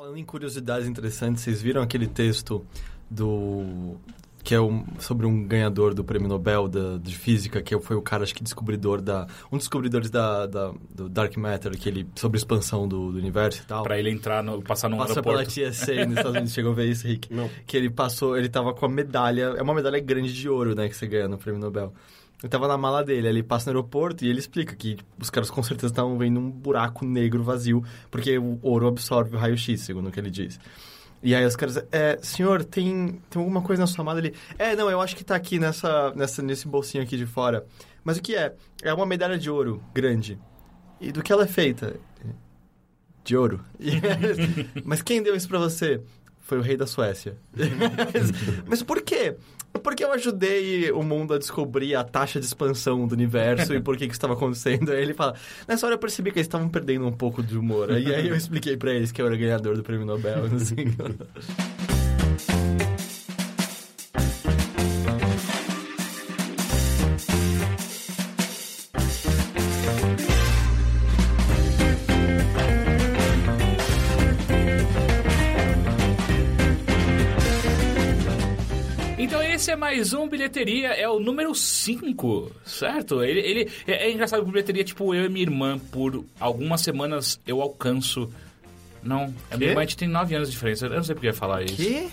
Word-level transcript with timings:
Falando 0.00 0.16
em 0.16 0.24
curiosidades 0.24 0.88
interessantes, 0.88 1.42
vocês 1.42 1.60
viram 1.60 1.82
aquele 1.82 2.06
texto 2.06 2.64
do 3.10 3.98
que 4.42 4.54
é 4.54 4.60
um, 4.60 4.82
sobre 4.98 5.26
um 5.26 5.46
ganhador 5.46 5.92
do 5.92 6.02
prêmio 6.02 6.26
Nobel 6.26 6.68
da, 6.68 6.96
de 6.96 7.14
física, 7.14 7.60
que 7.60 7.78
foi 7.80 7.96
o 7.96 8.00
cara, 8.00 8.22
acho 8.22 8.34
que 8.34 8.42
descobridor 8.42 9.02
da... 9.02 9.26
Um 9.52 9.58
dos 9.58 9.66
descobridores 9.66 10.08
da, 10.08 10.46
da 10.46 10.72
do 10.88 11.06
Dark 11.06 11.36
Matter, 11.36 11.76
que 11.76 11.86
ele, 11.86 12.08
sobre 12.14 12.38
expansão 12.38 12.88
do, 12.88 13.12
do 13.12 13.18
universo 13.18 13.60
e 13.60 13.66
tal. 13.66 13.82
Pra 13.82 13.98
ele 13.98 14.08
entrar, 14.08 14.42
no, 14.42 14.62
passar 14.62 14.88
num 14.88 14.96
Passa 14.96 15.20
aeroporto. 15.20 15.52
pela 15.54 15.70
TSA 15.70 16.06
nos 16.06 16.16
Estados 16.16 16.30
Unidos, 16.30 16.52
chegou 16.56 16.72
a 16.72 16.74
ver 16.76 16.86
isso, 16.86 17.06
Rick? 17.06 17.30
Não. 17.30 17.50
Que 17.66 17.76
ele 17.76 17.90
passou, 17.90 18.38
ele 18.38 18.48
tava 18.48 18.72
com 18.72 18.86
a 18.86 18.88
medalha, 18.88 19.52
é 19.54 19.60
uma 19.60 19.74
medalha 19.74 20.00
grande 20.00 20.32
de 20.32 20.48
ouro, 20.48 20.74
né, 20.74 20.88
que 20.88 20.96
você 20.96 21.06
ganha 21.06 21.28
no 21.28 21.36
prêmio 21.36 21.60
Nobel. 21.60 21.92
Ele 22.42 22.48
tava 22.48 22.66
na 22.66 22.78
mala 22.78 23.04
dele, 23.04 23.28
ele 23.28 23.42
passa 23.42 23.70
no 23.70 23.76
aeroporto 23.76 24.24
e 24.24 24.28
ele 24.28 24.38
explica 24.38 24.74
que 24.74 24.96
os 25.18 25.28
caras 25.28 25.50
com 25.50 25.62
certeza 25.62 25.92
estavam 25.92 26.16
vendo 26.16 26.40
um 26.40 26.50
buraco 26.50 27.04
negro 27.04 27.42
vazio, 27.42 27.84
porque 28.10 28.38
o 28.38 28.58
ouro 28.62 28.86
absorve 28.86 29.36
o 29.36 29.38
raio-x, 29.38 29.80
segundo 29.82 30.08
o 30.08 30.12
que 30.12 30.18
ele 30.18 30.30
diz. 30.30 30.58
E 31.22 31.34
aí 31.34 31.44
os 31.44 31.54
caras, 31.54 31.84
é, 31.92 32.18
senhor, 32.22 32.64
tem, 32.64 33.20
tem 33.28 33.40
alguma 33.40 33.60
coisa 33.60 33.82
na 33.82 33.86
sua 33.86 34.02
mala? 34.02 34.20
Ele, 34.20 34.34
é, 34.58 34.74
não, 34.74 34.90
eu 34.90 35.02
acho 35.02 35.14
que 35.14 35.22
tá 35.22 35.34
aqui 35.34 35.58
nessa, 35.58 36.12
nessa, 36.14 36.42
nesse 36.42 36.66
bolsinho 36.66 37.04
aqui 37.04 37.16
de 37.16 37.26
fora. 37.26 37.66
Mas 38.02 38.16
o 38.16 38.22
que 38.22 38.34
é? 38.34 38.54
É 38.82 38.92
uma 38.94 39.04
medalha 39.04 39.38
de 39.38 39.50
ouro, 39.50 39.82
grande. 39.92 40.38
E 40.98 41.12
do 41.12 41.22
que 41.22 41.30
ela 41.30 41.44
é 41.44 41.46
feita? 41.46 42.00
De 43.22 43.36
ouro. 43.36 43.62
Mas 44.82 45.02
quem 45.02 45.22
deu 45.22 45.36
isso 45.36 45.46
pra 45.46 45.58
você? 45.58 46.00
Foi 46.38 46.58
o 46.58 46.62
rei 46.62 46.76
da 46.76 46.86
Suécia. 46.86 47.36
Mas 48.66 48.82
por 48.82 49.02
quê? 49.02 49.36
Porque 49.82 50.04
eu 50.04 50.12
ajudei 50.12 50.90
o 50.90 51.02
mundo 51.02 51.34
a 51.34 51.38
descobrir 51.38 51.94
a 51.94 52.02
taxa 52.02 52.40
de 52.40 52.46
expansão 52.46 53.06
do 53.06 53.14
universo 53.14 53.72
e 53.72 53.80
por 53.80 53.96
que 53.96 54.06
que 54.06 54.12
isso 54.12 54.18
estava 54.18 54.34
acontecendo. 54.34 54.90
Aí 54.90 55.00
ele 55.00 55.14
fala, 55.14 55.34
nessa 55.66 55.86
hora 55.86 55.94
eu 55.94 55.98
percebi 55.98 56.30
que 56.32 56.38
eles 56.38 56.46
estavam 56.46 56.68
perdendo 56.68 57.06
um 57.06 57.12
pouco 57.12 57.42
de 57.42 57.56
humor. 57.56 57.90
E 57.90 58.12
aí 58.14 58.28
eu 58.28 58.36
expliquei 58.36 58.76
pra 58.76 58.92
eles 58.92 59.12
que 59.12 59.22
eu 59.22 59.26
era 59.26 59.36
ganhador 59.36 59.76
do 59.76 59.82
prêmio 59.82 60.04
Nobel. 60.04 60.44
Assim. 60.54 61.99
Esse 79.70 79.74
é 79.74 79.76
mais 79.76 80.12
um 80.12 80.28
bilheteria, 80.28 80.88
é 80.88 81.08
o 81.08 81.20
número 81.20 81.54
5, 81.54 82.50
certo? 82.64 83.22
Ele, 83.22 83.38
ele 83.38 83.70
é, 83.86 84.08
é 84.08 84.10
engraçado 84.10 84.44
que 84.44 84.50
bilheteria, 84.50 84.82
tipo, 84.82 85.14
eu 85.14 85.26
e 85.26 85.28
minha 85.28 85.44
irmã, 85.44 85.78
por 85.78 86.24
algumas 86.40 86.80
semanas 86.80 87.40
eu 87.46 87.62
alcanço. 87.62 88.28
Não, 89.00 89.32
a 89.48 89.56
minha 89.56 89.70
irmã 89.70 89.82
a 89.82 89.84
gente 89.84 89.96
tem 89.96 90.08
9 90.08 90.34
anos 90.34 90.48
de 90.48 90.54
diferença. 90.54 90.86
Eu 90.86 90.90
não 90.96 91.04
sei 91.04 91.14
porque 91.14 91.28
eu 91.28 91.30
ia 91.30 91.36
falar 91.36 91.62
isso. 91.62 91.76
que? 91.76 92.10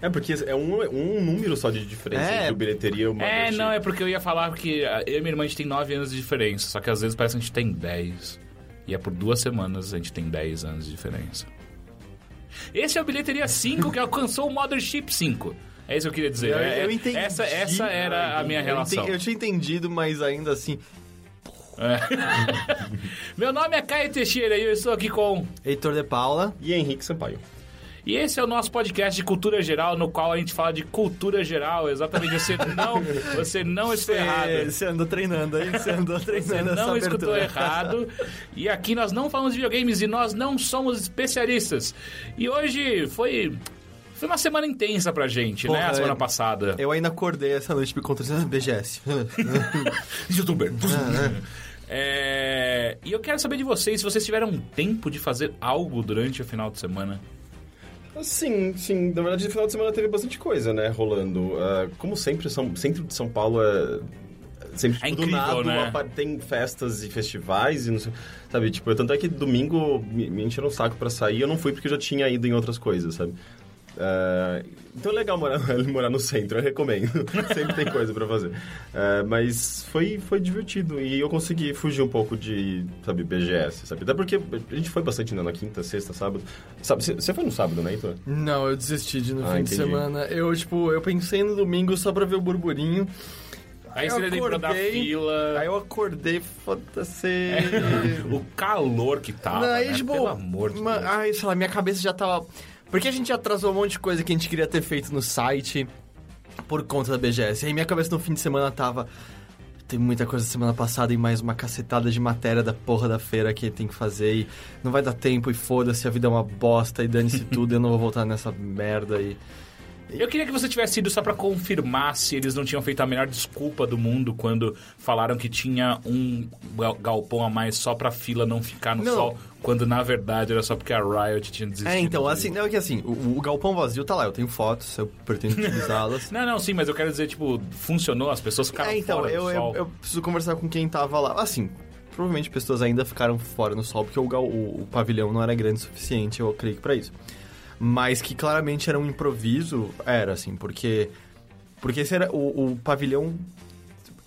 É 0.00 0.08
porque 0.08 0.32
é 0.46 0.54
um, 0.54 0.80
um 0.90 1.22
número 1.22 1.54
só 1.58 1.70
de 1.70 1.84
diferença 1.84 2.30
É. 2.30 2.36
entre 2.42 2.52
o 2.52 2.56
bilheteria 2.56 3.04
e 3.04 3.06
o 3.08 3.20
É, 3.20 3.50
não, 3.50 3.70
é 3.70 3.80
porque 3.80 4.02
eu 4.02 4.08
ia 4.08 4.20
falar 4.20 4.50
que 4.54 4.82
ah, 4.86 5.02
eu 5.06 5.18
e 5.18 5.20
minha 5.20 5.32
irmã 5.32 5.44
a 5.44 5.46
gente 5.46 5.58
tem 5.58 5.66
9 5.66 5.94
anos 5.94 6.10
de 6.10 6.16
diferença, 6.16 6.68
só 6.70 6.80
que 6.80 6.88
às 6.88 7.02
vezes 7.02 7.14
parece 7.14 7.34
que 7.34 7.38
a 7.38 7.40
gente 7.42 7.52
tem 7.52 7.70
10. 7.70 8.40
E 8.86 8.94
é 8.94 8.98
por 8.98 9.12
duas 9.12 9.40
semanas 9.40 9.92
a 9.92 9.98
gente 9.98 10.10
tem 10.10 10.30
10 10.30 10.64
anos 10.64 10.86
de 10.86 10.92
diferença. 10.92 11.46
Esse 12.72 12.96
é 12.98 13.02
o 13.02 13.04
Bilheteria 13.04 13.46
5 13.46 13.90
que 13.92 13.98
alcançou 13.98 14.48
o 14.48 14.52
Mothership 14.52 15.10
5. 15.12 15.54
É 15.86 15.96
isso 15.96 16.06
que 16.06 16.10
eu 16.10 16.14
queria 16.14 16.30
dizer. 16.30 16.50
Eu, 16.52 16.58
É- 16.58 16.84
eu 16.84 16.90
entendi. 16.90 17.16
Essa, 17.16 17.44
essa 17.44 17.86
era 17.86 18.38
a 18.38 18.44
minha 18.44 18.60
Eu 18.60 18.64
relação. 18.64 18.98
entendi- 19.02 19.12
Eu 19.16 19.18
tinha 19.20 19.34
entendido, 19.34 19.90
mas 19.90 20.22
ainda 20.22 20.52
assim... 20.52 20.78
Meu 23.36 23.52
nome 23.52 23.76
é 23.76 23.82
Caio 23.82 24.10
Teixeira 24.10 24.56
e 24.56 24.62
eu 24.64 24.72
estou 24.72 24.92
aqui 24.92 25.08
com. 25.08 25.46
Heitor 25.64 25.92
de 25.92 26.04
Paula... 26.04 26.54
E 26.60 26.72
Henrique 26.72 27.04
Sampaio. 27.04 27.38
E 28.06 28.16
esse 28.16 28.38
é 28.38 28.44
o 28.44 28.46
nosso 28.46 28.70
podcast 28.70 29.16
de 29.16 29.24
cultura 29.24 29.62
geral, 29.62 29.96
no 29.96 30.10
qual 30.10 30.30
a 30.30 30.36
gente 30.36 30.52
fala 30.52 30.72
de 30.72 30.84
cultura 30.84 31.42
geral. 31.42 31.88
Exatamente, 31.88 32.38
você 32.38 32.56
não, 32.56 33.02
você 33.34 33.64
não 33.64 33.94
está 33.94 34.12
errado. 34.12 34.70
Você 34.70 34.84
andou 34.84 35.06
treinando 35.06 35.56
aí, 35.56 35.70
você 35.70 35.90
andou 35.90 36.18
Você 36.18 36.26
treinando 36.26 36.70
essa 36.72 36.86
não 36.86 36.96
escutou 36.98 37.34
abertura. 37.34 37.60
errado. 37.64 38.08
E 38.54 38.68
aqui 38.68 38.94
nós 38.94 39.10
não 39.10 39.30
falamos 39.30 39.54
de 39.54 39.58
videogames 39.60 40.02
e 40.02 40.06
nós 40.06 40.34
não 40.34 40.56
somos 40.58 41.00
especialistas. 41.00 41.94
E 42.36 42.48
hoje 42.48 43.06
foi. 43.08 43.56
Foi 44.24 44.30
uma 44.30 44.38
semana 44.38 44.66
intensa 44.66 45.12
pra 45.12 45.28
gente, 45.28 45.68
né? 45.68 45.74
Porra, 45.74 45.90
A 45.90 45.94
semana 45.94 46.12
é. 46.14 46.16
passada. 46.16 46.74
Eu 46.78 46.90
ainda 46.90 47.08
acordei 47.08 47.52
essa 47.52 47.74
noite 47.74 47.94
me 47.94 48.02
ah, 48.02 48.44
BGS. 48.46 49.02
Youtuber. 50.34 50.72
É, 51.86 52.96
e 53.04 53.12
eu 53.12 53.20
quero 53.20 53.38
saber 53.38 53.58
de 53.58 53.64
vocês 53.64 54.00
se 54.00 54.04
vocês 54.04 54.24
tiveram 54.24 54.58
tempo 54.74 55.10
de 55.10 55.18
fazer 55.18 55.52
algo 55.60 56.02
durante 56.02 56.40
o 56.40 56.44
final 56.44 56.70
de 56.70 56.78
semana. 56.78 57.20
Sim, 58.22 58.74
sim. 58.78 59.12
Na 59.12 59.20
verdade, 59.20 59.44
no 59.44 59.50
final 59.50 59.66
de 59.66 59.72
semana 59.72 59.92
teve 59.92 60.08
bastante 60.08 60.38
coisa, 60.38 60.72
né, 60.72 60.88
rolando. 60.88 61.58
Ah, 61.58 61.88
como 61.98 62.16
sempre, 62.16 62.48
São, 62.48 62.74
centro 62.74 63.04
de 63.04 63.12
São 63.12 63.28
Paulo 63.28 63.62
é... 63.62 64.00
Sempre, 64.74 65.00
É 65.02 65.10
tipo, 65.10 65.22
incrível, 65.22 65.56
do 65.62 65.64
nada, 65.64 65.84
né? 65.84 65.90
uma 65.90 66.04
tem 66.04 66.40
festas 66.40 67.02
e 67.02 67.10
festivais 67.10 67.86
e 67.86 67.90
não 67.90 67.98
sei... 67.98 68.10
Sabe, 68.50 68.70
tipo, 68.70 68.94
tanto 68.94 69.12
é 69.12 69.18
que 69.18 69.28
domingo 69.28 70.02
me, 70.02 70.30
me 70.30 70.44
encheram 70.44 70.68
o 70.68 70.70
saco 70.70 70.96
pra 70.96 71.10
sair. 71.10 71.42
Eu 71.42 71.46
não 71.46 71.58
fui 71.58 71.72
porque 71.72 71.88
eu 71.88 71.90
já 71.90 71.98
tinha 71.98 72.26
ido 72.28 72.46
em 72.46 72.54
outras 72.54 72.78
coisas, 72.78 73.14
sabe? 73.14 73.34
Ah, 73.98 74.62
então 74.96 75.12
é 75.12 75.14
legal 75.14 75.36
morar, 75.38 75.58
morar 75.88 76.10
no 76.10 76.18
centro, 76.20 76.58
eu 76.58 76.62
recomendo. 76.62 77.08
Sempre 77.52 77.74
tem 77.74 77.90
coisa 77.92 78.12
pra 78.12 78.26
fazer. 78.26 78.52
Ah, 78.94 79.24
mas 79.26 79.84
foi, 79.90 80.18
foi 80.18 80.40
divertido 80.40 81.00
e 81.00 81.18
eu 81.20 81.28
consegui 81.28 81.74
fugir 81.74 82.02
um 82.02 82.08
pouco 82.08 82.36
de, 82.36 82.84
sabe, 83.04 83.22
BGS, 83.24 83.86
sabe? 83.86 84.02
Até 84.02 84.14
porque 84.14 84.36
a 84.36 84.74
gente 84.74 84.90
foi 84.90 85.02
bastante 85.02 85.34
né, 85.34 85.42
na 85.42 85.52
quinta, 85.52 85.82
sexta, 85.82 86.12
sábado. 86.12 86.42
Sabe, 86.82 87.02
você 87.04 87.32
foi 87.34 87.44
no 87.44 87.52
sábado, 87.52 87.82
né, 87.82 87.92
Heitor? 87.92 88.14
Não, 88.26 88.68
eu 88.68 88.76
desisti 88.76 89.20
de 89.20 89.34
no 89.34 89.44
Ah, 89.44 89.56
fim 89.56 89.62
de 89.64 89.74
entendi. 89.74 89.76
semana. 89.76 90.20
Eu, 90.26 90.54
tipo, 90.54 90.92
eu 90.92 91.00
pensei 91.00 91.42
no 91.42 91.54
domingo 91.56 91.96
só 91.96 92.12
pra 92.12 92.24
ver 92.24 92.36
o 92.36 92.40
burburinho. 92.40 93.06
Aí 93.96 94.10
você 94.10 94.18
lembrou 94.28 94.58
da 94.58 94.68
acordei, 94.70 94.90
fila. 94.90 95.58
Aí 95.58 95.66
eu 95.66 95.76
acordei, 95.76 96.40
foda-se. 96.40 97.28
O 98.30 98.40
calor 98.56 99.20
que 99.20 99.32
tava, 99.32 99.66
Não, 99.66 99.72
aí, 99.74 99.88
né? 99.88 99.94
tipo, 99.94 100.12
Pelo 100.12 100.26
amor 100.28 100.70
de 100.72 100.82
Deus. 100.82 100.86
Ai, 101.04 101.32
sei 101.32 101.46
lá, 101.46 101.54
minha 101.54 101.68
cabeça 101.68 102.00
já 102.02 102.12
tava... 102.12 102.44
Porque 102.90 103.08
a 103.08 103.10
gente 103.10 103.32
atrasou 103.32 103.72
um 103.72 103.74
monte 103.74 103.92
de 103.92 103.98
coisa 103.98 104.22
que 104.22 104.32
a 104.32 104.36
gente 104.36 104.48
queria 104.48 104.66
ter 104.66 104.82
feito 104.82 105.12
no 105.12 105.20
site 105.20 105.86
por 106.68 106.82
conta 106.84 107.10
da 107.10 107.18
BGS. 107.18 107.64
E 107.64 107.68
aí 107.68 107.72
minha 107.72 107.86
cabeça 107.86 108.10
no 108.10 108.18
fim 108.18 108.34
de 108.34 108.40
semana 108.40 108.70
tava... 108.70 109.08
Tem 109.86 109.98
muita 109.98 110.24
coisa 110.24 110.44
semana 110.46 110.72
passada 110.72 111.12
e 111.12 111.16
mais 111.16 111.42
uma 111.42 111.54
cacetada 111.54 112.10
de 112.10 112.18
matéria 112.18 112.62
da 112.62 112.72
porra 112.72 113.06
da 113.06 113.18
feira 113.18 113.52
que 113.52 113.70
tem 113.70 113.86
que 113.86 113.94
fazer 113.94 114.34
e 114.34 114.48
não 114.82 114.90
vai 114.90 115.02
dar 115.02 115.12
tempo 115.12 115.50
e 115.50 115.54
foda-se, 115.54 116.08
a 116.08 116.10
vida 116.10 116.26
é 116.26 116.30
uma 116.30 116.42
bosta 116.42 117.04
e 117.04 117.08
dane-se 117.08 117.44
tudo, 117.52 117.74
eu 117.74 117.80
não 117.80 117.90
vou 117.90 117.98
voltar 117.98 118.24
nessa 118.24 118.50
merda 118.50 119.20
e... 119.20 119.36
Eu 120.18 120.28
queria 120.28 120.46
que 120.46 120.52
você 120.52 120.68
tivesse 120.68 121.00
ido 121.00 121.10
só 121.10 121.20
pra 121.22 121.34
confirmar 121.34 122.16
se 122.16 122.36
eles 122.36 122.54
não 122.54 122.64
tinham 122.64 122.80
feito 122.82 123.00
a 123.00 123.06
melhor 123.06 123.26
desculpa 123.26 123.86
do 123.86 123.98
mundo 123.98 124.32
quando 124.34 124.74
falaram 124.98 125.36
que 125.36 125.48
tinha 125.48 125.98
um 126.06 126.48
gal- 126.76 126.94
galpão 126.94 127.44
a 127.44 127.50
mais 127.50 127.76
só 127.76 127.94
pra 127.94 128.10
fila 128.10 128.46
não 128.46 128.62
ficar 128.62 128.94
no 128.94 129.04
Não. 129.04 129.14
sol, 129.14 129.38
quando 129.62 129.86
na 129.86 130.02
verdade 130.02 130.52
era 130.52 130.62
só 130.62 130.76
porque 130.76 130.92
a 130.92 130.98
Riot 131.02 131.50
tinha 131.50 131.68
desistido. 131.68 131.92
É, 131.92 131.98
então, 131.98 132.26
assim, 132.28 132.50
não 132.50 132.64
é 132.66 132.68
que 132.68 132.76
assim, 132.76 133.00
o, 133.04 133.36
o 133.36 133.40
galpão 133.40 133.74
vazio 133.74 134.04
tá 134.04 134.14
lá, 134.14 134.24
eu 134.24 134.32
tenho 134.32 134.46
fotos, 134.48 134.96
eu 134.98 135.06
pretendo 135.24 135.54
utilizá-las. 135.54 136.30
Não, 136.32 136.44
não, 136.46 136.58
sim, 136.58 136.74
mas 136.74 136.88
eu 136.88 136.94
quero 136.94 137.10
dizer, 137.10 137.26
tipo, 137.26 137.60
funcionou, 137.70 138.30
as 138.30 138.40
pessoas 138.40 138.68
ficaram 138.70 138.90
É, 138.90 138.98
então, 138.98 139.18
fora 139.20 139.30
do 139.30 139.34
eu, 139.34 139.50
eu, 139.50 139.54
sol. 139.60 139.76
eu 139.76 139.86
preciso 140.00 140.22
conversar 140.22 140.56
com 140.56 140.68
quem 140.68 140.88
tava 140.88 141.18
lá. 141.20 141.40
Assim, 141.40 141.68
provavelmente 142.14 142.48
pessoas 142.50 142.82
ainda 142.82 143.04
ficaram 143.04 143.38
fora 143.38 143.74
no 143.74 143.82
sol, 143.82 144.04
porque 144.04 144.18
o, 144.18 144.22
o, 144.24 144.82
o 144.82 144.88
pavilhão 144.90 145.32
não 145.32 145.42
era 145.42 145.54
grande 145.54 145.78
o 145.80 145.82
suficiente, 145.82 146.40
eu 146.40 146.52
creio 146.52 146.76
que 146.76 146.82
pra 146.82 146.94
isso. 146.94 147.12
Mas 147.78 148.22
que 148.22 148.34
claramente 148.34 148.88
era 148.88 148.98
um 148.98 149.06
improviso, 149.06 149.90
era 150.04 150.32
assim, 150.32 150.56
porque. 150.56 151.10
Porque 151.80 152.00
esse 152.00 152.14
era 152.14 152.30
o, 152.32 152.72
o 152.72 152.76
pavilhão. 152.76 153.34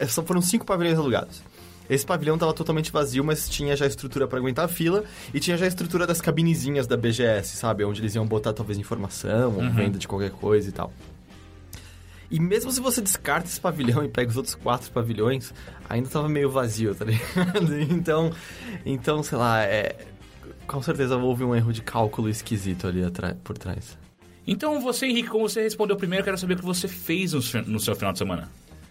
Só 0.08 0.22
foram 0.24 0.42
cinco 0.42 0.66
pavilhões 0.66 0.98
alugados. 0.98 1.42
Esse 1.90 2.06
pavilhão 2.06 2.38
tava 2.38 2.54
totalmente 2.54 2.92
vazio, 2.92 3.24
mas 3.24 3.50
tinha 3.50 3.76
já 3.76 3.86
estrutura 3.86 4.28
pra 4.28 4.38
aguentar 4.38 4.66
a 4.66 4.68
fila 4.68 5.04
e 5.34 5.40
tinha 5.40 5.58
já 5.58 5.66
a 5.66 5.68
estrutura 5.68 6.06
das 6.06 6.20
cabinezinhas 6.20 6.86
da 6.86 6.98
BGS, 6.98 7.56
sabe? 7.56 7.84
Onde 7.86 8.02
eles 8.02 8.14
iam 8.14 8.26
botar 8.28 8.54
talvez 8.54 8.78
informação 8.78 9.56
ou 9.56 9.72
venda 9.72 9.98
de 9.98 10.08
qualquer 10.08 10.32
coisa 10.32 10.68
e 10.68 10.72
tal. 10.72 10.92
E 12.30 12.42
mesmo 12.42 12.70
se 12.72 12.82
você 12.82 13.02
descarta 13.02 13.48
esse 13.48 13.60
pavilhão 13.60 14.04
e 14.04 14.10
pega 14.10 14.30
os 14.30 14.36
outros 14.36 14.54
quatro 14.54 14.92
pavilhões, 14.92 15.54
ainda 15.90 16.10
tava 16.10 16.28
meio 16.28 16.52
vazio, 16.52 16.94
tá 16.94 17.06
ligado? 17.06 17.74
Então, 17.90 18.34
então 18.86 19.24
sei 19.24 19.38
lá, 19.38 19.64
é, 19.64 19.96
com 20.68 20.82
certeza 20.82 21.18
houve 21.18 21.44
um 21.44 21.56
erro 21.56 21.72
de 21.72 21.82
cálculo 21.82 22.30
esquisito 22.30 22.88
ali 22.88 23.02
por 23.44 23.58
trás. 23.58 23.98
Então 24.46 24.80
você, 24.80 25.08
Henrique, 25.08 25.30
como 25.30 25.48
você 25.48 25.62
respondeu 25.62 25.96
primeiro, 25.96 26.22
eu 26.22 26.26
quero 26.26 26.38
saber 26.38 26.54
o 26.54 26.58
que 26.58 26.66
você 26.66 26.88
fez 26.88 27.34
no, 27.34 27.42
seu- 27.42 27.64
no 27.64 27.80
seu 27.80 27.96
final 27.96 28.14
de 28.14 28.20
semana. 28.20 28.50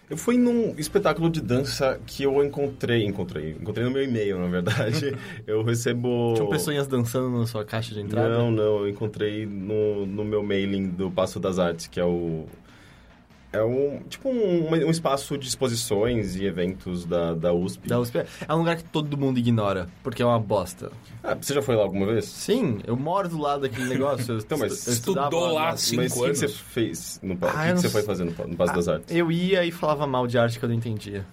Eu 0.09 0.15
fui 0.15 0.37
num 0.37 0.73
espetáculo 0.77 1.29
de 1.29 1.41
dança 1.41 1.99
que 2.05 2.23
eu 2.23 2.41
encontrei, 2.41 3.03
encontrei, 3.05 3.51
encontrei 3.59 3.83
no 3.83 3.91
meu 3.91 4.01
e-mail, 4.03 4.39
na 4.39 4.47
verdade. 4.47 5.17
eu 5.45 5.63
recebo... 5.63 6.33
Tinham 6.35 6.49
pessoas 6.49 6.87
dançando 6.87 7.29
na 7.37 7.45
sua 7.45 7.65
caixa 7.65 7.93
de 7.93 7.99
entrada? 7.99 8.29
Não, 8.29 8.49
não, 8.49 8.79
eu 8.79 8.87
encontrei 8.87 9.45
no, 9.45 10.05
no 10.05 10.23
meu 10.23 10.41
mailing 10.41 10.87
do 10.87 11.11
Passo 11.11 11.39
das 11.41 11.59
Artes, 11.59 11.87
que 11.87 11.99
é 11.99 12.05
o... 12.05 12.45
É 13.53 13.63
um, 13.63 14.01
tipo 14.09 14.27
um, 14.29 14.69
um 14.71 14.91
espaço 14.91 15.37
de 15.37 15.47
exposições 15.47 16.35
e 16.35 16.45
eventos 16.45 17.05
da, 17.05 17.33
da 17.33 17.53
USP. 17.53 17.87
Da 17.87 17.97
USP 17.99 18.17
é 18.19 18.53
um 18.53 18.57
lugar 18.57 18.75
que 18.75 18.83
todo 18.83 19.17
mundo 19.17 19.39
ignora, 19.39 19.87
porque 20.03 20.21
é 20.21 20.25
uma 20.25 20.37
bosta. 20.39 20.91
Ah, 21.23 21.33
você 21.33 21.53
já 21.53 21.61
foi 21.61 21.75
lá 21.75 21.83
alguma 21.83 22.05
vez? 22.07 22.25
Sim, 22.25 22.79
eu 22.85 22.97
moro 22.97 23.29
do 23.29 23.37
lado 23.39 23.61
daquele 23.61 23.85
negócio. 23.87 24.33
eu 24.35 24.39
Então, 24.47 24.57
mas 24.57 24.73
estu- 24.87 25.11
Estudou 25.11 25.53
lá 25.53 25.71
mas- 25.71 25.79
cinco 25.81 26.01
Mas 26.03 26.11
o 26.11 26.19
que, 26.19 26.25
anos. 26.25 26.39
você 26.39 26.47
fez 26.49 27.19
no 27.23 27.33
Ah, 27.33 27.35
O 27.35 27.39
que, 27.39 27.57
que 27.57 27.67
não 27.73 27.77
você 27.77 27.89
foi 27.89 28.03
fazer 28.03 28.23
no, 28.25 28.31
no 28.47 28.55
Passo 28.57 28.73
das 28.73 28.87
Artes? 28.87 29.15
Eu 29.15 29.31
ia 29.31 29.63
e 29.65 29.71
falava 29.71 30.05
mal 30.05 30.27
de 30.27 30.37
arte 30.37 30.59
que 30.59 30.65
eu 30.65 30.69
não 30.69 30.75
entendia. 30.75 31.25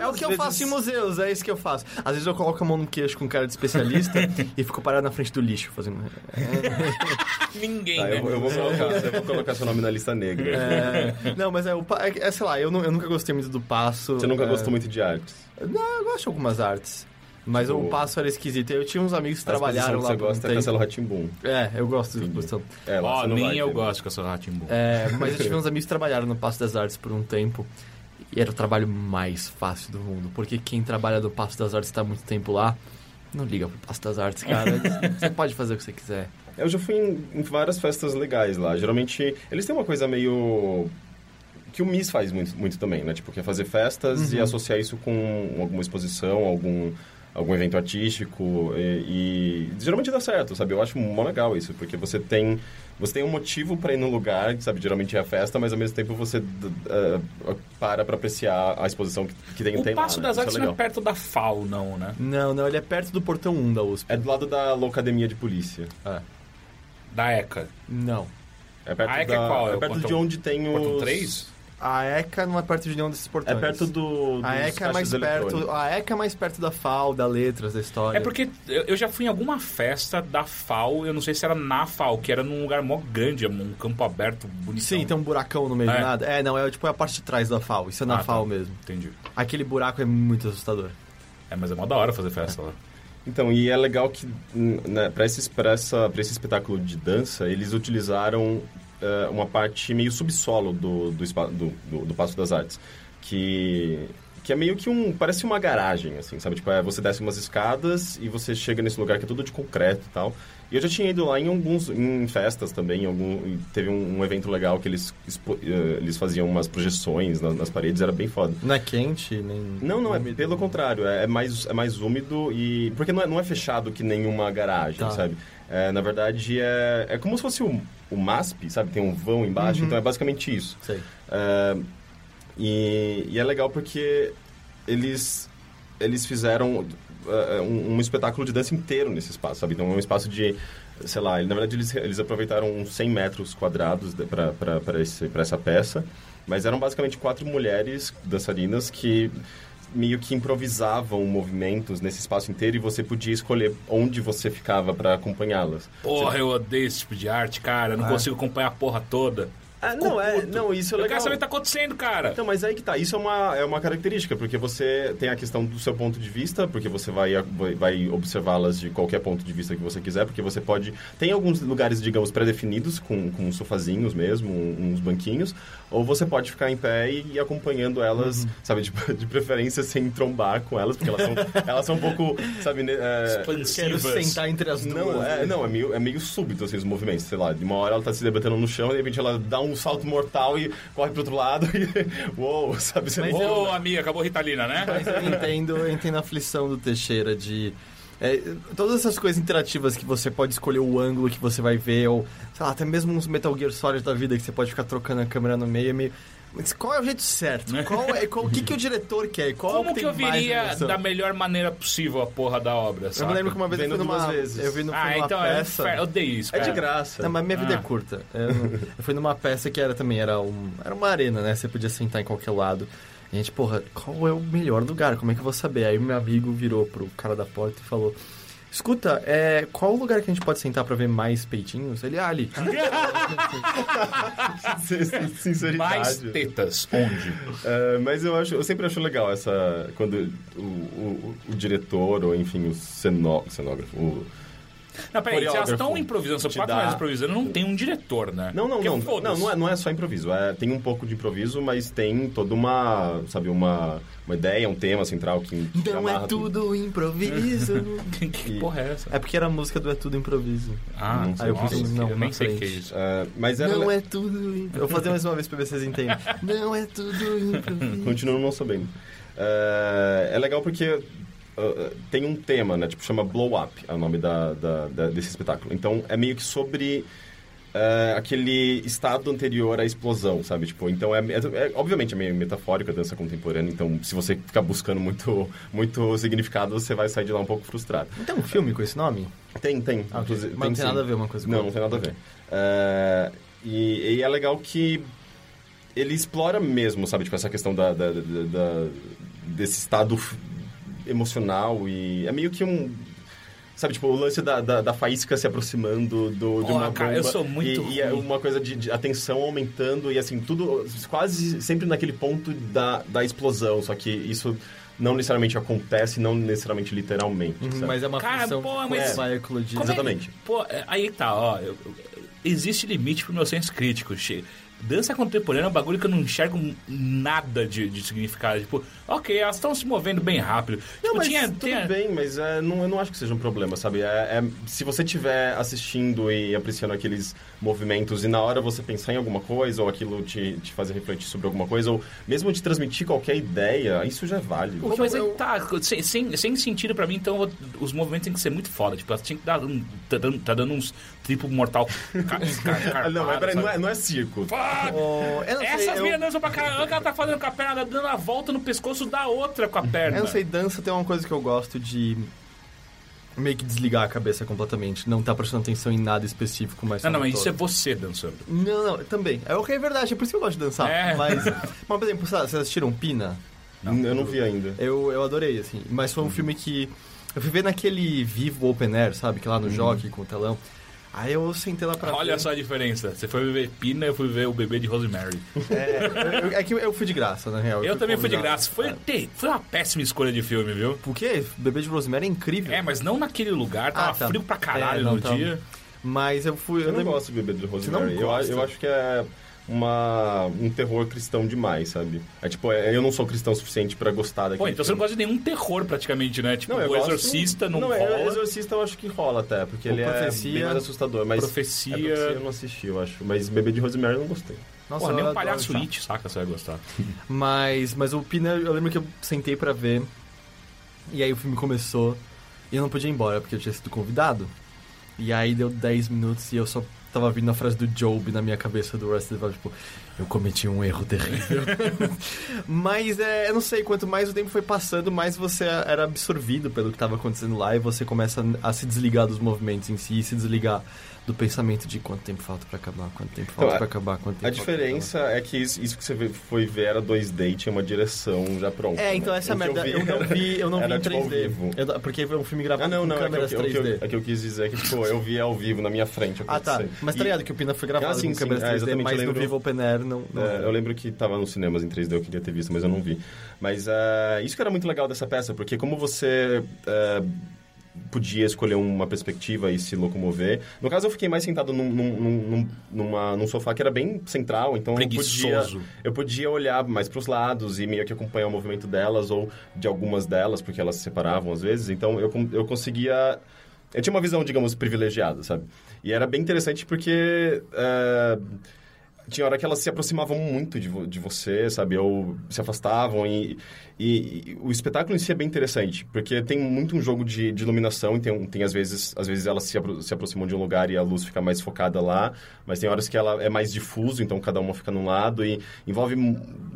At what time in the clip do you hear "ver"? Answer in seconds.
201.76-202.08, 230.94-231.08, 265.58-265.64, 291.04-291.14, 292.00-292.14, 377.50-377.62, 382.34-382.40, 383.52-383.68, 384.28-384.46, 419.72-420.02, 446.66-446.84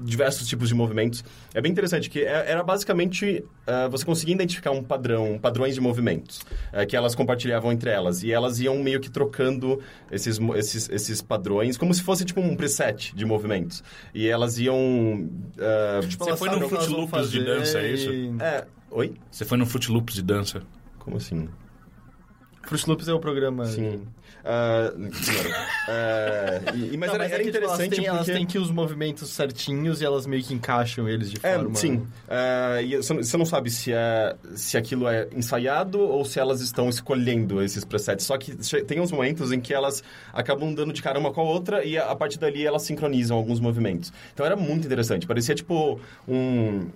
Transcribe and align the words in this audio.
diversos 0.03 0.47
tipos 0.47 0.69
de 0.69 0.75
movimentos. 0.75 1.25
É 1.55 1.61
bem 1.61 1.73
interessante, 1.73 2.11
que 2.11 2.21
é- 2.21 2.51
era 2.51 2.63
basicamente 2.63 3.45
ah, 3.67 3.89
você 3.89 4.05
conseguia 4.05 4.35
identificar 4.35 4.71
um 4.73 4.83
padrão, 4.83 5.39
padrões 5.41 5.75
de 5.75 5.81
movimentos 5.81 6.43
eh, 6.73 6.85
que 6.85 6.95
elas 6.95 7.15
compartilhavam 7.15 7.73
entre 7.73 7.89
elas. 7.91 8.23
E 8.23 8.31
elas 8.31 8.61
iam 8.61 8.77
meio 8.83 9.01
que 9.01 9.09
trocando 9.11 9.81
esses, 10.13 10.39
esses, 10.57 10.91
esses 10.91 11.23
padrões, 11.23 11.79
como 11.79 11.95
se 11.95 12.03
fosse 12.03 12.25
tipo 12.27 12.41
um 12.43 12.55
preset 12.55 13.15
de 13.15 13.25
movimentos. 13.25 13.83
E 14.15 14.27
elas 14.29 14.59
iam. 14.59 15.31
ah, 15.59 16.01
Tipo, 16.07 16.25
Você 16.25 16.31
elas 16.31 16.39
foi 16.39 16.49
elas 16.49 16.59
Fruit 16.69 16.83
Loops 17.17 17.31
de 17.31 17.45
dança, 17.45 17.79
é 17.79 17.93
isso? 17.93 18.11
é. 18.41 18.67
Oi? 18.91 19.15
Você 19.31 19.45
foi 19.45 19.59
no 19.59 19.67
Fruit 19.67 19.91
Loops 19.91 20.15
de 20.15 20.23
dança. 20.23 20.63
Como 20.99 21.17
assim? 21.17 21.49
Fruit 22.63 22.89
Loops 22.89 23.09
é 23.09 23.13
o 23.13 23.21
programa... 23.21 23.65
Sim. 23.67 24.03
Senhora. 24.45 25.67
Ah, 25.89 26.73
e- 26.75 26.97
mas 26.97 27.09
Não, 27.09 27.15
era, 27.17 27.25
era 27.27 27.35
é 27.37 27.39
que, 27.45 27.51
tipo, 27.53 27.65
elas 27.65 27.75
interessante 27.75 27.97
têm, 27.97 28.07
elas 28.07 28.19
porque... 28.19 28.33
têm 28.33 28.47
que 28.47 28.59
os 28.59 28.71
movimentos 28.71 29.31
certinhos 29.31 30.01
e 30.01 30.05
elas 30.05 30.27
meio 30.27 30.43
que 30.43 30.53
encaixam 30.55 31.09
eles 31.09 31.31
de 31.31 31.39
É, 31.43 31.55
forma... 31.55 31.75
sim. 31.75 32.07
É, 32.29 32.83
e 32.85 32.97
você 32.97 33.15
não- 33.15 33.23
você 33.23 33.37
não 33.37 33.45
sabe 33.47 33.71
se, 33.71 33.93
é, 33.93 34.37
se 34.55 34.77
aquilo 34.77 35.09
é 35.09 35.29
ensaiado 35.35 35.99
ou 36.01 36.25
se 36.25 36.39
elas 36.39 36.61
estão 36.61 36.89
escolhendo 36.89 37.63
esses 37.63 37.85
presets. 37.85 38.27
Só 38.27 38.37
que 38.37 38.55
tem 38.85 39.01
uns 39.01 39.11
momentos 39.13 39.53
em 39.53 39.61
que 39.61 39.73
elas 39.73 40.03
acabam 40.33 40.75
dando 40.75 40.93
de 40.93 41.03
cara 41.03 41.19
uma 41.19 41.33
com 41.33 41.41
a 41.41 41.45
outra 41.45 41.85
e 41.85 41.97
a, 41.99 42.15
partir 42.15 42.39
dali 42.39 42.67
elas 42.67 42.83
sincronizam 42.83 43.37
alguns 43.37 43.61
movimentos. 43.61 44.13
Então 44.33 44.45
era 44.45 44.57
muito 44.57 44.87
interessante. 44.87 45.27
Parecia 45.27 45.55
tipo 45.55 45.99
um... 46.29 46.89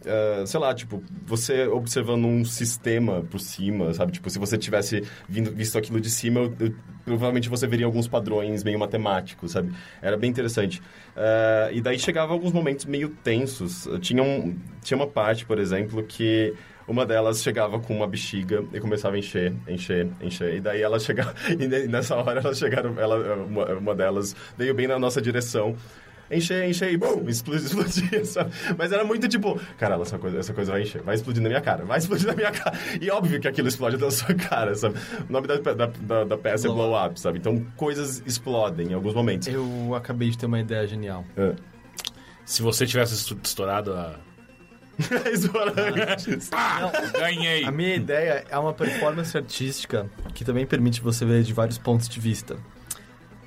sei 0.47 0.61
lá, 0.61 0.75
tipo, 0.75 1.03
você 1.27 1.67
observando 1.67 2.25
um 2.27 2.45
sistema 2.45 3.23
por 3.31 3.41
cima, 3.41 3.93
sabe? 3.95 4.13
Tipo, 4.13 4.29
se 4.31 4.39
você 4.39 4.57
tivesse 4.59 5.03
vindo, 5.29 5.51
visto 5.53 5.77
aquilo 5.79 6.01
de 6.01 6.11
cima, 6.11 6.41
eu- 6.41 6.55
eu- 6.61 6.75
provavelmente 7.05 7.38
você 7.47 7.67
veria 7.67 7.85
alguns 7.85 8.09
padrões 8.09 8.65
meio 8.65 8.79
matemáticos, 8.79 9.53
sabe? 9.53 9.71
Era 10.01 10.17
bem 10.17 10.31
interessante. 10.31 10.81
É, 11.15 11.71
e 11.75 11.83
daí 11.83 11.99
chegava 11.99 12.33
alguns 12.33 12.53
momentos 12.53 12.87
meio 12.87 13.11
tensos. 13.11 13.87
Tinha, 14.01 14.23
um, 14.23 14.57
tinha 14.83 14.97
uma 14.97 15.07
parte, 15.07 15.45
por 15.45 15.59
exemplo, 15.59 16.03
que 16.03 16.55
uma 16.89 17.05
delas 17.05 17.43
chegava 17.43 17.79
com 17.79 17.95
uma 17.95 18.07
bexiga 18.07 18.65
e 18.73 18.81
começava 18.81 19.17
a 19.17 19.19
encher, 19.19 19.53
encher, 19.69 20.09
encher. 20.23 20.55
E 20.55 20.61
daí 20.61 20.81
ela 20.81 20.99
chegava. 20.99 21.35
E 21.61 21.87
nessa 21.87 22.17
hora 22.17 22.41
elas 22.41 22.59
chegaram. 22.59 22.99
Ela, 22.99 23.37
uma, 23.45 23.65
uma 23.75 23.95
delas 23.95 24.35
veio 24.57 24.75
bem 24.75 24.87
na 24.89 24.99
nossa 24.99 25.21
direção 25.21 25.77
encher, 26.31 26.69
encher 26.69 26.93
e 26.93 26.97
bum, 26.97 27.25
explodia, 27.29 27.67
explodia, 27.67 28.25
sabe? 28.25 28.51
Mas 28.77 28.93
era 28.93 29.05
muito 29.05 29.29
tipo, 29.29 29.61
cara, 29.77 30.01
essa 30.01 30.19
coisa, 30.19 30.39
essa 30.39 30.53
coisa 30.53 30.73
vai 30.73 30.83
encher, 30.83 31.03
vai 31.03 31.15
explodir 31.15 31.43
na 31.43 31.49
minha 31.49 31.61
cara, 31.61 31.85
vai 31.85 31.99
explodir 31.99 32.27
na 32.27 32.35
minha 32.35 32.51
cara. 32.51 32.77
E 33.01 33.11
óbvio 33.11 33.41
que 33.41 33.49
aquilo 33.49 33.69
explode 33.69 33.97
na 33.97 34.11
sua 34.11 34.35
cara, 34.35 34.75
sabe? 34.75 34.97
O 35.29 35.33
nome 35.33 35.47
da, 35.47 35.57
da, 35.57 35.87
da, 35.87 36.25
da 36.25 36.39
peça 36.39 36.69
Blow 36.69 36.87
é 36.87 36.89
Blow 36.89 37.07
Up, 37.07 37.21
sabe? 37.21 37.39
Então 37.39 37.65
coisas 37.77 38.23
explodem 38.27 38.89
em 38.89 38.95
alguns 38.95 39.15
momentos. 39.15 39.49
Eu 39.49 39.95
acabei 39.95 40.31
de 40.31 40.39
ter 40.39 40.47
uma 40.47 40.61
ideia 40.61 40.87
genial. 40.87 41.25
É. 41.37 41.55
Se 42.45 42.63
você 42.63 42.87
tivesse 42.87 43.15
estourado 43.15 43.93
a. 43.93 44.15
Pá! 46.51 46.91
Ganhei! 47.17 47.65
A 47.65 47.71
minha 47.71 47.95
ideia 47.95 48.45
é 48.49 48.59
uma 48.59 48.73
performance 48.73 49.37
artística 49.37 50.11
que 50.35 50.45
também 50.45 50.67
permite 50.67 51.01
você 51.01 51.25
ver 51.25 51.43
de 51.43 51.53
vários 51.53 51.79
pontos 51.79 52.09
de 52.09 52.19
vista. 52.19 52.57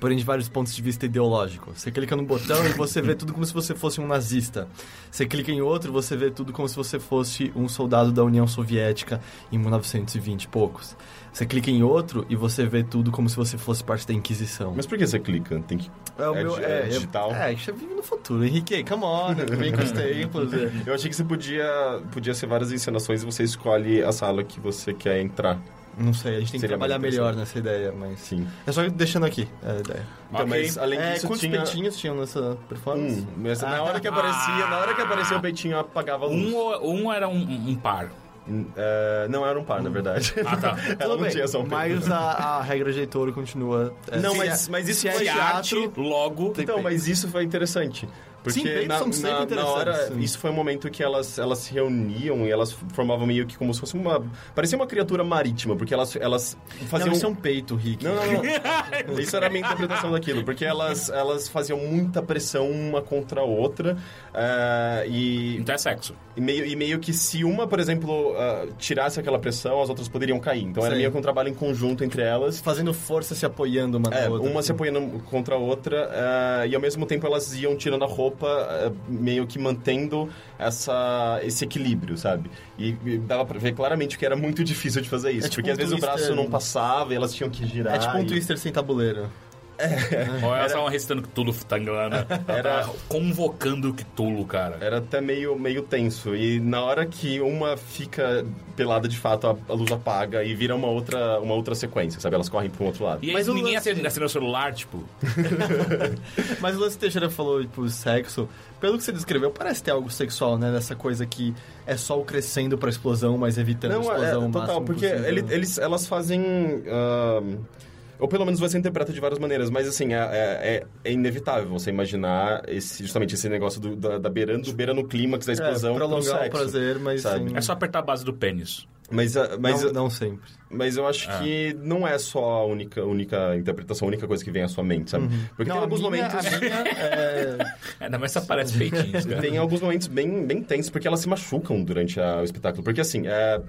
Porém, 0.02 0.18
de 0.18 0.24
vários 0.24 0.48
pontos 0.48 0.74
de 0.74 0.82
vista 0.82 1.06
ideológico. 1.06 1.70
Você 1.72 1.88
clica 1.92 2.16
no 2.16 2.24
botão 2.24 2.66
e 2.66 2.70
você 2.70 3.00
vê 3.00 3.14
tudo 3.14 3.32
como 3.32 3.46
se 3.46 3.54
você 3.54 3.72
fosse 3.72 4.00
um 4.00 4.06
nazista. 4.08 4.66
Você 5.08 5.24
clica 5.24 5.52
em 5.52 5.60
outro, 5.60 5.92
você 5.92 6.16
vê 6.16 6.28
tudo 6.28 6.52
como 6.52 6.68
se 6.68 6.74
você 6.74 6.98
fosse 6.98 7.52
um 7.54 7.68
soldado 7.68 8.10
da 8.10 8.24
União 8.24 8.44
Soviética 8.48 9.20
em 9.52 9.58
1920 9.58 10.42
e 10.42 10.48
poucos. 10.48 10.96
Você 11.32 11.46
clica 11.46 11.70
em 11.70 11.84
outro 11.84 12.26
e 12.28 12.34
você 12.34 12.66
vê 12.66 12.82
tudo 12.82 13.12
como 13.12 13.28
se 13.28 13.36
você 13.36 13.56
fosse 13.56 13.84
parte 13.84 14.04
da 14.04 14.12
Inquisição. 14.12 14.72
Mas 14.74 14.86
por 14.86 14.98
que 14.98 15.06
você 15.06 15.20
clica? 15.20 15.60
Tem 15.68 15.78
que... 15.78 15.88
É, 16.18 16.28
o 16.28 16.34
é 16.34 16.42
meu, 16.42 16.58
é, 16.58 16.80
é 16.80 16.86
digital? 16.88 17.30
É, 17.30 17.44
a 17.44 17.50
gente 17.50 17.70
vive 17.70 17.94
no 17.94 18.02
futuro. 18.02 18.44
Henrique, 18.44 18.82
come 18.82 19.04
on, 19.04 19.36
vem 19.36 19.72
com 19.72 19.82
os 19.82 19.92
tempos. 19.92 20.52
Eu 20.84 20.94
achei 20.94 21.08
que 21.08 21.14
você 21.14 21.22
podia, 21.22 22.02
podia 22.10 22.34
ser 22.34 22.48
várias 22.48 22.72
encenações 22.72 23.22
e 23.22 23.24
você 23.24 23.44
escolhe 23.44 24.02
a 24.02 24.10
sala 24.10 24.42
que 24.42 24.58
você 24.58 24.92
quer 24.92 25.20
entrar. 25.20 25.60
Não 25.96 26.14
sei, 26.14 26.36
a 26.36 26.40
gente 26.40 26.52
tem 26.52 26.58
que 26.58 26.60
Seria 26.60 26.76
trabalhar 26.78 26.98
mais 26.98 27.12
melhor 27.14 27.34
nessa 27.34 27.58
ideia, 27.58 27.92
mas... 27.92 28.18
Sim. 28.20 28.46
É 28.66 28.72
só 28.72 28.88
deixando 28.88 29.26
aqui 29.26 29.46
a 29.62 29.78
ideia. 29.80 30.06
Então, 30.32 30.46
mas 30.46 30.78
além 30.78 30.98
É, 30.98 31.12
disso 31.12 31.26
quantos 31.26 31.40
tinha... 31.40 31.52
peitinhos 31.62 31.96
tinham 31.98 32.16
nessa 32.16 32.56
performance? 32.68 33.20
Um, 33.20 33.26
mas 33.36 33.60
na 33.60 33.82
hora 33.82 34.00
que 34.00 34.08
aparecia, 34.08 34.66
na 34.68 34.78
hora 34.78 34.94
que 34.94 35.02
aparecia 35.02 35.36
o 35.36 35.40
peitinho 35.40 35.78
apagava 35.78 36.24
a 36.24 36.28
luz. 36.28 36.52
Um, 36.52 36.56
ou- 36.56 36.94
um 36.94 37.12
era 37.12 37.28
um, 37.28 37.42
um 37.68 37.74
par. 37.76 38.10
É, 38.76 39.26
não 39.28 39.46
era 39.46 39.58
um 39.58 39.62
par, 39.64 39.82
na 39.82 39.90
verdade. 39.90 40.34
Ah, 40.44 40.56
tá. 40.56 40.76
Ela 40.86 40.96
Tudo 40.96 41.08
não 41.10 41.18
bem, 41.22 41.30
tinha 41.30 41.46
só 41.46 41.58
um 41.60 41.68
peito. 41.68 41.74
Mas 41.76 42.10
a, 42.10 42.18
a 42.18 42.62
regra 42.62 42.92
de 42.92 43.00
Heitor 43.00 43.32
continua... 43.32 43.94
é, 44.10 44.18
Não, 44.18 44.34
mas- 44.34 44.66
é- 44.66 44.70
mas 44.70 44.88
isso 44.88 45.06
é 45.06 45.12
teatro... 45.12 45.92
logo. 45.96 46.48
Então, 46.56 46.64
peito. 46.76 46.82
mas 46.82 47.06
isso 47.06 47.28
foi 47.28 47.44
interessante. 47.44 48.08
Porque 48.42 48.58
Sim, 48.60 48.64
peitos 48.64 48.88
na, 48.88 48.98
são 48.98 49.12
sempre 49.12 49.30
na, 49.30 49.36
na 49.38 49.44
interessantes, 49.44 49.74
hora, 49.76 50.06
sim. 50.08 50.18
isso 50.20 50.38
foi 50.38 50.50
um 50.50 50.54
momento 50.54 50.90
que 50.90 51.02
elas, 51.02 51.38
elas 51.38 51.58
se 51.58 51.72
reuniam 51.72 52.46
e 52.46 52.50
elas 52.50 52.72
formavam 52.92 53.26
meio 53.26 53.46
que 53.46 53.56
como 53.56 53.72
se 53.72 53.80
fosse 53.80 53.94
uma... 53.94 54.24
Parecia 54.54 54.76
uma 54.76 54.86
criatura 54.86 55.22
marítima, 55.22 55.76
porque 55.76 55.94
elas, 55.94 56.16
elas 56.16 56.56
faziam... 56.88 57.08
Não, 57.08 57.14
isso 57.16 57.26
é 57.26 57.28
um 57.28 57.34
peito, 57.34 57.76
Rick. 57.76 58.04
Não, 58.04 58.14
não, 58.14 58.22
não. 58.32 58.42
Isso 59.20 59.36
era 59.36 59.46
a 59.46 59.50
minha 59.50 59.64
interpretação 59.64 60.10
daquilo, 60.10 60.44
porque 60.44 60.64
elas, 60.64 61.08
elas 61.08 61.48
faziam 61.48 61.78
muita 61.78 62.22
pressão 62.22 62.68
uma 62.70 63.00
contra 63.00 63.40
a 63.40 63.44
outra 63.44 63.96
eh, 64.34 65.06
e, 65.08 65.56
Então 65.58 65.74
é 65.74 65.78
sexo. 65.78 66.14
e 66.36 66.40
meio, 66.40 66.64
e 66.66 66.74
meio 66.76 66.98
que 66.98 67.12
se 67.12 67.44
uma, 67.44 67.66
por 67.66 67.78
exemplo, 67.78 68.34
ah, 68.36 68.66
tirasse 68.78 69.20
aquela 69.20 69.38
pressão, 69.38 69.80
as 69.82 69.88
outras 69.88 70.08
poderiam 70.08 70.38
cair. 70.40 70.64
Então 70.64 70.84
era 70.84 70.94
Sim. 70.94 70.98
meio 71.00 71.12
que 71.12 71.18
um 71.18 71.22
trabalho 71.22 71.48
em 71.48 71.54
conjunto 71.54 72.02
entre 72.04 72.22
elas. 72.22 72.60
Fazendo 72.60 72.92
força, 72.94 73.34
se 73.34 73.44
apoiando 73.46 73.98
uma 73.98 74.10
na 74.10 74.16
É, 74.16 74.28
outra. 74.28 74.50
uma 74.50 74.62
se 74.62 74.72
apoiando 74.72 75.00
contra 75.30 75.54
a 75.54 75.58
outra 75.58 76.10
ah, 76.12 76.66
e 76.66 76.74
ao 76.74 76.80
mesmo 76.80 77.06
tempo 77.06 77.26
elas 77.26 77.54
iam 77.54 77.76
tirando 77.76 78.04
a 78.04 78.08
roupa, 78.08 78.31
ah, 78.42 78.92
meio 79.08 79.46
que 79.46 79.58
mantendo 79.58 80.28
essa, 80.58 81.40
esse 81.42 81.64
equilíbrio, 81.64 82.16
sabe? 82.16 82.50
E, 82.78 82.96
e 83.04 83.18
dava 83.18 83.44
pra 83.44 83.58
ver 83.58 83.72
claramente 83.74 84.18
que 84.18 84.24
era 84.24 84.36
muito 84.36 84.62
difícil 84.64 85.02
de 85.02 85.08
fazer 85.08 85.32
isso, 85.32 85.46
É 85.46 85.50
tipo 85.50 85.56
porque 85.62 85.70
um 85.70 85.72
às 85.72 85.78
vezes 85.78 85.92
o 85.92 85.98
braço 85.98 86.34
não 86.34 86.48
passava 86.48 87.12
e 87.12 87.16
elas 87.16 87.34
tinham 87.34 87.50
que 87.50 87.66
girar. 87.66 87.94
É 87.94 87.98
tipo 87.98 88.16
um 88.16 88.22
e- 88.22 88.26
twister 88.26 88.58
sem 88.58 88.72
tabuleiro. 88.72 89.28
Ou 90.42 90.54
elas 90.54 90.66
estavam 90.68 90.88
recitando 90.88 91.22
Cthulhu 91.22 91.52
Tanglana. 91.66 92.26
Era- 92.46 92.58
Era 92.72 92.90
convocando 93.08 93.92
Cthulhu, 93.92 94.44
cara. 94.46 94.76
Era 94.80 94.98
até 94.98 95.20
meio, 95.20 95.58
meio 95.58 95.82
tenso. 95.82 96.34
E 96.36 96.60
na 96.60 96.82
hora 96.84 97.04
que 97.06 97.40
uma 97.40 97.76
fica 97.76 98.44
pelada 98.76 99.06
de 99.08 99.18
fato, 99.18 99.46
a, 99.46 99.56
a 99.68 99.72
luz 99.74 99.90
apaga 99.92 100.42
e 100.44 100.54
vira 100.54 100.74
uma 100.74 100.86
outra, 100.88 101.38
uma 101.40 101.54
outra 101.54 101.74
sequência, 101.74 102.20
sabe? 102.20 102.34
Elas 102.34 102.48
correm 102.48 102.70
para 102.70 102.82
um 102.82 102.86
outro 102.86 103.04
lado. 103.04 103.24
E 103.24 103.28
aí 103.28 103.34
Mas 103.34 103.48
o 103.48 103.54
ninguém 103.54 103.74
lance- 103.74 103.90
acende 103.90 104.06
acende 104.06 104.26
o 104.26 104.28
celular, 104.28 104.72
tipo... 104.72 105.02
Mas 106.60 106.76
o 106.76 106.80
lance 106.80 106.98
Teixeira 106.98 107.28
falou, 107.30 107.60
tipo, 107.60 107.88
sexo. 107.88 108.48
Pelo 108.80 108.96
que 108.98 109.04
você 109.04 109.12
descreveu, 109.12 109.50
parece 109.50 109.82
ter 109.82 109.90
algo 109.90 110.10
sexual, 110.10 110.58
né? 110.58 110.70
Nessa 110.70 110.94
coisa 110.96 111.24
que 111.26 111.54
é 111.86 111.96
só 111.96 112.18
o 112.20 112.24
crescendo 112.24 112.76
pra 112.78 112.88
explosão, 112.90 113.36
mas 113.38 113.58
evitando 113.58 113.92
a 113.92 113.94
Não, 113.94 114.02
é, 114.02 114.14
explosão 114.14 114.48
o 114.48 114.52
total, 114.52 114.66
máximo 114.80 114.86
porque 114.86 115.06
ele- 115.06 115.44
eles, 115.50 115.78
elas 115.78 116.06
fazem. 116.06 116.82
ah, 116.88 117.40
ou 118.22 118.28
pelo 118.28 118.44
menos 118.44 118.60
você 118.60 118.78
interpreta 118.78 119.12
de 119.12 119.20
várias 119.20 119.38
maneiras, 119.38 119.68
mas 119.68 119.86
assim, 119.88 120.14
é, 120.14 120.18
é- 120.18 120.86
é 121.04 121.12
inevitável 121.12 121.68
você 121.68 121.90
imaginar 121.90 122.62
esse, 122.68 123.02
justamente 123.02 123.34
esse 123.34 123.48
negócio 123.48 123.80
do, 123.80 123.96
da, 123.96 124.18
da 124.18 124.30
beirando, 124.30 124.72
beira 124.72 124.94
no 124.94 125.04
clímax 125.04 125.44
da 125.46 125.52
explosão 125.52 125.94
é, 125.96 125.98
pro 125.98 126.06
prolongar 126.08 126.34
o 126.36 126.38
sexo. 126.38 126.50
prazer, 126.50 126.98
mas 127.00 127.22
sem... 127.22 127.56
É 127.56 127.60
só 127.60 127.72
apertar 127.72 127.98
a 127.98 128.02
base 128.02 128.24
do 128.24 128.32
pênis. 128.32 128.86
Mas, 129.10 129.36
ah, 129.36 129.58
mas, 129.60 129.82
não, 129.82 129.92
não 129.92 130.10
sempre. 130.10 130.40
mas 130.70 130.96
eu 130.96 131.06
acho 131.06 131.28
Ah. 131.30 131.38
que 131.40 131.76
não 131.82 132.08
é 132.08 132.16
só 132.16 132.42
a 132.62 132.64
única, 132.66 133.04
única 133.04 133.54
interpretação, 133.56 134.06
a 134.06 134.08
única 134.08 134.26
coisa 134.26 134.42
que 134.42 134.50
vem 134.50 134.62
à 134.62 134.68
sua 134.68 134.82
mente, 134.82 135.10
sabe? 135.10 135.28
Porque 135.54 135.68
Não, 135.68 135.76
tem 135.76 135.84
alguns 135.84 136.00
minha- 136.00 136.28
momentos. 136.30 136.46
é... 136.96 137.58
Ainda 138.00 138.18
mais 138.18 138.32
se 138.32 138.38
aparece 138.38 138.78
peitinhos, 138.78 139.26
cara. 139.26 139.40
Tem 139.42 139.58
alguns 139.58 139.82
momentos 139.82 140.06
bem, 140.06 140.46
bem 140.46 140.62
tensos, 140.62 140.88
porque 140.90 141.06
elas 141.06 141.20
se 141.20 141.28
machucam 141.28 141.82
durante 141.82 142.18
a- 142.20 142.38
o 142.40 142.44
espetáculo. 142.44 142.82
Porque, 142.82 143.02
assim, 143.02 143.26
é, 143.26 143.60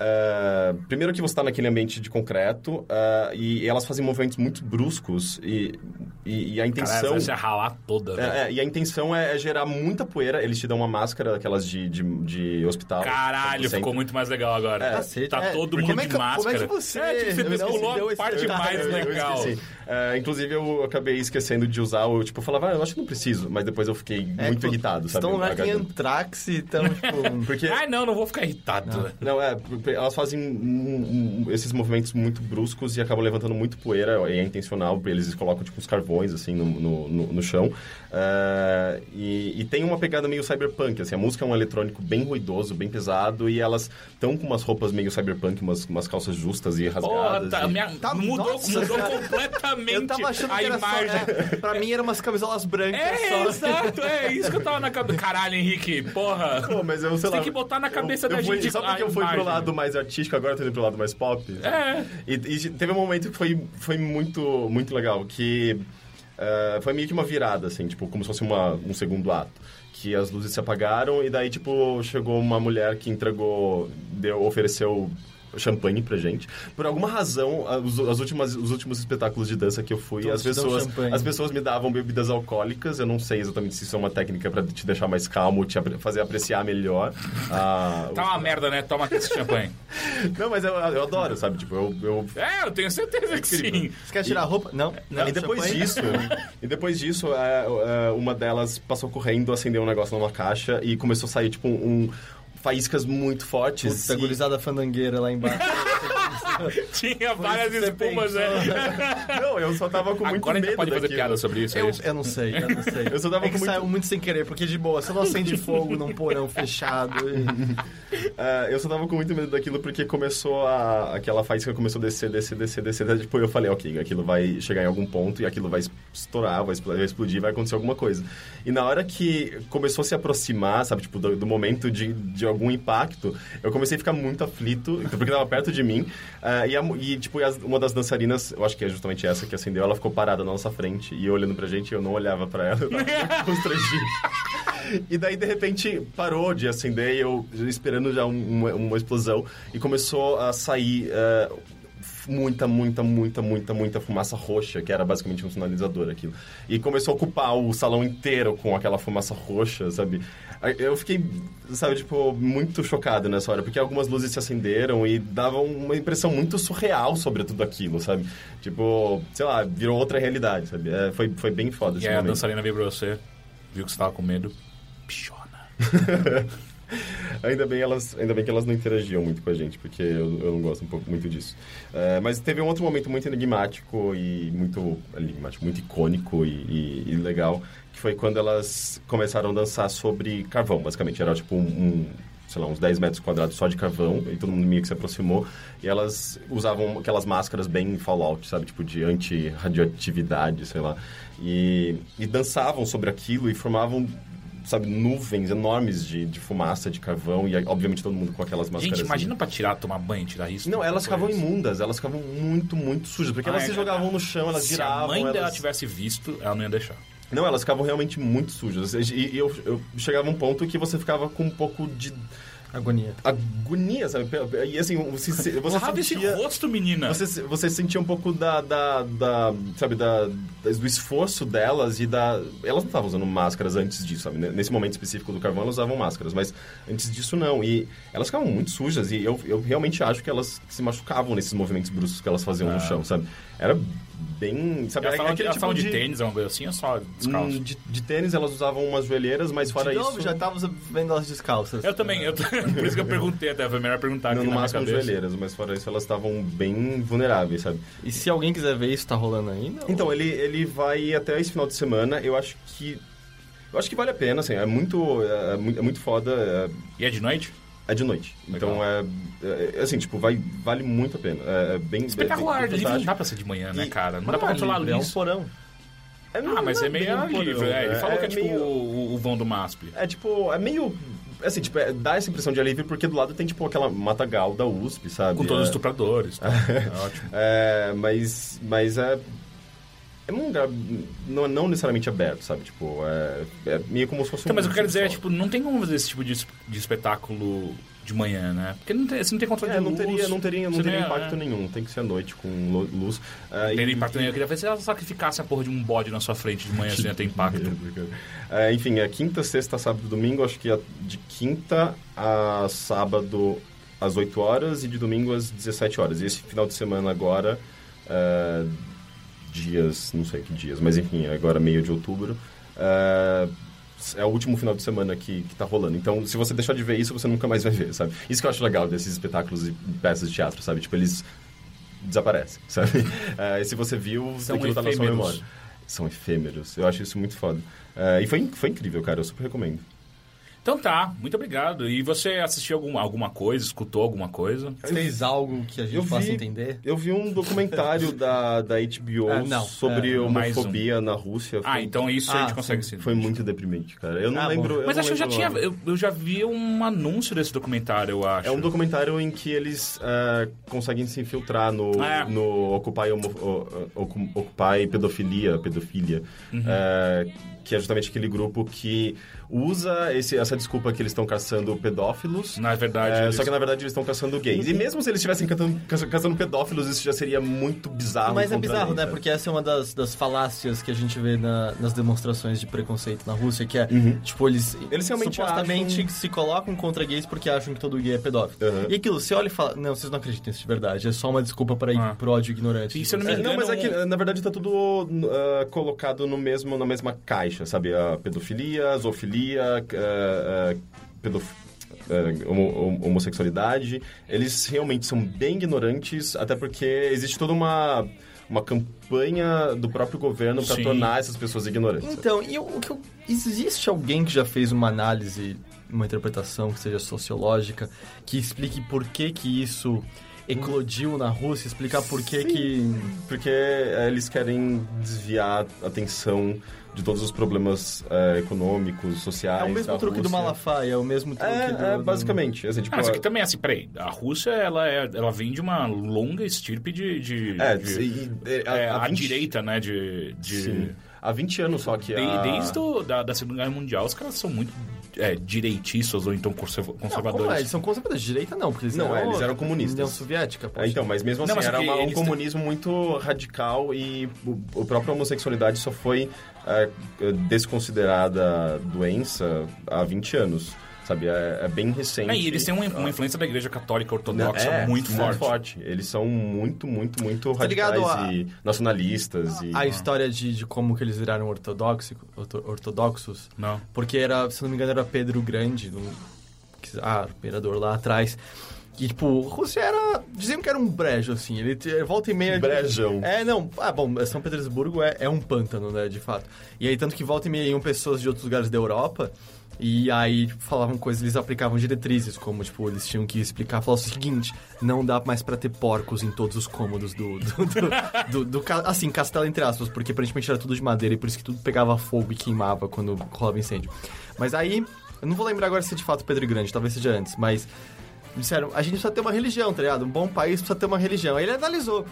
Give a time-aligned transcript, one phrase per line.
[0.00, 4.64] é, primeiro que você está naquele ambiente de concreto é, e elas fazem movimentos muito
[4.64, 5.78] bruscos e,
[6.24, 7.10] e, e a intenção...
[7.10, 8.20] vai se ralar toda.
[8.20, 10.42] É, é, e a intenção é, é gerar muita poeira.
[10.42, 13.02] Eles te dão uma máscara, daquelas de, de, de hospital.
[13.02, 14.90] Caralho, ficou muito mais legal agora.
[14.90, 16.58] Cacete, tá é, todo mundo como é de que- como é máscara.
[16.58, 19.44] que você- É, tipo, você não deu a parte mais legal.
[19.86, 22.22] É, inclusive, eu acabei esquecendo de usar o...
[22.22, 23.48] Tipo, eu falava, ah, eu acho que não preciso.
[23.50, 25.24] Mas depois eu fiquei é, muito tipo, irritado, sabe?
[25.26, 25.78] Estão tem Agarrando.
[25.90, 27.22] antrax e estão, tipo...
[27.46, 27.66] Porque...
[27.68, 28.98] Ai, não, não vou ficar irritado.
[29.02, 29.12] né?
[29.20, 33.76] Não, é, porque elas fazem um- um- esses movimentos muito bruscos e acabam levantando muito
[33.78, 37.42] poeira, e é intencional, porque eles colocam tipo uns carvões assim no, no, no- no
[37.42, 37.72] chão.
[38.10, 42.24] É, e, e tem uma pegada meio cyberpunk, assim, a música é um eletrônico bem
[42.24, 46.78] ruidoso, bem pesado, e elas estão com umas roupas meio cyberpunk, umas, umas calças justas
[46.78, 47.00] e Porra,
[47.40, 47.50] rasgadas.
[47.50, 51.08] tá, e- minha- Tá- mudou, nossa, mudou completamente Eu tava achando a que era imagem.
[51.08, 51.16] só...
[51.16, 53.48] É, pra mim, eram umas camisolas brancas É, só.
[53.48, 55.18] exato, é isso que eu tava na cabeça.
[55.18, 56.62] Caralho, Henrique, porra.
[56.66, 58.56] Pô, mas eu sei Você lá, tem que botar na cabeça eu, da eu fui,
[58.60, 60.98] gente Só porque a eu fui pro lado mais artístico, agora tô indo pro lado
[60.98, 61.42] mais pop.
[61.62, 62.04] É.
[62.26, 65.80] E, e teve um momento que foi, foi muito, muito legal, que
[66.36, 69.60] eh, foi meio que uma virada, assim, tipo, como se fosse uma, um segundo ato.
[69.92, 75.10] Que as luzes se apagaram e daí, tipo, chegou uma mulher que entregou, deu, ofereceu
[75.58, 76.48] champanhe pra gente.
[76.76, 80.36] Por alguma razão, as, as últimas, os últimos espetáculos de dança que eu fui, Todos
[80.40, 82.98] as pessoas, as pessoas me davam bebidas alcoólicas.
[82.98, 85.78] Eu não sei exatamente se isso é uma técnica pra te deixar mais calmo, te
[85.78, 87.12] apre- fazer apreciar melhor.
[87.50, 88.82] a- Tá uma merda, né?
[88.82, 89.70] Toma aqui esse champanhe.
[90.38, 91.58] Não, mas eu, eu adoro, sabe?
[91.58, 93.90] Tipo, eu, eu É, eu tenho certeza que sim.
[94.04, 94.70] Você quer tirar a roupa?
[94.72, 94.92] Não.
[95.10, 95.80] não e depois champanhe?
[95.80, 96.00] disso,
[96.62, 97.66] e depois disso, é,
[98.08, 101.68] é, uma delas passou correndo, acendeu um negócio numa caixa e começou a sair, tipo,
[101.68, 102.10] um,
[102.62, 104.02] faíscas muito fortes.
[104.02, 105.58] Puta, e- gurizada fandangueira lá embaixo.
[106.92, 108.46] Tinha várias espumas, né?
[109.40, 111.18] Não, eu só tava com muito Agora a gente medo pode fazer daquilo.
[111.18, 112.02] piada sobre isso, é Eu, isso?
[112.02, 113.08] eu não sei, eu não sei.
[113.12, 115.12] Eu só tava é que com muito- saiu muito sem querer, porque de boa, você
[115.12, 117.14] não acende fogo num porão fechado.
[117.28, 121.14] e- É, eu só tava com muito medo daquilo porque começou a...
[121.16, 123.06] Aquela faísca começou a descer, descer, descer, descer.
[123.06, 125.80] Daí, Tipo, eu falei, ok, aquilo vai chegar em algum ponto e aquilo vai
[126.12, 128.24] estourar, vai expl- vai explodir, vai acontecer alguma coisa.
[128.64, 132.46] E na hora que começou a se aproximar, sabe, tipo, do, do momento de, de
[132.46, 136.06] algum impacto, eu comecei a ficar muito aflito, porque tava perto de mim.
[136.64, 139.46] É, e, a e, tipo, as- uma das dançarinas, eu acho que é justamente essa
[139.46, 142.46] que acendeu, ela ficou parada na nossa frente e olhando pra gente, eu não olhava
[142.46, 144.04] pra ela, eu tava constrangido.
[145.10, 149.44] E daí, de repente, parou de acender, e eu esperando já um- uma, uma explosão,
[149.74, 151.50] e começou a sair é,
[152.28, 156.32] muita, muita, muita, muita, muita fumaça roxa, que era basicamente um sinalizador aquilo.
[156.68, 160.20] E começou a ocupar o salão inteiro com aquela fumaça roxa, sabe?
[160.78, 161.24] Eu fiquei,
[161.70, 166.30] sabe, tipo, muito chocado nessa hora, porque algumas luzes se acenderam e davam uma impressão
[166.30, 168.26] muito surreal sobre tudo aquilo, sabe?
[168.60, 170.90] Tipo, sei lá, virou outra realidade, sabe?
[170.90, 172.26] É, foi, foi bem foda E esse a momento.
[172.26, 173.18] dançarina veio pra você,
[173.72, 174.52] viu que você tava com medo.
[175.06, 175.38] Pichona.
[177.42, 180.38] Ainda bem, elas, ainda bem que elas não interagiam muito com a gente, porque eu,
[180.40, 181.56] eu não gosto um pouco muito disso.
[181.92, 187.04] É, mas teve um outro momento muito enigmático e muito enigmático, muito icônico e, e-
[187.08, 191.20] e legal, que foi quando elas começaram a dançar sobre carvão, basicamente.
[191.22, 192.06] Era tipo um, um,
[192.48, 194.94] sei lá, uns 10 metros quadrados só de carvão, e todo mundo meio que se
[194.94, 195.46] aproximou,
[195.82, 198.64] e elas usavam aquelas máscaras bem Fallout, sabe?
[198.66, 200.96] Tipo de anti-radioatividade, sei lá.
[201.40, 204.06] E, e dançavam sobre aquilo e formavam
[204.68, 208.68] sabe, nuvens enormes de, de fumaça, de carvão, e aí, obviamente todo mundo com aquelas
[208.68, 208.98] máscaras.
[208.98, 210.70] Gente, imagina pra tirar, tomar banho, tirar isso.
[210.70, 214.12] Não, elas ficavam imundas, elas ficavam muito, muito sujas, porque Ah, elas é, se jogavam
[214.12, 215.04] no chão, elas Se giravam.
[215.04, 215.54] a mãe dela elas...
[215.54, 216.96] tivesse visto, ela não ia deixar.
[217.30, 218.94] Não, elas ficavam realmente muito sujas.
[218.94, 222.12] E, e eu, eu chegava a um ponto que você ficava com um pouco de
[222.72, 223.14] Agonia.
[223.24, 224.28] agonia, sabe?
[224.66, 226.36] E assim, você, você Lava esse sentia...
[226.36, 227.12] rosto, menina.
[227.12, 232.06] Você, você sentia um pouco da, da, da sabe, da, da- do esforço delas e
[232.06, 232.40] da...
[232.62, 234.36] Elas não estavam usando máscaras antes disso, sabe?
[234.36, 236.52] Nesse momento específico do carvão, elas usavam máscaras, mas
[236.90, 237.64] antes disso não.
[237.64, 241.54] E elas ficavam muito sujas e eu, eu realmente acho que elas se machucavam nesses
[241.54, 243.26] movimentos bruscos que elas faziam no chão, sabe?
[243.58, 243.78] Era
[244.38, 244.88] bem...
[244.88, 245.06] Sabe?
[245.06, 245.90] Elas falam, de, tipo falam de...
[245.90, 247.56] tênis, alguma coisa assim, ou só descalço?
[247.58, 250.20] Hum, De, de tênis elas usavam umas joelheiras, mas fora de novo, isso...
[250.22, 251.82] já tava vendo elas descalças.
[251.84, 254.54] Eu também, eu, por isso que eu perguntei até, foi melhor perguntar Não, aqui no
[254.54, 257.80] na máximo joelheiras, mas fora isso elas estavam bem vulneráveis, sabe?
[258.04, 259.82] E se alguém quiser ver isso, tá rolando ainda?
[259.88, 262.20] Então, ele, ele vai até esse final de semana.
[262.20, 262.98] Eu acho que.
[263.72, 264.54] Eu acho que vale a pena, assim.
[264.54, 265.22] É muito.
[265.22, 266.30] É, muito- é muito foda.
[266.32, 267.52] É, E é de noite?
[267.88, 268.36] É de noite.
[268.46, 269.04] Então, é,
[269.42, 271.40] é- Assim, tipo, vai, vale muito a pena.
[271.44, 272.04] É, é bem.
[272.04, 274.18] Espetacular, bem, não dá pra ser de manhã, né, E- cara?
[274.20, 275.10] Não Não dá pra é controlar a livre, É um luz.
[275.10, 275.46] porão.
[276.34, 277.68] É, Ah, mas não é meio um porão, livre.
[277.70, 279.88] É, ele falou que é tipo meio- o, o vão do MASP.
[279.96, 280.96] É tipo, é meio.
[281.42, 284.54] Assim, tipo, é- dá essa impressão de alívio porque do lado tem, tipo, aquela matagal
[284.54, 285.38] da USP, sabe?
[285.38, 286.38] Com todos os É- estupradores.
[286.38, 286.48] Tá?
[286.68, 287.28] É ótimo.
[287.32, 289.18] É, mas, mas é.
[290.28, 290.68] É um lugar
[291.26, 292.62] não, não necessariamente aberto, sabe?
[292.62, 294.56] Tipo, é, é meio como se fosse Então, um.
[294.56, 296.34] mas o que eu quero dizer é, tipo, não tem como fazer esse tipo de,
[296.68, 298.74] de espetáculo de manhã, né?
[298.78, 300.00] Porque não tem, você não tem controle É, de não luz.
[300.02, 301.36] teria, não teria, não teria é- impacto é.
[301.38, 301.68] nenhum.
[301.68, 303.20] Tem que ser à noite com lu- luz.
[303.50, 304.28] É, Não e- teria impacto nenhum.
[304.28, 306.74] Eu queria ver se ela sacrificasse a porra de um bode na sua frente de
[306.74, 307.70] manhã, assim ia ter impacto.
[308.50, 310.44] É, enfim, é quinta, sexta, sábado e domingo.
[310.44, 313.58] Acho que é de quinta a sábado
[314.00, 316.20] às 8 horas e de domingo às 17 horas.
[316.20, 317.58] E esse final de semana agora,
[318.08, 318.64] é,
[319.58, 322.36] dias, não sei que dias, mas enfim, agora meio de outubro,
[322.76, 323.48] é,
[324.16, 325.96] é o último final de semana que, que tá rolando.
[325.96, 328.12] Então, se você deixar de ver isso, você nunca mais vai ver, sabe?
[328.30, 330.80] Isso que eu acho legal desses espetáculos e peças de teatro, sabe?
[330.80, 331.24] Tipo, eles
[332.02, 333.04] desaparecem, sabe?
[333.36, 335.40] É, e se você viu, São aquilo tá na sua memória.
[335.86, 336.76] São efêmeros.
[336.76, 337.60] Eu acho isso muito foda.
[337.96, 339.20] É, e foi, foi incrível, cara.
[339.20, 339.80] Eu super recomendo.
[340.62, 341.88] Então tá, muito obrigado.
[341.88, 344.72] E você assistiu algum, alguma coisa, escutou alguma coisa?
[344.84, 346.78] Fez algo que a gente Eu possa vi- entender?
[346.84, 349.64] Eu vi um documentário da, da HBO Ah, não.
[349.64, 351.60] sobre É, homofobia na Rússia.
[351.64, 352.98] Ah, Foi- então isso a Ah, gente consegue sim.
[352.98, 354.20] Foi muito deprimente, cara.
[354.20, 354.80] Eu não Ah, lembro.
[354.82, 355.48] eu Mas não acho que eu já tinha.
[355.48, 358.46] Eu, eu já vi um anúncio desse documentário, eu acho.
[358.48, 362.26] É um documentário em que eles é, conseguem se infiltrar no, É.
[362.28, 364.02] no Occupy, homo, o- o-
[364.34, 366.62] Occupy Pedofilia, pedofilia Uhum.
[366.66, 367.26] é,
[367.68, 369.14] que é justamente aquele grupo que
[369.50, 372.58] usa esse, essa desculpa que eles estão caçando pedófilos.
[372.58, 373.16] Na verdade.
[373.20, 374.66] É, eles- Só que na verdade eles estão caçando gays.
[374.66, 375.46] E mesmo se eles estivessem
[376.08, 378.34] caçando pedófilos, isso já seria muito bizarro.
[378.34, 379.02] Mas é bizarro, né?
[379.02, 379.12] sabe?
[379.12, 382.66] Porque essa é uma das, das falácias que a gente vê na- nas demonstrações de
[382.66, 383.88] preconceito na Rússia, que é,
[384.22, 384.88] tipo, eles, Uhum.
[384.90, 388.70] Eles realmente supostamente acham- se colocam contra gays porque acham que todo gay é pedófilo.
[388.70, 388.86] Uhum.
[388.88, 391.30] E aquilo, você olha e fala, não, vocês não acreditam nisso de verdade, é só
[391.30, 392.14] uma desculpa para ir Ah.
[392.16, 393.02] pro ódio ignorante.
[393.04, 396.26] Se eu não me É, não, mas é que, na verdade, tá tudo ah, colocado
[396.26, 397.94] no mesmo, na mesma caixa, sabe?
[397.94, 400.76] A pedofilia, a zoofilia, ah, ah,
[401.22, 401.44] pedof...
[402.10, 408.06] é, homo- homossexualidade, eles realmente são bem ignorantes, até porque existe toda uma,
[408.48, 412.08] uma campanha do próprio governo para tornar essas pessoas ignorantes.
[412.10, 412.96] Então, e o que
[413.28, 415.56] existe alguém que já fez uma análise,
[415.90, 417.90] uma interpretação que seja sociológica,
[418.24, 420.02] que explique por que que isso
[420.48, 422.94] eclodiu na Rússia, explicar por que que...
[423.28, 426.56] Porque é, eles querem desviar a atenção
[426.94, 429.62] de todos os problemas é, econômicos, sociais.
[429.62, 430.38] É o mesmo truque do Rússia.
[430.38, 431.84] Malafaia, é o mesmo truque do...
[431.84, 432.66] É, é, do- basicamente.
[432.66, 433.88] Assim, tipo, Ah, isso aqui também, assim, peraí.
[433.96, 437.20] A Rússia, ela, é, ela vem de uma longa estirpe de...
[437.20, 440.32] de, É, de- e- e- é, há a 20 direita, né, de...
[440.40, 440.88] de Sim.
[441.20, 442.42] Há 20 anos só que de- a...
[442.42, 444.72] Desde o, da, da Segunda Guerra Mundial, os caras são muito
[445.18, 447.02] é, direitistas ou então conserva- Não, é?
[447.02, 447.58] conservadores.
[447.58, 449.16] Eles são conservadores de direita, não, porque eles Não, eram...
[449.16, 449.94] é, eles eram comunistas.
[449.94, 450.86] União Soviética, poxa.
[450.86, 453.92] É, então, mas mesmo assim, Não, mas era uma- um eles têm- comunismo muito radical
[453.92, 456.30] e o, o próprio homossexualidade só foi
[456.66, 456.88] é,
[457.48, 460.72] desconsiderada doença há 20 anos,
[461.08, 461.26] sabe?
[461.26, 462.30] É, é bem recente.
[462.30, 465.78] É, e eles têm uma, uma influência da Igreja Católica Ortodoxa É, muito forte.
[465.80, 469.60] Eles são muito, muito, muito Tá radicais a- e nacionalistas.
[469.62, 469.70] E...
[469.74, 473.80] A história de, de como que eles viraram ortodoxi- orto- ortodoxos, Não.
[473.92, 476.00] porque era, se não me engano, era Pedro Grande, no,
[476.80, 478.36] que- ah, o imperador lá atrás.
[479.00, 480.20] E, tipo, Rússia era.
[480.34, 481.56] Diziam que era um brejo, assim.
[481.56, 482.58] Ele te- volta e meia.
[482.58, 483.20] Brejão.
[483.22, 483.70] É, não.
[483.78, 486.46] Ah, bom, São Petersburgo é, é um pântano, né, de fato.
[486.80, 489.30] E aí, tanto que volta e meia iam pessoas de outros lugares da Europa.
[489.80, 493.94] E aí tipo, falavam coisas, eles aplicavam diretrizes, como, tipo, eles tinham que explicar, falar
[493.94, 497.38] o seguinte, não dá mais pra ter porcos em todos os cômodos do...
[497.38, 501.18] do, do, do- do assim, castelo entre aspas, porque aparentemente era tudo de madeira e
[501.18, 503.88] por isso que tudo pegava fogo e queimava quando rolava incêndio.
[504.38, 504.84] Mas aí,
[505.22, 507.68] eu não vou lembrar agora se é de fato Pedro Grande, talvez seja antes, mas
[508.36, 510.04] disseram, a gente precisa ter uma religião, tá ligado?
[510.04, 511.36] Um bom país precisa ter uma religião.
[511.36, 512.04] Aí ele analisou.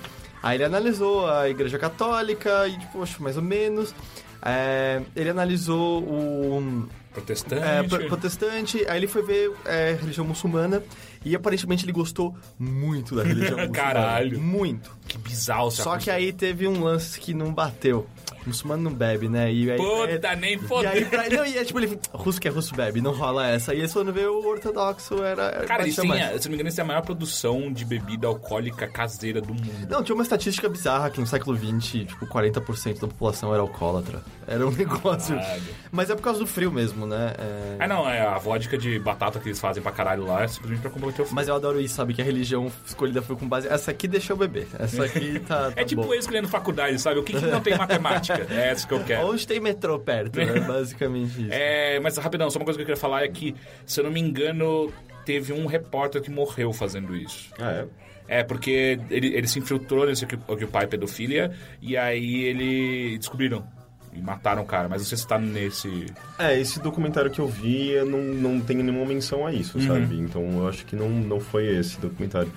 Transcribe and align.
Aí 0.42 0.56
ele 0.56 0.64
analisou 0.64 1.28
a 1.28 1.48
Igreja 1.48 1.78
Católica 1.78 2.66
e, 2.68 2.78
tipo, 2.78 3.02
acho 3.02 3.22
mais 3.22 3.36
ou 3.36 3.42
menos. 3.42 3.94
É, 4.42 5.02
ele 5.16 5.30
analisou 5.30 6.02
o 6.04 6.88
Protestante. 7.16 7.62
é, 7.64 7.82
pro- 7.82 8.06
protestante, 8.06 8.84
aí 8.88 8.98
ele 8.98 9.06
foi 9.06 9.22
ver 9.22 9.50
é, 9.64 9.96
religião 10.00 10.26
muçulmana 10.26 10.82
e 11.24 11.34
aparentemente 11.34 11.84
ele 11.84 11.92
gostou 11.92 12.34
muito 12.58 13.16
da 13.16 13.22
religião 13.24 13.56
muçulmana. 13.58 13.72
Caralho. 13.72 14.40
Muito. 14.40 14.90
Que 15.08 15.16
bizarro. 15.18 15.70
Só 15.70 15.96
que 15.96 16.10
aí 16.10 16.32
teve 16.32 16.68
um 16.68 16.82
lance 16.84 17.18
que 17.18 17.32
não 17.34 17.52
bateu. 17.52 18.06
Muçulmano 18.46 18.82
não 18.82 18.92
bebe, 18.92 19.28
né? 19.28 19.52
E 19.52 19.70
aí, 19.70 19.76
Puta, 19.78 20.28
é, 20.28 20.36
nem 20.36 20.54
e 20.54 20.58
fodeu. 20.58 20.90
aí, 20.90 21.04
pra, 21.04 21.28
não, 21.28 21.44
e 21.44 21.58
é 21.58 21.64
tipo, 21.64 21.78
ele 21.80 21.98
russo 22.12 22.40
que 22.40 22.48
é 22.48 22.50
russo 22.50 22.74
bebe, 22.74 23.00
não 23.00 23.12
rola 23.12 23.46
essa. 23.48 23.74
E 23.74 23.78
eles 23.78 23.92
foram 23.92 24.12
ver 24.12 24.28
o 24.28 24.46
ortodoxo, 24.46 25.22
era... 25.22 25.42
era 25.44 25.64
Cara, 25.66 25.84
a- 25.84 25.90
se 25.90 25.98
não 25.98 26.06
me 26.06 26.16
engano, 26.16 26.60
eles 26.60 26.74
têm 26.74 26.82
a 26.82 26.86
maior 26.86 27.02
produção 27.02 27.72
de 27.72 27.84
bebida 27.84 28.26
alcoólica 28.26 28.86
caseira 28.86 29.40
do 29.40 29.48
mundo. 29.52 29.86
Não, 29.88 30.02
tinha 30.02 30.14
uma 30.14 30.22
estatística 30.22 30.68
bizarra 30.68 31.10
que 31.10 31.20
no 31.20 31.26
século 31.26 31.56
XX, 31.56 32.06
tipo, 32.06 32.26
40% 32.26 33.00
da 33.00 33.08
população 33.08 33.52
era 33.52 33.62
alcoólatra. 33.62 34.22
Era 34.46 34.66
um 34.66 34.70
negócio... 34.76 35.34
Caralho. 35.36 35.62
Mas 35.90 36.10
é 36.10 36.14
por 36.14 36.22
causa 36.22 36.38
do 36.38 36.46
frio 36.46 36.70
mesmo, 36.70 37.06
né? 37.06 37.34
É... 37.38 37.76
Ah, 37.80 37.88
não, 37.88 38.08
é 38.08 38.20
a 38.20 38.38
vodka 38.38 38.76
de 38.78 38.98
batata 38.98 39.38
que 39.40 39.48
eles 39.48 39.58
fazem 39.60 39.82
pra 39.82 39.92
caralho 39.92 40.24
lá 40.26 40.42
é 40.44 40.48
simplesmente 40.48 40.80
pra 40.82 40.90
combater 40.90 41.22
o 41.22 41.24
frio. 41.24 41.34
Mas 41.34 41.48
eu 41.48 41.54
adoro 41.54 41.80
isso, 41.80 41.94
sabe? 41.94 42.14
Que 42.14 42.22
a 42.22 42.24
religião 42.24 42.70
escolhida 42.86 43.22
foi 43.22 43.34
com 43.36 43.48
base. 43.48 43.66
Essa 43.68 43.90
aqui 43.90 44.06
deixa 44.06 44.32
eu 44.32 44.36
beber. 44.36 44.68
Essa 44.78 45.04
aqui 45.06 45.40
tá. 45.40 45.70
tá 45.70 45.80
É 45.80 45.84
tipo 45.84 46.02
bom. 46.02 46.12
eu 46.12 46.18
escolhendo 46.18 46.48
faculdade, 46.48 46.98
sabe? 47.00 47.18
O 47.18 47.22
que, 47.22 47.32
que 47.32 47.46
não 47.46 47.60
tem 47.60 47.76
matemática? 47.76 48.35
É 48.50 48.68
essa 48.70 48.86
que 48.86 48.94
eu 48.94 49.02
quero. 49.04 49.26
Onde 49.28 49.46
tem 49.46 49.60
metrô 49.60 49.98
perto, 49.98 50.36
né? 50.38 50.60
Basicamente 50.60 51.42
isso. 51.42 51.50
É, 51.52 51.98
mas 52.00 52.16
rapidão, 52.16 52.50
só 52.50 52.58
uma 52.58 52.64
coisa 52.64 52.76
que 52.78 52.82
eu 52.82 52.86
queria 52.86 53.00
falar 53.00 53.24
é 53.24 53.28
que, 53.28 53.54
se 53.84 54.00
eu 54.00 54.04
não 54.04 54.10
me 54.10 54.20
engano, 54.20 54.92
teve 55.24 55.52
um 55.52 55.66
repórter 55.66 56.20
que 56.22 56.30
morreu 56.30 56.72
fazendo 56.72 57.14
isso. 57.16 57.50
Ah, 57.58 57.70
é? 57.72 57.86
É, 58.28 58.42
porque 58.42 58.98
ele, 59.08 59.28
ele 59.36 59.46
se 59.46 59.58
infiltrou 59.60 60.04
nesse 60.04 60.24
Occupy 60.24 60.86
Pedofilia 60.90 61.52
e 61.80 61.96
aí 61.96 62.42
ele 62.44 63.18
descobriram 63.18 63.64
e 64.12 64.20
mataram 64.20 64.62
o 64.62 64.66
cara. 64.66 64.88
Mas 64.88 65.02
não 65.02 65.06
sei 65.06 65.16
se 65.18 65.28
tá 65.28 65.38
nesse... 65.38 66.06
É, 66.38 66.58
esse 66.58 66.80
documentário 66.80 67.30
que 67.30 67.38
eu 67.38 67.46
vi 67.46 67.90
eu 67.90 68.04
não, 68.04 68.18
não 68.18 68.60
tem 68.60 68.78
nenhuma 68.78 69.04
menção 69.06 69.46
a 69.46 69.52
isso, 69.52 69.78
Uhum. 69.78 69.86
sabe? 69.86 70.16
Então 70.18 70.42
eu 70.58 70.68
acho 70.68 70.84
que 70.86 70.96
não, 70.96 71.08
não 71.08 71.38
foi 71.38 71.66
esse 71.76 72.00
documentário. 72.00 72.50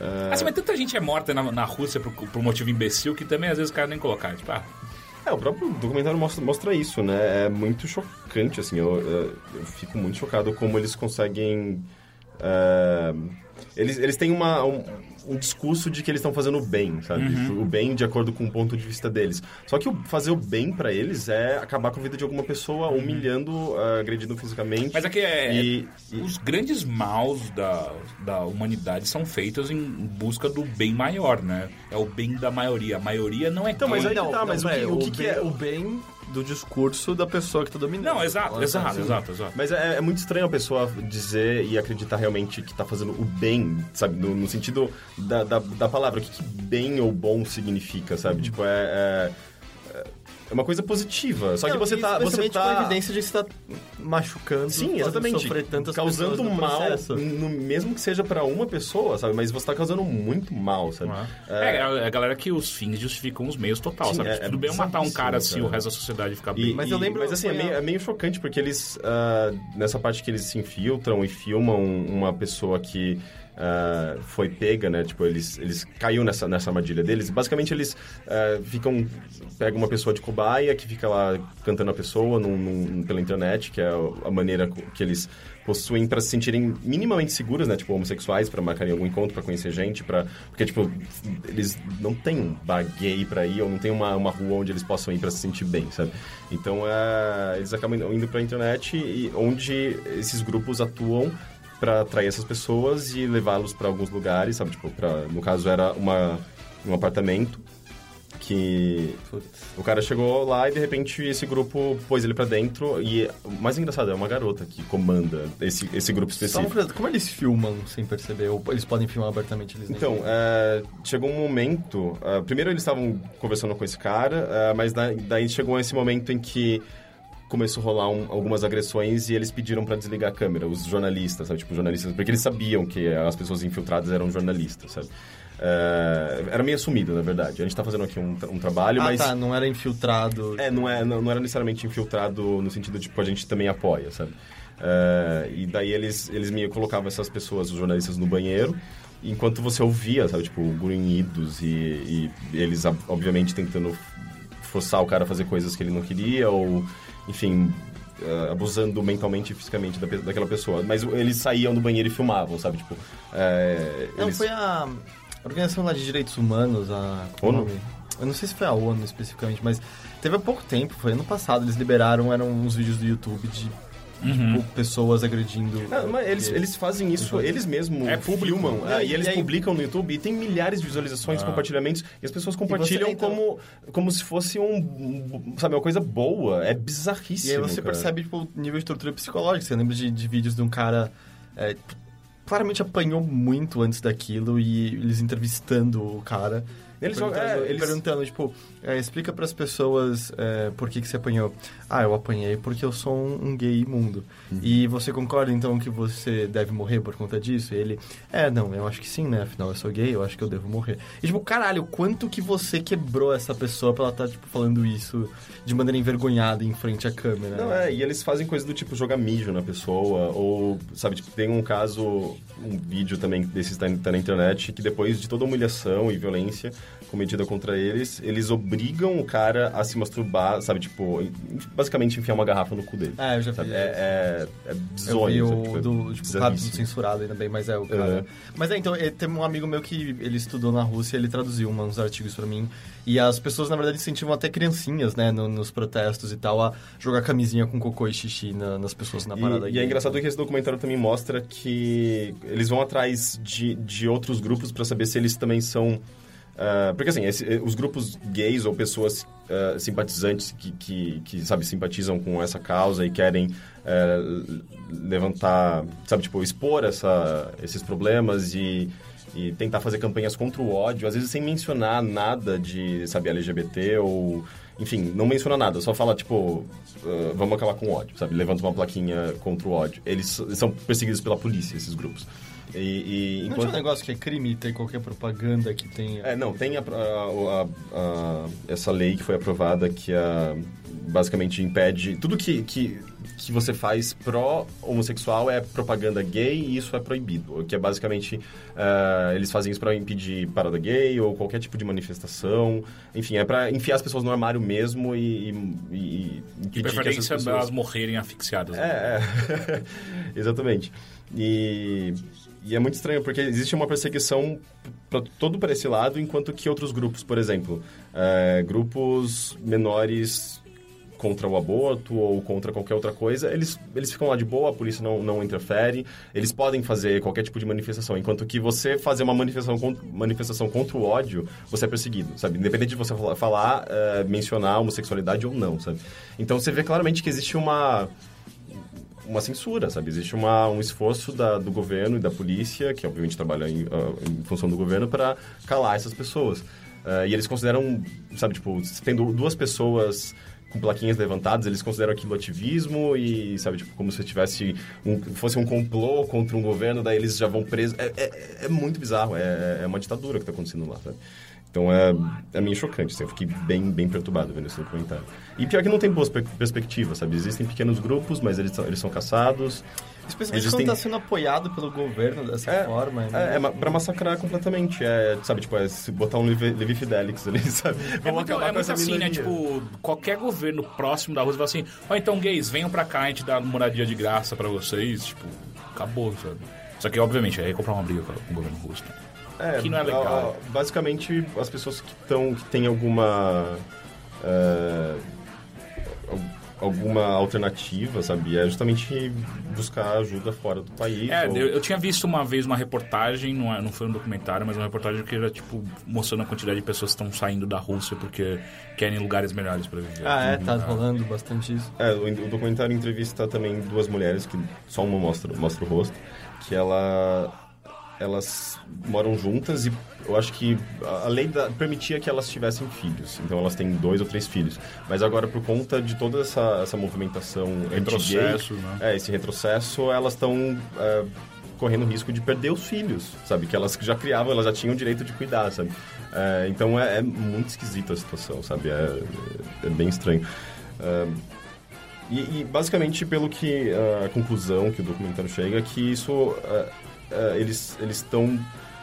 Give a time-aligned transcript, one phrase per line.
[0.00, 3.24] É, Assim, mas tanta gente é morta na, na Rússia por, por motivo imbecil que
[3.24, 4.34] também às vezes o cara nem colocar.
[4.34, 4.64] Tipo, ah,
[5.24, 7.46] É, o próprio documentário mostra, mostra isso, né?
[7.46, 8.76] É muito chocante, assim.
[8.78, 11.82] Eu, eu- fico muito chocado como eles conseguem.
[12.40, 13.14] é,
[13.76, 14.82] eles, eles têm uma, um,
[15.26, 17.22] um discurso de que eles estão fazendo o bem, sabe?
[17.24, 17.62] Uhum.
[17.62, 19.42] O bem de acordo com o ponto de vista deles.
[19.66, 22.42] Só que o, fazer o bem pra eles é acabar com a vida de alguma
[22.42, 24.84] pessoa, humilhando, ah, agredindo fisicamente.
[24.86, 24.90] Uhum.
[24.94, 27.92] Mas aqui é, E- e- Os grandes maus da,
[28.24, 31.68] da humanidade são feitos em busca do bem maior, né?
[31.90, 32.96] É o bem da maioria.
[32.96, 35.10] A maioria não é Então, mas aí que tá, mas o que- peraí, o que
[35.10, 36.00] que bem, é- o bem
[36.32, 38.14] do discurso da pessoa que tá dominando.
[38.14, 39.00] Não, exato, exato, assim.
[39.00, 39.52] exato, exato.
[39.54, 43.24] Mas é, é muito estranho a pessoa dizer e acreditar realmente que tá fazendo o
[43.24, 44.16] bem, sabe?
[44.16, 46.20] No, no sentido da, da, da palavra.
[46.20, 48.42] O que, que bem ou bom significa, sabe?
[48.42, 48.68] Tipo, é...
[48.68, 49.32] é...
[50.52, 51.56] é uma coisa positiva.
[51.56, 52.18] Só que Não, você e tá...
[52.18, 52.62] Você especialmente tá...
[52.62, 53.46] com a evidência de que você tá
[53.98, 55.40] machucando, Sim, exatamente.
[55.42, 59.34] sofrer tantas causando mal, no- mesmo que seja pra uma pessoa, sabe?
[59.34, 61.12] Mas você tá causando muito mal, sabe?
[61.48, 64.28] É, é a galera que os fins justificam os meios total, Sim, sabe?
[64.28, 65.64] é- Tudo é bem eu matar um cara se cara.
[65.64, 66.70] o resto da sociedade ficar bem.
[66.70, 69.98] E- Mas eu lembro- Mas assim, é meio, é meio chocante porque eles, ah, nessa
[69.98, 73.18] parte que eles se infiltram e filmam uma pessoa que
[73.64, 75.04] ah, foi pega, né?
[75.04, 77.30] Tipo, eles, eles caiu nessa, nessa armadilha deles.
[77.30, 77.96] Basicamente, eles
[78.26, 79.06] ah, ficam.
[79.56, 83.70] Pegam uma pessoa de cobaia que fica lá cantando a pessoa num- num- pela internet,
[83.70, 83.88] que é
[84.24, 85.28] a maneira que eles
[85.64, 87.76] possuem para se sentirem minimamente seguros, né?
[87.76, 90.90] Tipo, homossexuais, para marcarem algum encontro, para conhecer gente, para Porque, tipo,
[91.46, 94.72] eles não têm um bar gay pra ir, ou não tem uma, uma rua onde
[94.72, 96.10] eles possam ir para se sentir bem, sabe?
[96.50, 101.30] Então, é, eles acabam indo pra internet, e onde esses grupos atuam
[101.82, 104.70] para atrair essas pessoas e levá-los para alguns lugares, sabe?
[104.70, 106.38] Tipo, pra, no caso era uma,
[106.86, 107.58] um apartamento
[108.40, 109.14] que
[109.76, 113.50] o cara chegou lá e de repente esse grupo pôs ele pra dentro e o
[113.50, 116.68] mais engraçado é uma garota que comanda esse, esse grupo Só específico.
[116.70, 118.48] curiosidade, como eles filmam sem perceber?
[118.48, 119.76] Ou eles podem filmar abertamente?
[119.76, 122.16] Eles Então, é, chegou um momento.
[122.22, 126.32] é, primeiro eles estavam conversando com esse cara, é, mas da- daí chegou esse momento
[126.32, 126.80] em que
[127.52, 131.46] começou a rolar um- algumas agressões e eles pediram pra desligar a câmera, os jornalistas,
[131.48, 131.58] sabe?
[131.60, 135.08] Tipo, jornalistas, porque eles sabiam que as pessoas infiltradas eram jornalistas, sabe?
[135.60, 137.60] É, era meio assumido, na verdade.
[137.60, 139.20] A gente tá fazendo aqui um, um trabalho, ah, mas.
[139.20, 140.58] tá, não era infiltrado.
[140.58, 143.68] É, não, é, não, não era necessariamente infiltrado no sentido de, tipo, a gente também
[143.68, 144.32] apoia, sabe?
[144.80, 148.74] É, e daí eles, eles meio colocavam essas pessoas, os jornalistas, no banheiro,
[149.22, 153.96] enquanto você ouvia, sabe, tipo, grunhidos e, e eles, ob- obviamente, tentando
[154.62, 156.82] forçar o cara a fazer coisas que ele não queria, ou,
[157.28, 157.72] enfim,
[158.22, 160.82] é, abusando mentalmente e fisicamente da, daquela pessoa.
[160.82, 162.96] Mas eles saíam do banheiro e filmavam, sabe, tipo...
[163.32, 164.88] é, Não, eles- foi a
[165.44, 167.26] Organização lá de Direitos Humanos, a...
[167.42, 167.68] ONU?
[168.20, 169.80] Eu não sei se foi a ONU especificamente, mas
[170.20, 173.68] teve há pouco tempo, foi ano passado, eles liberaram, eram uns vídeos do YouTube de
[174.24, 174.58] Uhum.
[174.58, 175.88] tipo, pessoas agredindo...
[175.88, 178.46] Não, mas eles, eles fazem isso, eles mesmos É público.
[178.58, 181.42] filmam, É, é, e eles e aí- publicam no YouTube e tem milhares de visualizações,
[181.42, 181.46] Ah.
[181.46, 183.58] compartilhamentos, e as pessoas compartilham então- como,
[183.92, 186.64] como se fosse um, um- sabe, uma coisa boa.
[186.64, 187.92] É bizarríssimo, E aí você cara.
[187.92, 189.64] percebe, tipo, o nível de tortura psicológica.
[189.66, 191.10] Você lembra de, de vídeos de um cara...
[191.56, 191.76] é,
[192.46, 196.64] claramente apanhou muito antes daquilo e eles entrevistando o cara.
[197.00, 201.16] Eles perguntando, é, eles- perguntando, tipo, é, explica pras pessoas é, por que, que você
[201.16, 201.54] apanhou.
[201.88, 204.24] Ah, eu apanhei porque eu sou um, um gay imundo.
[204.50, 204.60] Uhum.
[204.62, 207.74] E você concorda, então, que você deve morrer por conta disso?
[207.74, 207.98] E ele,
[208.32, 209.42] é, não, eu acho que sim, né?
[209.42, 210.98] Afinal, eu sou gay, eu acho que eu devo morrer.
[211.22, 215.28] E, tipo, caralho, quanto que você quebrou essa pessoa pra ela estar, tipo, falando isso
[215.64, 217.56] de maneira envergonhada em frente à câmera?
[217.56, 221.30] Não, é, e eles fazem coisa do tipo jogar mijo na pessoa, ou, sabe, tipo,
[221.30, 225.44] tem um caso, um vídeo também desses tá, tá na internet, que depois de toda
[225.44, 226.72] humilhação e violência
[227.12, 231.22] cometida contra eles, eles obrigam o cara a se masturbar, sabe, tipo,
[231.76, 233.14] basicamente enfiar uma garrafa no cu dele.
[233.18, 233.56] É, eu já vi.
[233.58, 233.70] Sabe?
[233.72, 235.60] É, é, é Eu bizonho, vi sabe?
[235.60, 236.72] o Tipo, é do, tipo, claro, bizarríssimo.
[236.74, 238.16] censurado ainda bem, mas é o cara.
[238.16, 238.24] Uhum.
[238.56, 241.70] Mas é, então, eh, tem um amigo meu que ele estudou na Rússia, ele traduziu
[241.70, 242.68] uns artigos pra mim.
[243.06, 246.72] E as pessoas, na verdade, incentivam até criancinhas, né, no- nos protestos e tal, a
[246.98, 249.68] jogar camisinha com cocô e xixi na- nas pessoas na parada.
[249.68, 254.08] E, e é engraçado que esse documentário também mostra que eles vão atrás de, de
[254.08, 256.00] outros grupos pra saber se eles também são.
[256.56, 261.64] Ah, porque assim, esse- os grupos gays ou pessoas ah, simpatizantes que, que, que, sabe,
[261.66, 263.48] simpatizam com essa causa e querem
[263.84, 268.88] ah, levantar, sabe, tipo, expor essa, esses problemas e,
[269.34, 273.98] e tentar fazer campanhas contra o ódio, às vezes sem mencionar nada de, sabe, LGBT
[273.98, 274.44] ou...
[274.80, 276.64] Enfim, não menciona nada, só fala, tipo,
[277.04, 278.34] ah, vamos acabar com o ódio, sabe?
[278.34, 280.02] Levanta uma plaquinha contra o ódio.
[280.04, 282.26] Eles são perseguidos pela polícia, esses grupos.
[282.74, 286.22] E, e Não tinha um negócio que é crime ter qualquer propaganda que tenha...
[286.22, 287.66] é, não, tem a- a- a-
[287.98, 290.56] a- essa lei que foi aprovada que ah,
[291.08, 292.16] basicamente impede...
[292.16, 292.98] Tudo que, que,
[293.36, 297.62] que você faz pró-homossexual é propaganda gay e isso é proibido.
[297.68, 298.40] Que é basicamente...
[298.74, 302.82] ah, eles fazem isso para impedir parada gay ou qualquer tipo de manifestação.
[303.14, 305.52] Enfim, é para enfiar as pessoas no armário mesmo e, e,
[305.92, 307.46] e De impedir que essas preferência pessoas...
[307.56, 308.76] elas morrerem asfixiadas.
[308.76, 308.82] né?
[308.82, 309.82] É, é.
[310.40, 310.90] exatamente.
[311.36, 312.14] E,
[312.64, 314.58] e é muito estranho, porque existe uma perseguição
[315.10, 317.82] pra, todo para esse lado, enquanto que outros grupos, por exemplo,
[318.14, 320.60] é, grupos menores
[321.18, 324.72] contra o aborto ou contra qualquer outra coisa, eles, eles ficam lá de boa, a
[324.72, 329.22] polícia não, não interfere, eles podem fazer qualquer tipo de manifestação, enquanto que você fazer
[329.22, 332.58] uma manifestação, con- manifestação contra o ódio, você é perseguido, sabe?
[332.58, 336.00] Independente de você falar, falar é, mencionar homossexualidade ou não, sabe?
[336.40, 338.08] Então você vê claramente que existe uma
[339.26, 340.10] uma censura, sabe?
[340.10, 344.12] Existe uma, um esforço da, do governo e da polícia, que obviamente trabalha em, ah,
[344.28, 346.62] em função do governo, para calar essas pessoas.
[347.04, 348.02] Ah, e eles consideram,
[348.36, 350.34] sabe, tipo, tendo duas pessoas
[350.70, 355.58] com plaquinhas levantadas, eles consideram aquilo ativismo e, sabe, tipo, como se tivesse um, fosse
[355.58, 357.96] um complô contra um governo, daí eles já vão presos.
[357.98, 361.16] É, é, é muito bizarro, é, é uma ditadura que está acontecendo lá, sabe?
[361.72, 362.14] Então é,
[362.52, 365.24] é meio chocante, assim, eu fiquei bem, bem perturbado vendo esse documentário.
[365.58, 367.34] E pior que não tem boas per- perspectivas, sabe?
[367.34, 369.82] Existem pequenos grupos, mas eles são, eles são caçados.
[370.28, 373.24] Especialmente Existem- quando tá sendo apoiado pelo governo dessa É, forma.
[373.32, 375.02] É, é ma- pra massacrar completamente.
[375.02, 377.96] É, sabe, tipo, é se botar um Levi, Levi Fidelix ali, sabe?
[378.04, 379.30] É Vamos muito, acabar é com muito essa assim, né?
[379.30, 383.28] Tipo, qualquer governo próximo da Rússia fala assim: ó, então gays, venham pra cá, a
[383.28, 385.24] gente dá moradia de graça pra vocês.
[385.24, 385.46] Tipo,
[385.94, 386.56] acabou, sabe?
[387.00, 389.02] Só que, obviamente, aí comprar uma briga com o governo russo.
[389.82, 390.56] Que não é legal.
[390.68, 393.76] basicamente, as pessoas que estão, que têm alguma...
[394.44, 395.14] é,
[396.30, 398.58] al- alguma alternativa, sabe?
[398.58, 399.30] É justamente
[399.76, 401.30] buscar ajuda fora do país.
[401.30, 404.10] É, ou- eu, eu tinha visto uma vez uma reportagem, não, é- não foi um
[404.10, 407.66] documentário, mas uma reportagem que era, tipo, mostrando a quantidade de pessoas que estão saindo
[407.68, 408.58] da Rússia porque
[408.96, 410.26] querem lugares melhores pra viver.
[410.26, 410.56] Ah, é?
[410.56, 410.76] Tá Ah.
[410.78, 411.92] rolando bastante isso.
[412.00, 414.58] É, o, o documentário entrevista também duas mulheres, que
[414.88, 416.14] só uma mostra, mostra o rosto,
[416.66, 417.52] que ela,
[418.22, 419.92] elas moram juntas e
[420.26, 420.78] eu acho que
[421.24, 423.40] a lei da- permitia que elas tivessem filhos.
[423.44, 424.78] Então elas têm dois ou três filhos.
[425.08, 428.98] Mas agora, por conta de toda essa, essa movimentação Retrocesso, né?
[429.00, 431.24] é, esse retrocesso, elas estão é,
[431.78, 433.66] correndo risco de perder os filhos, sabe?
[433.66, 435.90] Que elas já criavam, elas já tinham o direito de cuidar, sabe?
[436.32, 438.88] É, então é, é muito esquisita a situação, sabe?
[438.88, 439.22] É,
[439.84, 440.46] é bem estranho.
[441.00, 441.26] É,
[442.30, 443.90] e, e, basicamente, pelo que
[444.24, 446.56] a conclusão que o documentário chega, é que isso
[447.32, 448.58] é, eles eles estão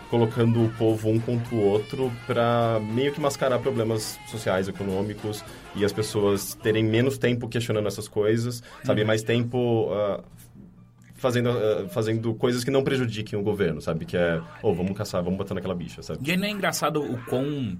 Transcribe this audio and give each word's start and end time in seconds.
colocando 0.09 0.65
o 0.65 0.69
povo 0.69 1.09
um 1.09 1.19
contra 1.19 1.55
o 1.55 1.59
outro 1.59 2.11
para 2.25 2.79
meio 2.79 3.13
que 3.13 3.21
mascarar 3.21 3.59
problemas 3.59 4.19
sociais, 4.27 4.67
econômicos 4.67 5.43
e 5.75 5.85
as 5.85 5.93
pessoas 5.93 6.55
terem 6.55 6.83
menos 6.83 7.17
tempo 7.17 7.47
questionando 7.47 7.87
essas 7.87 8.07
coisas, 8.07 8.63
sabe? 8.83 9.03
Mais 9.03 9.21
tempo 9.21 9.89
ah, 9.91 10.23
fazendo 11.13 11.49
ah, 11.49 11.87
fazendo 11.89 12.33
coisas 12.33 12.63
que 12.63 12.71
não 12.71 12.83
prejudiquem 12.83 13.37
o 13.37 13.43
governo, 13.43 13.81
sabe? 13.81 14.05
Que 14.05 14.17
é, 14.17 14.41
ou 14.63 14.73
vamos 14.73 14.97
caçar, 14.97 15.23
vamos 15.23 15.37
botar 15.37 15.53
naquela 15.53 15.75
bicha, 15.75 16.01
sabe? 16.01 16.27
E 16.27 16.31
ainda 16.31 16.47
é 16.47 16.49
engraçado 16.49 17.01
o 17.01 17.23
quão 17.25 17.77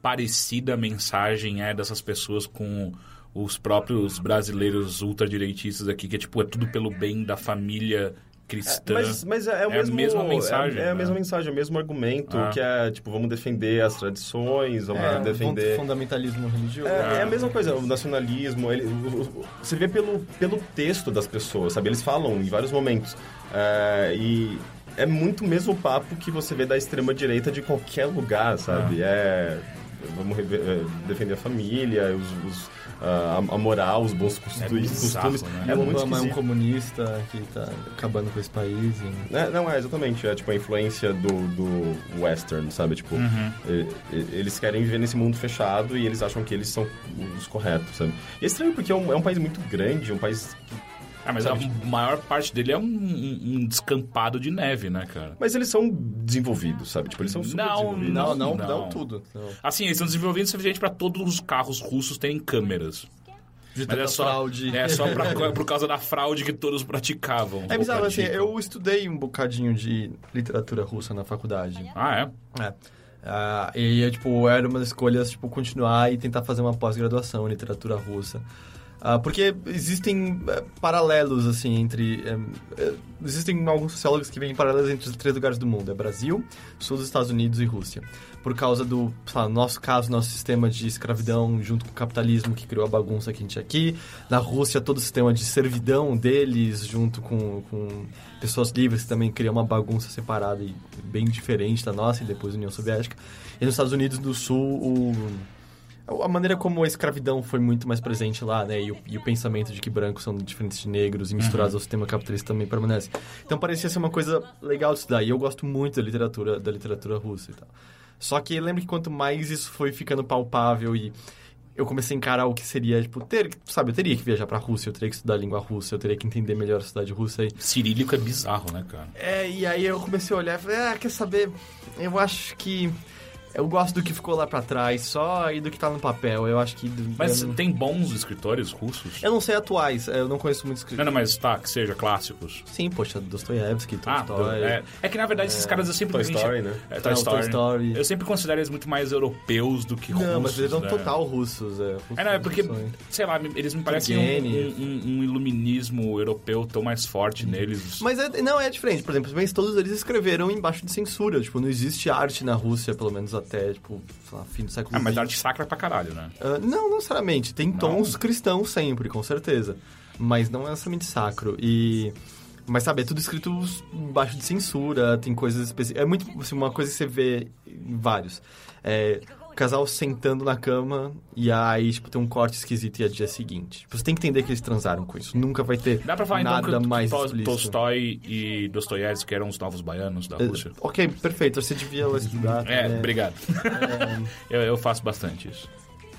parecida 0.00 0.74
a 0.74 0.76
mensagem 0.76 1.62
é 1.62 1.74
dessas 1.74 2.00
pessoas 2.00 2.46
com 2.46 2.92
os 3.34 3.58
próprios 3.58 4.18
brasileiros 4.18 5.02
ultradireitistas 5.02 5.88
aqui, 5.88 6.08
que 6.08 6.16
é 6.16 6.18
tipo, 6.18 6.40
é 6.40 6.44
tudo 6.44 6.66
pelo 6.68 6.90
bem 6.90 7.22
da 7.22 7.36
família 7.36 8.14
cristã. 8.48 8.94
Mas, 8.94 9.24
mas 9.24 9.46
é, 9.46 9.62
é 9.64 9.66
o 9.66 9.70
É 9.70 9.74
a 9.74 9.78
mesmo, 9.78 9.96
mesma 9.96 10.24
mensagem, 10.24 10.78
É, 10.78 10.82
é 10.82 10.86
a 10.86 10.88
né? 10.88 10.94
mesma 10.94 11.14
mensagem, 11.14 11.48
é 11.48 11.52
o 11.52 11.54
mesmo 11.54 11.78
argumento, 11.78 12.36
Ah. 12.38 12.50
que 12.52 12.60
é, 12.60 12.90
tipo, 12.90 13.10
vamos 13.10 13.28
defender 13.28 13.82
as 13.82 13.96
tradições, 13.96 14.86
vamos 14.86 15.02
É, 15.02 15.20
defender... 15.20 15.76
fundamentalismo 15.76 16.48
religioso. 16.48 16.88
É, 16.88 17.18
é 17.18 17.22
a 17.22 17.26
mesma 17.26 17.48
coisa, 17.48 17.74
o 17.74 17.86
nacionalismo, 17.86 18.72
ele, 18.72 18.84
o- 18.84 19.20
o- 19.40 19.44
você 19.62 19.74
vê 19.76 19.88
pelo, 19.88 20.20
pelo 20.38 20.58
texto 20.74 21.10
das 21.10 21.26
pessoas, 21.26 21.72
sabe? 21.72 21.88
Eles 21.88 22.02
falam 22.02 22.36
em 22.36 22.44
vários 22.48 22.70
momentos. 22.72 23.16
É, 23.52 24.14
e 24.16 24.58
é 24.96 25.06
muito 25.06 25.44
o 25.44 25.46
mesmo 25.48 25.74
papo 25.76 26.14
que 26.16 26.30
você 26.30 26.54
vê 26.54 26.64
da 26.66 26.76
extrema-direita 26.76 27.50
de 27.50 27.62
qualquer 27.62 28.06
lugar, 28.06 28.58
sabe? 28.58 29.02
É... 29.02 29.58
Vamos 30.14 30.38
é, 30.38 30.44
defender 31.08 31.34
a 31.34 31.36
família, 31.36 32.14
os, 32.14 32.52
os, 32.52 32.70
a, 33.00 33.36
a 33.54 33.58
moral, 33.58 34.02
os 34.02 34.12
bons 34.12 34.38
costumes. 34.38 34.90
bizarro, 34.90 35.32
costumes. 35.32 35.54
né? 35.54 35.64
É 35.68 35.74
o 35.74 35.78
muito 35.78 35.98
Obama 36.00 36.18
é 36.18 36.20
um 36.22 36.28
comunista 36.30 37.22
que 37.30 37.38
tá 37.52 37.68
acabando 37.96 38.32
com 38.32 38.40
esse 38.40 38.50
país. 38.50 38.94
e- 39.30 39.36
É, 39.36 39.50
não, 39.50 39.70
é, 39.70 39.78
exatamente. 39.78 40.26
É 40.26 40.34
tipo 40.34 40.50
a 40.50 40.54
influência 40.54 41.12
do, 41.12 41.28
do 41.54 42.20
western, 42.20 42.70
sabe? 42.70 42.94
Tipo, 42.96 43.16
e- 43.68 43.86
eles 44.32 44.58
querem 44.58 44.82
viver 44.82 44.98
nesse 44.98 45.16
mundo 45.16 45.36
fechado 45.36 45.96
e 45.96 46.06
eles 46.06 46.22
acham 46.22 46.42
que 46.42 46.54
eles 46.54 46.68
são 46.68 46.86
os 47.38 47.46
corretos, 47.46 47.94
sabe? 47.96 48.12
E 48.40 48.44
é 48.44 48.46
estranho 48.46 48.72
porque 48.72 48.90
é 48.92 48.94
um, 48.94 49.12
é 49.12 49.16
um 49.16 49.22
país 49.22 49.38
muito 49.38 49.60
grande, 49.68 50.12
um 50.12 50.18
país... 50.18 50.56
que- 50.66 50.95
Ah, 51.26 51.32
mas 51.32 51.44
sabe, 51.44 51.70
a 51.82 51.86
maior 51.86 52.18
parte 52.18 52.54
dele 52.54 52.72
é 52.72 52.78
um, 52.78 52.82
um- 52.82 53.40
um 53.56 53.66
descampado 53.66 54.38
de 54.38 54.50
neve, 54.50 54.88
né, 54.88 55.06
cara? 55.06 55.36
Mas 55.40 55.54
eles 55.54 55.68
são 55.68 55.88
desenvolvidos, 55.90 56.90
sabe? 56.90 57.08
Tipo, 57.08 57.22
eles 57.22 57.32
são 57.32 57.42
super 57.42 57.56
Não, 57.64 57.74
desenvolvidos. 57.74 58.14
Não, 58.14 58.34
não, 58.34 58.54
Não. 58.56 58.68
não, 58.68 58.88
tudo. 58.88 59.22
Não. 59.34 59.48
Assim, 59.62 59.84
eles 59.84 59.96
estão 59.96 60.06
desenvolvendo 60.06 60.44
o 60.44 60.48
suficiente 60.48 60.78
pra 60.80 60.88
todos 60.90 61.20
os 61.22 61.40
carros 61.40 61.80
russos 61.80 62.16
terem 62.18 62.38
câmeras. 62.38 63.06
De 63.74 63.86
Mas 63.86 63.98
é 63.98 64.06
só, 64.06 64.24
fraude. 64.24 64.74
é 64.74 64.88
só 64.88 65.06
pra- 65.12 65.34
por 65.52 65.64
causa 65.66 65.86
da 65.86 65.98
fraude 65.98 66.44
que 66.44 66.52
todos 66.52 66.82
praticavam. 66.82 67.66
É 67.68 67.76
bizarro, 67.76 68.06
assim, 68.06 68.22
eu 68.22 68.58
estudei 68.58 69.06
um 69.06 69.18
bocadinho 69.18 69.74
de 69.74 70.10
literatura 70.32 70.82
russa 70.82 71.12
na 71.12 71.24
faculdade. 71.24 71.84
Ah, 71.94 72.30
é? 72.58 72.62
É. 72.64 72.72
Ah, 73.22 73.72
e, 73.74 74.08
tipo, 74.12 74.48
era 74.48 74.66
uma 74.68 74.78
das 74.78 74.88
escolhas, 74.88 75.30
tipo, 75.30 75.48
continuar 75.48 76.10
e 76.12 76.16
tentar 76.16 76.42
fazer 76.44 76.62
uma 76.62 76.72
pós-graduação 76.72 77.46
em 77.46 77.50
literatura 77.50 77.96
russa. 77.96 78.40
Ah, 79.08 79.20
porque 79.20 79.54
existem 79.66 80.42
eh, 80.48 80.64
paralelos, 80.80 81.46
assim, 81.46 81.76
entre... 81.76 82.24
eh, 82.26 82.38
eh, 82.76 82.94
existem 83.24 83.64
alguns 83.68 83.92
sociólogos 83.92 84.28
que 84.28 84.40
veem 84.40 84.52
paralelos 84.52 84.90
entre 84.90 85.08
os 85.08 85.14
três 85.14 85.32
lugares 85.32 85.58
do 85.58 85.64
mundo. 85.64 85.92
É 85.92 85.94
Brasil, 85.94 86.44
sul 86.76 86.96
dos 86.96 87.06
Estados 87.06 87.30
Unidos 87.30 87.60
e 87.60 87.64
Rússia. 87.64 88.02
Por 88.42 88.56
causa 88.56 88.84
do, 88.84 89.14
nosso 89.48 89.80
caso, 89.80 90.10
nosso 90.10 90.30
sistema 90.30 90.68
de 90.68 90.88
escravidão 90.88 91.62
junto 91.62 91.84
com 91.84 91.92
o 91.92 91.94
capitalismo 91.94 92.52
que 92.52 92.66
criou 92.66 92.84
a 92.84 92.88
bagunça 92.88 93.32
que 93.32 93.38
a 93.38 93.42
gente 93.42 93.52
tinha 93.52 93.62
aqui. 93.62 93.96
Na 94.28 94.38
Rússia, 94.38 94.80
todo 94.80 94.96
o 94.96 95.00
sistema 95.00 95.32
de 95.32 95.44
servidão 95.44 96.16
deles 96.16 96.84
junto 96.84 97.20
com, 97.20 97.62
com 97.70 98.06
pessoas 98.40 98.70
livres 98.70 99.04
que 99.04 99.08
também 99.08 99.30
criou 99.30 99.52
uma 99.52 99.64
bagunça 99.64 100.10
separada 100.10 100.64
e 100.64 100.74
bem 101.04 101.26
diferente 101.26 101.84
da 101.84 101.92
nossa 101.92 102.24
e 102.24 102.26
depois 102.26 102.56
União 102.56 102.72
Soviética. 102.72 103.16
E 103.60 103.64
nos 103.64 103.74
Estados 103.74 103.92
Unidos 103.92 104.18
do 104.18 104.34
Sul, 104.34 104.82
o 104.82 105.12
a 106.08 106.28
maneira 106.28 106.56
como 106.56 106.84
a 106.84 106.86
escravidão 106.86 107.42
foi 107.42 107.58
muito 107.58 107.88
mais 107.88 108.00
presente 108.00 108.44
lá, 108.44 108.64
né? 108.64 108.80
E 108.80 108.92
o, 108.92 108.96
e 109.06 109.18
o 109.18 109.24
pensamento 109.24 109.72
de 109.72 109.80
que 109.80 109.90
brancos 109.90 110.22
são 110.22 110.36
diferentes 110.36 110.78
de 110.78 110.88
negros 110.88 111.32
e 111.32 111.34
misturados 111.34 111.74
ao 111.74 111.80
sistema 111.80 112.06
capitalista 112.06 112.48
também 112.52 112.66
permanece. 112.66 113.10
Então 113.44 113.58
parecia 113.58 113.90
ser 113.90 113.98
uma 113.98 114.10
coisa 114.10 114.42
legal 114.62 114.92
de 114.92 115.00
estudar. 115.00 115.22
E 115.22 115.30
eu 115.30 115.38
gosto 115.38 115.66
muito 115.66 115.96
da 115.96 116.02
literatura, 116.02 116.60
da 116.60 116.70
literatura 116.70 117.18
russa 117.18 117.50
e 117.50 117.54
tal. 117.54 117.68
Só 118.18 118.40
que 118.40 118.58
lembro 118.60 118.80
que 118.80 118.86
quanto 118.86 119.10
mais 119.10 119.50
isso 119.50 119.70
foi 119.70 119.92
ficando 119.92 120.22
palpável 120.24 120.94
e 120.94 121.12
eu 121.76 121.84
comecei 121.84 122.14
a 122.14 122.18
encarar 122.18 122.46
o 122.46 122.54
que 122.54 122.64
seria, 122.64 123.02
tipo, 123.02 123.22
ter, 123.24 123.50
sabe, 123.66 123.90
eu 123.90 123.94
teria 123.94 124.16
que 124.16 124.22
viajar 124.22 124.46
pra 124.46 124.56
Rússia, 124.56 124.88
eu 124.88 124.94
teria 124.94 125.10
que 125.10 125.16
estudar 125.16 125.34
a 125.34 125.36
língua 125.36 125.58
russa, 125.58 125.94
eu 125.94 125.98
teria 125.98 126.16
que 126.16 126.26
entender 126.26 126.54
melhor 126.54 126.80
a 126.80 126.84
cidade 126.84 127.12
russa 127.12 127.44
e 127.44 127.50
Cirílico 127.58 128.14
é 128.14 128.18
bizarro, 128.18 128.72
né, 128.72 128.84
cara? 128.88 129.08
é, 129.14 129.48
e 129.50 129.66
aí 129.66 129.84
eu 129.84 130.00
comecei 130.00 130.34
a 130.34 130.38
olhar 130.38 130.58
e 130.58 130.62
falei, 130.62 130.76
ah, 130.78 130.96
quer 130.98 131.10
saber? 131.10 131.50
Eu 131.98 132.18
acho 132.18 132.56
que. 132.56 132.90
Eu 133.54 133.66
gosto 133.66 133.94
do 133.94 134.02
que 134.02 134.12
ficou 134.12 134.34
lá 134.34 134.46
pra 134.46 134.60
trás, 134.62 135.02
só 135.02 135.50
e 135.50 135.60
do 135.60 135.70
que 135.70 135.78
tá 135.78 135.88
no 135.88 135.98
papel. 135.98 136.46
Eu 136.46 136.58
acho 136.58 136.76
que. 136.76 136.90
Mas 137.18 137.40
eu, 137.42 137.48
não- 137.48 137.54
tem 137.54 137.70
bons 137.70 138.12
escritores 138.12 138.70
russos? 138.70 139.22
eu 139.22 139.30
não 139.30 139.40
sei 139.40 139.54
atuais, 139.56 140.08
eu 140.08 140.28
não 140.28 140.36
conheço 140.38 140.66
muitos 140.66 140.82
Não, 140.82 140.86
escritores. 140.88 141.06
não, 141.06 141.12
mas 141.20 141.36
tá, 141.36 141.58
que 141.58 141.70
seja 141.70 141.94
clássicos. 141.94 142.62
Sim, 142.66 142.90
poxa, 142.90 143.20
Dostoiévski, 143.20 143.98
Ah, 144.04 144.22
Tolstói. 144.22 144.62
é, 144.62 144.82
é 145.02 145.08
que 145.08 145.16
na 145.16 145.26
verdade 145.26 145.48
esses 145.50 145.64
caras 145.66 145.88
eu 145.88 145.94
sempre... 145.94 146.12
Toy 146.22 146.22
Story, 146.34 146.62
né? 146.62 146.74
É, 146.90 146.94
Não, 146.96 147.02
Toy 147.02 147.12
Story. 147.14 147.36
Toy 147.40 147.46
Story. 147.48 147.96
Eu 147.96 148.04
sempre 148.04 148.26
considero 148.26 148.58
eles 148.60 148.68
muito 148.70 148.88
mais 148.88 149.12
europeus 149.12 149.84
do 149.84 149.96
que 149.96 150.12
russos, 150.12 150.28
Não, 150.28 150.40
mas 150.40 150.58
eles 150.58 150.70
são 150.70 150.80
né? 150.80 150.88
total 150.88 151.24
russos. 151.24 151.80
É, 151.80 151.92
russos 151.94 152.18
É, 152.18 152.24
não, 152.24 152.32
é 152.32 152.38
porque, 152.38 152.62
são- 152.62 152.76
sei 153.10 153.26
lá, 153.26 153.40
eles 153.54 153.74
me 153.74 153.82
parecem 153.82 154.16
um, 154.18 154.20
um, 154.20 154.84
um- 154.84 155.18
um 155.20 155.24
iluminismo 155.24 156.18
europeu 156.18 156.66
tão 156.70 156.82
mais 156.82 157.06
forte 157.06 157.46
neles. 157.46 158.00
Mas 158.00 158.18
é- 158.18 158.42
não, 158.42 158.60
é 158.60 158.68
diferente. 158.70 159.02
Por 159.02 159.12
exemplo, 159.12 159.32
todos 159.54 159.76
eles 159.76 159.92
escreveram 159.92 160.50
embaixo 160.50 160.84
de 160.84 160.92
censura. 160.92 161.40
Tipo, 161.40 161.60
não 161.60 161.68
existe 161.68 162.10
arte 162.10 162.44
na 162.44 162.54
Rússia, 162.54 162.94
pelo 162.94 163.10
menos 163.10 163.34
até, 163.34 163.45
tipo, 163.72 164.00
sei 164.28 164.38
lá, 164.38 164.44
fim 164.44 164.64
do 164.64 164.70
século 164.70 164.96
Ah, 164.96 165.00
mas 165.00 165.14
XX. 165.14 165.18
arte 165.20 165.38
sacra 165.38 165.66
pra 165.66 165.76
caralho, 165.76 166.12
né? 166.14 166.30
Ah, 166.40 166.58
não, 166.58 166.88
não 166.90 166.96
necessariamente. 166.96 167.54
Tem 167.54 167.72
tons 167.72 168.16
cristãos 168.16 168.70
sempre, 168.70 169.08
com 169.08 169.22
certeza. 169.22 169.76
Mas 170.18 170.48
não 170.50 170.66
é 170.66 170.70
necessariamente 170.70 171.04
sacro. 171.04 171.56
E... 171.60 172.12
Mas, 172.66 172.82
sabe, 172.82 173.02
é 173.02 173.04
tudo 173.04 173.18
escrito 173.20 173.50
embaixo 173.92 174.36
de 174.36 174.42
censura, 174.44 175.16
tem 175.18 175.34
coisas 175.34 175.68
específicas. 175.68 176.02
É 176.02 176.06
muito, 176.06 176.26
assim, 176.40 176.54
uma 176.56 176.70
coisa 176.72 176.90
que 176.90 176.96
você 176.96 177.06
vê 177.06 177.46
em 177.66 177.96
vários. 177.96 178.42
É, 178.82 179.20
casal 179.56 179.86
sentando 179.86 180.44
na 180.44 180.54
cama 180.56 181.12
e 181.34 181.50
aí, 181.50 181.90
tipo, 181.92 182.08
tem 182.10 182.20
um 182.20 182.26
corte 182.26 182.54
esquisito 182.54 183.00
e 183.00 183.04
é 183.04 183.08
dia 183.08 183.26
seguinte. 183.26 183.80
Tipo, 183.80 183.96
você 183.96 184.04
tem 184.04 184.14
que 184.14 184.20
entender 184.20 184.42
que 184.42 184.50
eles 184.50 184.60
transaram 184.60 185.04
com 185.04 185.18
isso. 185.18 185.36
Nunca 185.36 185.62
vai 185.64 185.76
ter 185.76 185.98
Dá 185.98 186.14
pra 186.14 186.24
falar 186.26 186.44
nada 186.44 186.68
então 186.68 186.82
que 186.82 186.86
mais 186.86 187.10
Tol- 187.10 187.24
explícito. 187.24 187.50
Tolstói 187.50 188.20
e 188.24 188.68
Dostoiévski 188.68 189.34
eram 189.34 189.48
os 189.48 189.58
novos 189.58 189.80
baianos 189.80 190.28
da 190.28 190.36
É, 190.36 190.46
Rússia? 190.46 190.70
ok, 190.80 191.08
perfeito. 191.08 191.60
Você 191.60 191.74
devia 191.74 192.06
estudar. 192.16 192.64
É, 192.70 192.88
né? 192.88 192.98
obrigado. 192.98 193.34
É, 194.50 194.56
eu, 194.56 194.60
eu 194.62 194.76
faço 194.76 195.02
bastante 195.02 195.48
isso. 195.48 195.68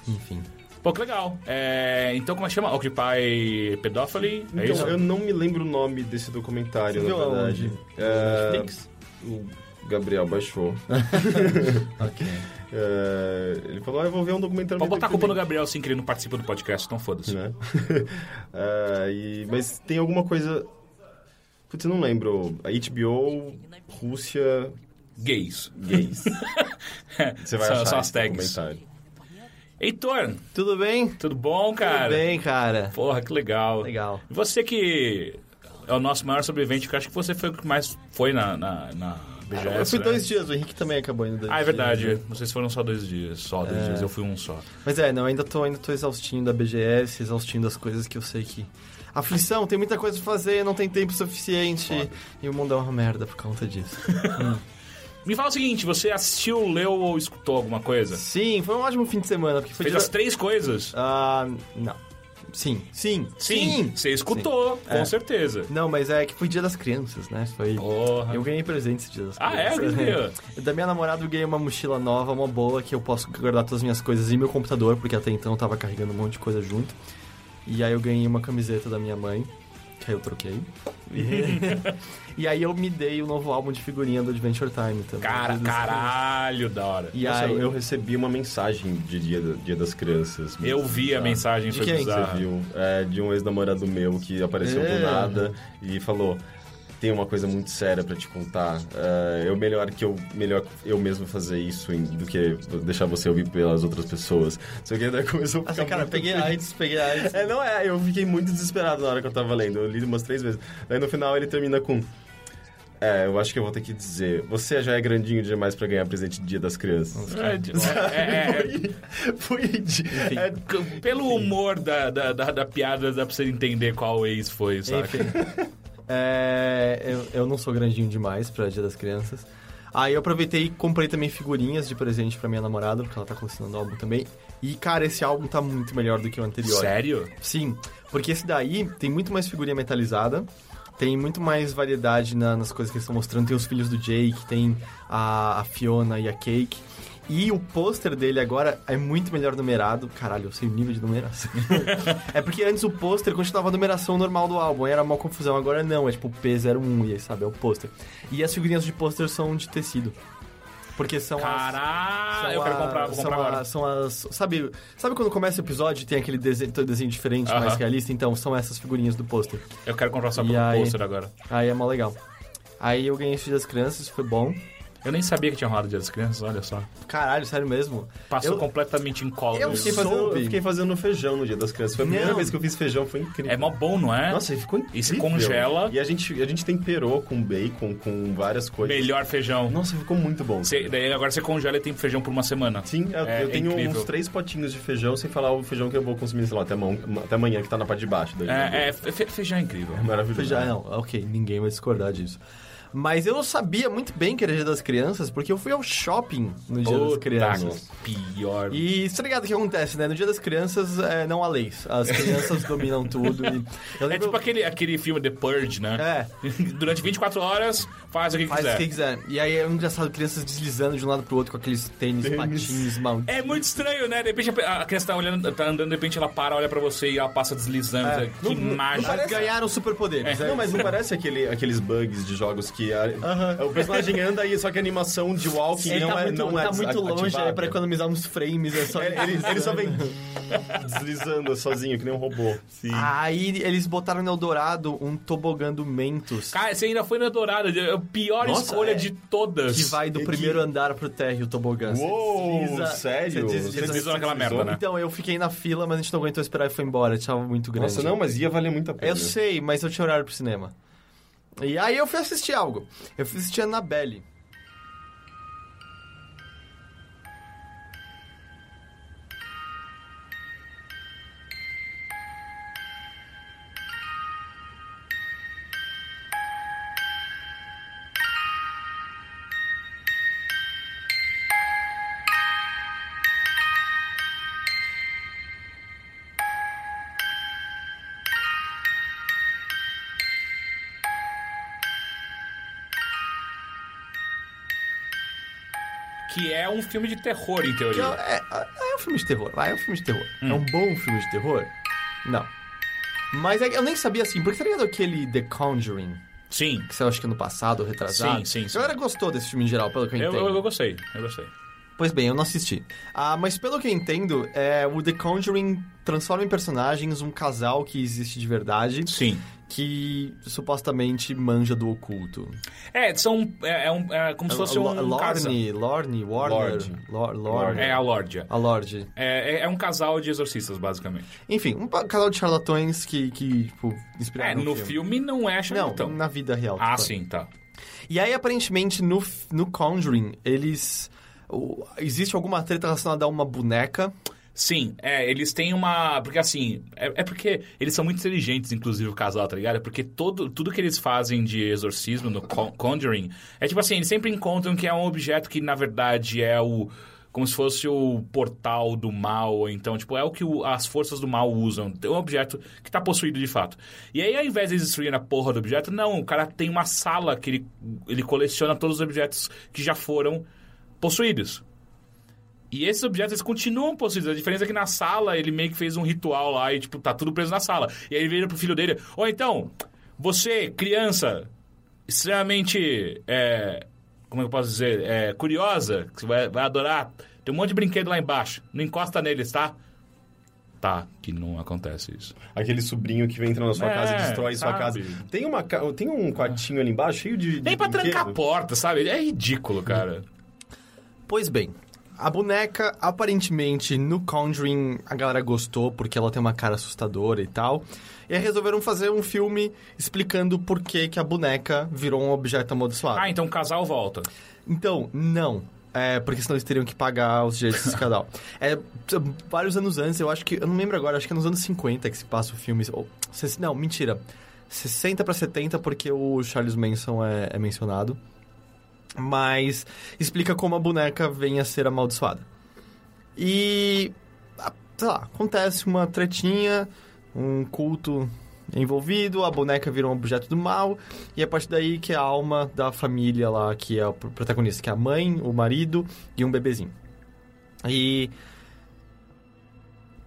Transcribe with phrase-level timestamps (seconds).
[0.08, 0.42] enfim.
[0.84, 1.38] Pô, que legal.
[1.46, 2.74] É, então, como é que chama?
[2.74, 4.46] Occupy Pedophily?
[4.56, 4.88] É Então, isso?
[4.88, 7.72] eu não me lembro o nome desse documentário, Você na verdade.
[7.98, 8.90] É, Netflix?
[9.26, 9.46] o
[9.88, 10.74] Gabriel baixou.
[12.00, 12.28] Ok.
[12.74, 14.78] É, ele falou, ah, eu vou ver um documentário...
[14.80, 15.34] Pode botar a culpa no.
[15.34, 17.34] Gabriel sem que ele não participa do podcast, então foda-se.
[17.34, 17.54] né?
[18.54, 20.66] É, e- mas tem alguma coisa...
[21.70, 22.58] Putz, eu não lembro.
[22.64, 23.54] A HBO,
[23.88, 24.72] Rússia,
[25.18, 25.72] Gays.
[25.78, 26.24] gays.
[27.44, 28.54] Você vai São- achar são as tags.
[28.54, 28.88] documentário.
[29.80, 31.08] Heitor, Tudo bem?
[31.08, 32.06] tudo bom, cara?
[32.06, 32.92] Tudo bem, cara.
[32.96, 33.82] Porra, que legal.
[33.82, 34.20] Legal.
[34.30, 35.36] Você que
[35.88, 38.34] é o nosso maior sobrevivente, que eu acho que você foi o que mais foi
[38.34, 39.18] na, na, na
[39.48, 39.78] BGS.
[39.80, 40.06] Eu fui né?
[40.06, 42.08] dois dias, o Henrique também acabou indo dois Ah, é dias, verdade.
[42.08, 42.20] né?
[42.30, 43.40] Vocês foram só dois dias.
[43.40, 44.02] Só dois dias.
[44.02, 44.60] Eu fui um só.
[44.86, 48.22] Mas é, não, ainda tô, ainda tô exaustinho da BGS, exaustindo das coisas que eu
[48.22, 48.66] sei que...
[49.16, 51.88] Aflição, tem muita coisa pra fazer, não tem tempo suficiente.
[51.88, 52.10] Foda.
[52.44, 53.98] E o mundo é uma merda por conta disso.
[55.26, 58.16] Me fala o seguinte, você assistiu, leu ou escutou alguma coisa?
[58.16, 59.86] Sim, foi um ótimo fim de semana, porque foi...
[59.86, 60.94] Fez dia- as três coisas?
[60.96, 61.96] Ah, não.
[62.58, 65.06] Sim, sim, Sim, você escutou, com É.
[65.06, 65.64] certeza.
[65.70, 67.46] Não, mas é que foi dia das crianças, né?
[67.56, 67.76] Foi...
[67.76, 68.34] Porra.
[68.34, 69.70] Eu ganhei presente esse dia das Ah, é?
[69.76, 69.96] crianças.
[69.96, 70.04] Que
[70.58, 70.64] dia?
[70.64, 73.76] Da minha namorada eu ganhei uma mochila nova, uma boa, que eu posso guardar todas
[73.78, 76.40] as minhas coisas e meu computador, porque até então eu tava carregando um monte de
[76.40, 76.96] coisa junto.
[77.68, 79.44] E aí eu ganhei uma camiseta da minha mãe,
[80.08, 80.60] que aí eu troquei.
[81.12, 81.22] E,
[82.42, 85.20] e aí eu me dei o novo álbum de figurinha do Adventure Time também.
[85.20, 87.10] Cara, das caralho, da hora.
[87.14, 90.58] E Nossa, aí eu recebi uma mensagem de Dia, dia das Crianças.
[90.64, 92.06] Eu vi a mensagem, De foi quem?
[92.06, 92.62] Você viu?
[92.74, 94.98] É, de um ex-namorado meu que apareceu É.
[94.98, 95.52] do nada
[95.82, 96.38] e falou:
[97.00, 98.82] tem uma coisa muito séria pra te contar.
[98.96, 103.30] É, eu melhor que eu melhor eu mesmo fazer isso em- do que deixar você
[103.30, 104.60] ouvir pelas outras pessoas.
[104.84, 106.34] Só que daí começou a Assim, ficar cara, muito peguei.
[106.34, 107.34] AIDS, peguei AIDS.
[107.34, 109.80] É, não é, eu fiquei muito desesperado na hora que eu tava lendo.
[109.80, 110.60] Eu li umas três vezes.
[110.90, 112.02] Daí no final ele termina com.
[113.00, 114.42] É, eu acho que eu vou ter que dizer.
[114.50, 117.36] Você já é grandinho demais pra ganhar presente de dia das crianças.
[117.36, 117.72] É, de-
[118.12, 118.90] é,
[119.30, 120.04] é, Foi de.
[120.36, 120.52] É,
[121.00, 125.20] pelo humor da, da, da, da piada, dá pra você entender qual ex foi, saca?
[126.08, 129.46] É, eu, eu não sou grandinho demais pra Dia das Crianças.
[129.94, 133.34] Aí eu aproveitei e comprei também figurinhas de presente pra minha namorada, porque ela tá
[133.36, 134.26] colecionando o álbum também.
[134.62, 136.80] E, cara, esse álbum tá muito melhor do que o anterior.
[136.80, 137.28] Sério?
[137.42, 137.76] Sim,
[138.12, 140.46] porque esse daí tem muito mais figurinha metalizada,
[141.00, 143.48] tem muito mais variedade na- nas coisas que eles estão mostrando.
[143.48, 144.76] Tem os filhos do Jake, tem
[145.10, 146.78] a, a Fiona e a Cake.
[147.30, 150.08] E o pôster dele agora é muito melhor numerado.
[150.18, 151.52] Caralho, eu sei o nível de numeração.
[152.34, 155.56] é porque antes o pôster continuava a numeração normal do álbum, aí era uma confusão.
[155.58, 157.90] Agora não, é tipo P01 e aí, sabe, é o pôster.
[158.32, 160.14] E as figurinhas de pôster são de tecido.
[160.96, 161.44] Porque são as...
[161.44, 163.66] Caralho, São eu quero a- comprar, vou são comprar a- agora.
[163.66, 164.28] São as.
[164.32, 167.76] Sabe, sabe quando começa o episódio e tem aquele desenho, desenho diferente, mais Aham.
[167.76, 168.12] realista?
[168.12, 169.60] Então, são essas figurinhas do pôster.
[169.86, 171.32] Eu quero comprar só pelo pôster agora.
[171.52, 172.16] Aí é mó legal.
[172.80, 174.54] Aí eu ganhei dia das crianças, foi bom.
[175.06, 176.84] Eu nem sabia que tinha rolado Dia das Crianças, olha só.
[177.08, 178.08] Caralho, sério mesmo?
[178.30, 179.58] Passou Eu- completamente em colo.
[179.58, 181.96] eu fiquei fazendo, eu fiquei fazendo feijão no dia das crianças.
[181.96, 182.36] Foi a primeira Não.
[182.36, 183.52] vez que eu fiz feijão, foi incrível.
[183.52, 184.32] É mó bom, não é?
[184.32, 185.00] Nossa, ficou incrível.
[185.00, 185.90] E se congela.
[185.94, 188.96] E a gente, a gente temperou com bacon, com várias coisas.
[188.98, 189.70] Melhor feijão.
[189.70, 190.64] Nossa, ficou muito bom.
[190.64, 192.82] Você- daí agora você congela e tem feijão por uma semana.
[192.86, 193.92] Sim, eu, É eu tenho incrível.
[194.02, 196.64] uns três potinhos de feijão, sem falar o feijão que eu vou consumir, sei lá,
[196.64, 198.36] até, amanhã, até amanhã, que tá na parte de baixo.
[198.38, 199.96] Daí, É, é, fe- feijão é incrível.
[199.98, 200.44] é maravilhoso.
[200.50, 202.40] Já não, ok, ninguém vai discordar disso.
[202.94, 206.52] Mas eu sabia muito bem que era dia das crianças, porque eu fui ao shopping
[206.70, 207.90] no dia das crianças.
[208.04, 208.74] pior.
[208.74, 210.08] E você tá ligado o que acontece, né?
[210.08, 211.86] No dia das crianças, é, não há leis.
[211.90, 213.46] As crianças dominam tudo.
[213.46, 213.48] E
[214.00, 214.26] eu É lembro...
[214.28, 215.98] tipo aquele, aquele filme The Purge, né?
[216.44, 216.48] É.
[216.74, 218.74] Durante 24 horas, faz o que Faz quiser.
[218.76, 219.20] o que quiser.
[219.28, 222.38] E aí é engraçado, crianças deslizando de um lado pro outro com aqueles tênis, Tênis.
[222.38, 223.36] patins malditos.
[223.36, 224.22] É muito estranho, né?
[224.24, 227.12] De repente a criança tá, olhando, tá andando, de repente ela para, olha pra você
[227.12, 228.08] e ela passa deslizando.
[228.08, 228.28] É.
[228.28, 229.12] Que Não- não mágico.
[229.12, 230.40] Eles ganharam superpoderes.
[230.40, 230.44] É.
[230.44, 230.48] É.
[230.48, 234.58] Não, mas não parece aquele, aqueles bugs de jogos que a- o personagem anda aí,
[234.58, 237.00] só que a animação de walking Ele não tá é muito, não é tá muito
[237.02, 238.76] longe aí pra economizar uns frames.
[238.76, 239.90] É só É, ele, ele só vem
[240.86, 242.56] deslizando sozinho, que nem um robô.
[242.68, 242.92] Sim.
[242.94, 246.52] Aí eles botaram no Eldorado um tobogã do Mentos.
[246.52, 247.70] Cara, você ainda foi na Dourada.
[247.70, 248.96] É a pior Nossa, escolha é.
[248.96, 249.76] de todas.
[249.76, 251.94] Que vai do E primeiro andar pro térreo o tobogã.
[251.96, 253.32] Você Uou, desliza- sério?
[253.32, 254.74] você desliza- Você deslizou naquela merda, né?
[254.78, 257.18] Então, eu fiquei na fila, mas a gente não aguentou esperar e foi embora.
[257.20, 257.94] Tava muito grande.
[257.94, 259.12] Nossa, não, mas ia valer muito a pena.
[259.12, 260.74] Eu sei, mas eu tinha horário pro cinema.
[261.62, 262.88] E aí eu fui assistir algo.
[263.18, 264.24] Eu fui assistir Annabelle.
[296.38, 298.04] Que é um filme de terror, em teoria.
[298.04, 299.52] é, é, é um filme de terror.
[299.54, 300.24] Vai, é um filme de terror.
[300.42, 301.66] É um bom filme de terror?
[302.26, 302.46] Não.
[303.34, 306.16] Mas é eu nem sabia assim, porque tá ligado aquele The Conjuring?
[306.50, 306.82] Sim.
[306.88, 308.38] Que saiu acho que no passado, ou retrasado?
[308.40, 308.78] Sim, sim, sim.
[308.78, 310.48] A galera gostou desse filme em geral, pelo que eu Eu, entendo.
[310.48, 311.46] eu, eu gostei, eu gostei.
[311.98, 312.86] Pois bem, eu não assisti.
[313.14, 317.84] Ah, mas pelo que eu entendo, é, o The Conjuring transforma em personagens um casal
[317.84, 319.38] que existe de verdade, Sim.
[319.70, 322.50] Que supostamente manja do oculto.
[322.94, 323.52] É, são.
[323.64, 325.02] É, é um- é como se fosse Lo- um.
[325.02, 326.94] Lorne, Lorne, Warner, Lorde.
[327.10, 327.82] Lor- Lorne.
[327.82, 328.46] É a Lordia.
[328.50, 329.08] A Lorde.
[329.16, 331.26] É, é- é um casal de exorcistas, basicamente.
[331.50, 335.58] Enfim, um casal de charlatões que, que tipo, É, inspiraram no o filme não é
[335.58, 336.10] Não, charlatão.
[336.10, 336.78] na vida real.
[336.80, 337.02] Ah, tipo.
[337.02, 337.48] sim, tá.
[338.10, 341.12] E aí, aparentemente, no, no Conjuring, eles...
[341.50, 344.14] o- existe alguma treta relacionada a uma boneca.
[344.60, 346.20] Sim, é, eles têm uma.
[346.20, 349.80] Porque assim, é, é porque eles são muito inteligentes, inclusive, o casal, tá ligado?
[349.82, 353.30] Porque todo, tudo que eles fazem de exorcismo no Con- Conjuring
[353.60, 356.90] é tipo assim, eles sempre encontram que é um objeto que, na verdade, é o.
[357.32, 361.20] Como se fosse o portal do mal, então, tipo, é o que o- as forças
[361.20, 361.94] do mal usam.
[362.02, 363.78] É um objeto que tá possuído de fato.
[364.12, 366.68] E aí, ao invés de eles destruírem a porra do objeto, não, o cara tem
[366.68, 367.66] uma sala que ele,
[368.08, 370.44] ele coleciona todos os objetos que já foram
[371.00, 371.64] possuídos.
[372.72, 374.30] E esses objetos eles continuam possuídos.
[374.30, 377.00] A diferença é que na sala ele meio que fez um ritual lá e, tipo,
[377.00, 377.88] tá tudo preso na sala.
[378.12, 379.72] E aí ele vira pro filho dele: Ou então,
[380.20, 381.48] você, criança,
[382.08, 383.22] extremamente.
[383.28, 383.86] é,
[384.30, 385.02] como é que eu posso dizer?
[385.04, 387.12] É, curiosa, que você vai, vai adorar.
[387.46, 388.62] Tem um monte de brinquedo lá embaixo.
[388.74, 389.74] Não encosta neles, tá?
[390.82, 392.36] Tá, que não acontece isso.
[392.54, 394.80] Aquele sobrinho que vem entrar na sua É, casa e destrói sua sabe?
[394.80, 395.02] casa.
[395.32, 397.54] Tem, uma, tem um quartinho ali embaixo cheio de.
[397.54, 398.36] de Nem pra trancar a brinquedo.
[398.36, 399.08] porta, sabe?
[399.08, 400.24] É ridículo, cara.
[401.28, 401.72] Pois bem,
[402.18, 407.48] a boneca, aparentemente, no Conjuring, a galera gostou porque ela tem uma cara assustadora e
[407.48, 407.84] tal.
[408.30, 412.74] E aí resolveram fazer um filme explicando por que, que a boneca virou um objeto
[412.74, 413.20] amaldiçoado.
[413.20, 414.22] Ah, então o casal volta.
[414.68, 415.64] Então, não.
[415.94, 418.28] É, porque senão eles teriam que pagar os direitos desse canal.
[418.60, 418.78] É,
[419.50, 420.56] vários anos antes, eu acho que...
[420.56, 422.84] Eu não lembro agora, acho que é nos anos 50 que se passa o filme.
[422.92, 423.08] Ou,
[423.60, 424.20] não, mentira.
[424.70, 428.18] 60 pra 70 porque o Charles Manson é, é mencionado.
[429.18, 429.86] Mas
[430.20, 432.42] explica como a boneca vem a ser amaldiçoada.
[433.38, 434.12] E...
[434.98, 436.90] Sei lá, acontece uma tretinha,
[437.36, 438.28] um culto
[438.76, 440.98] envolvido, a boneca vira um objeto do mal,
[441.36, 444.32] e é a partir daí que a alma da família lá, que é o pro-
[444.32, 446.04] protagonista, que é a mãe, o marido
[446.36, 446.92] e um bebezinho.
[447.88, 448.32] E.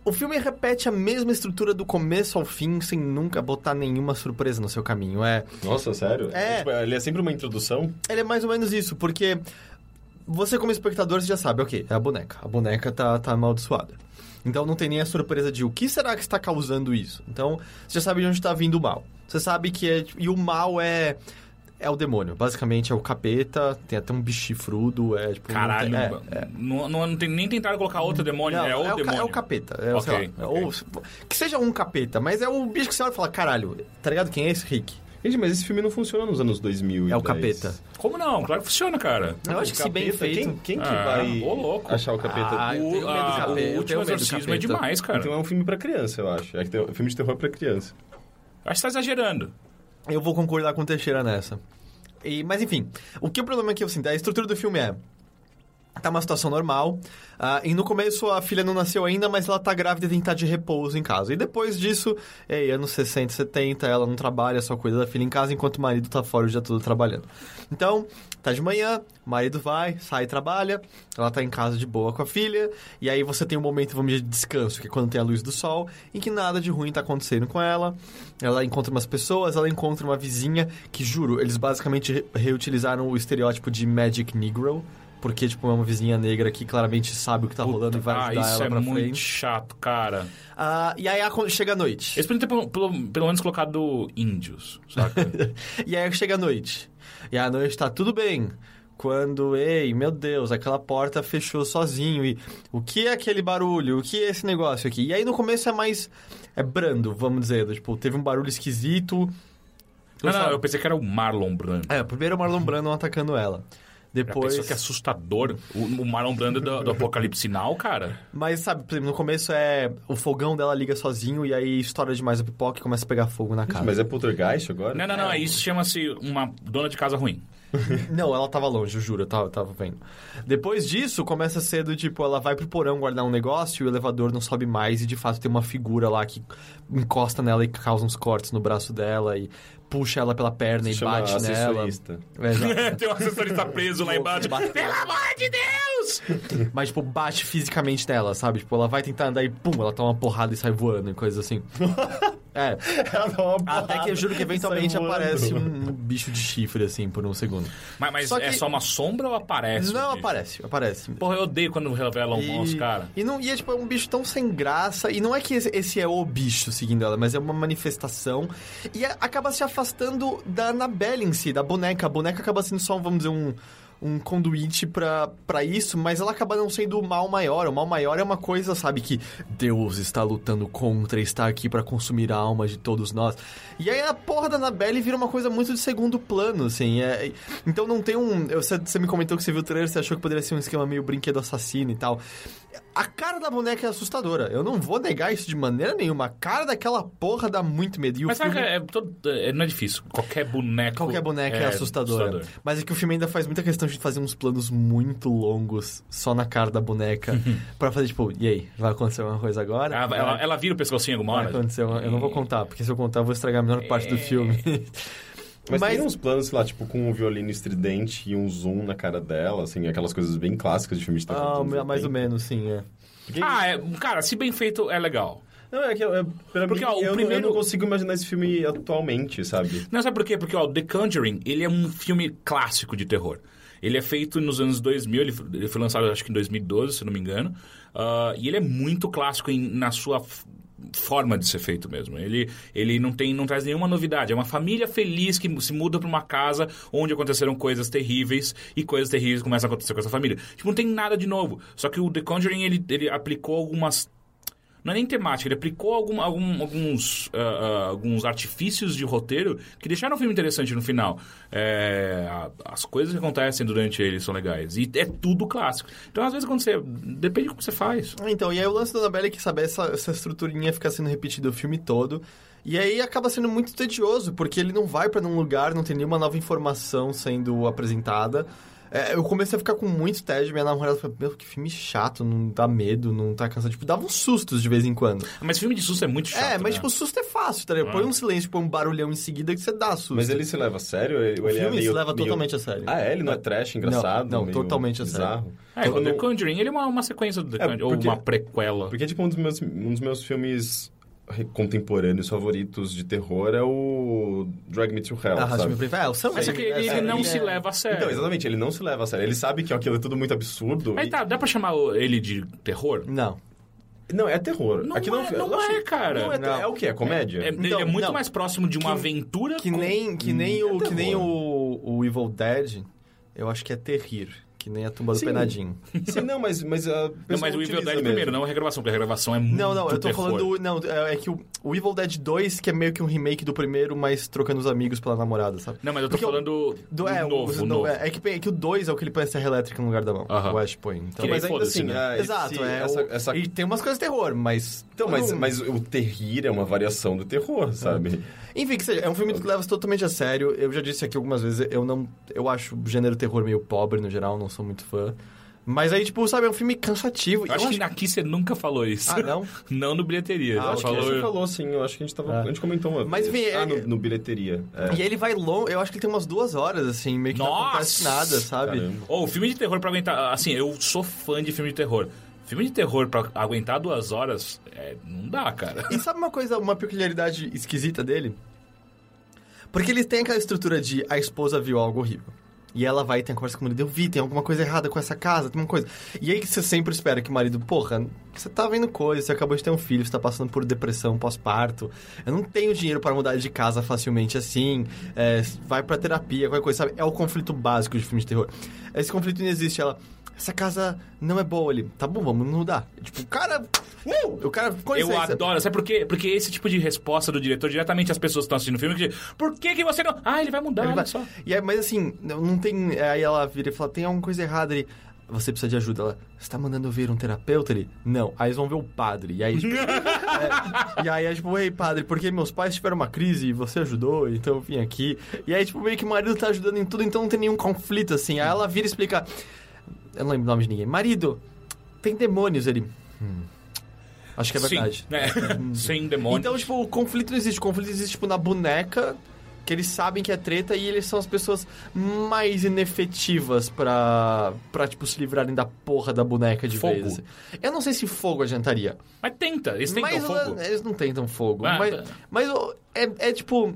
[0.05, 4.61] O filme repete a mesma estrutura do começo ao fim, sem nunca botar nenhuma surpresa
[4.61, 5.23] no seu caminho.
[5.23, 6.31] É, Nossa, sério?
[6.33, 6.59] É.
[6.59, 7.93] tipo, ele é sempre uma introdução.
[8.09, 9.39] ele é mais ou menos isso, porque
[10.27, 12.39] você como espectador você já sabe, ok, é a boneca.
[12.43, 13.95] A boneca tá, tá amaldiçoada.
[14.45, 17.23] Então não tem nem a surpresa de o que será que está causando isso.
[17.29, 19.05] Então você já sabe de onde está vindo o mal.
[19.29, 20.05] Você sabe que é...
[20.17, 21.17] E o mal é...
[21.81, 22.37] É o demônio.
[22.37, 25.49] Basicamente é o capeta, tem até um bicho chifrudo, é tipo...
[25.49, 26.49] não Caralho, tem- é, é.
[26.57, 29.21] Não, não, não tem nem tentaram colocar outro demônio, Não, é o é, o, demônio.
[29.21, 29.75] é o capeta.
[29.83, 30.65] É, Ok, sei lá, ok.
[30.65, 30.73] ou-
[31.29, 34.11] que seja um capeta, mas é o bicho que você olha e fala, caralho, tá
[34.11, 34.95] ligado quem é esse Rick?
[35.25, 37.75] Gente, mas esse filme não funciona nos anos 2000 É o capeta.
[37.99, 38.43] Como não?
[38.43, 39.37] Claro que funciona, cara.
[39.49, 40.39] Eu acho que se bem feito...
[40.39, 41.95] Quem, ququem que Ah, vai ô, louco.
[41.95, 42.57] achar o capeta?
[42.59, 45.19] Ah, eu O, tenho medo do ah, capeta, o último exorcismo é demais, cara.
[45.19, 46.57] Então é um filme pra criança, eu acho.
[46.57, 47.95] É que tem- é filme de terror pra criança.
[48.65, 49.53] Acho que tá exagerando.
[50.15, 51.59] Eu vou concordar com o Teixeira nessa.
[52.25, 52.89] E, mas enfim,
[53.21, 54.95] o que o problema é que sinto, a estrutura do filme é.
[56.01, 56.99] Tá uma situação normal.
[57.39, 60.19] ah, e no começo a filha não nasceu ainda, mas ela tá grávida e tem
[60.19, 61.33] que estar de repouso em casa.
[61.33, 62.17] E depois disso,
[62.49, 65.83] ei, anos 60, 70, ela não trabalha, só cuida da filha em casa, enquanto o
[65.83, 67.25] marido tá fora o dia todo trabalhando.
[67.71, 68.07] Então,
[68.43, 70.81] tá de manhã, o marido vai, sai e trabalha,
[71.17, 72.71] ela tá em casa de boa com a filha,
[73.01, 75.25] e aí você tem um momento, vamos dizer, de descanso, que é quando tem a
[75.25, 77.95] luz do sol, em que nada de ruim tá acontecendo com ela.
[78.43, 83.17] Ela encontra umas pessoas, ela encontra uma vizinha, que juro, eles basicamente re- reutilizaram o
[83.17, 84.85] estereótipo de Magic Negro,
[85.21, 88.15] porque, tipo, é uma vizinha negra que claramente sabe o que tá rolando e vai
[88.15, 89.19] ah, ajudar isso ela é pra muito frente.
[89.19, 90.27] chato, cara.
[90.57, 91.21] Ah, e aí
[91.51, 92.19] chega a noite.
[92.19, 95.31] Eles podiam ter pelo, pelo, pelo menos colocado índios, saca?
[95.87, 96.90] E aí chega a noite.
[97.33, 98.49] E a noite tá tudo bem.
[98.97, 102.23] Quando, ei, meu Deus, aquela porta fechou sozinho.
[102.25, 102.37] E
[102.71, 103.99] o que é aquele barulho?
[103.99, 105.07] O que é esse negócio aqui?
[105.07, 106.11] E aí no começo é mais.
[106.55, 107.67] É brando, vamos dizer.
[107.73, 109.21] Tipo, teve um barulho esquisito.
[109.21, 109.33] não,
[110.23, 111.87] não, sabe- eu pensei que era o Marlon Brando.
[111.91, 113.65] É, primeiro o Marlon Brando atacando ela.
[114.13, 114.59] Depois.
[114.59, 115.57] que é assustador?
[115.75, 118.19] O, o Marlon Brando do, do Apocalipse Sinal, cara?
[118.33, 119.93] Mas, sabe, por exemplo, no começo é.
[120.09, 123.29] O fogão dela liga sozinho e aí estoura demais a pipoca e começa a pegar
[123.29, 123.85] fogo na casa.
[123.85, 124.95] Mas é poltergeist agora?
[124.95, 125.35] Não, não, não.
[125.35, 127.43] Isso chama-se uma dona de casa ruim.
[128.11, 129.99] Não, ela tava longe, eu juro, eu tava, eu tava vendo.
[130.47, 133.87] Depois disso, começa a ser do tipo, ela vai pro porão guardar um negócio e
[133.87, 136.43] o elevador não sobe mais e de fato tem uma figura lá que
[136.91, 139.49] encosta nela e causa uns cortes no braço dela e
[139.91, 141.83] puxa ela pela perna Se e bate nela.
[141.85, 142.21] assessorista.
[142.39, 142.75] É, exato.
[142.97, 144.49] Tem um assessorista preso lá embaixo.
[144.49, 146.23] Bate- Pelo amor de Deus!
[146.73, 148.61] Mas, tipo, bate fisicamente nela, sabe?
[148.61, 151.15] Tipo, ela vai tentar andar e pum, ela toma uma porrada e sai voando e
[151.15, 151.63] coisa assim.
[152.53, 152.77] É,
[153.13, 156.83] Ela dá uma até que eu juro que e eventualmente aparece um, bicho de chifre,
[156.83, 157.71] assim, por um segundo.
[157.97, 159.93] Mas, mas Só é que- só uma sombra ou aparece?
[159.93, 161.13] Não, aparece, aparece.
[161.13, 163.07] Porra, eu odeio quando revelam os caras.
[163.15, 165.13] E, não, e é tipo é um bicho tão sem graça.
[165.13, 168.49] E não é que esse, esse é o bicho seguindo ela, mas é uma manifestação.
[168.93, 169.80] E é- acaba se afastando
[170.47, 172.07] da Annabelle em si, da boneca.
[172.07, 173.55] A boneca acaba sendo só, vamos dizer, um,
[174.03, 177.67] um conduíte pra isso, mas ela acaba não sendo o mal maior.
[177.67, 179.21] O mal maior é uma coisa, sabe, que
[179.51, 183.37] Deus está lutando contra, está aqui pra consumir a alma de todos nós.
[183.79, 187.03] E aí a porra da Annabelle vira uma coisa muito de segundo plano, assim.
[187.03, 187.33] é-
[187.67, 188.47] então não tem um.
[188.49, 190.59] Você, você me comentou que você viu o trailer, você achou que poderia ser um
[190.59, 192.21] esquema meio brinquedo assassino e tal.
[192.95, 194.49] A cara da boneca é assustadora.
[194.51, 196.27] Eu não vou negar isso de maneira nenhuma.
[196.27, 198.21] A cara daquela porra dá muito medo.
[198.21, 198.53] E Mas filme...
[198.53, 200.03] que é, todo, é- não é difícil.
[200.13, 200.97] Qualquer boneco.
[200.97, 202.43] Qualquer boneca é, assustadora.
[202.65, 206.03] Mas é que o filme ainda faz muita questão de fazer uns planos muito longos
[206.11, 207.41] só na cara da boneca.
[207.79, 209.95] pra fazer tipo, e aí, vai acontecer uma coisa agora?
[209.95, 211.57] Ela, ela, ela vira o pescocinho alguma Vai hora?
[211.59, 212.01] acontecer uma...
[212.01, 214.19] Eu não vou contar, porque se eu contar eu vou estragar a menor parte do
[214.19, 214.59] filme.
[215.79, 218.95] Mas, tem uns planos, sei lá, tipo, com um violino estridente e um zoom na
[218.95, 221.43] cara dela, assim, aquelas coisas bem clássicas de filme de terror.
[221.43, 222.09] Ah, mais ou 80.
[222.09, 222.83] menos, sim, é.
[223.27, 225.43] Porque- Ah, é, cara, se bem feito, é legal.
[225.71, 227.55] Não, é que eu, é, pra Porque, mim, ó, o eu, não- primeiro- eu não
[227.57, 229.87] consigo imaginar esse filme atualmente, sabe?
[229.93, 230.37] Não, sabe por quê?
[230.37, 233.39] Porque, ó, The Conjuring, ele é um filme clássico de terror.
[233.81, 236.99] Ele é feito nos anos 2000, ele foi, ele foi lançado acho que em 2012,
[236.99, 237.55] se não me engano.
[237.95, 240.21] Ah, e ele é muito clássico em- na sua
[240.93, 242.19] forma de ser feito mesmo.
[242.19, 244.33] Ele, ele não, tem, não traz nenhuma novidade.
[244.33, 248.83] É uma família feliz que se muda para uma casa onde aconteceram coisas terríveis e
[248.83, 250.37] coisas terríveis começam a acontecer com essa família.
[250.57, 251.61] Tipo, não tem nada de novo.
[251.77, 254.09] Só que o The Conjuring, ele, ele aplicou algumas
[254.85, 259.59] não é nem temática, ele aplicou algum- algum- alguns, ah, ah, alguns artifícios de roteiro
[259.79, 261.19] que deixaram o filme interessante no final.
[261.53, 262.29] É,
[262.65, 264.77] as coisas que acontecem durante ele são legais.
[264.77, 265.91] E é tudo clássico.
[266.11, 266.81] Então, às vezes, quando você.
[266.81, 268.15] Depende do que você faz.
[268.27, 271.09] Então, e aí o lance da Annabelle é que, sabe, essa, essa estruturinha fica sendo
[271.09, 272.23] repetida o filme todo.
[272.65, 275.97] E aí acaba sendo muito tedioso, porque ele não vai pra nenhum lugar, não tem
[275.97, 278.47] nenhuma nova informação sendo apresentada.
[278.91, 282.25] É, eu comecei a ficar com muito tédio, minha namorada falou, meu, que filme chato,
[282.25, 283.71] não dá medo, não tá cansado.
[283.71, 285.25] Tipo, dava uns sustos de vez em quando.
[285.41, 286.43] Mas filme de susto é muito chato.
[286.43, 286.71] é, mas né?
[286.73, 287.91] tipo, susto é fácil, tá ligado?
[287.91, 287.93] Ah.
[287.93, 290.17] Põe um silêncio, põe um barulhão em seguida que você dá susto.
[290.17, 291.19] Mas ele se leva a sério?
[291.19, 292.83] Ou ele O é filme meio, se leva meio- totalmente a sério.
[292.87, 293.13] Ah, é?
[293.13, 294.25] Ele não é trash, engraçado?
[294.29, 295.27] Não, não, meio totalmente a sério.
[295.27, 295.53] bizarro?
[295.77, 298.09] É, o The Conjuring, ele é uma, uma sequência do The É, Conjuring, ou porque-
[298.09, 298.89] uma prequela.
[298.89, 300.91] Porque, tipo, um dos meus, um dos meus filmes
[301.53, 305.75] contemporâneos favoritos de terror é o Drag Me to Hell, Ah, sabe?
[305.75, 307.73] Rasme É, o Sam Mas é que ele, é, não ele se é- leva a
[307.73, 307.99] sério.
[307.99, 309.25] Então, exatamente, ele não se leva a sério.
[309.25, 310.95] Ele sabe que aquilo é tudo muito absurdo.
[310.95, 313.05] Mas e- tá, dá pra chamar o- ele de terror?
[313.07, 313.39] Não.
[314.13, 314.83] Não, é terror.
[314.85, 316.21] Não Aquilo é- eu não acho- é, cara.
[316.25, 316.61] Não é, Não.
[316.61, 316.87] é o quê?
[316.89, 317.43] É comédia?
[317.45, 318.13] É, ele Então, é muito não.
[318.13, 321.81] mais próximo de uma aventura Que com- nem, que nem, o, é que nem o,
[321.83, 322.83] o Evil Dead,
[323.37, 324.31] eu acho que é terrir.
[324.63, 325.25] Que nem a tumba do Sim.
[325.25, 325.75] penadinho.
[326.07, 326.63] Sim, não, mas...
[326.63, 328.03] Mas, a Não, mas o Evil Dead mesmo.
[328.03, 330.27] primeiro, não a regravação, porque a regravação é muito Não, não, eu tô terror.
[330.27, 330.39] falando.
[330.59, 333.07] do- Não, é é que o, o Evil Dead 2, que é meio que um
[333.07, 335.79] remake do primeiro, mas trocando os amigos pela namorada, sabe?
[335.83, 337.87] Não, mas eu tô Porque o- falando Do, é, o- novo, o- novo.
[337.87, 339.81] É, é que, é que o 2 é o que ele põe a serra elétrica
[339.81, 340.27] no lugar da mão.
[340.29, 340.53] Aham.
[340.53, 340.99] O Ash põe.
[340.99, 341.83] Então, Mas ainda assim...
[341.85, 341.95] né?
[341.97, 342.83] ah, Exato, esse- é.
[342.83, 343.37] Essa, o- essa...
[343.39, 344.85] E tem umas coisas de terror, mas.
[344.95, 348.21] Então, mas, não- mas o terrir é uma variação do terror, sabe?
[348.55, 350.51] Enfim, que seja, é um filme que leva totalmente a sério.
[350.59, 352.07] Eu já disse aqui algumas vezes, eu não.
[352.35, 355.15] Eu acho o gênero terror meio pobre no geral, não sou muito fã.
[355.65, 357.47] Mas aí, tipo, sabe, é um filme cansativo.
[357.47, 359.11] Eu acho que aqui você nunca falou isso.
[359.13, 359.47] Ah, não?
[359.71, 360.61] não no bilheteria.
[360.61, 361.13] Ah, acho que a falou...
[361.13, 361.67] gente falou, sim.
[361.69, 362.33] Eu acho que a gente tava...
[362.33, 362.43] Ah.
[362.43, 364.65] A gente comentou uma Mas, enfim, Ah, é- no, no bilheteria.
[364.75, 364.95] É.
[364.97, 367.41] E ele vai longo, eu acho que ele tem umas duas horas, assim, meio que
[367.41, 367.69] não Nossa!
[367.69, 368.91] acontece nada, sabe?
[369.07, 370.33] Ou filme de terror pra aguentar...
[370.33, 372.09] Assim, eu sou fã de filme de terror.
[372.47, 375.87] Filme de terror pra aguentar duas horas, é, não dá, cara.
[375.93, 378.35] E sabe uma coisa, uma peculiaridade esquisita dele?
[379.71, 382.33] Porque ele tem aquela estrutura de a esposa viu algo horrível.
[382.75, 384.63] E ela vai e tem a conversa com o marido, eu vi, tem alguma coisa
[384.63, 385.87] errada com essa casa, tem uma coisa.
[386.21, 389.57] E aí você sempre espera que o marido, porra, você tá vendo coisa, você acabou
[389.57, 391.91] de ter um filho, você tá passando por depressão pós-parto,
[392.25, 396.63] eu não tenho dinheiro para mudar de casa facilmente assim, é, vai pra terapia, qualquer
[396.63, 396.93] coisa, sabe?
[396.97, 398.49] É o conflito básico de filme de terror.
[398.95, 399.99] Esse conflito não existe, ela,
[400.41, 402.89] essa casa não é boa ali, tá bom, vamos mudar.
[403.03, 403.63] Tipo, o cara,
[404.07, 406.07] uh, o cara, com Eu adoro, sabe por quê?
[406.07, 408.95] Porque esse tipo de resposta do diretor diretamente às pessoas que estão assistindo o filme,
[408.95, 410.17] que por que, que você não...
[410.25, 411.23] Ah, ele vai mudar, Ele vai- só.
[411.45, 412.99] E aí, mas assim, não tem.
[412.99, 414.87] Aí ela vira e fala: tem alguma coisa errada ali.
[415.29, 416.03] Você precisa de ajuda.
[416.03, 417.89] Ela, você tá mandando eu ver um terapeuta ali?
[418.05, 418.33] Não.
[418.37, 419.35] Aí eles vão ver o padre.
[419.35, 423.07] E aí, tipo, é, e aí é tipo, ei, padre, porque meus pais tiveram uma
[423.07, 425.17] crise e você ajudou, então eu vim aqui.
[425.47, 427.57] E aí, tipo, meio que o marido tá ajudando em tudo, então não tem nenhum
[427.57, 428.41] conflito, assim.
[428.41, 429.25] Aí ela vira e explica.
[430.15, 430.87] Eu não lembro o nome de ninguém.
[430.87, 431.41] Marido,
[432.03, 432.85] tem demônios ele.
[433.23, 433.43] "Hum,
[434.37, 434.99] acho que é verdade.
[434.99, 435.29] Sim, né?
[435.75, 436.39] Sem demônio.
[436.39, 437.59] Então, tipo, o conflito não existe.
[437.59, 439.17] O conflito existe, tipo, na boneca
[439.65, 441.65] que eles sabem que é treta e eles são as pessoas
[441.95, 446.95] mais inefetivas pra, pra tipo, se livrarem da porra da boneca de Fogo.
[446.95, 447.07] vez.
[447.07, 447.23] assim.
[447.63, 448.97] Eu não sei se fogo adiantaria.
[449.23, 450.57] Mas tenta, eles tentam mas fogo.
[450.59, 451.65] uh, eles não tentam fogo.
[451.67, 452.05] Ah, mas tá.
[452.31, 453.73] mas uh, é, é tipo...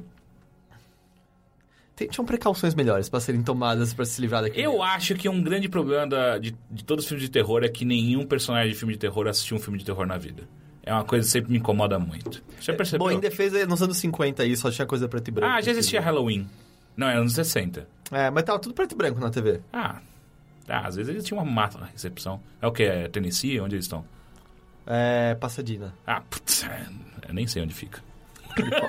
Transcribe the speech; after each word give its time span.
Tinham 1.96 2.24
precauções 2.26 2.74
melhores 2.74 3.08
pra 3.08 3.20
serem 3.20 3.40
tomadas 3.42 3.94
pra 3.94 4.04
se 4.04 4.20
livrar 4.20 4.42
daquilo. 4.42 4.62
Eu 4.64 4.82
acho 4.82 5.14
que 5.14 5.28
um 5.28 5.40
grande 5.42 5.68
problema 5.68 6.06
da- 6.08 6.38
de, 6.38 6.56
de 6.70 6.84
todos 6.84 7.04
os 7.04 7.08
filmes 7.08 7.24
de 7.24 7.30
terror 7.30 7.62
é 7.62 7.68
que 7.68 7.84
nenhum 7.84 8.26
personagem 8.26 8.72
de 8.72 8.78
filme 8.78 8.94
de 8.94 8.98
terror 8.98 9.28
assistiu 9.28 9.56
um 9.56 9.60
filme 9.60 9.78
de 9.78 9.84
terror 9.84 10.04
na 10.04 10.18
vida. 10.18 10.42
É 10.82 10.92
uma 10.92 11.04
coisa 11.04 11.24
que 11.24 11.30
sempre 11.30 11.52
me 11.52 11.58
incomoda 11.58 11.98
muito. 11.98 12.42
Você 12.58 12.72
já 12.72 12.74
percebeu? 12.74 13.06
Bom, 13.06 13.12
em 13.12 13.20
defesa, 13.20 13.64
nos 13.66 13.80
anos 13.80 13.96
50 13.98 14.42
aí 14.42 14.56
só 14.56 14.70
tinha 14.70 14.86
coisa 14.86 15.08
preto 15.08 15.28
e 15.28 15.30
branco. 15.30 15.52
ah, 15.54 15.60
já 15.60 15.70
existia 15.70 16.00
assim. 16.00 16.06
Halloween. 16.06 16.48
Não, 16.96 17.08
era 17.08 17.20
anos 17.20 17.32
60. 17.32 17.86
É, 18.10 18.28
mas 18.30 18.42
tava 18.44 18.58
tudo 18.58 18.74
preto 18.74 18.92
e 18.92 18.96
branco 18.96 19.20
na 19.20 19.30
TV. 19.30 19.60
Ah, 19.72 20.00
ah 20.68 20.86
às 20.86 20.96
vezes 20.96 21.08
eles 21.10 21.24
tinham 21.24 21.40
uma 21.42 21.50
mata 21.50 21.78
na 21.78 21.86
recepção. 21.86 22.40
É 22.60 22.66
o 22.66 22.72
que? 22.72 22.82
É 22.82 23.08
Tennessee? 23.08 23.60
Onde 23.60 23.76
eles 23.76 23.84
estão? 23.84 24.04
É, 24.86 25.34
Pasadena. 25.36 25.94
Ah, 26.06 26.20
putz, 26.20 26.64
é, 26.64 26.86
eu 27.28 27.34
nem 27.34 27.46
sei 27.46 27.62
onde 27.62 27.72
fica. 27.72 28.02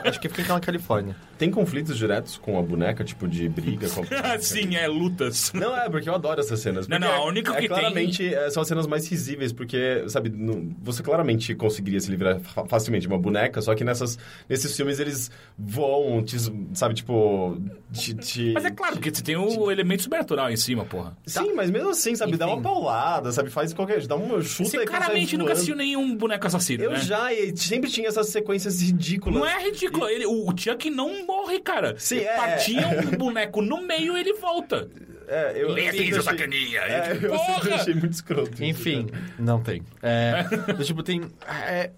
Acho 0.04 0.20
que 0.20 0.30
fica 0.30 0.54
na 0.54 0.60
Califórnia. 0.60 1.16
Tem 1.38 1.52
conflitos 1.52 1.98
diretos 1.98 2.38
com 2.38 2.58
a 2.58 2.62
boneca, 2.62 3.04
tipo 3.04 3.28
de 3.28 3.48
briga 3.50 3.90
com 3.90 4.02
a 4.02 4.04
boneca? 4.08 4.40
Sim, 4.42 4.76
é 4.76 4.88
lutas. 4.88 5.52
Não, 5.54 5.76
é, 5.76 5.90
porque 5.90 6.08
eu 6.10 6.16
adoro 6.16 6.40
essas 6.40 6.60
cenas. 6.60 6.88
Não, 6.88 6.98
não, 6.98 7.12
a 7.12 7.26
única 7.26 7.52
é, 7.52 7.56
que 7.56 7.60
tem- 7.62 7.68
claramente 7.68 8.34
é, 8.34 8.50
são 8.50 8.62
as 8.62 8.68
cenas 8.68 8.88
mais 8.88 9.08
risíveis, 9.10 9.52
porque, 9.52 10.04
sabe, 10.08 10.30
não- 10.30 10.74
você 10.82 11.04
claramente 11.04 11.54
conseguiria 11.56 12.00
se 12.00 12.10
livrar 12.10 12.40
fa- 12.40 12.66
facilmente 12.66 13.02
de 13.02 13.08
uma 13.08 13.20
boneca, 13.20 13.62
só 13.62 13.76
que 13.76 13.84
nessas, 13.84 14.18
nesses 14.48 14.76
filmes 14.76 15.00
eles 15.00 15.30
voam, 15.58 16.24
te, 16.24 16.38
sabe, 16.74 16.94
tipo... 16.94 17.58
Te, 17.92 18.14
te- 18.14 18.54
Mas 18.54 18.66
é 18.66 18.72
claro, 18.72 18.94
porque 18.96 19.14
você 19.14 19.22
tem 19.24 19.36
o 19.36 19.72
elemento 19.72 20.04
sobrenatural 20.04 20.50
em 20.50 20.58
cima, 20.58 20.86
porra. 20.86 21.18
Sim, 21.26 21.54
mas 21.54 21.70
mesmo 21.70 21.90
assim, 21.90 22.16
sabe, 22.16 22.38
dá 22.38 22.46
Enfim. 22.46 22.56
uma 22.56 22.62
paulada, 22.62 23.32
sabe, 23.32 23.50
faz 23.50 23.74
qualquer... 23.74 24.06
Dá 24.08 24.16
uma 24.16 24.42
chuta 24.42 24.70
Você 24.70 24.78
e 24.78 24.86
claramente 24.86 25.38
nunca 25.38 25.54
assistiu 25.54 25.76
nenhum 25.76 26.16
boneco 26.16 26.46
assassino, 26.48 26.84
Eu 26.84 26.92
né? 26.92 27.00
já, 27.00 27.34
e 27.34 27.56
sempre 27.58 27.90
tinha 27.90 28.08
essas 28.08 28.28
sequências 28.30 28.82
ridículas. 28.82 29.40
Não 29.40 29.46
é 29.46 29.64
ridículo. 29.66 30.08
Ele, 30.10 30.26
o, 30.26 30.50
o 30.50 30.58
Chuck 30.58 30.90
não 30.90 31.25
morre, 31.26 31.60
cara. 31.60 31.96
Sim, 31.98 32.20
é. 32.20 32.36
Partia 32.36 32.88
um 32.88 33.18
boneco 33.18 33.62
no 33.62 33.82
meio 33.82 34.18
e 34.18 34.20
ele 34.22 34.34
volta. 34.34 34.88
É, 35.28 35.54
eu, 35.56 35.74
achei- 35.74 36.14
sacaninha. 36.22 36.80
É, 36.82 37.18
eu 37.22 37.38
sempre 37.40 37.74
achei 37.74 37.94
muito 37.96 38.14
escroto. 38.14 38.64
Enfim, 38.64 39.08
cara. 39.08 39.24
não 39.40 39.60
tem. 39.62 39.82
É, 40.04 40.46
tipo, 40.86 41.02
tem. 41.02 41.22
é, 41.68 41.90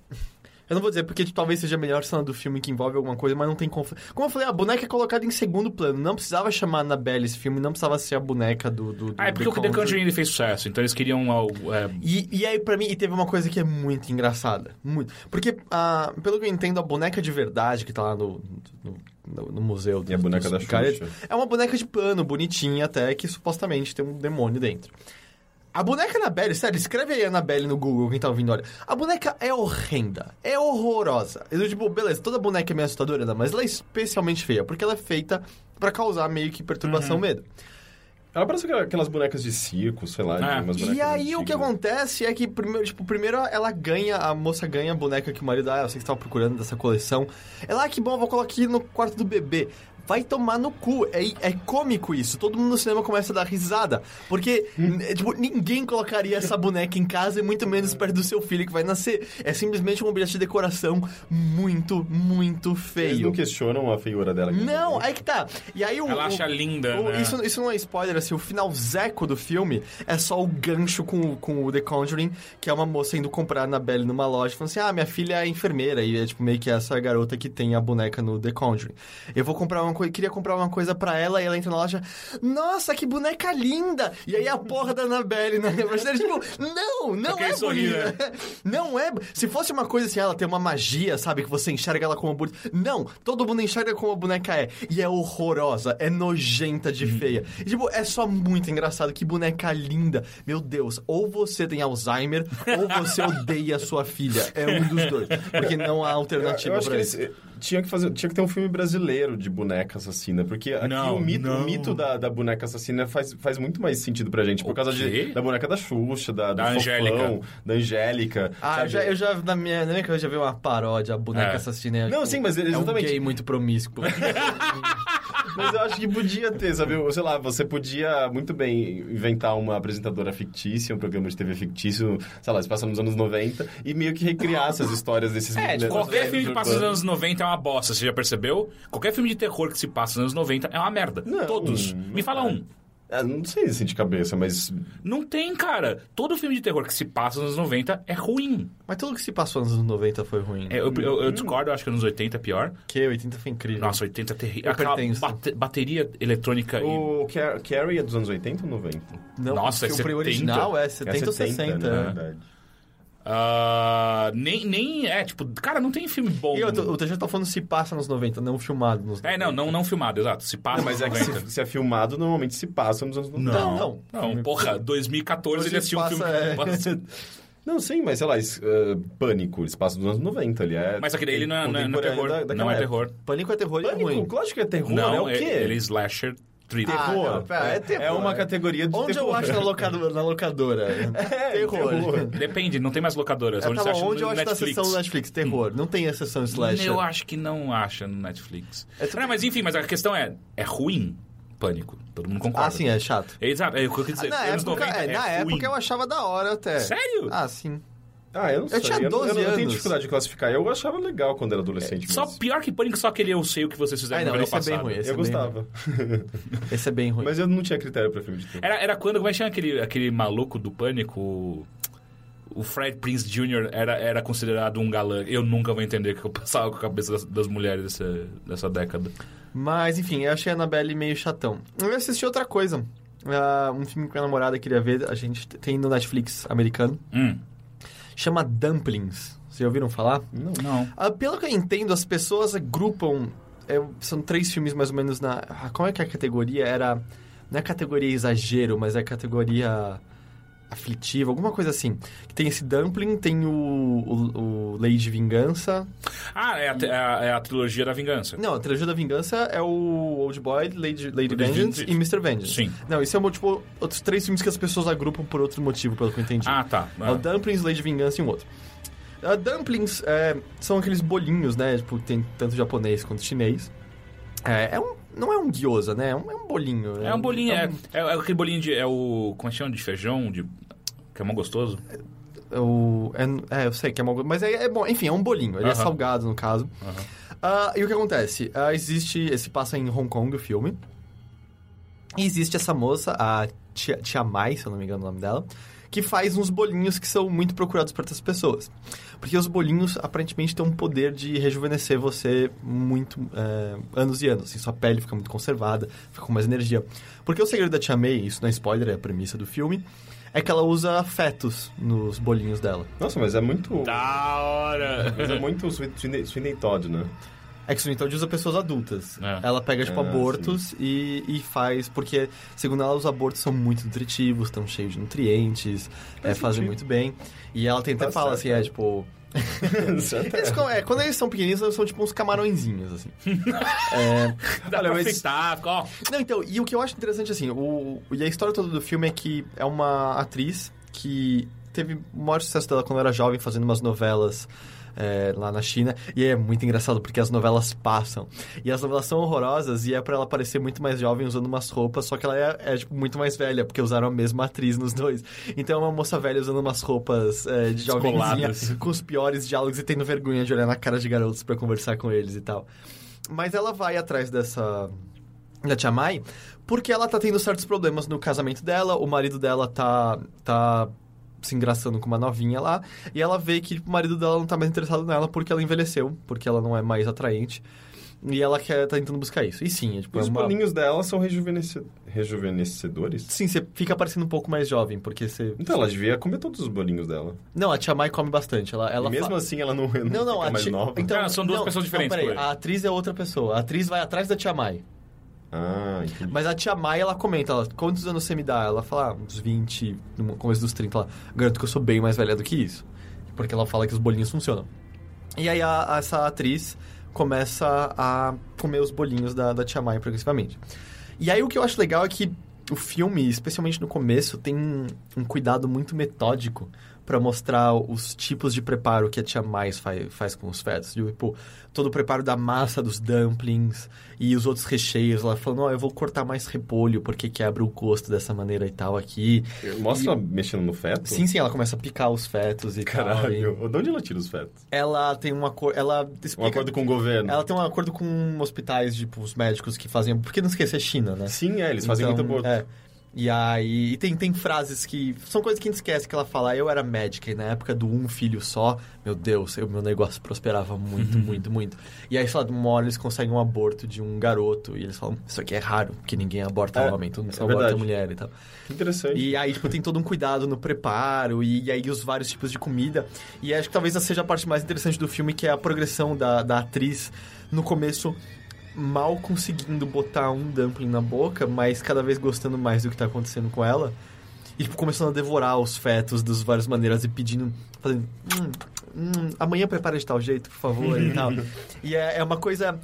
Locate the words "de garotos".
360.99-361.43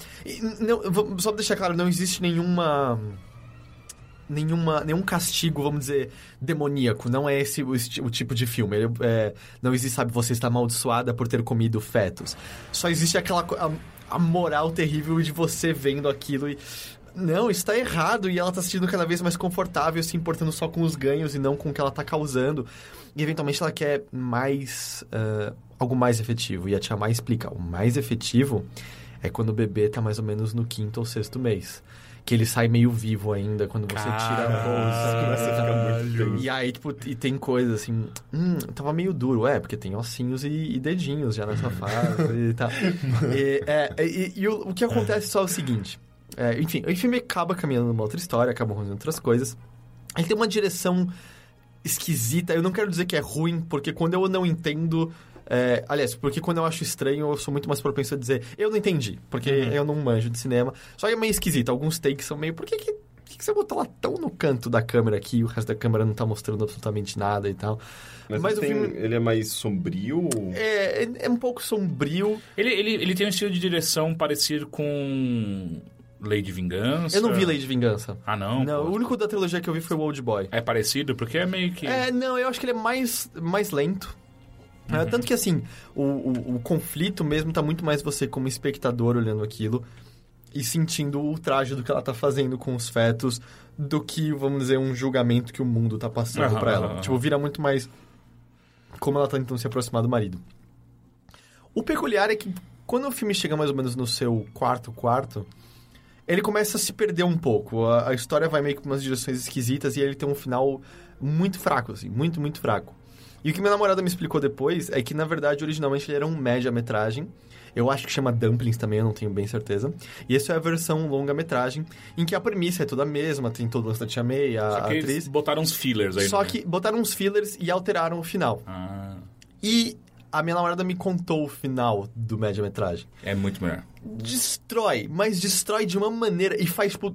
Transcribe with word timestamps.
não, 0.60 1.20
só 1.20 1.30
pra 1.30 1.38
deixar 1.38 1.56
claro, 1.56 1.76
não 1.76 1.88
existe 1.88 2.22
nenhuma 2.22 3.00
nenhuma, 4.30 4.84
nenhum 4.84 5.02
castigo, 5.02 5.62
vamos 5.64 5.82
dizer, 5.82 6.12
demoníaco. 6.42 7.10
Não 7.10 7.30
é 7.30 7.40
esse 7.40 7.64
o, 7.64 7.72
o 7.72 8.10
tipo 8.10 8.34
de 8.34 8.46
filme. 8.46 8.78
Ele, 8.78 8.94
é, 9.02 9.34
não 9.62 9.74
existe, 9.74 9.96
sabe, 9.96 10.12
você 10.12 10.34
está 10.34 10.48
amaldiçoada 10.48 11.14
por 11.14 11.28
ter 11.28 11.44
comido 11.44 11.80
fetos. 11.80 12.36
Só 12.72 12.90
existe 12.90 13.18
aquela 13.18 13.42
a, 13.42 13.72
a 14.10 14.20
moral 14.20 14.72
terrível 14.72 15.22
de 15.22 15.32
você 15.32 15.74
vendo 15.74 16.08
aquilo 16.10 16.50
e 16.50 16.58
não, 17.16 17.52
isso 17.52 17.64
tá 17.64 17.78
errado, 17.78 18.28
e 18.28 18.40
ela 18.40 18.52
tá 18.52 18.60
se 18.60 18.70
sentindo 18.70 18.88
cada 18.88 19.06
vez 19.06 19.22
mais 19.22 19.38
confortável, 19.38 20.02
se 20.02 20.18
importando 20.18 20.52
só 20.52 20.68
com 20.68 20.82
os 20.82 20.96
ganhos 20.96 21.36
e 21.36 21.40
não 21.40 21.56
com 21.56 21.70
o 21.70 21.74
que 21.74 21.80
ela 21.80 21.92
tá 21.92 22.04
causando. 22.04 22.66
E 23.16 23.22
eventualmente 23.22 23.62
ela 23.62 23.72
quer 23.72 24.04
mais. 24.12 25.04
ah, 25.12 25.54
algo 25.78 25.96
mais 25.96 26.20
efetivo. 26.20 26.68
E 26.68 26.76
a 26.76 26.80
Tia 26.80 26.98
Mai 26.98 27.12
explica: 27.12 27.54
o 27.54 27.60
mais 27.60 27.98
efetivo 27.98 28.66
é 29.22 29.30
quando 29.30 29.50
o 29.50 29.54
bebê 29.54 29.90
tá 29.90 30.02
mais 30.02 30.18
ou 30.18 30.26
menos 30.26 30.54
no 30.54 30.66
quinto 30.66 31.00
ou 31.00 31.06
sexto 31.06 31.40
mês. 31.40 31.84
Que 32.26 32.34
ele 32.34 32.46
sai 32.46 32.70
meio 32.70 32.90
vivo 32.90 33.34
ainda 33.34 33.68
quando 33.68 33.84
você 33.84 34.04
tira 34.04 34.46
a 34.46 34.64
bolsa. 34.64 35.24
Começa 35.24 35.44
a 35.44 35.56
ficar 35.56 36.00
muito. 36.00 36.42
E 36.42 36.50
aí, 36.50 36.72
tipo, 36.72 36.96
e 37.06 37.16
tem 37.16 37.38
coisa 37.38 37.76
assim, 37.76 38.06
hum, 38.34 38.58
tava 38.74 38.94
meio 38.94 39.14
duro, 39.14 39.46
é, 39.46 39.60
porque 39.60 39.76
tem 39.76 39.96
ossinhos 39.96 40.46
e, 40.46 40.48
e 40.48 40.80
dedinhos 40.80 41.36
já 41.36 41.46
nessa 41.46 41.70
fase 41.72 42.50
e 42.50 42.54
tal. 42.54 42.70
E, 43.34 43.64
é, 43.68 43.94
e, 44.00 44.34
e 44.38 44.48
o, 44.48 44.70
o 44.70 44.74
que 44.74 44.86
acontece 44.86 45.28
só 45.28 45.42
é 45.42 45.44
o 45.44 45.48
seguinte, 45.48 46.00
é, 46.38 46.60
enfim, 46.62 46.82
o 46.88 46.96
filme 46.96 47.18
acaba 47.18 47.56
caminhando 47.56 47.88
numa 47.88 48.04
outra 48.04 48.18
história, 48.18 48.52
acaba 48.52 48.72
acontecendo 48.72 48.94
outras 48.94 49.20
coisas. 49.20 49.58
Ele 50.18 50.28
tem 50.28 50.38
uma 50.38 50.48
direção 50.48 51.10
esquisita, 51.84 52.54
eu 52.54 52.62
não 52.62 52.72
quero 52.72 52.90
dizer 52.90 53.06
que 53.06 53.18
é 53.18 53.20
ruim, 53.20 53.60
porque 53.60 53.92
quando 53.92 54.14
eu 54.14 54.30
não 54.30 54.46
entendo... 54.46 55.12
é, 55.54 55.86
aliás, 55.88 56.16
porque 56.16 56.42
quando 56.42 56.58
eu 56.58 56.66
acho 56.66 56.84
estranho, 56.84 57.32
eu 57.32 57.38
sou 57.38 57.52
muito 57.52 57.68
mais 57.70 57.80
propenso 57.80 58.16
a 58.16 58.18
dizer 58.18 58.42
eu 58.58 58.70
não 58.70 58.78
entendi, 58.78 59.20
porque 59.30 59.50
eu 59.50 59.86
não 59.86 59.96
manjo 59.96 60.30
de 60.30 60.38
cinema. 60.40 60.74
Só 60.98 61.08
que 61.08 61.14
é 61.14 61.16
meio 61.16 61.32
esquisito, 61.32 61.70
alguns 61.70 62.00
takes 62.00 62.26
são 62.26 62.38
meio... 62.38 62.54
Por 62.54 62.66
que 62.66 62.78
que 62.78 62.94
que, 63.26 63.38
que 63.40 63.46
você 63.46 63.54
botou 63.54 63.80
ela 63.80 63.88
tão 64.00 64.14
no 64.14 64.30
canto 64.30 64.70
da 64.70 64.80
câmera 64.82 65.18
aqui 65.18 65.38
e 65.38 65.44
o 65.44 65.48
resto 65.48 65.70
da 65.70 65.76
câmera 65.76 66.06
não 66.06 66.14
tá 66.14 66.24
mostrando 66.26 66.64
absolutamente 66.66 67.18
nada 67.18 67.50
e 67.50 67.54
tal? 67.56 67.80
Mas, 68.30 68.42
Mas 68.42 68.58
ele, 68.58 68.68
tem- 68.68 68.76
filme- 68.76 68.96
ele 68.96 69.16
é 69.16 69.20
mais 69.20 69.48
sombrio? 69.52 70.30
É, 70.54 71.04
é, 71.04 71.10
é 71.22 71.30
um 71.30 71.38
pouco 71.38 71.62
sombrio. 71.64 72.40
Ele, 72.56 72.70
ele, 72.70 72.94
ele 72.94 73.16
tem 73.16 73.26
um 73.26 73.30
estilo 73.30 73.50
de 73.50 73.60
direção 73.60 74.14
parecido 74.14 74.68
com 74.68 75.82
Lei 76.22 76.42
de 76.44 76.52
Vingança. 76.52 77.18
Eu 77.18 77.22
não 77.24 77.34
vi 77.34 77.44
Lei 77.44 77.58
de 77.58 77.66
Vingança. 77.66 78.18
Ah, 78.26 78.36
não? 78.38 78.64
Não, 78.64 78.86
Pô. 78.86 78.92
o 78.92 78.94
único 78.96 79.18
da 79.18 79.28
trilogia 79.28 79.60
que 79.60 79.70
eu 79.70 79.74
vi 79.74 79.82
foi 79.82 79.98
o 79.98 80.00
Old 80.02 80.22
Boy. 80.22 80.48
É 80.52 80.62
parecido? 80.62 81.16
Porque 81.16 81.38
é 81.40 81.46
meio 81.46 81.72
que... 81.74 81.88
É, 81.88 82.12
não, 82.12 82.38
eu 82.38 82.48
acho 82.48 82.60
que 82.60 82.66
ele 82.66 82.74
é 82.78 82.82
mais, 82.82 83.32
mais 83.42 83.72
lento. 83.72 84.16
É, 84.90 85.06
tanto 85.06 85.26
que, 85.26 85.34
assim, 85.34 85.64
o, 85.96 86.04
o, 86.04 86.56
o 86.56 86.60
conflito 86.60 87.24
mesmo 87.24 87.54
tá 87.54 87.62
muito 87.62 87.86
mais 87.86 88.02
você 88.02 88.28
como 88.28 88.48
espectador 88.48 89.16
olhando 89.16 89.44
aquilo 89.44 89.84
e 90.54 90.64
sentindo 90.64 91.22
o 91.24 91.38
traje 91.40 91.76
do 91.76 91.84
que 91.84 91.92
ela 91.92 92.02
tá 92.02 92.14
fazendo 92.14 92.58
com 92.58 92.76
os 92.76 92.90
fetos 92.90 93.42
do 93.78 94.02
que, 94.02 94.32
vamos 94.34 94.60
dizer, 94.60 94.78
um 94.78 94.94
julgamento 94.94 95.52
que 95.52 95.62
o 95.62 95.66
mundo 95.66 95.98
tá 95.98 96.10
passando 96.10 96.46
Aham, 96.46 96.60
pra 96.60 96.72
ela. 96.72 97.02
Tipo, 97.02 97.18
vira 97.18 97.40
muito 97.40 97.62
mais 97.62 97.90
como 99.00 99.18
ela 99.18 99.28
tá 99.28 99.38
tentando 99.38 99.58
se 99.58 99.66
aproximar 99.66 100.04
do 100.04 100.10
marido. 100.10 100.40
O 101.74 101.82
peculiar 101.82 102.30
é 102.30 102.36
que 102.36 102.54
quando 102.86 103.08
o 103.08 103.12
filme 103.12 103.34
chega 103.34 103.58
mais 103.58 103.72
ou 103.72 103.76
menos 103.76 103.96
no 103.96 104.06
seu 104.06 104.46
quarto 104.54 104.92
quarto, 104.92 105.46
ele 106.28 106.42
começa 106.42 106.78
a 106.78 106.80
se 106.80 106.94
perder 106.94 107.24
um 107.24 107.38
pouco. 107.38 107.86
A, 107.86 108.10
a 108.10 108.14
história 108.14 108.48
vai 108.48 108.62
meio 108.62 108.76
que 108.76 108.82
pra 108.82 108.92
umas 108.92 109.02
direções 109.02 109.40
esquisitas 109.40 109.98
e 109.98 110.02
ele 110.02 110.14
tem 110.14 110.30
um 110.30 110.36
final 110.36 110.82
muito 111.20 111.60
fraco, 111.60 111.94
assim, 111.94 112.10
muito, 112.10 112.40
muito 112.40 112.62
fraco. 112.62 112.94
E 113.44 113.52
o 113.52 113.54
que 113.54 113.60
minha 113.60 113.72
namorada 113.72 114.02
me 114.02 114.08
explicou 114.08 114.40
depois 114.40 114.90
é 114.90 115.02
que, 115.02 115.14
na 115.14 115.26
verdade, 115.26 115.64
originalmente 115.64 116.10
ele 116.10 116.16
era 116.16 116.26
um 116.28 116.36
média-metragem. 116.36 117.28
Eu 117.76 117.90
acho 117.90 118.06
que 118.06 118.12
chama 118.14 118.32
Dumplings 118.32 118.78
também, 118.78 119.00
eu 119.00 119.06
não 119.06 119.12
tenho 119.14 119.32
bem 119.32 119.48
certeza. 119.48 119.92
E 120.30 120.36
essa 120.36 120.54
é 120.54 120.56
a 120.56 120.60
versão 120.60 121.08
longa-metragem, 121.08 121.86
em 122.16 122.24
que 122.24 122.36
a 122.36 122.40
premissa 122.40 122.84
é 122.84 122.86
toda 122.86 123.02
a 123.02 123.06
mesma, 123.06 123.50
tem 123.50 123.68
todo 123.68 123.86
o 123.86 123.88
lance 123.88 124.00
da 124.00 124.06
Tia 124.06 124.24
May, 124.24 124.56
a, 124.58 124.70
Só 124.72 124.78
a 124.78 124.82
que 124.84 124.94
eles 124.94 125.04
atriz. 125.06 125.28
botaram 125.28 125.62
uns 125.64 125.72
fillers 125.74 126.16
aí. 126.16 126.30
Só 126.30 126.42
né? 126.44 126.48
que 126.50 126.64
botaram 126.66 127.00
uns 127.00 127.14
fillers 127.16 127.58
e 127.60 127.72
alteraram 127.72 128.20
o 128.20 128.24
final. 128.24 128.62
Ah, 128.68 129.16
E 129.62 129.98
a 130.32 130.44
minha 130.44 130.56
namorada 130.56 130.84
me 130.84 130.94
contou 130.96 131.44
o 131.44 131.48
final 131.50 132.08
do 132.16 132.38
média-metragem 132.38 133.08
é 133.24 133.34
muito 133.36 133.64
melhor. 133.64 133.84
destrói, 134.04 135.08
mas 135.12 135.40
destrói 135.40 135.86
de 135.86 135.98
uma 135.98 136.10
maneira 136.12 136.62
e 136.62 136.68
faz 136.68 136.92
tipo. 136.94 137.14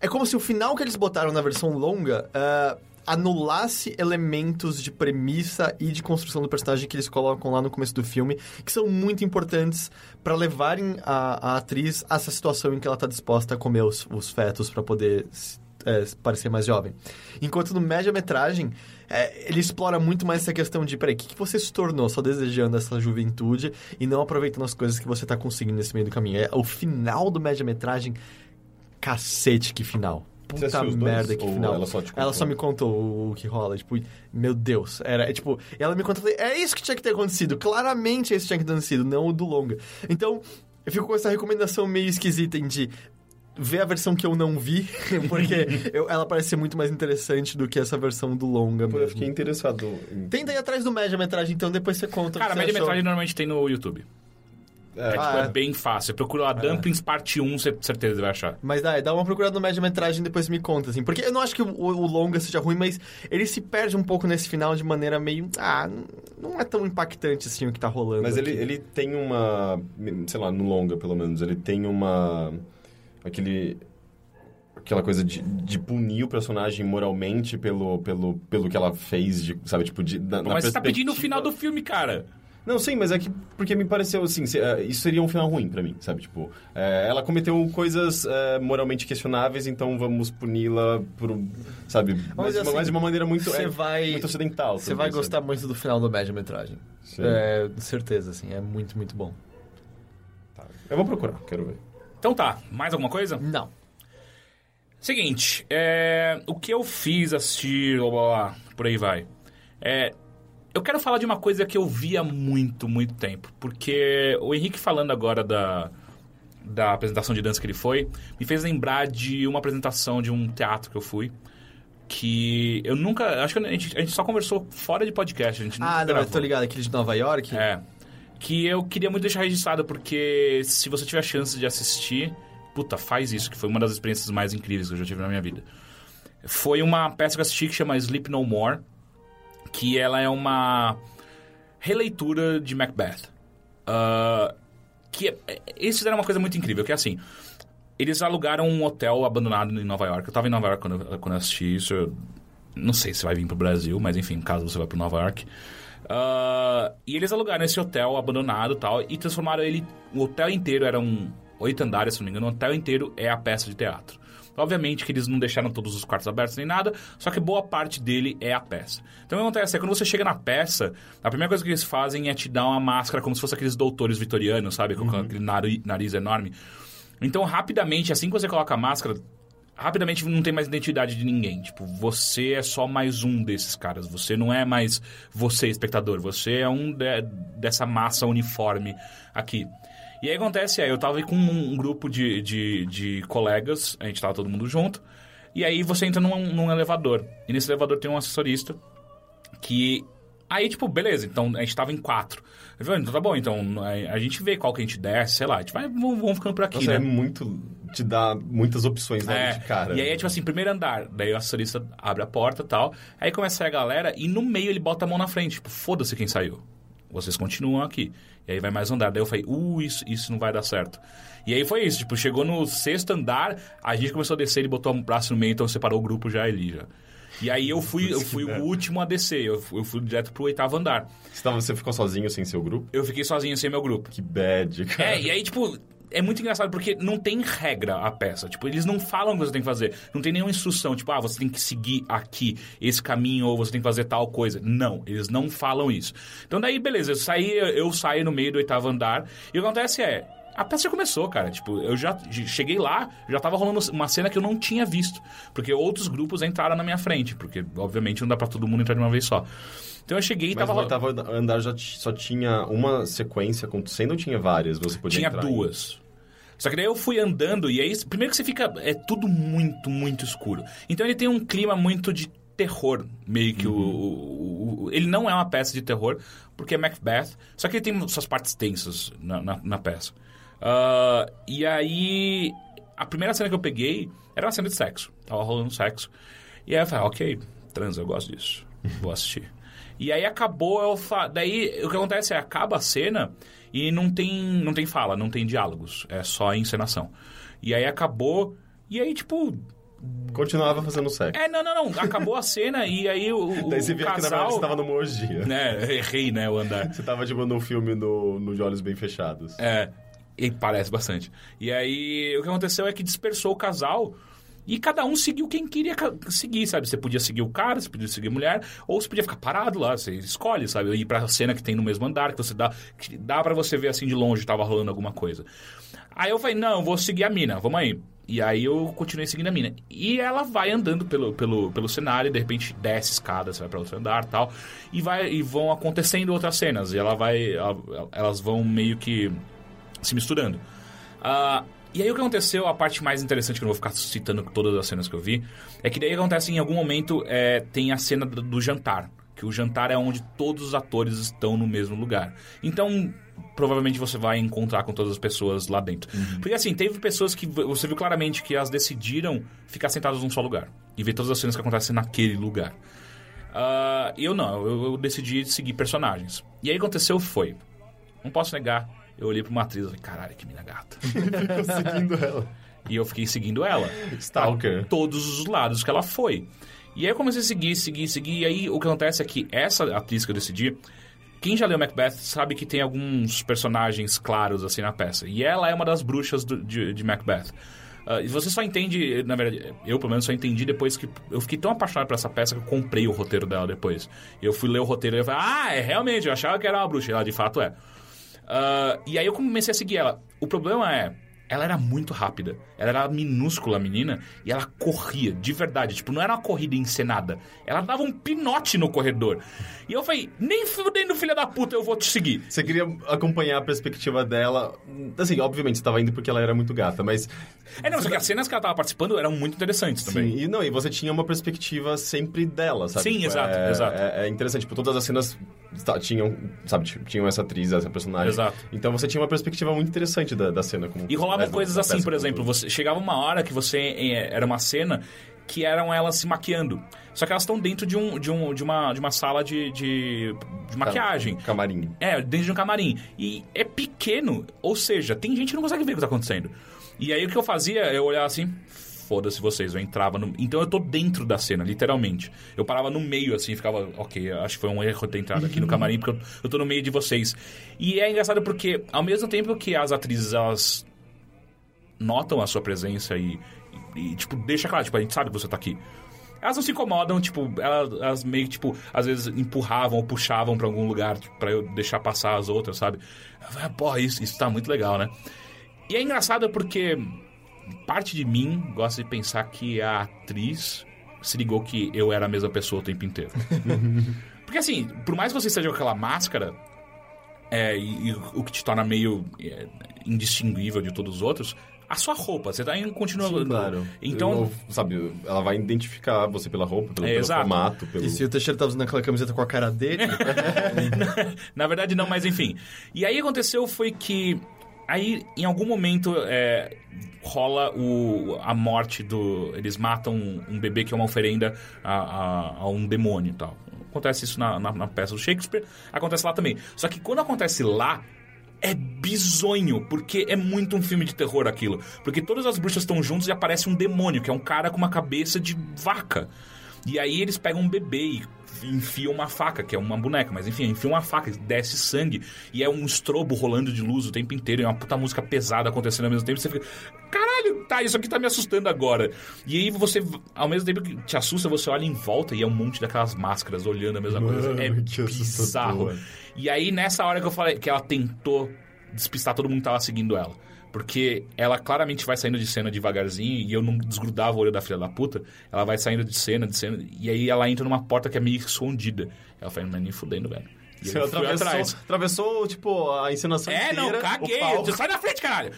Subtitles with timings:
[0.00, 2.76] É como se o final que eles botaram na versão longa ah,
[3.06, 7.94] anulasse elementos de premissa e de construção do personagem que eles colocam lá no começo
[7.94, 9.90] do filme, que são muito importantes
[10.22, 13.82] para levarem a, a atriz a essa situação em que ela tá disposta a comer
[13.82, 15.26] os, os fetos para poder
[15.84, 16.94] é, parecer mais jovem.
[17.40, 18.72] Enquanto no média-metragem,
[19.08, 22.08] é, ele explora muito mais essa questão de, peraí, o que, que você se tornou
[22.08, 26.06] só desejando essa juventude e não aproveitando as coisas que você tá conseguindo nesse meio
[26.06, 26.38] do caminho.
[26.38, 28.14] É, o final do média-metragem,
[29.00, 30.26] cacete, que final.
[30.46, 30.96] Puta os dois?
[30.96, 31.74] merda, que final.
[31.74, 32.22] ela só te contou?
[32.22, 33.76] Ela só me contou o, que rola.
[33.76, 33.98] Tipo,
[34.32, 35.00] meu Deus.
[35.04, 37.56] Era, é, tipo, ela me contou, é isso que tinha que ter acontecido.
[37.56, 39.78] Claramente é isso que tinha que ter acontecido, não o do longa.
[40.08, 40.40] Então,
[40.84, 42.90] eu fico com essa recomendação meio esquisita de
[43.56, 44.88] ver a versão que eu não vi,
[45.28, 48.98] porque eu- ela parece ser muito mais interessante do que essa versão do longa Pô,
[48.98, 50.28] eu fiquei interessado em...
[50.28, 54.04] Tenta ir atrás do média-metragem, então depois você conta Cara, média-metragem normalmente tem no YouTube.
[54.96, 55.48] É, É, tipo, Ah, é é?
[55.48, 56.06] bem fácil.
[56.08, 58.58] Você procura lá Dumplings Parte 1, você certeza vai achar.
[58.62, 61.02] Mas dá, dá uma procurada no média-metragem e depois me conta, assim.
[61.02, 62.98] Porque eu não acho que o, o longa seja ruim, mas
[63.30, 65.48] ele se perde um pouco nesse final de maneira meio...
[65.58, 65.88] Ah,
[66.40, 68.60] não é tão impactante, assim, o que tá rolando Mas ele, aqui.
[68.60, 69.80] ele tem uma...
[70.26, 71.42] Sei lá, no longa, pelo menos.
[71.42, 72.52] Ele tem uma...
[73.24, 73.78] Aquele...
[74.76, 79.58] Aquela coisa de, de punir o personagem moralmente pelo, pelo, pelo que ela fez, de,
[79.64, 79.84] sabe?
[79.84, 82.26] Tipo, de, na, na Mas você tá pedindo o final do filme, cara.
[82.66, 85.48] Não, sim, mas é que porque me pareceu assim, se- eh, isso seria um final
[85.48, 86.22] ruim pra mim, sabe?
[86.22, 91.38] Tipo, eh, ela cometeu coisas eh, moralmente questionáveis, então vamos puni-la por,
[91.86, 92.14] sabe?
[92.34, 94.78] Mas, uma- assim, mas de uma maneira muito, é, vai- muito ocidental.
[94.78, 95.16] Você vai sabe?
[95.18, 96.78] gostar muito do final do média-metragem.
[97.18, 98.52] É, de certeza, assim.
[98.52, 99.32] É muito, muito bom.
[100.56, 100.64] Tá.
[100.88, 101.76] Eu vou procurar, quero ver.
[102.18, 103.36] Então tá, mais alguma coisa?
[103.36, 103.68] Não.
[104.98, 109.26] Seguinte, é, o que eu fiz assistir, blá, blá, blá, por aí vai.
[109.80, 110.12] É,
[110.74, 113.48] eu quero falar de uma coisa que eu vi há muito, muito tempo.
[113.60, 115.90] Porque o Henrique falando agora da,
[116.64, 118.08] da apresentação de dança que ele foi,
[118.38, 121.30] me fez lembrar de uma apresentação de um teatro que eu fui.
[122.08, 123.44] Que eu nunca.
[123.44, 125.62] Acho que a gente, a gente só conversou fora de podcast.
[125.62, 126.64] A gente Ah, não, eu tô ligado.
[126.64, 127.56] Aquele de Nova York.
[127.56, 127.80] É.
[128.38, 132.34] Que eu queria muito deixar registrado, porque se você tiver a chance de assistir,
[132.74, 135.28] puta, faz isso, que foi uma das experiências mais incríveis que eu já tive na
[135.28, 135.62] minha vida.
[136.44, 138.80] Foi uma peça que eu assisti que chama Sleep No More,
[139.72, 140.96] que ela é uma
[141.78, 143.28] releitura de Macbeth.
[143.86, 144.54] Ah,
[145.12, 147.18] que é- é- eles fizeram uma coisa muito incrível, que é assim,
[147.98, 150.28] eles alugaram um hotel abandonado em Nova York.
[150.28, 151.94] Eu tava em Nova York quando quando eu assisti isso.
[151.94, 152.12] Eu
[152.74, 155.46] não sei se vai vir pro Brasil, mas enfim, caso você vá pro Nova York.
[156.08, 159.84] Ah, e eles alugaram esse hotel abandonado tal, e transformaram ele.
[160.14, 162.46] O hotel inteiro eram oito andares, se não me engano.
[162.46, 164.18] O hotel inteiro é a peça de teatro.
[164.56, 168.00] Obviamente que eles não deixaram todos os quartos abertos nem nada, só que boa parte
[168.00, 169.02] dele é a peça.
[169.26, 170.92] Então o que acontece é quando você chega na peça,
[171.22, 173.74] a primeira coisa que eles fazem é te dar uma máscara como se fosse aqueles
[173.74, 174.94] doutores vitorianos, sabe?
[174.94, 176.52] Com aquele nari- nariz enorme.
[177.20, 179.14] Então, rapidamente, assim que você coloca a máscara,
[179.74, 181.62] rapidamente não tem mais identidade de ninguém.
[181.62, 184.06] Tipo, você é só mais um desses caras.
[184.06, 185.00] Você não é mais
[185.32, 186.20] você, espectador.
[186.20, 187.22] Você é um de-
[187.56, 188.94] dessa massa uniforme
[189.34, 189.66] aqui.
[190.24, 194.06] E aí acontece, é, eu tava aí com um grupo de, de, de colegas, a
[194.06, 195.02] gente tava todo mundo junto,
[195.54, 197.26] e aí você entra num, num elevador.
[197.46, 198.74] E nesse elevador tem um assessorista
[199.60, 200.02] que.
[200.48, 202.42] Aí, tipo, beleza, então a gente tava em quatro.
[202.78, 205.56] Falei, então tá bom, então a, gente vê qual que a gente desce, sei lá,
[205.56, 206.96] a gente vai, vamos, vamos ficando por aqui, Nossa, né?
[206.96, 207.60] é muito...
[207.92, 209.94] Te dá muitas opções logo É, de cara.
[209.94, 211.06] E aí é tipo assim, primeiro andar.
[211.08, 212.94] Daí o assessorista abre a porta e tal.
[213.20, 215.56] Aí começa a sair a galera e no meio ele bota a mão na frente.
[215.56, 216.62] Tipo, foda-se quem saiu.
[217.10, 218.10] Vocês continuam aqui.
[218.46, 219.10] E aí vai mais um andar.
[219.10, 221.00] Daí eu falei, uh, isso, isso não vai dar certo.
[221.46, 221.98] E aí foi isso.
[221.98, 225.38] Tipo, chegou no sexto andar, a gente começou a descer, ele botou um braço no
[225.38, 226.86] meio, então separou o grupo já ali já.
[227.42, 229.44] E aí eu fui, eu fui o último a descer.
[229.44, 231.08] Eu fui, eu fui direto pro oitavo andar.
[231.32, 232.88] Você, tava, você ficou sozinho sem seu grupo?
[232.92, 234.10] Eu fiquei sozinho sem meu grupo.
[234.10, 235.10] Que bad, cara.
[235.10, 235.78] É, e aí, tipo,
[236.18, 238.48] é muito engraçado porque não tem regra a peça.
[238.48, 239.94] Tipo, eles não falam o que você tem que fazer.
[240.14, 243.72] Não tem nenhuma instrução, tipo, ah, você tem que seguir aqui esse caminho ou você
[243.72, 244.60] tem que fazer tal coisa.
[244.62, 246.12] Não, eles não falam isso.
[246.46, 249.66] Então daí, beleza, eu saí, eu saio no meio do oitavo andar e o que
[249.66, 250.26] acontece é.
[250.56, 251.50] A peça já começou, cara.
[251.50, 252.16] Tipo, eu já
[252.46, 255.20] cheguei lá, já tava rolando uma cena que eu não tinha visto.
[255.52, 257.34] Porque outros grupos entraram na minha frente.
[257.34, 259.44] Porque, obviamente, não dá pra todo mundo entrar de uma vez só.
[260.04, 260.94] Então eu cheguei e Mas tava rolando.
[261.06, 264.78] oitavo andar já só tinha uma sequência acontecendo ou tinha várias?
[264.78, 265.98] Você podia Tinha entrar em- duas.
[266.58, 268.72] Só que daí eu fui andando e aí, primeiro que você fica.
[268.78, 270.62] É tudo muito, muito escuro.
[270.88, 275.28] Então ele tem um clima muito de terror, meio que o, o- o- Ele não
[275.28, 276.18] é uma peça de terror,
[276.56, 280.12] porque é Macbeth, só que ele tem suas partes tensas na, na, na peça.
[280.60, 282.52] Ah, e aí.
[282.96, 285.12] A primeira cena que eu peguei era uma cena de sexo.
[285.26, 286.08] Tava rolando sexo.
[286.64, 287.38] E aí eu falei, ok,
[287.72, 288.64] trans, eu gosto disso.
[289.00, 289.52] Vou assistir.
[289.96, 291.28] E aí acabou, eu fa...
[291.28, 293.30] daí o que acontece é, acaba a cena
[293.74, 297.10] e não tem, não tem fala, não tem diálogos, é só encenação.
[297.60, 298.56] E aí acabou,
[298.88, 299.58] e aí tipo...
[300.32, 301.40] Continuava fazendo sexo.
[301.40, 304.18] É, não, não, não, acabou a cena e aí o, Daí você via que na
[304.20, 304.50] verdade casal...
[304.52, 305.44] você tava numa orgia.
[305.44, 306.94] né, errei, né, o andar.
[306.94, 309.58] Você tava tipo no filme no, no De Olhos Bem Fechados.
[309.58, 309.90] É,
[310.38, 311.32] e parece bastante.
[311.58, 314.14] E aí, o que aconteceu é que dispersou o casal
[314.66, 315.94] e cada um seguiu quem queria
[316.28, 316.88] seguir, sabe?
[316.88, 319.78] Você podia seguir o cara, você podia seguir a mulher, ou você podia ficar parado
[319.78, 320.94] lá, você escolhe, sabe?
[320.96, 323.76] Ir pra cena que tem no mesmo andar, que você dá, que dá para você
[323.76, 325.44] ver assim de longe, tava rolando alguma coisa.
[326.14, 327.98] Aí eu falei, não, vou seguir a mina, vamos aí.
[328.26, 329.74] E aí eu continuei seguindo a mina.
[329.90, 333.98] E ela vai andando pelo, pelo, pelo cenário, de repente desce escadas, vai para outro
[333.98, 334.50] andar tal.
[334.92, 336.94] E, vai, e vão acontecendo outras cenas.
[336.94, 337.52] E ela vai.
[337.52, 337.76] ela-
[338.12, 339.30] elas vão meio que
[340.00, 340.58] se misturando.
[341.20, 341.64] Ah,
[341.94, 344.42] e aí o que aconteceu, a parte mais interessante, que eu não vou ficar citando
[344.42, 345.44] todas as cenas que eu vi,
[345.82, 349.08] é que daí acontece em algum momento, é, tem a cena do, do jantar.
[349.36, 352.34] Que o jantar é onde todos os atores estão no mesmo lugar.
[352.62, 353.12] Então,
[353.54, 356.10] provavelmente você vai encontrar com todas as pessoas lá dentro.
[356.40, 360.40] Porque assim, teve pessoas que você viu claramente que elas decidiram ficar sentadas num só
[360.40, 360.68] lugar.
[360.96, 362.74] E ver todas as cenas que acontecem naquele lugar.
[363.52, 366.44] Ah, eu não, eu, eu decidi seguir personagens.
[366.62, 367.56] E aí aconteceu foi.
[368.24, 368.88] Não posso negar,
[369.18, 370.96] eu olhei pra uma atriz e falei, caralho, que mina gata.
[371.02, 372.48] Ficou seguindo ela.
[372.88, 373.88] E eu fiquei seguindo ela.
[374.18, 374.84] Stalker.
[374.86, 376.46] Todos os lados que ela foi.
[376.94, 378.40] E aí eu comecei a seguir, seguir, seguir.
[378.40, 380.76] E aí o que acontece é que essa atriz que eu decidi.
[381.40, 385.26] Quem já leu Macbeth sabe que tem alguns personagens claros assim na peça.
[385.28, 387.46] E ela é uma das bruxas do- de, de Macbeth.
[388.22, 391.08] E você só entende, na verdade, eu pelo menos só entendi depois que.
[391.30, 394.10] Eu fiquei tão apaixonado por essa peça que eu comprei o roteiro dela depois.
[394.42, 396.76] Eu fui ler o roteiro e eu falei, ah, é realmente, eu achava que era
[396.78, 397.10] uma bruxa.
[397.10, 397.72] E ela de fato é.
[398.46, 400.22] Ah, e aí eu comecei a seguir ela.
[400.40, 401.14] O problema é,
[401.48, 402.56] ela era muito rápida.
[402.76, 405.94] Ela era minúscula, a menina, e ela corria, de verdade.
[405.94, 407.38] Tipo, não era uma corrida encenada.
[407.66, 409.38] Ela dava um pinote no corredor.
[409.88, 412.42] E eu falei, nem fudendo, filha da puta, eu vou te seguir.
[412.48, 414.74] Você queria acompanhar a perspectiva dela.
[415.18, 417.28] Assim, obviamente, você tava indo porque ela era muito gata, mas.
[417.82, 420.32] É, não, só que as cenas que ela tava participando eram muito interessantes também.
[420.32, 423.02] Sim, e não, e você tinha uma perspectiva sempre dela, sabe?
[423.02, 423.96] Sim, exato, é, exato.
[423.96, 425.38] É, é interessante, tipo, todas as cenas
[426.00, 426.36] tinham,
[426.66, 428.28] sabe, tipo, tinham essa atriz, essa personagem.
[428.28, 428.56] Exato.
[428.72, 430.88] Então você tinha uma perspectiva muito interessante da, da cena.
[430.88, 434.28] Como, E rolavam é, coisas assim, por exemplo, você chegava uma hora que você eh,
[434.32, 435.02] era uma cena
[435.46, 436.82] que eram elas se maquiando.
[437.12, 439.70] Só que elas estão dentro de, um, de, um, de, uma, de uma sala de,
[439.70, 440.34] de,
[440.70, 441.36] de maquiagem.
[441.36, 441.94] Camarim.
[442.00, 442.98] É, dentro de um camarim.
[443.18, 446.50] E é pequeno, ou seja, tem gente que não consegue ver o que tá acontecendo.
[446.98, 448.52] E aí o que eu fazia, eu olhava assim,
[449.06, 450.32] foda-se vocês, eu entrava no...
[450.38, 452.30] Então eu tô dentro da cena, literalmente.
[452.56, 455.60] Eu parava no meio assim, ficava, ok, acho que foi um erro ter entrado aqui
[455.60, 457.36] no camarim, porque eu, eu tô no meio de vocês.
[457.78, 460.86] E é engraçado porque, ao mesmo tempo que as atrizes, elas
[461.98, 463.38] notam a sua presença e,
[463.94, 465.76] e, e, tipo, deixa claro, tipo, a gente sabe que você tá aqui.
[466.40, 470.58] Elas não se incomodam, tipo, elas, elas meio que, tipo, às vezes empurravam ou puxavam
[470.58, 472.98] pra algum lugar tipo, pra eu deixar passar as outras, sabe?
[473.62, 475.08] Ah, porra, isso, isso tá muito legal, né?
[475.88, 476.98] E é engraçado porque
[477.86, 480.86] parte de mim gosta de pensar que a atriz
[481.22, 483.30] se ligou que eu era a mesma pessoa o tempo inteiro.
[484.44, 486.54] porque assim, por mais que você esteja com aquela máscara,
[487.50, 489.66] é, e, e o que te torna meio é,
[490.06, 491.56] indistinguível de todos os outros,
[491.88, 492.52] a sua roupa.
[492.52, 493.28] Você tá em continua.
[493.28, 493.86] Sim, claro.
[494.02, 494.32] Então.
[494.32, 497.40] Eu, sabe, ela vai identificar você pela roupa, pelo, É, pelo exato.
[497.40, 498.04] formato, pelo.
[498.04, 500.04] E se o Teixeira tá usando aquela camiseta com a cara dele,
[501.54, 502.56] Na verdade, não, mas enfim.
[502.94, 504.40] E aí aconteceu foi que.
[504.86, 506.76] Aí, em algum momento, é,
[507.22, 509.52] rola o, a morte do.
[509.56, 513.34] Eles matam um, um bebê que é uma oferenda a, a- a um demônio e
[513.34, 513.56] tal.
[513.90, 516.56] Acontece isso na, na- na peça do Shakespeare, acontece lá também.
[516.76, 518.02] Só que quando acontece lá,
[518.60, 521.80] é bizonho, porque é muito um filme de terror aquilo.
[522.02, 524.76] Porque todas as bruxas estão juntas e aparece um demônio, que é um cara com
[524.76, 526.28] uma cabeça de vaca.
[526.86, 528.22] E aí eles pegam um bebê e
[528.68, 532.22] enfiam uma faca, que é uma boneca, mas enfim, enfiam uma faca, desce sangue,
[532.52, 535.22] e é um estrobo rolando de luz o tempo inteiro, e é uma puta música
[535.22, 536.64] pesada acontecendo ao mesmo tempo, você fica,
[537.10, 539.10] caralho, tá, isso aqui tá me assustando agora.
[539.46, 540.02] E aí você,
[540.34, 543.14] ao mesmo tempo que te assusta, você olha em volta e é um monte daquelas
[543.14, 544.48] máscaras olhando a mesma coisa.
[544.48, 545.92] Mano, É que bizarro.
[546.36, 548.50] E aí, nessa hora que eu falei que ela tentou
[548.92, 550.34] despistar todo mundo que tava seguindo ela.
[550.74, 554.60] Porque ela claramente vai saindo de cena devagarzinho e eu não desgrudava o olho da
[554.60, 555.22] filha da puta.
[555.52, 558.20] Ela vai saindo de cena, de cena, e aí ela entra numa porta que é
[558.20, 559.08] meio escondida.
[559.40, 560.42] Ela fala, mas nem fudendo, velho.
[560.82, 561.76] E Você atravessou, atrás.
[561.84, 563.82] atravessou, tipo, a encenação É, inteira.
[563.92, 564.42] não, caguei.
[564.42, 565.52] o Sai da frente, caralho.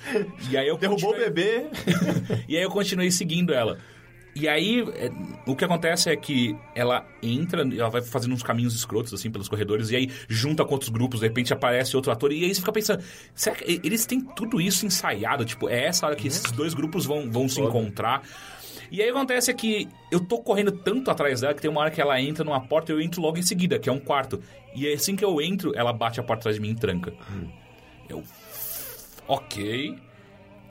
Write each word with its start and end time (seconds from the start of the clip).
E 0.50 0.56
aí 0.56 0.68
eu 0.68 0.76
derrubou 0.78 1.08
o 1.08 1.14
continuei- 1.14 1.30
bebê. 1.30 1.66
e 2.46 2.54
aí 2.58 2.62
eu 2.62 2.70
continuei 2.70 3.10
seguindo 3.10 3.54
ela. 3.54 3.78
E 4.38 4.46
aí, 4.46 4.82
é, 4.96 5.10
o 5.46 5.56
que 5.56 5.64
acontece 5.64 6.10
é 6.10 6.16
que 6.16 6.54
ela 6.74 7.06
entra, 7.22 7.62
ela 7.62 7.88
vai 7.88 8.02
fazendo 8.02 8.34
uns 8.34 8.42
caminhos 8.42 8.74
escrotos, 8.74 9.14
assim, 9.14 9.30
pelos 9.30 9.48
corredores, 9.48 9.90
e 9.90 9.96
aí 9.96 10.10
junta 10.28 10.62
com 10.62 10.74
outros 10.74 10.90
grupos, 10.90 11.20
de 11.20 11.26
repente 11.26 11.54
aparece 11.54 11.96
outro 11.96 12.12
ator, 12.12 12.30
e 12.30 12.44
aí 12.44 12.54
você 12.54 12.60
fica 12.60 12.70
pensando, 12.70 13.02
será 13.34 13.56
que 13.56 13.80
eles 13.82 14.04
têm 14.04 14.20
tudo 14.20 14.60
isso 14.60 14.84
ensaiado? 14.84 15.42
Tipo, 15.46 15.70
é 15.70 15.86
essa 15.86 16.04
hora 16.04 16.14
que 16.14 16.28
esses 16.28 16.52
dois 16.52 16.74
grupos 16.74 17.06
vão, 17.06 17.30
vão 17.30 17.48
se 17.48 17.62
encontrar. 17.62 18.22
E 18.90 19.00
aí 19.00 19.08
acontece 19.08 19.50
é 19.50 19.54
que 19.54 19.88
eu 20.12 20.20
tô 20.20 20.38
correndo 20.38 20.70
tanto 20.70 21.10
atrás 21.10 21.40
dela 21.40 21.54
que 21.54 21.62
tem 21.62 21.70
uma 21.70 21.80
hora 21.80 21.90
que 21.90 22.00
ela 22.00 22.20
entra 22.20 22.44
numa 22.44 22.60
porta 22.60 22.92
e 22.92 22.94
eu 22.94 23.00
entro 23.00 23.22
logo 23.22 23.38
em 23.38 23.42
seguida, 23.42 23.78
que 23.78 23.88
é 23.88 23.92
um 23.92 23.98
quarto. 23.98 24.38
E 24.74 24.86
assim 24.92 25.16
que 25.16 25.24
eu 25.24 25.40
entro, 25.40 25.72
ela 25.74 25.94
bate 25.94 26.20
a 26.20 26.22
porta 26.22 26.42
atrás 26.42 26.56
de 26.56 26.62
mim 26.62 26.72
e 26.72 26.76
tranca. 26.76 27.14
Eu. 28.06 28.22
Ok. 29.26 29.96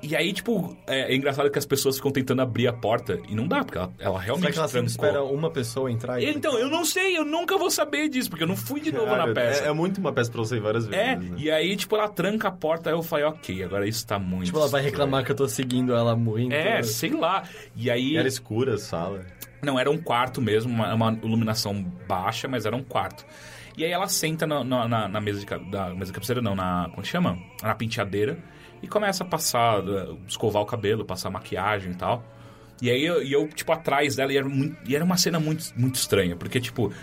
E 0.08 0.16
aí, 0.16 0.32
tipo, 0.34 0.78
é, 0.88 1.12
é 1.12 1.16
engraçado 1.16 1.50
que 1.50 1.58
as 1.58 1.66
pessoas 1.66 1.96
ficam 1.98 2.12
tentando 2.12 2.42
abrir 2.42 2.68
a 2.68 2.74
porta 2.74 3.20
e 3.28 3.34
não 3.36 3.48
dá, 3.48 3.64
porque 3.64 3.78
ela, 3.78 3.92
ela 3.98 4.12
será 4.14 4.26
realmente 4.26 4.52
que 4.54 4.60
ela 4.60 4.68
trancou. 4.68 4.88
espera 4.90 5.24
uma 5.24 5.50
pessoa 5.50 5.92
entrar 5.92 6.22
e... 6.22 6.30
Então, 6.30 6.58
eu 6.60 6.70
não 6.70 6.86
sei, 6.86 7.18
eu 7.18 7.26
nunca 7.26 7.58
vou 7.58 7.72
saber 7.72 8.08
disso, 8.10 8.30
porque 8.30 8.44
eu 8.44 8.48
não 8.48 8.56
fui 8.56 8.80
de 8.80 8.92
novo 8.92 9.08
na 9.08 9.18
Cara, 9.18 9.34
peça. 9.34 9.64
É, 9.64 9.68
é 9.70 9.74
muito 9.74 9.98
uma 10.00 10.14
peça 10.14 10.32
pra 10.32 10.42
você 10.42 10.58
ir 10.58 10.60
várias 10.60 10.86
vezes. 10.86 11.04
É, 11.06 11.16
né? 11.16 11.36
e 11.38 11.50
aí, 11.50 11.76
tipo, 11.76 11.96
ela 11.96 12.08
tranca 12.08 12.50
a 12.50 12.52
porta, 12.52 12.90
aí 12.90 12.96
eu 12.96 13.02
falei, 13.02 13.26
ok, 13.26 13.64
agora 13.64 13.88
isso 13.88 14.06
tá 14.06 14.20
muito. 14.20 14.46
Tipo, 14.46 14.60
ela 14.60 14.68
vai 14.68 14.82
reclamar 14.82 15.24
que 15.26 15.32
eu 15.32 15.36
tô 15.36 15.48
seguindo 15.48 15.94
ela 15.94 16.16
muito. 16.16 16.54
É, 16.54 16.84
sei 16.84 17.12
lá. 17.12 17.44
E 17.76 17.90
aí. 17.90 18.16
Era 18.18 18.28
escura 18.28 18.76
a 18.76 18.78
sala. 18.78 19.26
Não, 19.64 19.80
era 19.80 19.90
um 19.90 19.98
quarto 19.98 20.42
mesmo, 20.42 20.72
uma, 20.72 20.94
uma 20.94 21.12
iluminação 21.24 21.82
baixa, 22.08 22.48
mas 22.48 22.66
era 22.66 22.76
um 22.76 22.84
quarto. 22.84 23.26
E 23.78 23.84
aí 23.84 23.92
ela 23.92 24.08
senta 24.08 24.46
na, 24.46 24.64
na- 24.64 24.88
na- 24.88 25.08
na 25.08 25.20
mesa 25.22 25.40
de 25.40 25.46
da 25.72 25.90
mesa 25.90 26.06
de 26.06 26.14
cabeceira, 26.14 26.42
não, 26.42 26.56
na. 26.56 26.88
Como 26.92 27.04
chama? 27.06 27.38
Na 27.64 27.74
penteadeira. 27.74 28.38
E 28.86 28.88
começa 28.88 29.24
a 29.24 29.28
passar, 29.28 29.80
eh, 29.80 30.16
escovar 30.28 30.62
o 30.62 30.66
cabelo, 30.66 31.04
passar 31.04 31.32
maquiagem 31.32 31.92
e 31.92 31.96
tal. 31.96 32.24
E 32.80 32.92
aí 32.92 33.04
eu, 33.04 33.24
e 33.24 33.34
eu, 33.34 33.48
tipo, 33.48 33.72
atrás 33.72 34.16
dela, 34.16 34.32
e 34.32 34.38
era, 34.38 34.48
muito- 34.48 34.78
e 34.88 34.96
era 34.96 35.04
uma 35.04 35.18
cena 35.18 35.40
muito, 35.40 35.74
muito 35.76 35.96
estranha, 35.96 36.36
porque, 36.36 36.60
tipo, 36.62 36.94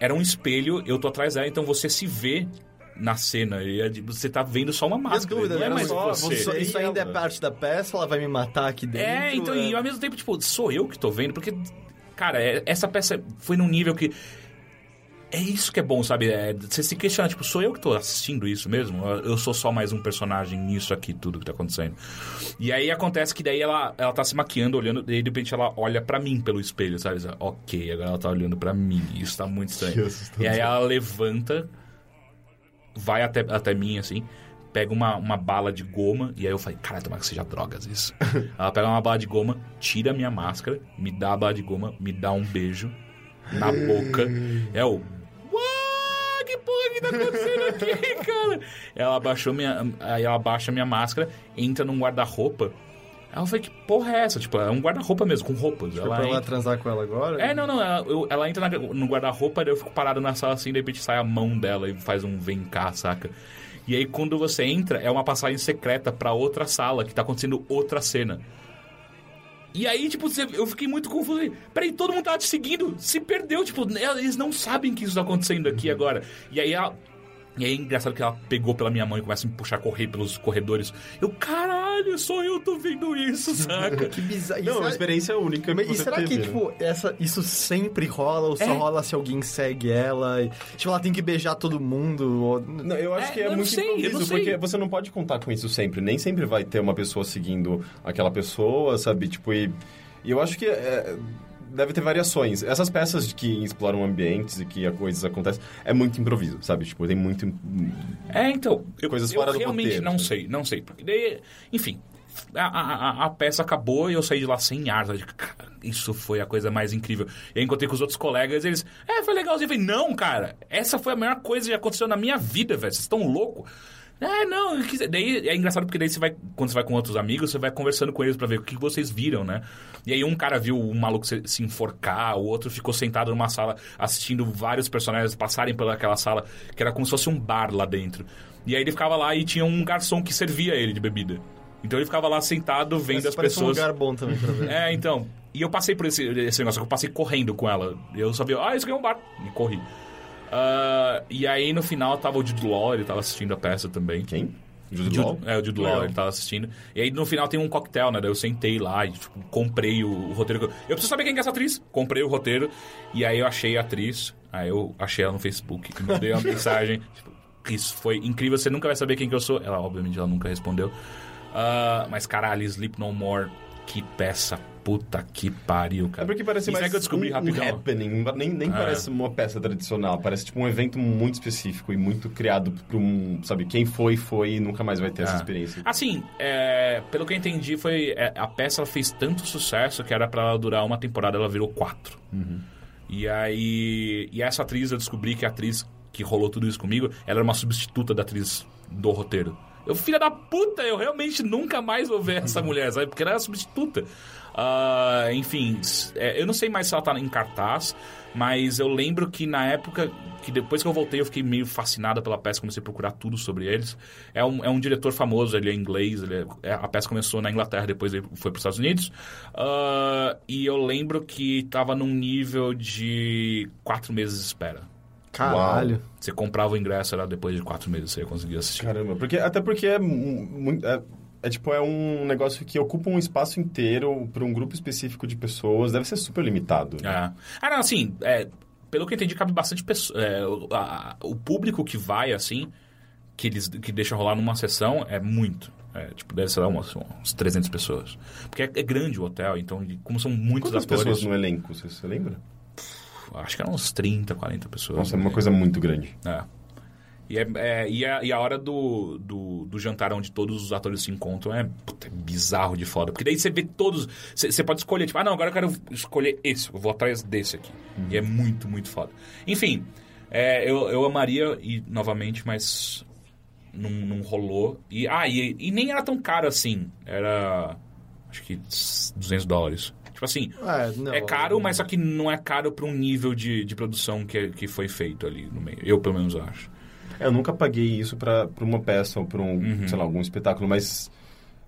era 0.00 0.14
um 0.14 0.20
espelho, 0.20 0.82
eu 0.86 0.98
tô 0.98 1.08
atrás 1.08 1.34
dela, 1.34 1.46
então 1.46 1.62
você 1.64 1.90
se 1.90 2.06
vê 2.06 2.48
na 2.96 3.16
cena, 3.16 3.62
e 3.62 3.80
é 3.82 3.90
você 3.90 4.28
tá 4.30 4.42
vendo 4.42 4.72
só 4.72 4.86
uma 4.86 4.96
máscara, 4.96 5.34
dúvida, 5.36 5.56
não 5.58 5.62
é 5.66 5.68
né? 5.68 5.74
mais 5.74 5.88
só 5.88 6.08
você. 6.08 6.34
Isso, 6.34 6.56
isso 6.56 6.78
ainda 6.78 7.00
é 7.00 7.04
parte 7.04 7.38
da 7.40 7.50
peça, 7.50 7.96
ela 7.98 8.06
vai 8.06 8.18
me 8.18 8.28
matar 8.28 8.68
aqui 8.68 8.86
dentro. 8.86 9.06
É, 9.08 9.34
então, 9.34 9.52
é. 9.54 9.58
e 9.68 9.74
ao 9.74 9.82
mesmo 9.82 9.98
tempo, 9.98 10.16
tipo, 10.16 10.40
sou 10.40 10.72
eu 10.72 10.88
que 10.88 10.98
tô 10.98 11.10
vendo, 11.10 11.34
porque, 11.34 11.54
cara, 12.16 12.42
é- 12.42 12.62
essa 12.64 12.88
peça 12.88 13.22
foi 13.38 13.56
num 13.58 13.68
nível 13.68 13.94
que. 13.94 14.10
É 15.32 15.38
isso 15.38 15.72
que 15.72 15.78
é 15.78 15.82
bom, 15.82 16.02
sabe? 16.02 16.28
É, 16.30 16.52
você 16.52 16.82
se 16.82 16.96
questiona, 16.96 17.28
tipo, 17.28 17.44
sou 17.44 17.62
eu 17.62 17.72
que 17.72 17.80
tô 17.80 17.94
assistindo 17.94 18.48
isso 18.48 18.68
mesmo? 18.68 19.06
Eu 19.06 19.30
eu 19.30 19.38
sou 19.38 19.54
só 19.54 19.70
mais 19.70 19.92
um 19.92 20.02
personagem 20.02 20.58
nisso 20.58 20.92
aqui, 20.92 21.14
tudo 21.14 21.38
que 21.38 21.44
tá 21.44 21.52
acontecendo. 21.52 21.94
E 22.58 22.72
aí 22.72 22.90
acontece 22.90 23.34
que 23.34 23.42
daí 23.42 23.60
ela, 23.60 23.94
ela 23.96 24.12
tá 24.12 24.24
se 24.24 24.34
maquiando, 24.34 24.76
olhando, 24.76 25.00
e 25.00 25.22
de 25.22 25.30
repente 25.30 25.54
ela 25.54 25.72
olha 25.76 26.02
pra 26.02 26.18
mim 26.18 26.40
pelo 26.40 26.60
espelho, 26.60 26.98
sabe? 26.98 27.20
Ok, 27.38 27.92
agora 27.92 28.08
ela 28.08 28.18
tá 28.18 28.28
olhando 28.28 28.56
pra 28.56 28.74
mim. 28.74 29.02
Isso 29.14 29.36
tá 29.36 29.46
muito 29.46 29.68
estranho. 29.68 30.08
E 30.38 30.48
aí 30.48 30.58
ela 30.58 30.80
levanta, 30.80 31.68
vai 32.96 33.22
até, 33.22 33.40
até 33.40 33.72
mim, 33.72 33.98
assim, 33.98 34.24
pega 34.72 34.92
uma, 34.92 35.16
uma 35.16 35.36
bala 35.36 35.72
de 35.72 35.82
goma, 35.84 36.32
e 36.36 36.46
aí 36.46 36.52
eu 36.52 36.58
falei, 36.58 36.78
caralho, 36.82 37.04
tomara 37.04 37.20
que 37.20 37.26
seja 37.26 37.44
drogas 37.44 37.86
isso. 37.86 38.12
ela 38.58 38.72
pega 38.72 38.88
uma 38.88 39.00
bala 39.00 39.18
de 39.18 39.26
goma, 39.26 39.58
tira 39.78 40.10
a 40.10 40.14
minha 40.14 40.30
máscara, 40.30 40.80
me 40.98 41.10
dá 41.12 41.32
a 41.32 41.36
bala 41.36 41.54
de 41.54 41.62
goma, 41.62 41.94
me 42.00 42.12
dá 42.12 42.32
um 42.32 42.44
beijo 42.44 42.90
na 43.52 43.72
boca. 43.72 44.26
É 44.74 44.84
o. 44.84 45.00
Que 47.00 47.08
tá 47.10 47.16
acontecendo 47.16 47.68
aqui, 47.68 48.14
cara? 48.24 48.60
Ela 48.94 49.16
abaixou 49.16 49.52
minha. 49.54 49.86
Aí 50.00 50.24
ela 50.24 50.36
abaixa 50.36 50.70
minha 50.72 50.86
máscara, 50.86 51.28
entra 51.56 51.84
num 51.84 51.98
guarda-roupa. 51.98 52.70
Eu 53.34 53.46
falei, 53.46 53.62
que 53.62 53.70
porra 53.86 54.12
é 54.12 54.20
essa? 54.24 54.40
Tipo, 54.40 54.58
é 54.58 54.68
um 54.70 54.80
guarda-roupa 54.80 55.24
mesmo, 55.24 55.46
com 55.46 55.52
roupas. 55.52 55.92
Foi 55.94 56.00
ela 56.02 56.08
pra 56.16 56.24
ela 56.24 56.28
entra- 56.36 56.40
transar 56.46 56.78
com 56.78 56.90
ela 56.90 57.02
agora? 57.04 57.40
é, 57.40 57.54
não, 57.54 57.64
não. 57.66 57.80
Ela, 57.80 58.04
eu- 58.08 58.26
ela 58.28 58.48
entra 58.50 58.68
na- 58.68 58.78
no 58.78 59.06
guarda-roupa, 59.06 59.64
daí 59.64 59.72
eu 59.72 59.76
fico 59.76 59.90
parado 59.92 60.20
na 60.20 60.34
sala 60.34 60.54
assim, 60.54 60.72
de 60.72 60.80
repente 60.80 61.00
sai 61.00 61.16
a 61.16 61.22
mão 61.24 61.56
dela 61.56 61.88
e 61.88 61.94
faz 61.94 62.24
um 62.24 62.36
vem 62.38 62.64
cá, 62.64 62.92
saca? 62.92 63.30
E 63.86 63.94
aí 63.94 64.04
quando 64.04 64.36
você 64.36 64.64
entra, 64.64 64.98
é 64.98 65.08
uma 65.10 65.22
passagem 65.22 65.58
secreta 65.58 66.10
pra 66.10 66.32
outra 66.32 66.66
sala, 66.66 67.04
que 67.04 67.14
tá 67.14 67.22
acontecendo 67.22 67.64
outra 67.68 68.00
cena. 68.00 68.40
E 69.72 69.86
aí, 69.86 70.08
tipo, 70.08 70.26
eu 70.52 70.66
fiquei 70.66 70.88
muito 70.88 71.08
confuso. 71.08 71.52
Peraí, 71.72 71.92
todo 71.92 72.12
mundo 72.12 72.24
tava 72.24 72.38
te 72.38 72.46
seguindo, 72.46 72.94
se 72.98 73.20
perdeu. 73.20 73.64
Tipo, 73.64 73.86
eles 74.18 74.36
não 74.36 74.50
sabem 74.52 74.94
que 74.94 75.04
isso 75.04 75.14
tá 75.14 75.20
acontecendo 75.20 75.68
aqui 75.68 75.90
agora. 75.90 76.22
E 76.50 76.60
aí. 76.60 76.74
E 77.58 77.64
aí 77.64 77.72
é 77.72 77.74
engraçado 77.74 78.14
que 78.14 78.22
ela 78.22 78.38
pegou 78.48 78.74
pela 78.74 78.90
minha 78.90 79.04
mão 79.04 79.18
e 79.18 79.20
começa 79.22 79.46
a 79.46 79.50
me 79.50 79.54
puxar 79.56 79.76
a 79.76 79.78
correr 79.80 80.06
pelos 80.06 80.38
corredores. 80.38 80.94
Eu, 81.20 81.28
caralho, 81.30 82.16
só 82.16 82.42
eu 82.44 82.60
tô 82.60 82.78
vendo 82.78 83.14
isso, 83.16 83.54
saca? 83.54 84.08
Que 84.08 84.20
bizarro. 84.20 84.62
Não, 84.62 84.74
é 84.76 84.78
uma 84.78 84.88
experiência 84.88 85.36
única 85.36 85.74
Mas 85.74 85.86
que 85.86 85.92
e 85.92 85.96
será 85.96 86.16
teve, 86.16 86.28
que, 86.28 86.36
né? 86.38 86.42
tipo, 86.44 86.72
essa, 86.78 87.14
isso 87.20 87.42
sempre 87.42 88.06
rola 88.06 88.48
ou 88.48 88.56
só 88.56 88.64
É. 88.64 88.66
rola 88.76 89.02
se 89.02 89.14
alguém 89.14 89.42
segue 89.42 89.90
ela? 89.90 90.40
E, 90.42 90.50
tipo, 90.76 90.88
ela 90.90 91.00
tem 91.00 91.12
que 91.12 91.20
beijar 91.20 91.54
todo 91.56 91.78
mundo? 91.80 92.42
Ou... 92.44 92.60
Não, 92.60 92.96
eu 92.96 93.12
acho 93.12 93.30
É, 93.30 93.34
que 93.34 93.40
é 93.40 93.48
muito 93.54 93.66
sei, 93.68 94.06
improviso, 94.06 94.30
porque 94.32 94.56
você 94.56 94.76
não 94.78 94.88
pode 94.88 95.10
contar 95.10 95.38
com 95.40 95.50
isso 95.52 95.68
sempre. 95.68 96.00
Nem 96.00 96.16
sempre 96.18 96.46
vai 96.46 96.64
ter 96.64 96.80
uma 96.80 96.94
pessoa 96.94 97.24
seguindo 97.24 97.84
aquela 98.04 98.30
pessoa, 98.30 98.96
sabe? 98.96 99.28
Tipo, 99.28 99.52
e, 99.52 99.70
e 100.24 100.30
eu 100.30 100.40
acho 100.40 100.56
que 100.56 100.66
é, 100.66 101.16
deve 101.72 101.92
ter 101.92 102.00
variações. 102.00 102.62
Essas 102.62 102.90
peças 102.90 103.32
que 103.32 103.64
exploram 103.64 104.04
ambientes 104.04 104.60
e 104.60 104.64
que 104.64 104.86
a 104.86 104.92
coisas 104.92 105.24
acontecem, 105.24 105.62
é 105.84 105.92
muito 105.92 106.20
improviso, 106.20 106.58
sabe? 106.62 106.84
Tipo, 106.84 107.06
tem 107.06 107.16
muito... 107.16 107.52
É, 108.28 108.50
então. 108.50 108.84
Eu, 109.00 109.08
Coisas 109.10 109.32
eu 109.32 109.40
fora 109.40 109.52
do 109.52 109.58
realmente 109.58 109.84
roteiro, 109.86 110.04
não 110.04 110.18
sabe? 110.18 110.24
sei, 110.28 110.48
não 110.48 110.64
sei. 110.64 110.82
Porque 110.82 111.04
daí, 111.04 111.40
enfim, 111.72 112.00
a, 112.54 112.66
a- 112.66 113.24
a- 113.26 113.30
peça 113.30 113.62
acabou 113.62 114.10
e 114.10 114.14
eu 114.14 114.22
saí 114.22 114.40
de 114.40 114.46
lá 114.46 114.58
sem 114.58 114.88
ar. 114.90 115.06
sabe? 115.06 115.24
Cara, 115.36 115.70
isso 115.82 116.12
foi 116.14 116.40
a 116.40 116.46
coisa 116.46 116.70
mais 116.70 116.92
incrível. 116.92 117.26
Eu 117.54 117.62
encontrei 117.62 117.88
com 117.88 117.94
os 117.94 118.00
outros 118.00 118.16
colegas 118.16 118.64
eles. 118.64 118.84
É, 119.08 119.22
foi 119.22 119.34
legalzinho. 119.34 119.64
Eu 119.64 119.68
falei, 119.68 119.84
não, 119.84 120.14
cara, 120.14 120.56
essa 120.68 120.98
foi 120.98 121.12
a 121.12 121.16
melhor 121.16 121.40
coisa 121.40 121.68
que 121.68 121.74
aconteceu 121.74 122.06
na 122.08 122.16
minha 122.16 122.36
vida, 122.36 122.76
velho. 122.76 122.92
Vocês 122.92 123.02
estão 123.04 123.26
loucos. 123.26 123.70
É, 124.20 124.44
não, 124.44 124.76
daí 125.08 125.48
é 125.48 125.56
engraçado 125.56 125.86
porque 125.86 125.98
daí 125.98 126.08
você 126.08 126.20
vai, 126.20 126.36
quando 126.54 126.68
você 126.68 126.74
vai 126.74 126.84
com 126.84 126.92
outros 126.92 127.16
amigos, 127.16 127.50
você 127.50 127.58
vai 127.58 127.70
conversando 127.70 128.12
com 128.12 128.22
eles 128.22 128.36
pra 128.36 128.46
ver 128.46 128.58
o 128.58 128.62
que 128.62 128.76
vocês 128.76 129.10
viram, 129.10 129.42
né? 129.42 129.62
E 130.06 130.12
aí 130.12 130.22
um 130.22 130.34
cara 130.34 130.58
viu 130.58 130.78
um 130.78 130.94
maluco 130.94 131.26
se, 131.26 131.42
se 131.46 131.62
enforcar, 131.62 132.36
o 132.36 132.44
outro 132.44 132.70
ficou 132.70 132.92
sentado 132.92 133.30
numa 133.30 133.48
sala 133.48 133.76
assistindo 133.98 134.44
vários 134.44 134.88
personagens 134.90 135.34
passarem 135.34 135.74
pelaquela 135.74 136.16
sala, 136.16 136.44
que 136.76 136.82
era 136.82 136.92
como 136.92 137.06
se 137.06 137.10
fosse 137.10 137.30
um 137.30 137.38
bar 137.38 137.74
lá 137.74 137.86
dentro. 137.86 138.26
E 138.66 138.76
aí 138.76 138.82
ele 138.82 138.90
ficava 138.90 139.16
lá 139.16 139.34
e 139.34 139.42
tinha 139.42 139.64
um 139.64 139.82
garçom 139.82 140.22
que 140.22 140.34
servia 140.34 140.74
ele 140.74 140.92
de 140.92 141.00
bebida. 141.00 141.40
Então 141.82 141.98
ele 141.98 142.04
ficava 142.04 142.28
lá 142.28 142.42
sentado 142.42 142.98
vendo 142.98 143.20
Esse 143.20 143.28
as 143.28 143.34
pessoas. 143.34 143.78
um 143.78 143.80
lugar 143.80 143.92
bom 143.94 144.14
também 144.14 144.36
pra 144.36 144.52
ver. 144.52 144.68
É, 144.70 144.92
então. 144.92 145.26
E 145.52 145.62
eu 145.62 145.70
passei 145.70 145.96
por 145.96 146.06
esse, 146.06 146.24
esse 146.28 146.60
negócio, 146.60 146.80
eu 146.80 146.86
passei 146.86 147.08
correndo 147.08 147.54
com 147.54 147.68
ela. 147.68 147.98
Eu 148.14 148.32
sabia, 148.34 148.58
ah, 148.60 148.76
isso 148.76 148.84
aqui 148.84 148.92
é 148.92 148.96
um 148.96 149.02
bar. 149.02 149.18
E 149.46 149.50
corri. 149.50 149.80
Ah, 150.50 151.22
e 151.30 151.46
aí 151.46 151.72
no 151.72 151.82
final 151.82 152.18
tava 152.18 152.38
o 152.38 152.44
Jude 152.46 152.66
Law, 152.66 152.94
ele 152.94 153.04
tava 153.04 153.20
assistindo 153.20 153.54
a 153.54 153.56
peça 153.56 153.88
também. 153.88 154.24
Quem? 154.24 154.54
Jude 154.92 155.14
Jude- 155.14 155.18
Law? 155.20 155.38
É, 155.46 155.56
o 155.56 155.64
Jude 155.64 155.80
Law, 155.80 155.90
Legal. 155.90 156.04
ele 156.06 156.14
tava 156.14 156.28
assistindo. 156.28 156.68
E 156.94 157.00
aí 157.00 157.10
no 157.12 157.24
final 157.24 157.46
tem 157.46 157.60
um 157.60 157.68
coquetel, 157.68 158.10
né? 158.10 158.20
Daí 158.20 158.30
eu 158.30 158.34
sentei 158.34 158.78
lá 158.78 159.06
e 159.06 159.12
tipo, 159.12 159.38
comprei 159.50 160.02
o, 160.02 160.10
o 160.10 160.32
roteiro. 160.32 160.58
que 160.60 160.66
Eu, 160.66 160.70
eu 160.88 160.96
preciso 160.96 161.08
saber 161.08 161.22
quem 161.24 161.32
que 161.32 161.38
é 161.38 161.42
essa 161.42 161.50
atriz. 161.50 161.80
Comprei 161.92 162.22
o 162.24 162.28
roteiro. 162.28 162.68
E 163.14 163.24
aí 163.24 163.38
eu 163.38 163.46
achei 163.46 163.76
a 163.76 163.82
atriz. 163.82 164.34
Aí 164.52 164.68
eu 164.68 164.92
achei 164.98 165.24
ela 165.24 165.32
no 165.32 165.38
Facebook. 165.38 165.90
E 165.96 166.02
mandei 166.02 166.32
uma 166.32 166.40
mensagem. 166.42 167.00
Tipo, 167.14 167.30
isso 167.70 167.94
foi 167.94 168.16
incrível, 168.16 168.58
você 168.58 168.68
nunca 168.70 168.88
vai 168.88 168.96
saber 168.96 169.14
quem 169.14 169.28
que 169.28 169.34
eu 169.34 169.40
sou. 169.40 169.62
Ela, 169.62 169.78
obviamente, 169.80 170.18
ela 170.18 170.26
nunca 170.26 170.48
respondeu. 170.48 170.90
Ah, 171.54 172.08
mas 172.10 172.26
caralho, 172.26 172.64
Sleep 172.64 172.98
No 172.98 173.12
More, 173.12 173.48
que 173.86 174.02
peça 174.16 174.58
puta 174.84 175.24
que 175.32 175.50
pariu, 175.50 176.06
É 176.06 176.08
cara. 176.08 176.26
porque 176.26 176.42
parece 176.44 176.70
Isso 176.70 176.72
mais 176.72 176.86
é 176.86 176.88
que 176.90 176.96
eu 176.96 177.00
descobri 177.00 177.28
um, 177.28 177.32
um 177.32 177.34
rapidão. 177.34 177.68
happening, 177.68 178.24
nem, 178.36 178.48
nem 178.50 178.68
É. 178.68 178.72
parece 178.72 179.10
uma 179.10 179.30
peça 179.30 179.60
tradicional, 179.60 180.18
parece 180.20 180.46
tipo 180.46 180.60
um 180.60 180.66
evento 180.68 180.98
muito 180.98 181.34
específico 181.34 181.92
e 181.92 181.96
muito 181.96 182.28
criado 182.30 182.72
por 182.88 182.96
um, 182.96 183.40
sabe, 183.42 183.64
quem 183.66 183.84
foi, 183.84 184.16
foi 184.16 184.54
e 184.54 184.60
nunca 184.60 184.82
mais 184.82 184.98
vai 185.00 185.10
ter 185.10 185.22
essa 185.22 185.34
Ah. 185.34 185.36
experiência. 185.36 185.82
Assim, 185.84 186.22
é, 186.38 187.02
pelo 187.10 187.24
que 187.26 187.32
eu 187.32 187.36
entendi, 187.36 187.76
foi 187.76 188.10
é, 188.16 188.32
a 188.36 188.46
peça 188.46 188.84
fez 188.86 189.10
tanto 189.12 189.46
sucesso 189.46 190.02
que 190.04 190.12
era 190.14 190.26
pra 190.28 190.42
ela 190.42 190.58
durar 190.58 190.84
uma 190.84 190.98
temporada, 190.98 191.36
ela 191.36 191.48
virou 191.48 191.68
quatro. 191.68 192.18
E 193.08 193.28
aí. 193.28 194.28
E 194.32 194.42
essa 194.42 194.62
atriz, 194.62 194.92
eu 194.92 194.98
descobri 194.98 195.34
que 195.34 195.44
a 195.44 195.48
atriz 195.48 195.84
que 196.12 196.22
rolou 196.22 196.48
tudo 196.48 196.66
isso 196.66 196.78
comigo, 196.78 197.06
ela 197.26 197.38
era 197.38 197.42
uma 197.42 197.54
substituta 197.54 198.12
da 198.14 198.22
atriz 198.22 198.66
do 198.90 199.10
roteiro. 199.10 199.56
Eu, 199.86 199.94
filha 199.94 200.18
da 200.18 200.30
puta, 200.30 200.82
eu 200.82 200.96
realmente 200.96 201.42
nunca 201.42 201.80
mais 201.80 202.08
vou 202.08 202.20
ver 202.20 202.42
essa 202.42 202.60
mulher, 202.62 202.92
sabe? 202.92 203.06
Porque 203.06 203.22
ela 203.22 203.32
era 203.32 203.40
substituta. 203.40 204.04
Ah, 204.54 205.28
enfim, 205.32 205.80
é, 206.16 206.40
eu 206.40 206.46
não 206.46 206.54
sei 206.54 206.68
mais 206.68 206.86
se 206.86 206.94
ela 206.94 207.02
tá 207.02 207.18
em 207.18 207.28
cartaz, 207.28 207.94
mas 208.34 208.78
eu 208.78 208.88
lembro 208.88 209.30
que 209.30 209.46
na 209.46 209.66
época, 209.66 210.10
que 210.42 210.50
depois 210.50 210.82
que 210.82 210.88
eu 210.88 210.92
voltei, 210.92 211.20
eu 211.20 211.24
fiquei 211.24 211.42
meio 211.42 211.66
fascinada 211.66 212.20
pela 212.22 212.38
peça, 212.38 212.60
comecei 212.60 212.80
a 212.80 212.84
procurar 212.84 213.12
tudo 213.12 213.36
sobre 213.36 213.66
eles. 213.66 213.96
É 214.34 214.44
um, 214.44 214.64
é 214.64 214.68
um 214.68 214.80
diretor 214.80 215.12
famoso, 215.12 215.56
ele 215.56 215.70
é 215.70 215.74
inglês, 215.74 216.22
ele 216.22 216.34
é- 216.62 216.70
é- 216.70 216.72
a 216.72 216.88
peça 216.88 217.08
começou 217.08 217.40
na 217.42 217.50
Inglaterra, 217.50 217.86
depois 217.86 218.12
ele 218.14 218.24
foi 218.34 218.50
para 218.50 218.58
os 218.58 218.60
Estados 218.60 218.78
Unidos. 218.78 219.12
Ah, 219.54 220.36
e 220.48 220.66
eu 220.66 220.76
lembro 220.76 221.22
que 221.22 221.64
tava 221.64 221.94
num 221.94 222.06
nível 222.08 222.72
de 222.74 223.68
quatro 223.84 224.12
meses 224.12 224.38
de 224.40 224.46
espera. 224.46 224.82
Caralho. 225.32 226.02
Você 226.18 226.32
comprava 226.32 226.74
o 226.74 226.76
ingresso, 226.76 227.14
era 227.14 227.26
depois 227.26 227.54
de 227.56 227.62
quatro 227.62 227.88
meses 227.88 228.10
você 228.10 228.20
ia 228.20 228.26
conseguir 228.26 228.56
assistir. 228.58 228.84
Caramba, 228.84 229.14
porque, 229.16 229.38
até 229.38 229.60
porque 229.60 229.86
é 229.86 229.98
muito. 229.98 230.84
É, 230.86 231.00
é 231.42 231.48
tipo, 231.48 231.72
é 231.72 231.80
um 231.80 232.24
negócio 232.26 232.64
que 232.64 232.78
ocupa 232.78 233.08
um 233.10 233.18
espaço 233.18 233.60
inteiro 233.60 234.28
para 234.32 234.44
um 234.44 234.52
grupo 234.52 234.74
específico 234.74 235.26
de 235.26 235.36
pessoas, 235.36 235.92
deve 235.92 236.04
ser 236.06 236.16
super 236.16 236.44
limitado. 236.44 236.96
né? 237.02 237.10
É. 237.10 237.66
Ah, 237.66 237.70
não, 237.70 237.78
assim, 237.78 238.14
é, 238.20 238.48
pelo 238.90 239.06
que 239.06 239.14
eu 239.14 239.16
entendi, 239.16 239.34
cabe 239.34 239.52
bastante 239.52 239.82
pessoa. 239.84 240.20
é, 240.22 240.46
o, 240.46 240.68
a- 240.72 241.16
o 241.22 241.34
público 241.36 241.84
que 241.84 241.96
vai, 241.96 242.32
assim, 242.32 242.70
que 243.36 243.46
eles 243.46 243.68
que 243.68 243.90
deixa 243.92 244.14
rolar 244.16 244.34
numa 244.34 244.54
sessão 244.54 245.04
é 245.08 245.18
muito. 245.20 245.72
É, 245.94 246.06
tipo, 246.14 246.34
deve 246.34 246.48
ser 246.48 246.60
lá 246.60 246.68
umas, 246.68 246.94
umas 246.94 247.32
300 247.32 247.68
pessoas. 247.68 248.16
Porque 248.48 248.62
é, 248.62 248.70
é 248.74 248.82
grande 248.82 249.18
o 249.20 249.24
hotel, 249.24 249.56
então, 249.56 249.84
como 250.04 250.20
são 250.20 250.30
muitos 250.30 250.70
Quantas 250.70 250.84
atores, 250.84 251.04
pessoas 251.04 251.24
no 251.24 251.34
elenco, 251.34 251.74
você, 251.74 251.88
você 251.88 252.06
lembra? 252.06 252.38
acho 253.34 253.56
que 253.56 253.62
eram 253.62 253.72
uns 253.74 253.92
30, 253.92 254.34
40 254.34 254.68
pessoas. 254.68 254.98
Nossa, 254.98 255.16
é 255.16 255.18
uma 255.18 255.30
coisa 255.30 255.50
muito 255.50 255.78
grande. 255.80 256.16
É. 256.24 256.42
E, 257.30 257.38
é, 257.38 257.46
é- 257.54 257.88
e, 257.88 258.04
a, 258.04 258.24
e 258.24 258.32
a 258.32 258.40
hora 258.40 258.58
do, 258.58 259.16
do, 259.18 259.64
do 259.66 259.78
jantar 259.78 260.12
onde 260.12 260.32
todos 260.32 260.64
os 260.64 260.72
atores 260.72 261.02
se 261.02 261.12
encontram 261.12 261.54
é, 261.54 261.62
puta, 261.86 262.08
é 262.08 262.10
bizarro 262.10 262.76
de 262.76 262.84
foda. 262.84 263.12
Porque 263.12 263.22
daí 263.22 263.38
você 263.38 263.48
vê 263.50 263.62
todos. 263.62 264.08
Você 264.34 264.64
pode 264.64 264.80
escolher, 264.80 265.06
tipo, 265.06 265.16
ah, 265.16 265.22
não, 265.22 265.32
agora 265.32 265.50
eu 265.50 265.54
quero 265.54 265.72
escolher 265.92 266.40
esse, 266.42 266.74
eu 266.74 266.80
vou 266.80 266.90
atrás 266.90 267.22
desse 267.22 267.54
aqui. 267.54 267.70
E 268.10 268.16
é 268.16 268.20
muito, 268.20 268.68
muito 268.68 268.88
foda. 268.88 269.12
Enfim, 269.46 269.84
é, 270.28 270.68
eu, 270.68 270.88
eu 270.88 271.04
amaria 271.04 271.56
ir 271.62 271.84
novamente, 271.86 272.44
mas 272.44 273.06
não, 273.72 273.90
não 273.90 274.22
rolou. 274.22 274.80
E, 274.90 275.06
ah, 275.06 275.28
e, 275.28 275.54
e 275.56 275.70
nem 275.70 275.92
era 275.92 276.02
tão 276.02 276.20
caro 276.20 276.48
assim. 276.48 276.90
Era. 277.06 277.76
Acho 278.28 278.42
que 278.42 278.56
200 278.56 279.46
dólares. 279.46 279.94
Tipo 280.12 280.24
assim, 280.24 280.52
É, 280.62 280.92
não, 280.96 281.14
é 281.14 281.20
caro, 281.20 281.58
mas 281.60 281.76
só 281.78 281.84
que 281.84 281.96
não 281.96 282.30
é 282.30 282.36
caro 282.36 282.70
para 282.72 282.84
um 282.84 282.92
nível 282.92 283.34
de, 283.34 283.64
de 283.64 283.74
produção 283.76 284.26
que, 284.26 284.50
que 284.50 284.66
foi 284.66 284.88
feito 284.88 285.26
ali 285.26 285.46
no 285.46 285.60
meio. 285.60 285.78
Eu, 285.82 285.98
pelo 286.00 286.16
menos, 286.16 286.34
acho. 286.36 286.70
É, 287.20 287.26
Eu 287.26 287.32
nunca 287.32 287.52
paguei 287.52 287.84
isso 288.00 288.16
pra, 288.16 288.48
pra 288.48 288.64
uma 288.64 288.80
peça 288.80 289.20
ou 289.20 289.26
pra 289.26 289.40
um, 289.40 289.54
Uhum. 289.58 289.86
sei 289.88 289.96
lá, 289.98 290.04
algum 290.04 290.20
espetáculo, 290.20 290.68
mas... 290.68 291.10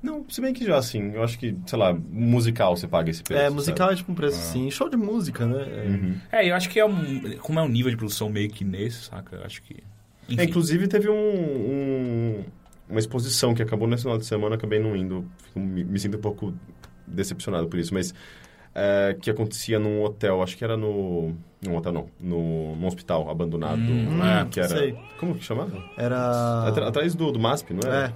Não, 0.02 0.24
se 0.28 0.40
bem 0.40 0.52
que 0.52 0.64
já, 0.64 0.76
assim, 0.78 1.12
eu 1.14 1.22
acho 1.22 1.38
que, 1.38 1.54
sei 1.64 1.78
lá, 1.78 1.92
musical 1.94 2.76
você 2.76 2.88
paga 2.88 3.08
esse 3.08 3.22
preço. 3.22 3.40
É, 3.40 3.44
sabe? 3.44 3.54
musical 3.54 3.90
é 3.92 3.94
tipo 3.94 4.10
um 4.10 4.14
preço 4.16 4.36
assim. 4.36 4.68
Show 4.68 4.88
de 4.88 4.96
música, 4.96 5.46
né? 5.46 5.62
É. 5.62 5.88
Uhum. 5.88 6.14
É, 6.32 6.50
eu 6.50 6.56
acho 6.56 6.68
que 6.68 6.80
é 6.80 6.84
um. 6.84 7.36
Como 7.38 7.60
é 7.60 7.62
um 7.62 7.68
nível 7.68 7.88
de 7.88 7.96
produção 7.96 8.28
meio 8.28 8.50
que 8.50 8.64
nesse, 8.64 9.04
saca? 9.04 9.36
Eu 9.36 9.44
acho 9.44 9.62
que. 9.62 9.76
É, 10.36 10.42
inclusive 10.42 10.88
teve 10.88 11.08
um, 11.08 11.14
um- 11.14 12.44
uma 12.90 12.98
exposição 12.98 13.54
que 13.54 13.62
acabou 13.62 13.86
nesse 13.86 14.02
final 14.02 14.18
de 14.18 14.26
semana, 14.26 14.56
acabei 14.56 14.80
não 14.80 14.96
indo, 14.96 15.24
fico- 15.44 15.60
me, 15.60 15.84
me 15.84 15.98
sinto 16.00 16.16
um 16.16 16.20
pouco 16.20 16.52
decepcionado 17.06 17.68
por 17.68 17.78
isso, 17.78 17.94
mas 17.94 18.12
é, 18.74 19.16
que 19.20 19.30
acontecia 19.30 19.78
num 19.78 20.02
hotel, 20.02 20.42
acho 20.42 20.56
que 20.56 20.64
era 20.64 20.76
no... 20.76 21.34
Num 21.64 21.76
hotel 21.76 21.92
não, 21.92 22.06
no, 22.20 22.74
num 22.74 22.86
hospital 22.88 23.30
abandonado, 23.30 23.80
Hum, 23.80 24.20
é, 24.24 24.44
que 24.50 24.58
era... 24.58 24.68
sei. 24.68 24.98
Como 25.20 25.34
que 25.36 25.44
chamava? 25.44 25.80
Era. 25.96 26.64
Atra- 26.68 26.88
atrás 26.88 27.14
do, 27.14 27.30
do 27.30 27.38
MASP, 27.38 27.72
não 27.72 27.80
era? 27.88 28.06
É. 28.06 28.12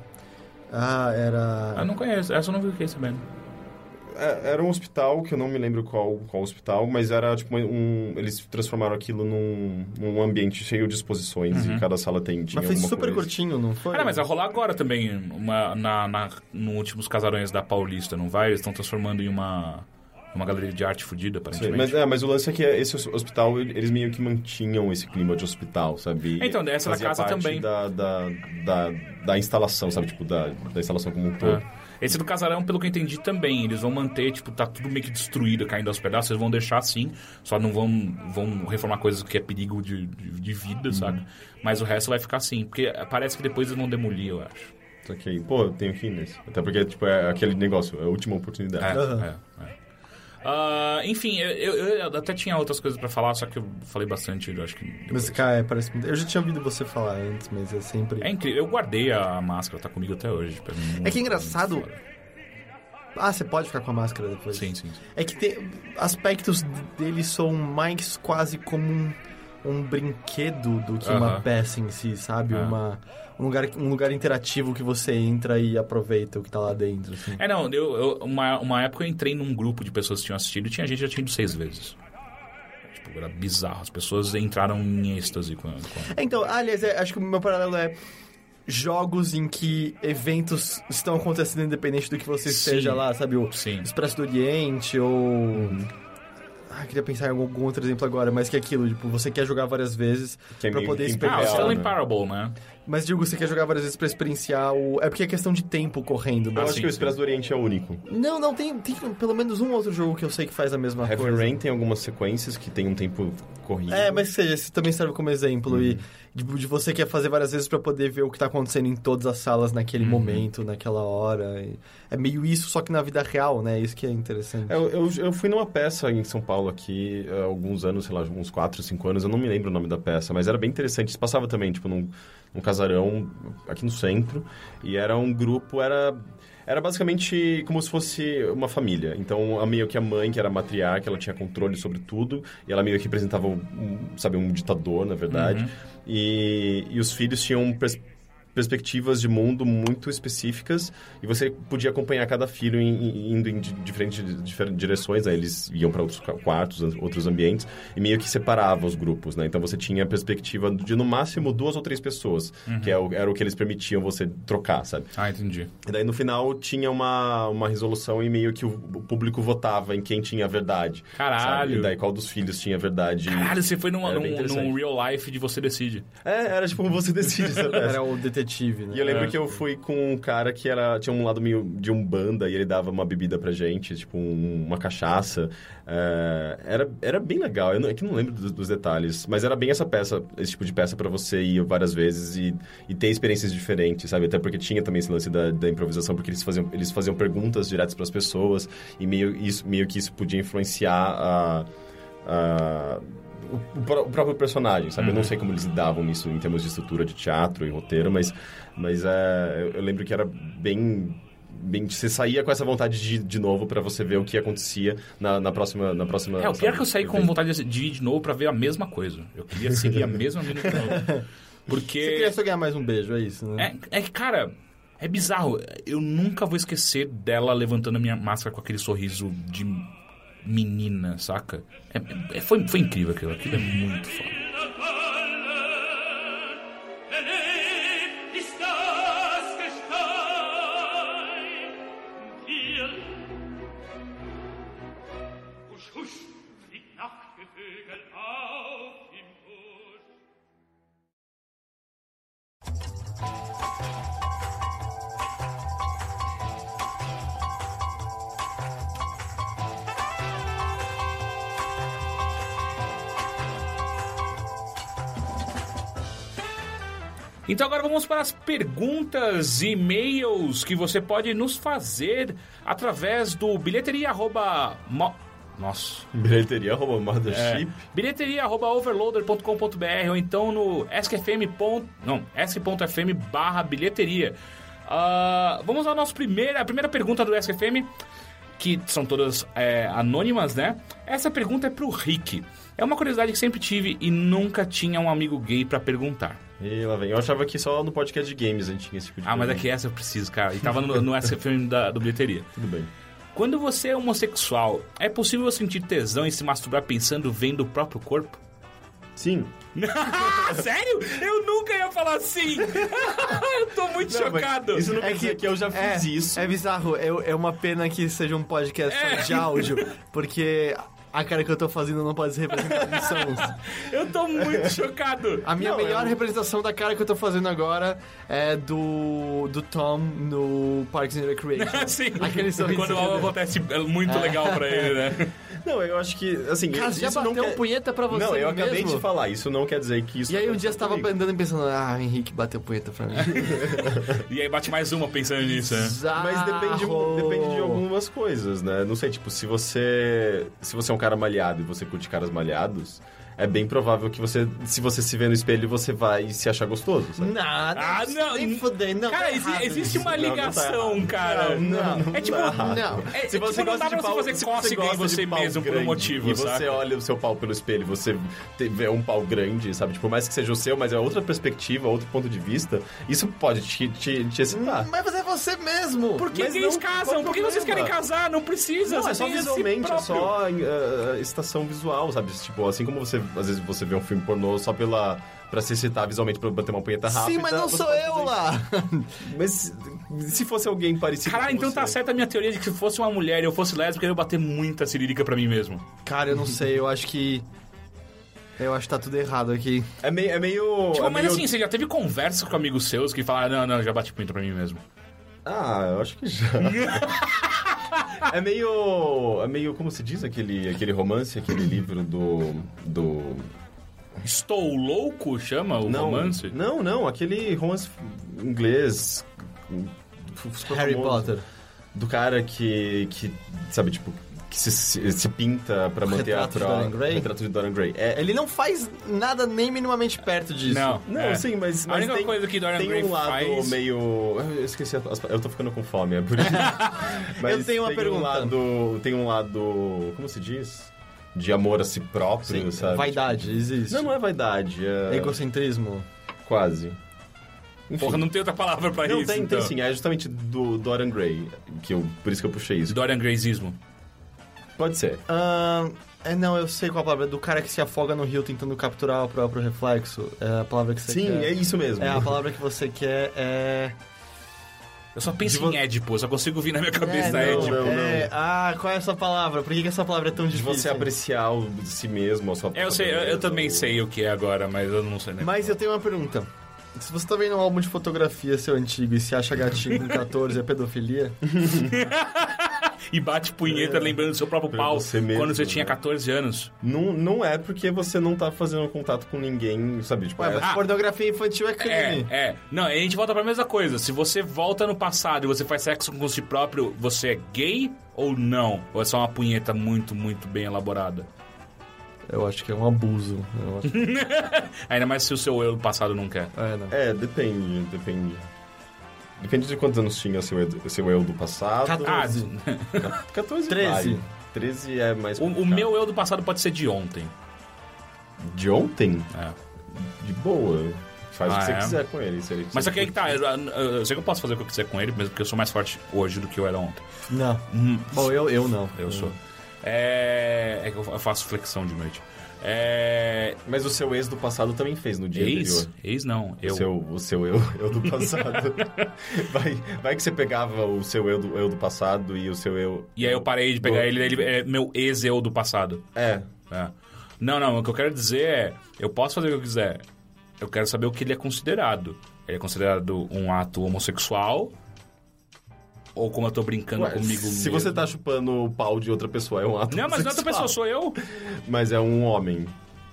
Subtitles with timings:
[0.72, 1.74] Ah, era.
[1.78, 3.18] Eu não conheço, essa eu não vi o que sabendo.
[4.18, 7.54] É, era um hospital, que eu não me lembro qual, qual hospital, mas era tipo
[7.56, 8.14] um...
[8.16, 12.66] Eles transformaram aquilo num, num ambiente cheio de exposições e cada sala tem, tinha Mas
[12.66, 13.14] foi super coisa.
[13.14, 13.94] curtinho, não foi?
[13.94, 18.16] Ah, não, mas vai rolar agora também, uma, na, na, no últimos casarões da Paulista,
[18.16, 18.48] não vai?
[18.48, 19.84] Eles estão transformando em uma,
[20.36, 21.76] uma galeria de arte fodida, Sim, aparentemente.
[21.76, 24.92] mas, é, mas o lance é que esse hos- hospital, ele- eles meio que mantinham
[24.92, 26.38] esse clima de hospital, sabe?
[26.42, 27.60] Então, essa da casa parte também.
[27.60, 28.90] Da, da, da,
[29.22, 30.06] da instalação, sabe?
[30.06, 31.62] Tipo, da, da instalação como um todo.
[32.00, 32.06] É.
[32.06, 35.04] Esse do casarão, pelo que eu entendi também, eles vão manter, tipo, tá tudo meio
[35.04, 37.10] que destruído, caindo aos pedaços, eles vão deixar assim,
[37.42, 41.22] só não vão, vão reformar coisas que é perigo de, de, de vida, sabe?
[41.62, 44.74] Mas o resto vai ficar assim, porque parece que depois eles vão demolir, eu acho.
[45.06, 46.40] Só que, pô, eu tenho que ir nesse.
[46.46, 48.84] Até porque, tipo, é aquele negócio, é a última oportunidade.
[48.84, 49.24] É, Aham.
[49.58, 49.85] é, é.
[50.48, 54.06] Ah, enfim, eu, eu- eu até tinha outras coisas pra falar, só que eu falei
[54.06, 54.85] bastante, eu acho que...
[54.85, 55.12] depois.
[55.12, 56.06] Musical, é, parece muito.
[56.06, 58.20] Eu já tinha ouvido você falar antes, mas é sempre.
[58.23, 60.60] É incrível, eu guardei a máscara, tá comigo até hoje.
[60.60, 61.82] muito, É que é engraçado-.
[63.16, 64.56] Ah, você pode ficar com a máscara depois.
[64.59, 64.89] Sim, sim.
[64.89, 65.01] sim.
[65.16, 65.56] É que tem,
[65.97, 66.62] aspectos
[66.98, 69.12] dele são mais quase como um,
[69.66, 72.55] um brinquedo do que uma peça em si, sabe?
[72.55, 72.59] É.
[72.59, 72.98] Uma,
[73.38, 77.14] um, lugar, um lugar interativo que você entra e aproveita o que tá lá dentro.
[77.14, 77.34] assim.
[77.38, 80.36] É, não, eu, eu- uma, uma época eu entrei num grupo de pessoas que tinham
[80.36, 81.97] assistido e tinha gente que já tinha ido seis vezes.
[83.05, 83.82] Tipo, era bizarro.
[83.82, 85.78] As pessoas entraram em êxtase com, com...
[86.16, 87.94] É, Então, aliás, é, acho que o meu paralelo é
[88.68, 92.56] jogos em que eventos estão acontecendo independente do que você Sim.
[92.70, 93.36] esteja lá, sabe?
[93.36, 93.80] O Sim.
[93.80, 95.70] Expresso do Oriente ou...
[96.78, 99.30] Ah, queria pensar em algum, algum outro exemplo agora, mas que é aquilo, tipo, você
[99.30, 101.38] quer jogar várias vezes Que é pra poder esperar.
[101.38, 101.82] Ah, o Stanley né?
[101.82, 102.52] Parable, né?
[102.86, 105.00] Mas digo, você quer jogar várias vezes pra experienciar o.
[105.02, 106.64] É porque é questão de tempo correndo, Eu mas.
[106.64, 106.90] acho sim, que o.
[106.90, 107.96] Expresso do Oriente é único.
[108.10, 110.78] Não, não, tem, tem pelo menos um outro jogo que eu sei que faz a
[110.78, 111.36] mesma Heavy coisa.
[111.38, 113.32] Rain tem algumas sequências que tem um tempo
[113.64, 113.92] corrido.
[113.94, 115.82] É, mas que seja, esse também serve como exemplo.
[115.82, 115.98] E Uhum.
[116.36, 118.94] De, de você quer fazer várias vezes pra poder ver o que tá acontecendo em
[118.94, 120.10] todas as salas naquele Uhum.
[120.10, 121.66] momento, naquela hora.
[122.10, 123.80] É meio isso, só que na vida real, né?
[123.80, 124.70] Isso que é interessante.
[124.70, 128.20] Eu, eu, eu fui numa peça em São Paulo aqui há alguns anos, sei lá,
[128.20, 130.68] uns 4, 5 anos, eu não me lembro o nome da peça, mas era bem
[130.68, 131.08] interessante.
[131.08, 132.06] Isso passava também, tipo, num,
[132.54, 133.30] num casarão
[133.66, 134.44] aqui no centro,
[134.84, 136.14] e era um grupo, era...
[136.66, 139.14] Era basicamente como se fosse uma família.
[139.18, 142.43] Então, a meio que a mãe, que era a matriarca, ela tinha controle sobre tudo.
[142.66, 145.64] E ela meio que representava, um, sabe, um ditador, na verdade.
[146.06, 147.98] E, e os filhos tinham pers-
[148.56, 150.90] perspectivas de mundo muito específicas
[151.22, 155.34] e você podia acompanhar cada filho em- indo em di- diferentes diferentes direções, né?
[155.34, 159.44] eles iam para outros qua- quartos, outros ambientes e meio que separava os grupos, né?
[159.46, 162.52] Então você tinha a perspectiva de no máximo duas ou três pessoas,
[162.82, 165.04] que é o- era o que eles permitiam você trocar, sabe?
[165.16, 165.66] Ah, entendi.
[165.86, 169.94] E daí no final tinha uma, uma resolução e meio que o, o público votava
[169.94, 171.04] em quem tinha a verdade.
[171.16, 171.42] Caralho.
[171.42, 171.74] sabe?
[171.74, 173.28] E daí qual dos filhos tinha a verdade.
[173.28, 174.20] Caralho, você foi numa, num,
[174.54, 176.02] num real life de você decide.
[176.24, 177.76] É, era tipo você decide, sabe?
[177.76, 178.45] Era o detetive,
[178.86, 178.93] né?
[178.94, 179.27] E eu lembro É.
[179.27, 182.55] que eu fui com um cara que era, tinha um lado meio de umbanda e
[182.55, 185.48] ele dava uma bebida pra gente, tipo um- uma cachaça.
[185.86, 189.44] É, era, era bem legal, eu não, é que não lembro dos, dos detalhes, mas
[189.44, 192.55] era bem essa peça, esse tipo de peça pra você ir várias vezes e,
[192.89, 194.27] e ter experiências diferentes, sabe?
[194.27, 197.68] Até porque tinha também esse lance da, da improvisação, porque eles faziam, eles faziam perguntas
[197.68, 198.68] diretas pras pessoas
[198.98, 201.64] e meio, isso, meio que isso podia influenciar a...
[202.27, 203.01] a
[203.52, 205.09] o, o pró- o próprio personagem, sabe?
[205.09, 208.10] Eu não sei como eles lidavam nisso em termos de estrutura de teatro e roteiro,
[208.10, 208.32] mas,
[208.77, 211.14] mas é, eu, eu lembro que era bem
[211.59, 214.36] bem você saía com essa vontade de ir de novo pra você ver o que
[214.36, 217.64] acontecia na, na próxima na próxima É, o pior é que eu saí com vontade
[217.64, 219.23] de ir de novo pra ver a mesma coisa.
[219.35, 221.24] Eu queria seguir a mesma mina de novo.
[221.66, 221.98] Você Porque.
[221.98, 223.74] queria só ganhar mais um beijo, é isso, né?
[223.90, 224.52] É, é que, cara,
[225.01, 225.59] é bizarro.
[225.85, 229.64] Eu nunca vou esquecer dela levantando a minha máscara com aquele sorriso de
[230.47, 231.62] menina, saca?
[231.93, 233.32] É- é- foi, foi incrível aquilo.
[233.32, 234.35] Aquilo é muito foda.
[267.76, 272.34] Agora vamos para as perguntas e e-mails que você pode nos fazer
[272.64, 275.14] através do bilheteria arroba mo-
[275.58, 276.02] Nossa.
[276.12, 281.46] bilheteria arroba mothership É, bilheteria arroba overloader.com.br ou então no askfm.
[281.58, 284.34] ponto- Não, ask.fm barra bilheteria.
[284.88, 287.84] Ah, vamos ao nosso primeiro, a primeira pergunta do SFM,
[288.58, 290.76] que são todas é, anônimas, né?
[291.06, 292.42] Essa pergunta é pro Rick.
[292.76, 296.36] É uma curiosidade que sempre tive e nunca tinha um amigo gay pra perguntar.
[296.60, 299.06] e lá vem eu achava que só no podcast de games a gente tinha esse
[299.08, 300.54] tipo de Ah, mas é que essa eu preciso, cara.
[300.54, 302.42] E tava no, no SFM da, do bilheteria.
[302.54, 302.84] tudo bem
[303.34, 308.00] Quando você é homossexual, é possível sentir tesão e se masturbar pensando vendo o próprio
[308.00, 308.45] corpo?
[309.16, 309.44] Sim
[310.62, 311.01] sério?
[311.20, 312.56] Eu nunca ia falar assim.
[313.60, 314.78] eu tô muito Não, chocado.
[314.78, 317.86] isso não quer dizer que eu já fiz isso É bizarro, é, é uma pena
[317.88, 319.16] que seja um podcast só É.
[319.16, 319.76] de áudio,
[320.12, 320.74] porque
[321.18, 323.38] a cara que eu tô fazendo não pode ser representada em sons.
[323.93, 325.43] Eu tô muito chocado.
[325.47, 327.98] A minha Não, melhor eu- representação da cara que eu tô fazendo agora
[328.28, 331.66] é do, do Tom no Parks and Recreation.
[331.88, 332.12] Sim.
[332.20, 332.80] Aquele sorriso.
[332.80, 335.28] Quando algo acontece é muito legal pra ele, né?
[335.64, 337.51] não eu acho que assim Cara, você já isso não bateu quer...
[337.51, 338.97] um punheta pra você não eu acabei mesmo?
[338.97, 341.09] de falar isso não quer dizer que isso E aí um dia você tava comigo.
[341.09, 343.14] andando e pensando, ah, o Henrique bateu punheta pra mim.
[344.30, 345.88] E aí bate mais uma pensando nisso, né?
[346.22, 346.86] Mas depende,
[347.16, 348.84] depende de algumas coisas, né?
[348.84, 352.30] Não sei, tipo, se você se você é um cara malhado e você curte caras
[352.30, 353.00] malhados,
[353.38, 356.66] é bem provável que você, se você se vê no espelho, você vai se achar
[356.66, 357.32] gostoso, sabe?
[357.32, 357.80] Nada.
[357.80, 358.34] Ah, não.
[358.34, 359.10] Nem fudei, não.
[359.10, 360.00] Cara, tá exi- existe isso.
[360.00, 361.56] uma Não, não tá ligação, cara.
[361.56, 363.02] Não, não É tipo, tá não.
[363.12, 364.76] É, Se você tipo, não gosta dá de pra você pau, fazer se cócega em
[364.76, 367.36] gosta de você pau mesmo por um grande motivo, E você olha o seu pau
[367.36, 368.16] pelo espelho, você
[368.58, 369.92] vê um pau grande, sabe?
[369.94, 373.26] Tipo, mais que seja o seu, mas é outra perspectiva, outro ponto de vista, isso
[373.26, 374.86] pode te, te, te excitar.
[374.90, 376.14] Mas é você mesmo.
[376.16, 377.22] Por que gays não- casam?
[377.24, 378.30] Por que vocês querem casar?
[378.30, 378.96] Não precisa.
[378.96, 382.32] Não, você é só visualmente, é só uh, estação visual, sabe?
[382.32, 385.18] Tipo, assim como você, às vezes, você vê um filme pornô só pela...
[385.50, 387.32] Pra se excitar visualmente, pra bater uma punheta rápida.
[387.36, 388.60] Sim, mas não sou eu lá.
[389.38, 389.72] Mas
[390.26, 391.74] se fosse alguém parecido Caralho, então você...
[391.76, 394.04] tá certa a minha teoria de que se fosse uma mulher e eu fosse lésbica,
[394.04, 395.80] eu ia bater muita cirílica pra mim mesmo.
[396.04, 397.40] Cara, eu não sei, eu acho que.
[398.58, 399.84] Eu acho que tá tudo errado aqui.
[400.02, 400.30] É meio.
[400.32, 403.22] É meio, Tipo, é mas meio- assim, você já teve conversa com amigos seus que
[403.22, 404.80] falaram, não, não, já bati pinto pra mim mesmo.
[405.44, 406.44] Ah, eu acho que já.
[408.32, 409.42] é meio.
[409.42, 409.74] É meio.
[409.74, 412.54] Como se diz aquele, aquele romance, aquele livro do.
[412.84, 413.36] do.
[414.24, 416.48] Estou louco, chama o não, romance?
[416.48, 417.88] Não, não, aquele romance
[418.42, 419.24] inglês.
[420.52, 421.10] super Harry famoso.
[421.10, 421.38] Potter.
[421.94, 423.06] Do cara que.
[423.10, 423.32] que
[423.70, 424.12] sabe, tipo.
[424.56, 426.66] Que se, se, se pinta pra manter a de pro...
[426.66, 427.12] Dorian Gray?
[427.14, 427.92] Retrato de Dorian Gray.
[427.94, 430.72] É, Ele não faz nada nem minimamente perto disso.
[430.74, 430.98] Não.
[431.06, 431.34] Não, É.
[431.34, 433.98] sim, mas, A mas única tem, coisa que Dorian tem Gray um lado faz- meio...
[434.40, 436.48] Eu esqueci, as- eu tô ficando com fome, é por isso.
[437.42, 438.18] Mas Eu tenho uma tem pergunta.
[438.18, 440.90] Um lado, tem um lado, como se diz?
[441.36, 442.96] De amor a si próprio, Sim, sabe?
[442.96, 443.92] vaidade, existe.
[443.92, 445.16] Não, não é vaidade, é...
[445.16, 446.02] Egocentrismo.
[446.48, 446.90] Quase.
[447.90, 447.98] Enfim.
[447.98, 449.58] Porra, não tem outra palavra pra Não, isso, tem, então.
[449.58, 451.46] tem sim, é justamente do Dorian Gray,
[451.82, 452.94] que eu, por isso que eu puxei isso.
[452.94, 453.74] Dorian Grayismo.
[454.76, 455.18] Pode ser.
[455.28, 455.90] Ahn,
[456.24, 457.24] é, não, eu sei qual a palavra.
[457.26, 460.30] É do cara que se afoga no rio tentando capturar o próprio reflexo.
[460.40, 461.44] É a palavra que você Sim, quer.
[461.44, 462.04] é isso mesmo.
[462.04, 463.92] É, a palavra que você quer é...
[465.14, 467.52] Eu só penso De vo- em Édipo, eu só consigo vir na minha cabeça é,
[467.54, 467.74] não, Édipo.
[467.74, 469.62] não, é, Ah, qual é essa palavra?
[469.62, 470.74] Por que, que essa palavra é tão De difícil?
[470.74, 474.02] você apreciar o de si mesmo, a sua É, eu sei, eu, eu também sei
[474.02, 475.42] o que é agora, mas eu não sei né?
[475.42, 476.46] Mas eu tenho uma pergunta.
[477.00, 480.08] Se você tá vendo um álbum de fotografia seu antigo e se acha gatinho com
[480.12, 481.32] 14, é pedofilia?
[483.12, 485.88] E bate punheta lembrando do seu próprio Pra pau você mesmo, quando você tinha né?
[485.88, 486.72] 14 anos.
[486.82, 490.28] Não, não é porque você não tá fazendo contato com ninguém, sabe?
[490.28, 490.74] Tipo, Ué, é- mas Ah.
[490.74, 492.26] pornografia infantil é É, crime.
[492.30, 492.54] é.
[492.70, 493.98] Não, a gente volta pra mesma coisa.
[493.98, 497.90] Se você volta no passado e você faz sexo com si próprio, você é gay
[498.14, 498.82] ou não?
[498.94, 501.26] Ou é só uma punheta muito, muito bem elaborada?
[502.28, 503.38] Eu acho que é um abuso.
[503.62, 503.92] Eu acho-
[504.88, 506.48] Ainda mais se o seu eu do passado não quer.
[506.56, 506.88] É, não.
[506.90, 508.34] É, depende, depende.
[509.42, 511.86] Depende de quantos anos tinha seu, eu- seu eu do passado.
[511.86, 512.48] 14.
[513.34, 513.90] 14 13.
[513.90, 514.20] vale.
[514.54, 517.28] 13 é mais O, o meu eu do passado pode ser de ontem.
[518.54, 519.22] De ontem?
[519.38, 519.48] É.
[520.26, 520.90] De boa.
[521.32, 521.76] Faz o Ah, que você é?
[521.78, 522.40] quiser com ele.
[522.42, 524.54] se ele- Mas se só que tá, eu, eu- eu sei que eu posso fazer
[524.54, 526.58] o que eu quiser com ele, mesmo porque eu sou mais forte hoje do que
[526.58, 527.02] eu era ontem.
[527.28, 527.60] Não.
[527.74, 528.88] Hum, Bom, eu, eu não.
[528.98, 529.30] eu sou.
[529.84, 530.80] É.
[530.84, 532.22] É que eu faço flexão de noite.
[532.62, 533.54] É.
[533.68, 535.70] Mas o seu ex do passado também fez no dia Ex?
[535.78, 535.94] anterior.
[536.02, 536.56] Ex não.
[536.62, 536.72] Eu.
[536.72, 538.74] O seu, o seu eu, eu do passado.
[539.52, 542.76] vai, vai que você pegava o seu eu do, eu do passado e o seu
[542.78, 543.06] eu...
[543.16, 546.02] E aí eu parei de pegar do- ele, ele é meu ex-eu do passado.
[546.14, 546.42] É.
[546.70, 546.88] É.
[547.38, 550.00] Não, não, o que eu quero dizer é, eu posso fazer o que eu quiser.
[550.60, 552.16] Eu quero saber o que ele é considerado.
[552.48, 554.72] Ele é considerado um ato homossexual?
[556.16, 557.78] Ou como eu tô brincando Ué, comigo se mesmo?
[557.78, 560.30] você tá chupando o pau de outra pessoa, é um ato Não, mas não é
[560.30, 561.12] outra pessoa, sou eu.
[561.68, 562.66] Mas é um homem.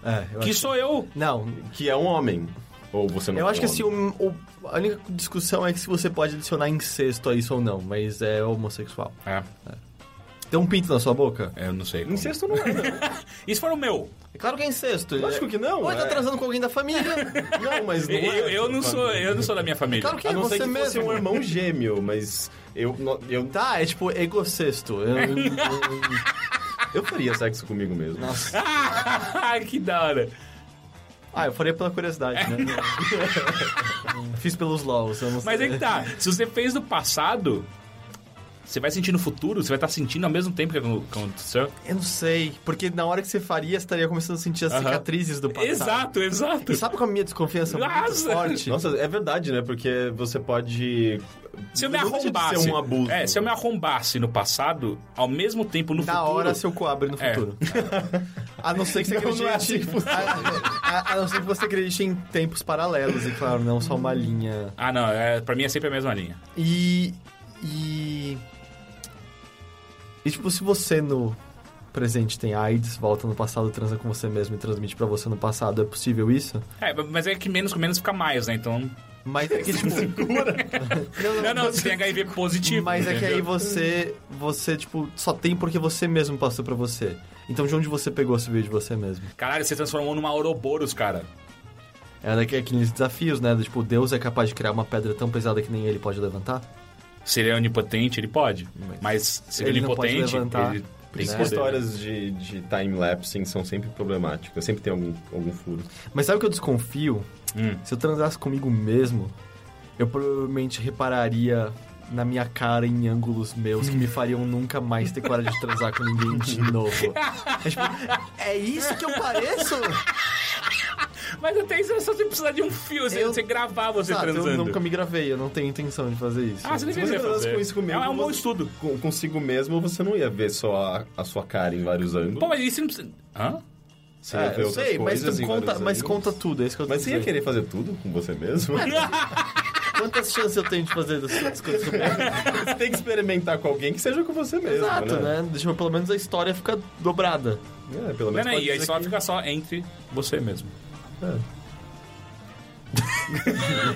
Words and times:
É, 0.03 0.23
eu 0.33 0.39
Que 0.39 0.49
acho... 0.51 0.59
sou 0.59 0.75
eu. 0.75 1.07
Não, 1.15 1.45
Que 1.73 1.89
é 1.89 1.95
um 1.95 2.05
homem. 2.05 2.47
Ou 2.93 3.07
você 3.09 3.31
não 3.31 3.39
eu 3.39 3.47
é 3.47 3.51
acho 3.51 3.59
que 3.59 3.65
um 3.65 3.69
assim, 3.69 3.83
o, 3.83 4.09
o- 4.27 4.35
a 4.69 4.77
única 4.77 4.99
discussão 5.09 5.67
é 5.67 5.73
que 5.73 5.79
se 5.79 5.87
você 5.87 6.09
pode 6.09 6.35
adicionar 6.35 6.69
incesto 6.69 7.29
a 7.29 7.35
isso 7.35 7.53
ou 7.55 7.59
não, 7.59 7.81
mas 7.81 8.21
é 8.21 8.41
homossexual. 8.43 9.11
É, 9.25 9.43
Tem 10.53 10.59
um 10.59 10.67
pinto 10.67 10.93
na 10.93 10.99
sua 10.99 11.15
boca? 11.15 11.51
eu 11.57 11.73
não 11.73 11.83
sei. 11.83 12.03
como. 12.03 12.13
Incesto 12.13 12.47
não 12.47 12.55
é, 12.55 12.71
não. 12.71 12.83
E 13.47 13.55
se 13.55 13.59
for 13.59 13.71
o 13.71 13.75
meu? 13.75 14.07
É 14.35 14.37
claro 14.37 14.55
que 14.55 14.61
é 14.61 14.67
incesto. 14.67 15.15
Lógico 15.15 15.47
que 15.47 15.57
não. 15.57 15.81
Ou 15.81 15.87
tá 15.87 16.01
é. 16.01 16.05
transando 16.05 16.37
com 16.37 16.45
alguém 16.45 16.61
da 16.61 16.69
família. 16.69 17.01
Não, 17.59 17.83
mas 17.87 18.07
não 18.07 18.13
Eu, 18.15 18.47
é. 18.47 18.53
eu 18.53 18.69
não 18.69 18.83
sou, 18.83 19.09
eu 19.13 19.33
não 19.33 19.41
sou 19.41 19.55
da 19.55 19.63
minha 19.63 19.75
família. 19.75 20.03
Claro 20.03 20.17
que 20.19 20.27
A 20.27 20.29
é 20.29 20.33
não 20.35 20.43
ser 20.43 20.59
você 20.59 20.63
que 20.67 20.69
fosse 20.77 20.97
mesmo. 20.99 21.09
um 21.09 21.13
irmão 21.15 21.41
gêmeo, 21.41 21.99
mas 22.03 22.51
eu, 22.75 22.95
eu, 23.27 23.47
Tá, 23.47 23.81
é 23.81 23.85
tipo 23.87 24.11
egocexto. 24.11 25.01
Eu, 25.01 25.17
eu- 25.17 25.35
eu 26.93 27.03
faria 27.03 27.33
sexo 27.33 27.65
comigo 27.65 27.95
mesmo. 27.95 28.19
Nossa. 28.23 28.61
que 29.67 29.79
da 29.79 30.03
hora. 30.03 30.29
Ah, 31.33 31.47
eu 31.47 31.51
faria 31.53 31.73
pela 31.73 31.89
curiosidade, 31.89 32.47
né? 32.51 32.57
Fiz 34.37 34.55
pelos 34.55 34.83
LOLs, 34.83 35.19
eu 35.19 35.31
não 35.31 35.41
sei. 35.41 35.45
Mas 35.51 35.61
é 35.61 35.67
que 35.67 35.79
tá. 35.79 36.05
Se 36.19 36.31
você 36.31 36.45
fez 36.45 36.75
no 36.75 36.81
passado, 36.83 37.65
você 38.65 38.79
vai 38.79 38.89
sentir 38.91 39.11
no 39.11 39.19
futuro, 39.19 39.61
você 39.61 39.69
vai 39.69 39.77
estar 39.77 39.87
sentindo 39.89 40.23
ao 40.25 40.29
mesmo 40.31 40.53
tempo 40.53 40.71
que 40.73 40.79
aconteceu. 40.79 41.69
Eu 41.85 41.95
não 41.95 42.01
sei, 42.01 42.53
porque 42.65 42.89
na 42.89 43.05
hora 43.05 43.21
que 43.21 43.27
você 43.27 43.39
faria, 43.39 43.71
você 43.79 43.83
estaria 43.85 44.07
começando 44.07 44.37
a 44.37 44.39
sentir 44.39 44.65
as 44.65 44.73
cicatrizes 44.73 45.39
do 45.39 45.49
passado. 45.49 45.69
Exato, 45.69 46.19
exato. 46.23 46.71
E 46.71 46.75
sabe 46.75 46.95
qual 46.97 47.07
é 47.07 47.09
a 47.09 47.13
minha 47.13 47.23
desconfiança 47.23 47.77
muito 47.77 47.91
Nossa! 47.91 48.31
forte? 48.31 48.69
Nossa, 48.69 48.89
é 48.97 49.07
verdade, 49.07 49.51
né? 49.51 49.61
Porque 49.61 50.11
você 50.15 50.39
pode. 50.39 51.19
Se 51.73 51.85
eu 51.85 51.89
me 51.89 51.97
arrombasse. 51.97 52.63
ser 52.63 52.71
um 52.71 52.77
abuso. 52.77 53.11
É, 53.11 53.27
se 53.27 53.37
eu 53.37 53.43
me 53.43 53.49
arrombasse 53.49 54.17
no 54.19 54.27
passado, 54.27 54.97
ao 55.15 55.27
mesmo 55.27 55.63
tempo 55.63 55.93
no 55.93 56.03
Na 56.03 56.13
futuro. 56.15 56.31
hora 56.35 56.55
seu 56.55 56.71
cu 56.71 56.87
abre 56.87 57.09
no 57.09 57.17
É. 57.21 57.33
futuro. 57.35 57.57
A 58.63 58.73
não 58.73 58.85
ser 58.85 59.03
que 59.03 59.09
você 59.09 59.19
Não, 59.19 59.35
não 59.35 59.47
é 59.49 59.53
assim 59.55 59.75
acredite. 59.75 60.01
que 60.03 60.09
a, 60.09 60.99
a- 60.99 61.13
a 61.13 61.15
não 61.17 61.27
ser 61.27 61.41
que 61.41 61.45
você 61.45 61.65
acredite 61.65 62.01
em 62.03 62.15
tempos 62.15 62.63
paralelos, 62.63 63.25
e 63.25 63.31
claro, 63.31 63.61
não 63.63 63.79
só 63.81 63.93
uma 63.95 64.13
linha. 64.13 64.73
Ah, 64.77 64.91
não, 64.91 65.05
é, 65.09 65.41
pra 65.41 65.53
mim 65.53 65.63
é 65.63 65.69
sempre 65.69 65.89
a 65.89 65.91
mesma 65.91 66.13
linha. 66.13 66.37
E. 66.57 67.13
E. 67.61 68.37
E 70.25 70.31
tipo, 70.31 70.49
se 70.49 70.63
você 70.63 71.01
no 71.01 71.35
presente 71.91 72.39
tem 72.39 72.53
AIDS, 72.55 72.97
volta 72.97 73.27
no 73.27 73.35
passado, 73.35 73.69
transa 73.69 73.97
com 73.97 74.07
você 74.11 74.27
mesmo 74.27 74.55
e 74.55 74.57
transmite 74.57 74.95
pra 74.95 75.05
você 75.05 75.29
no 75.29 75.37
passado, 75.37 75.81
é 75.81 75.85
possível 75.85 76.31
isso? 76.31 76.61
É, 76.81 76.93
mas 77.03 77.27
é 77.27 77.35
que 77.35 77.47
menos 77.49 77.71
com 77.73 77.79
menos 77.79 77.97
fica 77.97 78.11
mais, 78.13 78.47
né? 78.47 78.55
Então. 78.55 78.89
Mas 79.25 79.49
é 79.51 79.61
que, 79.61 79.71
tipo. 79.73 79.89
Não, 81.43 81.53
não, 81.53 81.65
você 81.71 81.81
tem 81.83 81.93
HIV 81.93 82.25
positivo. 82.25 82.83
Mas 82.83 83.05
é 83.07 83.11
que 83.11 83.17
entendeu? 83.17 83.35
aí 83.37 83.41
você, 83.41 84.15
você, 84.31 84.75
tipo, 84.75 85.07
só 85.15 85.31
tem 85.33 85.55
porque 85.55 85.77
você 85.79 86.07
mesmo 86.07 86.37
passou 86.37 86.63
pra 86.65 86.75
você. 86.75 87.15
Então 87.49 87.67
de 87.67 87.75
onde 87.75 87.87
você 87.87 88.09
pegou 88.11 88.35
esse 88.35 88.47
vídeo 88.49 88.63
de 88.63 88.69
você 88.69 88.95
mesmo? 88.95 89.25
Caralho, 89.37 89.63
você 89.63 89.75
transformou 89.75 90.15
numa 90.15 90.33
Ouroboros, 90.33 90.93
cara. 90.93 91.23
É 92.21 92.35
daqui- 92.35 92.55
aqueles 92.55 92.91
desafios, 92.91 93.39
né? 93.41 93.53
do 93.53 93.63
Tipo, 93.63 93.83
Deus 93.83 94.13
é 94.13 94.19
capaz 94.19 94.49
de 94.49 94.55
criar 94.55 94.71
uma 94.71 94.85
pedra 94.85 95.13
tão 95.13 95.29
pesada 95.29 95.61
que 95.61 95.71
nem 95.71 95.85
ele 95.85 95.99
pode 95.99 96.19
levantar? 96.19 96.61
Se 97.25 97.39
ele 97.39 97.49
é 97.49 97.55
onipotente, 97.55 98.19
ele 98.19 98.27
pode. 98.27 98.67
Mas 99.01 99.43
se 99.49 99.63
ele, 99.63 99.71
Ele 99.71 99.79
é 99.79 99.81
não 99.81 99.95
pode 99.95 100.11
onipotente, 100.13 100.33
levantar. 100.35 100.75
ele 100.75 100.85
tem 101.15 101.25
Né? 101.27 101.43
Histórias 101.43 101.97
de, 101.99 102.31
de 102.31 102.61
time-lapse 102.61 103.45
são 103.45 103.63
sempre 103.63 103.89
problemáticas. 103.89 104.65
Sempre 104.65 104.81
tem 104.81 104.91
algum, 104.91 105.13
algum 105.31 105.51
furo. 105.51 105.83
Mas 106.13 106.25
sabe 106.25 106.37
o 106.37 106.39
que 106.39 106.45
eu 106.45 106.49
desconfio? 106.49 107.23
Hum. 107.55 107.75
Se 107.83 107.93
eu 107.93 107.97
transasse 107.97 108.37
comigo 108.37 108.69
mesmo, 108.69 109.31
eu 109.99 110.07
provavelmente 110.07 110.81
repararia 110.81 111.71
na 112.11 112.25
minha 112.25 112.45
cara 112.45 112.85
em 112.85 113.07
ângulos 113.07 113.53
meus 113.55 113.89
que 113.89 113.95
me 113.95 114.05
fariam 114.07 114.45
nunca 114.45 114.81
mais 114.81 115.11
ter 115.11 115.21
coragem 115.21 115.51
de 115.51 115.59
transar 115.59 115.95
com 115.95 116.03
ninguém 116.03 116.37
de 116.39 116.59
novo. 116.71 117.13
É, 117.63 117.69
tipo, 117.69 117.81
é 118.37 118.57
isso 118.57 118.95
que 118.97 119.05
eu 119.05 119.11
pareço? 119.13 119.75
Mas 121.41 121.57
até 121.57 121.81
isso 121.81 121.93
é 121.93 121.99
só 121.99 122.13
você 122.13 122.25
precisar 122.25 122.51
de 122.51 122.61
um 122.61 122.69
fio, 122.71 123.03
você, 123.09 123.23
Eu- 123.23 123.33
você 123.33 123.41
gravar 123.41 123.91
você 123.91 124.11
Exato, 124.11 124.25
transando. 124.31 124.49
eu 124.49 124.57
nunca 124.65 124.79
me 124.79 124.89
gravei, 124.89 125.31
eu 125.31 125.37
não 125.37 125.49
tenho 125.49 125.67
intenção 125.67 126.09
de 126.09 126.15
fazer 126.15 126.45
isso. 126.45 126.61
Ah, 126.65 126.77
você 126.77 126.85
você 126.85 127.01
transasse 127.01 127.23
fazer. 127.27 127.53
com 127.55 127.59
isso 127.59 127.73
comigo, 127.73 127.99
é, 127.99 128.05
é 128.05 128.09
um 128.09 128.15
bom 128.15 128.25
você- 128.25 128.35
estudo. 128.37 128.69
Com- 128.79 128.97
consigo 128.99 129.39
mesmo, 129.41 129.79
você 129.81 130.03
não 130.03 130.15
ia 130.15 130.29
ver 130.29 130.49
só 130.51 130.75
a, 130.75 131.05
a 131.17 131.23
sua 131.23 131.43
cara 131.43 131.75
em 131.75 131.83
vários 131.83 132.15
ângulos. 132.15 132.39
Pô, 132.39 132.47
mas 132.47 132.59
isso 132.61 132.79
não 132.81 132.87
precisa... 132.87 133.07
Hã? 133.35 133.57
Você 134.21 134.37
ia 134.37 134.43
É, 134.43 134.49
ver 134.51 134.61
eu 134.61 134.69
sei, 134.71 134.97
mas, 134.99 135.39
conta, 135.41 135.79
mas 135.79 136.01
conta 136.01 136.31
tudo, 136.31 136.63
é 136.63 136.67
isso 136.67 136.77
que 136.77 136.83
eu 136.83 136.87
Mas 136.87 137.01
você 137.01 137.11
ia 137.11 137.19
querer 137.19 137.41
fazer 137.41 137.63
tudo 137.63 137.93
com 138.01 138.09
você 138.11 138.33
mesmo? 138.33 138.75
Quantas 139.97 140.31
chances 140.33 140.55
eu 140.57 140.63
tenho 140.63 140.83
de 140.83 140.93
fazer 140.93 141.19
das 141.21 141.61
coisas 141.61 141.83
você 141.87 142.75
tem 142.75 142.89
que 142.89 142.95
experimentar 142.95 143.57
com 143.59 143.67
alguém 143.67 143.93
que 143.93 143.99
seja 144.01 144.23
com 144.23 144.33
você 144.33 144.59
mesmo, 144.59 144.85
Exato, 144.85 145.15
né? 145.17 145.45
Deixa 145.51 145.69
eu, 145.69 145.75
pelo 145.75 145.89
menos 145.91 146.09
a 146.09 146.15
história 146.15 146.53
fica 146.53 146.79
dobrada. 146.99 147.59
É, 148.09 148.13
pelo 148.13 148.31
Não, 148.31 148.37
menos 148.37 148.45
não, 148.47 148.53
pode 148.53 148.65
e 148.65 148.71
a 148.71 148.75
história 148.75 149.01
que- 149.01 149.09
fica 149.09 149.21
só 149.21 149.41
entre 149.43 149.83
você 150.11 150.39
mesmo. 150.39 150.67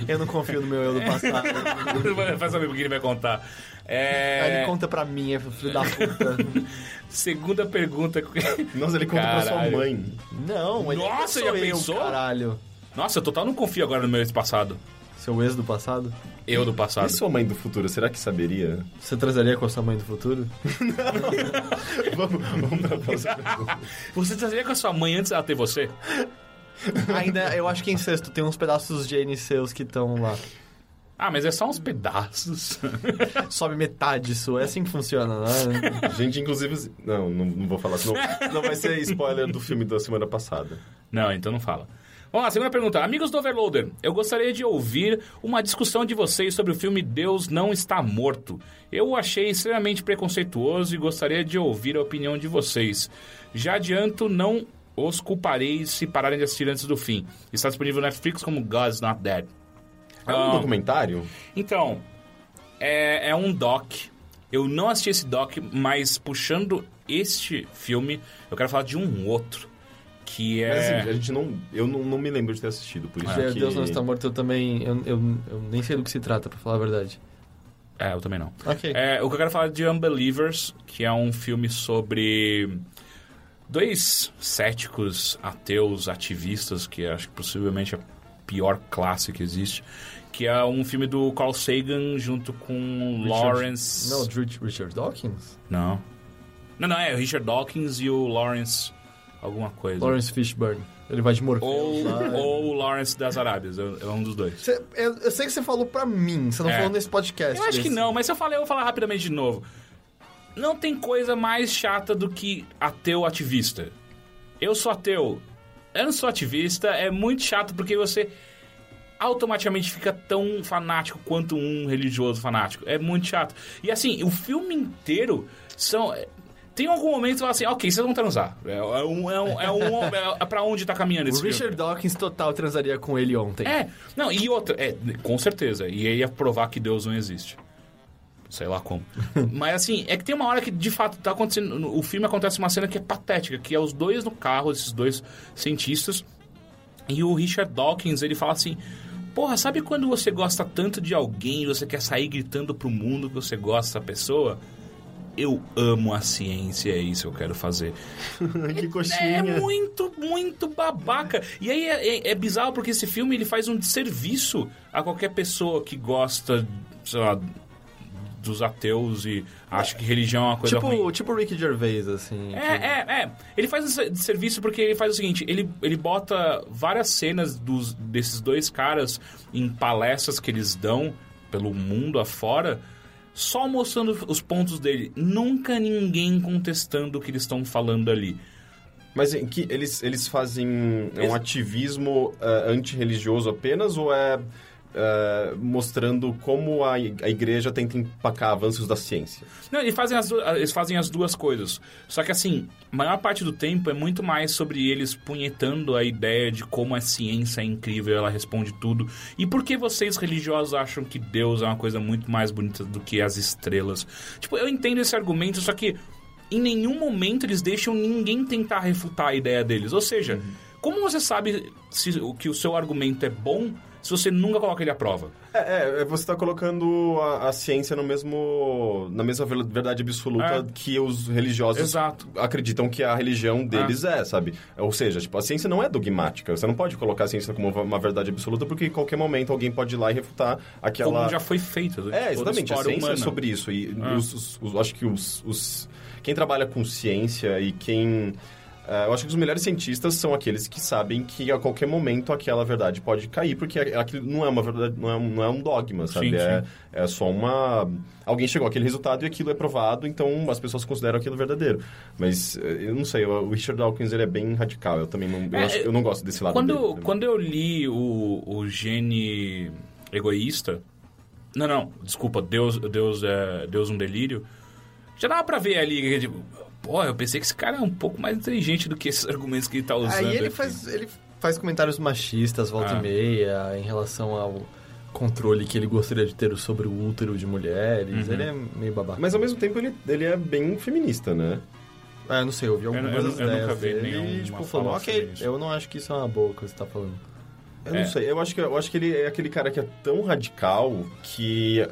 Eu 0.07 0.17
não 0.19 0.25
confio 0.25 0.61
no 0.61 0.67
meu 0.67 0.81
eu 0.81 0.93
do 0.95 1.01
passado. 1.01 1.43
Vai 2.37 2.49
saber 2.49 2.67
o 2.67 2.73
que 2.73 2.79
ele 2.81 2.89
vai 2.89 2.99
contar. 2.99 3.35
Aí 3.85 3.95
É... 3.95 4.57
ele 4.59 4.65
conta 4.65 4.87
pra 4.87 5.05
mim, 5.05 5.33
é 5.33 5.39
filho 5.39 5.71
da 5.73 5.81
puta. 5.83 6.37
Segunda 7.09 7.65
pergunta. 7.65 8.21
Nossa, 8.75 8.97
ele 8.97 9.05
conta 9.05 9.21
pra 9.21 9.41
sua 9.41 9.51
Caralho. 9.51 9.77
mãe. 9.77 10.05
Não, 10.47 10.91
ele 10.91 11.01
Nossa, 11.01 11.19
não 11.19 11.27
sou 11.27 11.41
já 11.43 11.47
eu, 11.49 11.53
pensou? 11.61 11.95
caralho. 11.97 12.59
Nossa, 12.95 13.19
eu 13.19 13.23
total 13.23 13.45
não 13.45 13.53
confio 13.53 13.83
agora 13.85 14.01
no 14.01 14.07
meu 14.07 14.19
ex 14.19 14.31
passado. 14.31 14.77
Seu 15.17 15.41
ex 15.43 15.55
do 15.55 15.63
passado? 15.63 16.11
Eu 16.47 16.63
do 16.65 16.73
passado. 16.73 17.07
E 17.07 17.09
sua 17.11 17.29
mãe 17.29 17.45
do 17.45 17.53
futuro, 17.55 17.87
será 17.89 18.09
que 18.09 18.17
saberia? 18.19 18.79
Você 18.99 19.15
transaria 19.17 19.55
com 19.57 19.65
a 19.65 19.69
sua 19.69 19.83
mãe 19.83 19.97
do 19.97 20.03
futuro? 20.03 20.47
vamos, 22.15 22.41
vamos 22.47 22.81
pra 22.81 22.97
próxima 22.97 23.35
pergunta. 23.43 23.77
Você 24.15 24.35
transaria 24.35 24.63
com 24.63 24.71
a 24.71 24.75
sua 24.75 24.93
mãe 24.93 25.15
antes 25.15 25.29
dela 25.31 25.43
ter 25.43 25.55
você? 25.55 25.89
Ainda, 27.15 27.55
eu 27.55 27.67
acho 27.67 27.83
que 27.83 27.91
em 27.91 27.97
sexto 27.97 28.31
tem 28.31 28.43
uns 28.43 28.57
pedaços 28.57 29.07
de 29.07 29.15
N 29.15 29.35
seus 29.35 29.73
que 29.73 29.83
estão 29.83 30.15
lá. 30.15 30.35
Ah, 31.17 31.31
mas 31.31 31.45
é 31.45 31.51
só 31.51 31.67
uns 31.67 31.79
pedaços. 31.79 32.79
Sobe 33.49 33.75
metade 33.75 34.33
isso, 34.33 34.59
é 34.59 34.65
assim 34.65 34.83
que 34.83 34.89
funciona, 34.89 35.39
né? 35.39 36.11
Gente, 36.15 36.39
inclusive... 36.39 36.91
Não, 37.03 37.29
não, 37.29 37.45
não 37.45 37.67
vou 37.67 37.79
falar, 37.79 37.97
senão 37.97 38.13
não 38.53 38.61
vai 38.61 38.75
ser 38.75 38.99
spoiler 38.99 39.47
do 39.47 39.59
filme 39.59 39.83
da 39.83 39.99
semana 39.99 40.27
passada. 40.27 40.77
Não, 41.11 41.31
então 41.31 41.51
não 41.51 41.59
fala. 41.59 41.87
Vamos 42.31 42.45
lá, 42.45 42.51
segunda 42.51 42.69
pergunta. 42.69 43.03
Amigos 43.03 43.31
do 43.31 43.37
Overloader, 43.37 43.87
eu 44.03 44.13
gostaria 44.13 44.51
de 44.51 44.63
ouvir 44.63 45.21
uma 45.41 45.63
discussão 45.63 46.05
de 46.05 46.13
vocês 46.13 46.53
sobre 46.53 46.73
o 46.73 46.75
filme 46.75 47.01
Deus 47.01 47.47
Não 47.47 47.71
Está 47.71 48.03
Morto. 48.03 48.59
Eu 48.91 49.09
o 49.09 49.15
achei 49.15 49.49
extremamente 49.49 50.03
preconceituoso 50.03 50.93
e 50.93 50.97
gostaria 50.99 51.43
de 51.43 51.57
ouvir 51.57 51.95
a 51.95 52.01
opinião 52.01 52.37
de 52.37 52.47
vocês. 52.47 53.09
Já 53.55 53.75
adianto, 53.75 54.27
não 54.27 54.67
os 54.97 55.21
culparei 55.21 55.85
se 55.85 56.05
pararem 56.07 56.37
de 56.39 56.43
assistir 56.43 56.67
antes 56.67 56.85
do 56.85 56.97
fim. 56.97 57.25
Está 57.53 57.69
disponível 57.69 58.01
no 58.01 58.07
Netflix 58.07 58.43
como 58.43 58.61
God's 58.61 58.99
Not 58.99 59.21
Dead. 59.21 59.45
É 60.25 60.33
um 60.33 60.49
Ah. 60.49 60.51
documentário? 60.53 61.25
Então, 61.55 62.01
é, 62.79 63.29
é 63.29 63.35
um 63.35 63.53
doc. 63.53 63.93
Eu 64.51 64.67
não 64.67 64.89
assisti 64.89 65.09
esse 65.11 65.25
doc, 65.25 65.57
mas 65.71 66.17
puxando 66.17 66.83
este 67.07 67.67
filme, 67.73 68.19
eu 68.49 68.57
quero 68.57 68.67
falar 68.69 68.83
de 68.83 68.97
um 68.97 69.25
outro. 69.27 69.69
Que 70.25 70.61
Mas 70.67 70.77
é. 70.77 70.99
assim, 70.99 71.09
a 71.09 71.13
gente 71.13 71.31
não... 71.31 71.53
Eu 71.71 71.87
não, 71.87 72.03
não 72.03 72.17
me 72.17 72.29
lembro 72.29 72.53
de 72.53 72.59
ter 72.59 72.67
assistido, 72.67 73.07
por 73.07 73.23
isso 73.23 73.33
Se 73.33 73.53
que... 73.53 73.59
Deus 73.61 73.75
não 73.75 73.83
está 73.85 74.01
morto, 74.01 74.27
eu 74.27 74.31
também. 74.31 74.83
Eu, 74.83 75.01
eu, 75.05 75.37
eu 75.49 75.61
nem 75.71 75.81
sei 75.81 75.95
do 75.95 76.03
que 76.03 76.11
se 76.11 76.19
trata, 76.19 76.49
pra 76.49 76.59
falar 76.59 76.75
a 76.75 76.79
verdade. 76.79 77.17
É, 77.97 78.11
eu 78.13 78.19
também 78.19 78.37
não. 78.37 78.51
Ok. 78.65 78.91
É, 78.93 79.21
o 79.23 79.29
que 79.29 79.35
eu 79.35 79.37
quero 79.37 79.51
falar 79.51 79.67
é 79.67 79.69
de 79.69 79.87
Unbelievers, 79.87 80.75
que 80.85 81.05
é 81.05 81.11
um 81.13 81.31
filme 81.31 81.69
sobre 81.69 82.77
dois 83.69 84.31
céticos, 84.39 85.37
ateus, 85.41 86.07
ativistas, 86.07 86.87
que 86.87 87.05
acho 87.05 87.27
que 87.29 87.33
possivelmente 87.35 87.95
é 87.95 87.97
a 87.97 88.01
pior 88.45 88.79
classe 88.89 89.31
que 89.31 89.43
existe, 89.43 89.83
que 90.31 90.47
é 90.47 90.63
um 90.63 90.83
filme 90.85 91.07
do 91.07 91.31
Carl 91.33 91.53
Sagan 91.53 92.17
junto 92.17 92.53
com 92.53 93.25
Lawrence... 93.27 94.09
Não, 94.09 94.23
Richard, 94.25 94.59
Richard 94.61 94.95
Dawkins? 94.95 95.57
Não. 95.69 96.01
Não, 96.79 96.87
não, 96.87 96.97
é 96.99 97.13
o 97.13 97.17
Richard 97.17 97.45
Dawkins 97.45 97.99
e 97.99 98.09
o 98.09 98.27
Lawrence 98.27 98.91
alguma 99.41 99.69
coisa. 99.71 100.03
Lawrence 100.03 100.31
Fishburne. 100.31 100.81
Ele 101.09 101.21
vai 101.21 101.33
de 101.33 101.41
Ou, 101.41 102.03
lá. 102.03 102.19
ou 102.37 102.65
o 102.65 102.73
Lawrence 102.73 103.17
das 103.17 103.37
Arábias, 103.37 103.79
é 103.79 103.81
é 103.81 104.05
um 104.07 104.21
dos 104.21 104.35
dois. 104.35 104.59
Cê- 104.59 104.81
eu, 104.93 105.13
eu 105.15 105.31
sei 105.31 105.45
que 105.45 105.51
você 105.53 105.63
falou 105.63 105.85
pra 105.85 106.05
mim, 106.05 106.51
você 106.51 106.61
não 106.61 106.69
É. 106.69 106.75
falou 106.75 106.89
nesse 106.91 107.07
podcast. 107.07 107.57
Eu 107.57 107.63
acho 107.63 107.77
que 107.77 107.83
desse. 107.85 107.95
não, 107.95 108.11
mas 108.11 108.25
se 108.25 108.31
eu 108.31 108.35
falei, 108.35 108.57
eu 108.57 108.61
vou 108.61 108.67
falar 108.67 108.83
rapidamente 108.83 109.21
de 109.23 109.31
novo. 109.31 109.63
Não 110.57 110.75
tem 110.75 110.95
coisa 110.95 111.35
mais 111.35 111.71
chata 111.71 112.15
do 112.15 112.29
que 112.29 112.65
ateu 112.79 113.25
ativista. 113.25 113.89
Eu 114.59 114.73
sou 114.73 114.91
ateu. 114.91 115.39
Eu 115.93 116.05
não 116.05 116.11
sou 116.11 116.27
ativista, 116.27 116.89
é 116.89 117.11
muito 117.11 117.43
chato 117.43 117.73
porque 117.75 117.95
você 117.95 118.29
automaticamente 119.19 119.91
fica 119.91 120.11
tão 120.11 120.63
fanático 120.63 121.19
quanto 121.25 121.55
um 121.55 121.87
religioso 121.87 122.41
fanático. 122.41 122.83
É 122.87 122.97
muito 122.97 123.27
chato. 123.27 123.55
E 123.83 123.91
assim, 123.91 124.23
o 124.23 124.29
filme 124.29 124.75
inteiro 124.75 125.47
são. 125.75 126.13
Tem 126.75 126.85
algum 126.85 127.09
momento 127.09 127.33
que 127.33 127.37
você 127.37 127.41
fala 127.41 127.51
assim, 127.51 127.65
ok, 127.65 127.89
vocês 127.89 128.05
vão 128.05 128.13
transar. 128.13 128.55
É, 128.63 128.77
é 128.77 128.81
um, 128.81 129.31
é, 129.31 129.41
um, 129.41 129.61
é, 129.61 129.71
um, 129.71 130.03
é 130.39 130.45
pra 130.45 130.61
onde 130.61 130.85
tá 130.85 130.93
caminhando 130.93 131.29
esse 131.29 131.39
O 131.39 131.41
filme. 131.41 131.53
Richard 131.53 131.75
Dawkins 131.75 132.13
total 132.13 132.53
transaria 132.53 132.99
com 132.99 133.17
ele 133.17 133.35
ontem. 133.35 133.67
É, 133.67 133.89
não, 134.15 134.31
e 134.31 134.47
outra, 134.47 134.75
é, 134.79 134.95
com 135.23 135.37
certeza. 135.39 135.87
E 135.87 136.07
aí 136.07 136.17
ia 136.17 136.27
provar 136.27 136.69
que 136.69 136.79
Deus 136.79 137.07
não 137.07 137.15
existe. 137.15 137.57
Sei 138.49 138.65
lá 138.67 138.79
como. 138.79 139.03
Mas 139.51 139.75
assim, 139.75 140.05
é 140.07 140.15
que 140.15 140.23
tem 140.23 140.33
uma 140.35 140.45
hora 140.47 140.61
que 140.61 140.71
de 140.71 140.89
fato 140.89 141.17
tá 141.17 141.31
acontecendo. 141.31 141.93
O 141.95 142.01
filme 142.01 142.25
acontece 142.25 142.59
uma 142.59 142.69
cena 142.69 142.87
que 142.87 142.97
é 142.97 143.01
patética, 143.01 143.57
que 143.57 143.75
é 143.75 143.79
os 143.79 143.91
dois 143.93 144.23
no 144.23 144.31
carro, 144.31 144.71
esses 144.71 144.91
dois 144.91 145.21
cientistas. 145.53 146.23
E 147.09 147.23
o 147.23 147.33
Richard 147.33 147.73
Dawkins, 147.73 148.21
ele 148.21 148.35
fala 148.35 148.53
assim: 148.53 148.77
Porra, 149.35 149.57
sabe 149.57 149.81
quando 149.81 150.07
você 150.07 150.31
gosta 150.31 150.63
tanto 150.65 150.99
de 151.01 151.13
alguém 151.13 151.63
e 151.63 151.65
você 151.65 151.85
quer 151.85 152.01
sair 152.01 152.27
gritando 152.27 152.73
pro 152.73 152.89
mundo 152.89 153.27
que 153.29 153.35
você 153.35 153.55
gosta 153.57 153.99
da 153.99 154.05
pessoa? 154.05 154.57
Eu 155.35 155.61
amo 155.75 156.15
a 156.15 156.21
ciência, 156.21 156.89
é 156.91 156.97
isso 156.97 157.23
que 157.23 157.27
eu 157.27 157.37
quero 157.37 157.53
fazer. 157.53 157.93
que 158.73 158.85
É 158.85 158.87
coxinha. 158.87 159.43
muito, 159.59 160.11
muito 160.17 160.67
babaca. 160.67 161.43
E 161.61 161.69
aí 161.69 161.85
é, 161.85 162.07
é- 162.17 162.31
é 162.31 162.35
bizarro 162.35 162.73
porque 162.73 162.89
esse 162.89 163.05
filme 163.05 163.35
ele 163.35 163.45
faz 163.45 163.67
um 163.67 163.77
desserviço 163.77 164.67
a 164.91 165.03
qualquer 165.03 165.29
pessoa 165.29 165.83
que 165.83 165.95
gosta, 165.95 166.67
sei 167.05 167.19
lá, 167.19 167.39
dos 168.41 168.61
ateus 168.61 169.25
e 169.25 169.43
acha 169.69 169.95
que 169.95 170.03
religião 170.05 170.43
é 170.43 170.47
uma 170.47 170.57
coisa 170.57 170.79
ruim. 170.79 170.97
Tipo, 170.97 171.11
tipo 171.11 171.33
Ricky 171.35 171.57
Gervais, 171.57 172.07
assim. 172.07 172.53
É, 172.55 172.59
que- 172.59 172.85
é, 172.85 173.21
é. 173.23 173.31
Ele 173.57 173.67
faz 173.67 173.85
esse 173.85 174.15
serviço 174.23 174.61
porque 174.61 174.81
ele 174.81 174.95
faz 174.95 175.13
o 175.13 175.15
seguinte: 175.15 175.43
ele, 175.47 175.69
ele 175.81 175.97
bota 175.97 176.63
várias 176.69 177.09
cenas 177.09 177.57
dos, 177.57 177.93
desses 177.95 178.39
dois 178.41 178.69
caras 178.69 179.19
em 179.53 179.67
palestras 179.69 180.39
que 180.39 180.51
eles 180.51 180.75
dão 180.75 181.13
pelo 181.51 181.73
mundo 181.73 182.19
afora, 182.19 182.79
só 183.33 183.67
mostrando 183.67 184.17
os 184.27 184.41
pontos 184.41 184.79
dele. 184.79 185.11
Nunca 185.15 185.79
ninguém 185.79 186.39
contestando 186.41 187.17
o 187.17 187.21
que 187.21 187.31
eles 187.31 187.43
estão 187.43 187.63
falando 187.65 188.09
ali. 188.11 188.37
Mas 189.15 189.33
em 189.33 189.47
que 189.47 189.65
eles, 189.69 190.03
eles 190.03 190.27
fazem 190.27 190.67
um 190.67 191.09
Ex- 191.17 191.33
ativismo 191.33 192.35
eh, 192.39 192.65
antirreligioso 192.67 193.49
apenas 193.49 193.97
ou 193.97 194.13
é 194.13 194.39
eh, 194.95 195.53
mostrando 195.57 196.33
como 196.41 196.83
a, 196.83 196.93
a 196.93 197.29
igreja 197.29 197.71
tenta 197.71 197.97
empacar 197.97 198.51
avanços 198.51 198.87
da 198.87 198.95
ciência? 198.95 199.45
Não, 199.71 199.79
eles 199.81 199.93
fazem, 199.93 200.17
as, 200.17 200.29
du- 200.29 200.41
eles 200.41 200.71
fazem 200.71 200.97
as 200.97 201.09
duas 201.09 201.35
coisas. 201.35 201.79
Só 202.07 202.23
que 202.23 202.31
assim, 202.31 202.67
a 202.91 202.95
maior 202.95 203.17
parte 203.17 203.43
do 203.43 203.51
tempo 203.51 203.89
é 203.89 203.93
muito 203.93 204.23
mais 204.23 204.51
sobre 204.51 204.89
eles 204.89 205.13
punhetando 205.15 205.95
a 205.95 206.03
ideia 206.03 206.51
de 206.51 206.63
como 206.63 206.95
a 206.95 207.01
ciência 207.01 207.61
é 207.61 207.63
incrível, 207.63 208.15
ela 208.17 208.29
responde 208.29 208.73
tudo. 208.79 209.07
E 209.37 209.45
por 209.45 209.63
que 209.63 209.77
vocês 209.77 210.17
religiosos 210.17 210.73
acham 210.73 211.03
que 211.03 211.19
Deus 211.19 211.61
é 211.61 211.65
uma 211.65 211.75
coisa 211.77 211.99
muito 211.99 212.29
mais 212.31 212.49
bonita 212.51 212.83
do 212.83 212.99
que 212.99 213.21
as 213.21 213.37
estrelas? 213.37 214.07
Tipo, 214.39 214.57
eu 214.57 214.67
entendo 214.67 214.99
esse 215.01 215.15
argumento, 215.15 215.61
só 215.61 215.73
que 215.73 215.95
em 216.49 216.61
nenhum 216.61 216.97
momento 216.97 217.45
eles 217.45 217.61
deixam 217.61 217.93
ninguém 217.93 218.45
tentar 218.45 218.79
refutar 218.79 219.27
a 219.27 219.35
ideia 219.35 219.63
deles. 219.63 219.91
Ou 219.91 219.99
seja, 220.01 220.41
como 220.79 221.01
você 221.01 221.19
sabe 221.19 221.71
se, 221.91 222.11
que 222.39 222.47
o 222.47 222.53
seu 222.53 222.75
argumento 222.75 223.25
é 223.25 223.29
bom 223.29 223.71
se 224.07 224.11
você 224.23 224.31
nunca 224.31 224.59
coloca 224.59 224.81
ele 224.83 224.89
à 224.91 224.95
prova? 224.95 225.29
É, 225.53 226.01
é, 226.01 226.05
você 226.05 226.23
está 226.23 226.35
colocando 226.35 227.17
a, 227.21 227.49
a 227.49 227.51
ciência 227.51 227.95
no 227.95 228.03
mesmo, 228.03 229.07
na 229.11 229.23
mesma 229.23 229.45
ver- 229.45 229.63
verdade 229.65 230.01
absoluta 230.03 230.45
É. 230.45 230.65
que 230.73 230.99
os 230.99 231.27
religiosos 231.27 231.81
Exato. 231.81 232.27
acreditam 232.37 232.87
que 232.89 233.03
a 233.03 233.15
religião 233.15 233.65
deles 233.65 234.03
é, 234.03 234.23
sabe? 234.23 234.53
Ou 234.77 234.91
seja, 234.91 235.19
tipo, 235.19 235.37
a 235.37 235.41
ciência 235.41 235.67
não 235.69 235.81
é 235.83 235.89
dogmática. 235.89 236.55
Você 236.55 236.65
não 236.67 236.73
pode 236.73 236.95
colocar 236.97 237.25
a 237.25 237.27
ciência 237.27 237.53
como 237.53 237.69
uma, 237.69 237.99
verdade 237.99 238.29
absoluta 238.29 238.65
porque 238.65 238.85
em 238.85 238.89
qualquer 238.89 239.15
momento 239.17 239.51
alguém 239.51 239.71
pode 239.71 239.95
ir 239.95 239.97
lá 239.97 240.11
e 240.11 240.13
refutar 240.13 240.57
aquela... 240.81 241.11
Como 241.11 241.29
já 241.29 241.39
foi 241.39 241.57
feito. 241.59 242.01
durante 242.01 242.17
É, 242.23 242.27
a 242.27 242.31
exatamente. 242.33 242.59
A 242.59 242.75
história 242.75 242.83
ciência 242.91 242.99
humana. 243.07 243.13
é 243.19 243.23
sobre 243.23 243.47
isso. 243.47 243.71
E 243.71 243.87
os, 244.15 244.33
os- 244.33 244.59
os- 244.61 244.75
acho 244.75 244.95
que 244.95 245.05
os, 245.05 245.43
os- 245.45 245.89
Quem 246.23 246.33
trabalha 246.35 246.65
com 246.65 246.83
ciência 246.85 247.59
e 247.59 247.71
quem. 247.71 248.33
Eh, 248.87 249.05
eu 249.07 249.13
acho 249.13 249.23
que 249.23 249.29
os 249.29 249.35
melhores 249.35 249.61
cientistas 249.61 250.15
são 250.15 250.33
aqueles 250.33 250.67
que 250.67 250.79
sabem 250.79 251.23
que 251.23 251.51
a 251.51 251.59
qualquer 251.59 251.87
momento 251.87 252.31
aquela 252.31 252.63
verdade 252.63 253.01
pode 253.01 253.27
cair, 253.27 253.55
porque 253.55 253.79
aquilo 253.79 254.25
não 254.25 254.45
é 254.45 254.49
uma 254.49 254.61
verdade, 254.63 254.95
não 254.97 255.09
é, 255.09 255.15
um- 255.15 255.29
não 255.29 255.43
é 255.43 255.49
um 255.49 255.61
dogma, 255.61 256.07
sabe? 256.07 256.29
Sim, 256.31 256.35
é, 256.35 256.61
sim. 256.61 256.67
é 256.93 257.07
só 257.07 257.29
uma. 257.29 257.89
Alguém 258.25 258.47
chegou 258.47 258.67
àquele 258.67 258.83
resultado 258.85 259.23
e 259.23 259.25
aquilo 259.25 259.49
é 259.49 259.53
provado, 259.53 260.05
então 260.07 260.49
as 260.49 260.59
pessoas 260.59 260.83
consideram 260.85 261.17
aquilo 261.19 261.35
verdadeiro. 261.37 261.79
Mas 262.17 262.57
eh, 262.57 262.77
eu 262.87 262.95
não 262.95 263.03
sei, 263.05 263.25
o 263.25 263.49
Richard 263.49 263.77
Dawkins 263.77 264.11
ele 264.13 264.23
é 264.23 264.27
bem 264.27 264.53
radical. 264.53 264.97
Eu 264.99 265.07
também 265.07 265.27
não, 265.29 265.39
eu 265.51 265.59
É, 265.59 265.63
acho- 265.65 265.77
eu 265.77 265.91
não 265.91 266.01
gosto 266.01 266.23
desse 266.25 266.43
lado 266.43 266.53
Quando, 266.53 266.73
dele. 266.93 267.01
quando 267.03 267.23
eu 267.23 267.37
li 267.37 267.87
o, 267.87 268.43
o 268.45 268.67
gene 268.67 269.71
egoísta. 270.11 270.81
Não, 271.55 271.67
não, 271.67 271.91
desculpa, 272.03 272.41
Deus, 272.41 272.77
Deus, 272.77 273.23
é, 273.23 273.65
Deus 273.67 273.89
um 273.89 273.97
delírio. 273.97 274.45
Já 275.17 275.27
dava 275.27 275.43
pra 275.43 275.57
ver 275.57 275.79
ali, 275.79 276.19
tipo, 276.19 276.43
Pô, 276.87 277.03
eu 277.03 277.13
pensei 277.15 277.39
que 277.39 277.45
esse 277.45 277.55
cara 277.55 277.77
é 277.77 277.81
um 277.81 277.89
pouco 277.89 278.19
mais 278.19 278.37
inteligente 278.37 278.87
do 278.89 278.95
que 278.95 279.09
esses 279.09 279.25
argumentos 279.27 279.67
que 279.67 279.77
ele 279.77 279.85
tá 279.85 279.95
usando. 279.95 280.13
Aí 280.25 280.35
ele 280.37 280.47
aqui. 280.47 280.55
faz, 280.55 280.87
ele 280.87 281.07
faz 281.39 281.57
comentários 281.57 281.99
machistas, 281.99 282.69
volta 282.69 282.95
Ah. 282.95 282.99
e 282.99 283.01
meia, 283.01 283.77
em 283.77 283.81
relação 283.83 284.31
ao 284.35 284.65
controle 285.13 285.65
que 285.65 285.77
ele 285.77 285.87
gostaria 285.87 286.25
de 286.25 286.33
ter 286.35 286.55
sobre 286.57 286.87
o 286.87 287.07
útero 287.09 287.37
de 287.37 287.45
mulheres. 287.45 288.27
Uhum. 288.27 288.33
Ele 288.33 288.43
é 288.43 288.53
meio 288.75 288.93
babaca. 288.93 289.19
Mas 289.19 289.33
ao 289.33 289.39
mesmo 289.41 289.57
tempo 289.59 289.77
ele, 289.79 289.93
ele 290.07 290.23
é 290.25 290.37
bem 290.37 290.77
feminista, 290.77 291.33
né? 291.35 291.59
Ah, 292.29 292.39
eu 292.39 292.45
não 292.45 292.51
sei, 292.51 292.67
eu 292.69 292.77
vi 292.77 292.85
Eu- 292.85 292.93
algumas 292.93 293.23
eu 293.23 293.31
eu 293.31 293.35
ideias 293.45 293.61
nunca 293.61 293.73
vi 293.75 293.93
dele 293.93 294.01
nenhuma 294.11 294.29
e, 294.29 294.43
tipo, 294.43 294.63
falou, 294.63 294.93
ok, 294.93 295.13
sobre 295.13 295.33
isso." 295.33 295.43
eu 295.43 295.57
não 295.57 295.71
acho 295.71 295.87
que 295.89 295.97
isso 295.97 296.11
é 296.11 296.15
uma 296.17 296.27
boa 296.27 296.53
coisa 296.53 296.73
que 296.73 296.77
você 296.79 296.85
tá 296.85 296.91
falando. 296.91 297.13
Eu 297.85 297.95
É. 297.95 297.99
não 298.03 298.05
sei, 298.09 298.29
eu 298.29 298.39
acho, 298.39 298.53
que, 298.53 298.59
eu 298.61 298.77
acho 298.77 298.91
que 298.91 298.97
ele 298.97 299.15
é 299.15 299.27
aquele 299.27 299.49
cara 299.49 299.71
que 299.71 299.79
é 299.79 299.87
tão 300.03 300.21
radical 300.23 301.05
que 301.23 301.87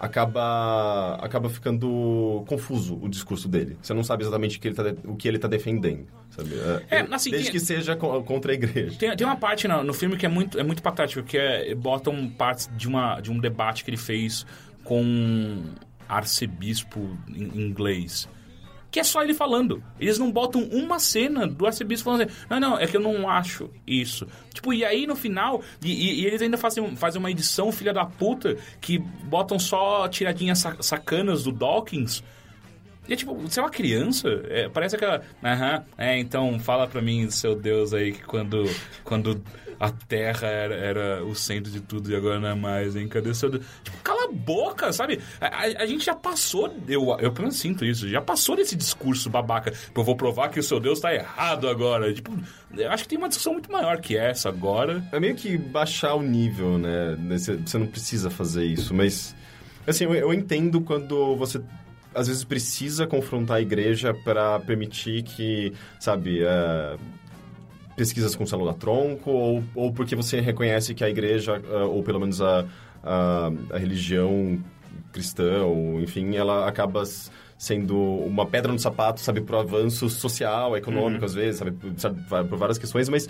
acaba, 0.00 1.16
acaba 1.20 1.50
ficando 1.50 2.42
confuso 2.48 2.98
o 3.00 3.08
discurso 3.08 3.46
dele. 3.46 3.76
Você 3.82 3.92
não 3.92 4.02
sabe 4.02 4.22
exatamente 4.24 4.56
o 4.56 4.60
que 4.60 4.68
ele 4.68 4.74
tá, 4.74 4.82
de- 4.84 4.98
o 5.04 5.14
que 5.14 5.28
ele 5.28 5.38
tá 5.38 5.46
defendendo, 5.46 6.06
sabe? 6.30 6.50
É, 6.90 7.00
ele- 7.00 7.14
assim, 7.14 7.30
desde 7.30 7.50
tem- 7.50 7.60
que 7.60 7.64
seja 7.64 7.94
co- 7.94 8.22
contra 8.22 8.50
a 8.52 8.54
igreja. 8.54 8.96
Tem, 8.98 9.14
tem 9.14 9.26
uma 9.26 9.36
parte 9.36 9.68
no, 9.68 9.84
no 9.84 9.92
filme 9.92 10.16
que 10.16 10.24
é 10.24 10.28
muito, 10.28 10.58
é 10.58 10.62
muito 10.62 10.82
patético, 10.82 11.22
que 11.22 11.36
é, 11.36 11.74
botam 11.74 12.28
partes 12.30 12.70
de, 12.76 12.88
uma, 12.88 13.20
de 13.20 13.30
um 13.30 13.38
debate 13.38 13.84
que 13.84 13.90
ele 13.90 13.98
fez 13.98 14.46
com 14.82 15.02
um 15.02 15.64
arcebispo 16.08 17.16
inglês. 17.28 18.26
Que 18.90 18.98
é 19.00 19.04
só 19.04 19.22
ele 19.22 19.32
falando. 19.34 19.82
Eles 20.00 20.18
não 20.18 20.32
botam 20.32 20.62
uma 20.64 20.98
cena 20.98 21.46
do 21.46 21.64
arcebispo 21.64 22.04
falando 22.06 22.22
assim, 22.22 22.32
não, 22.50 22.58
não, 22.58 22.78
é 22.78 22.86
que 22.86 22.96
eu 22.96 23.00
não 23.00 23.28
acho 23.28 23.70
isso. 23.86 24.26
Tipo, 24.52 24.72
e 24.74 24.84
aí 24.84 25.06
no 25.06 25.14
final, 25.14 25.62
e, 25.84 25.92
e- 25.92 26.20
e 26.22 26.26
eles 26.26 26.42
ainda 26.42 26.58
fazem, 26.58 26.96
fazem 26.96 27.18
uma 27.20 27.30
edição 27.30 27.70
filha 27.70 27.92
da 27.92 28.04
puta, 28.04 28.56
que 28.80 28.98
botam 28.98 29.58
só 29.58 30.08
tiradinhas 30.08 30.58
sa- 30.58 30.76
sacanas 30.80 31.44
do 31.44 31.52
Dawkins. 31.52 32.24
E 33.08 33.12
é 33.12 33.16
tipo, 33.16 33.34
você 33.34 33.60
é 33.60 33.62
uma 33.62 33.70
criança? 33.70 34.28
É, 34.48 34.68
parece 34.68 34.96
aquela. 34.96 35.22
Aham, 35.42 35.84
é, 35.96 36.18
então 36.18 36.58
fala 36.58 36.86
pra 36.86 37.00
mim, 37.00 37.30
seu 37.30 37.54
Deus 37.54 37.94
aí, 37.94 38.12
que 38.12 38.22
quando, 38.24 38.64
quando 39.04 39.40
a 39.80 39.90
Terra 39.90 40.46
era, 40.46 40.74
era 40.74 41.24
o 41.24 41.34
centro 41.34 41.72
de 41.72 41.80
tudo 41.80 42.10
e 42.12 42.14
agora 42.14 42.38
não 42.38 42.48
é 42.50 42.54
mais, 42.54 42.94
hein? 42.94 43.08
Cadê 43.08 43.32
seu 43.34 43.48
Deus? 43.48 43.64
Tipo, 43.82 43.96
cala 44.04 44.24
a 44.26 44.32
boca, 44.32 44.92
sabe? 44.92 45.18
A, 45.40 45.46
a- 45.46 45.82
a 45.82 45.86
gente 45.86 46.04
já 46.04 46.14
passou, 46.14 46.72
eu, 46.86 47.02
eu 47.18 47.32
pelo 47.32 47.44
menos 47.44 47.56
sinto 47.56 47.82
isso, 47.84 48.06
já 48.06 48.20
passou 48.20 48.54
desse 48.56 48.76
discurso 48.76 49.30
babaca. 49.30 49.70
Tipo, 49.70 50.00
eu 50.00 50.04
vou 50.04 50.14
provar 50.14 50.50
que 50.50 50.60
o 50.60 50.62
seu 50.62 50.78
Deus 50.78 51.00
tá 51.00 51.14
errado 51.14 51.66
agora. 51.66 52.12
Tipo, 52.12 52.30
eu 52.76 52.90
acho 52.90 53.04
que 53.04 53.08
tem 53.08 53.18
uma 53.18 53.28
discussão 53.28 53.54
muito 53.54 53.72
maior 53.72 53.98
que 54.02 54.16
essa 54.16 54.50
agora. 54.50 55.02
É 55.12 55.18
meio 55.18 55.34
que 55.34 55.56
baixar 55.56 56.14
o 56.14 56.22
nível, 56.22 56.76
né? 56.78 57.16
Você 57.38 57.78
não 57.78 57.86
precisa 57.86 58.28
fazer 58.28 58.66
isso, 58.66 58.92
mas... 58.94 59.34
Assim, 59.86 60.04
eu, 60.04 60.14
eu 60.14 60.34
entendo 60.34 60.82
quando 60.82 61.34
você... 61.36 61.58
Às 62.14 62.26
vezes 62.26 62.44
precisa 62.44 63.06
confrontar 63.06 63.56
a 63.58 63.60
igreja 63.62 64.12
para 64.12 64.58
permitir 64.60 65.22
que, 65.22 65.72
sabe, 65.98 66.42
é, 66.42 66.96
pesquisas 68.00 68.34
com 68.34 68.46
célula-tronco, 68.46 69.30
ou, 69.30 69.64
ou 69.74 69.92
porque 69.92 70.16
você 70.16 70.40
reconhece 70.40 70.94
que 70.94 71.04
a 71.04 71.10
igreja, 71.10 71.60
ah, 71.70 71.84
ou 71.84 72.02
pelo 72.02 72.18
menos 72.18 72.40
a, 72.40 72.64
a, 73.04 73.52
a 73.74 73.76
religião 73.76 74.58
cristã, 75.12 75.64
ou 75.64 76.00
enfim, 76.00 76.34
ela 76.34 76.66
acaba 76.66 77.02
sendo 77.58 77.94
uma 78.00 78.46
pedra 78.46 78.72
no 78.72 78.78
sapato, 78.78 79.20
sabe, 79.20 79.42
pro 79.42 79.58
avanço 79.58 80.08
social, 80.08 80.74
econômico, 80.78 81.26
às 81.26 81.34
vezes, 81.34 81.58
sabe, 81.58 81.76
sabe, 81.98 82.48
por 82.48 82.56
várias 82.56 82.78
questões, 82.78 83.06
mas 83.10 83.28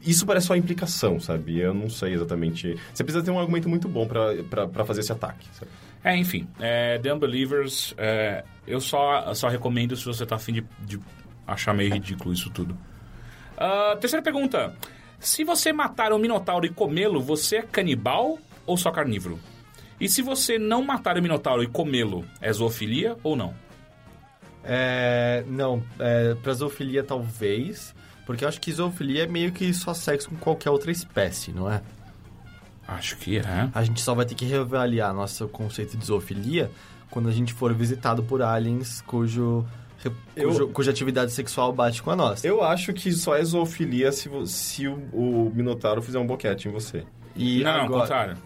isso 0.00 0.24
parece 0.24 0.46
só 0.46 0.56
implicação, 0.56 1.20
sabe? 1.20 1.58
Eu 1.58 1.74
não 1.74 1.90
sei 1.90 2.14
exatamente. 2.14 2.76
Você 2.94 3.04
precisa 3.04 3.22
ter 3.22 3.30
um 3.30 3.38
argumento 3.38 3.68
muito 3.68 3.86
bom 3.90 4.08
pra 4.08 4.84
fazer 4.86 5.00
esse 5.00 5.12
ataque, 5.12 5.46
sabe? 5.52 5.70
É, 6.02 6.16
enfim, 6.16 6.48
é, 6.58 6.98
The 6.98 7.12
Unbelievers, 7.12 7.92
é, 7.98 8.42
eu 8.66 8.80
só, 8.80 9.34
só 9.34 9.48
recomendo 9.48 9.94
se 9.94 10.06
você 10.06 10.24
tá 10.24 10.36
afim 10.36 10.54
de, 10.54 10.64
de 10.80 10.98
achar 11.46 11.74
meio 11.74 11.92
ridículo 11.92 12.32
isso 12.32 12.48
tudo. 12.48 12.74
Ah, 13.58 13.96
terceira 14.00 14.22
pergunta. 14.22 14.72
Se 15.18 15.42
você 15.42 15.72
matar 15.72 16.12
um 16.12 16.18
minotauro 16.18 16.64
e 16.64 16.70
comê-lo, 16.70 17.20
você 17.20 17.56
é 17.56 17.62
canibal 17.62 18.38
ou 18.64 18.76
só 18.76 18.92
carnívoro? 18.92 19.38
E 20.00 20.08
se 20.08 20.22
você 20.22 20.58
não 20.58 20.80
matar 20.80 21.18
o 21.18 21.22
minotauro 21.22 21.62
e 21.62 21.66
comê-lo, 21.66 22.24
é 22.40 22.52
zoofilia 22.52 23.16
ou 23.24 23.34
não? 23.34 23.52
É, 24.62 25.42
não, 25.48 25.82
é, 25.98 26.34
pra 26.36 26.52
zoofilia 26.52 27.02
talvez, 27.02 27.92
porque 28.24 28.44
eu 28.44 28.48
acho 28.48 28.60
que 28.60 28.70
zoofilia 28.70 29.24
é 29.24 29.26
meio 29.26 29.50
que 29.50 29.74
só 29.74 29.92
sexo 29.92 30.30
com 30.30 30.36
qualquer 30.36 30.70
outra 30.70 30.92
espécie, 30.92 31.50
não 31.50 31.70
é? 31.70 31.82
Acho 32.86 33.16
que 33.16 33.38
é. 33.38 33.68
A 33.74 33.82
gente 33.82 34.00
só 34.00 34.14
vai 34.14 34.24
ter 34.24 34.36
que 34.36 34.44
reavaliar 34.44 35.12
nosso 35.12 35.48
conceito 35.48 35.96
de 35.96 36.06
zoofilia 36.06 36.70
quando 37.10 37.28
a 37.28 37.32
gente 37.32 37.52
for 37.52 37.74
visitado 37.74 38.22
por 38.22 38.40
aliens 38.40 39.02
cujo, 39.02 39.66
Eu- 40.36 40.48
cujo- 40.48 40.68
cuja 40.68 40.90
atividade 40.90 41.32
sexual 41.32 41.72
bate 41.72 42.02
com 42.02 42.10
a 42.10 42.16
nossa. 42.16 42.46
Eu 42.46 42.62
acho 42.62 42.92
que 42.92 43.10
só 43.12 43.36
é 43.36 43.42
zoofilia 43.44 44.12
se, 44.12 44.30
se 44.46 44.86
o, 44.86 44.94
o 45.12 45.52
Minotauro 45.54 46.00
fizer 46.00 46.18
um 46.18 46.26
boquete 46.26 46.68
em 46.68 46.70
você. 46.70 47.04
E 47.34 47.62
não, 47.64 47.70
ao 47.72 47.80
agora, 47.86 48.00
contrário. 48.02 48.36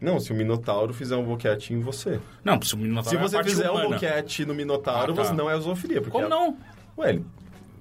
Não, 0.00 0.20
se 0.20 0.30
o 0.32 0.34
Minotauro 0.36 0.94
fizer 0.94 1.16
um 1.16 1.24
boquete 1.24 1.74
em 1.74 1.80
você. 1.80 2.20
Não, 2.44 2.60
se 2.62 2.74
o 2.74 2.78
minotauro 2.78 3.08
se 3.10 3.16
é 3.16 3.18
a 3.18 3.22
você 3.22 3.36
parte 3.36 3.50
fizer 3.50 3.68
um 3.70 3.74
humana. 3.74 3.88
boquete 3.90 4.44
no 4.46 4.54
Minotauro, 4.54 5.12
Ah, 5.12 5.16
tá. 5.16 5.24
você 5.24 5.32
não 5.34 5.50
é 5.50 5.58
zoofilia. 5.58 6.00
Porque 6.00 6.12
Como 6.12 6.26
é- 6.26 6.28
não? 6.28 6.56
Ué, 6.96 7.10
ele- 7.10 7.24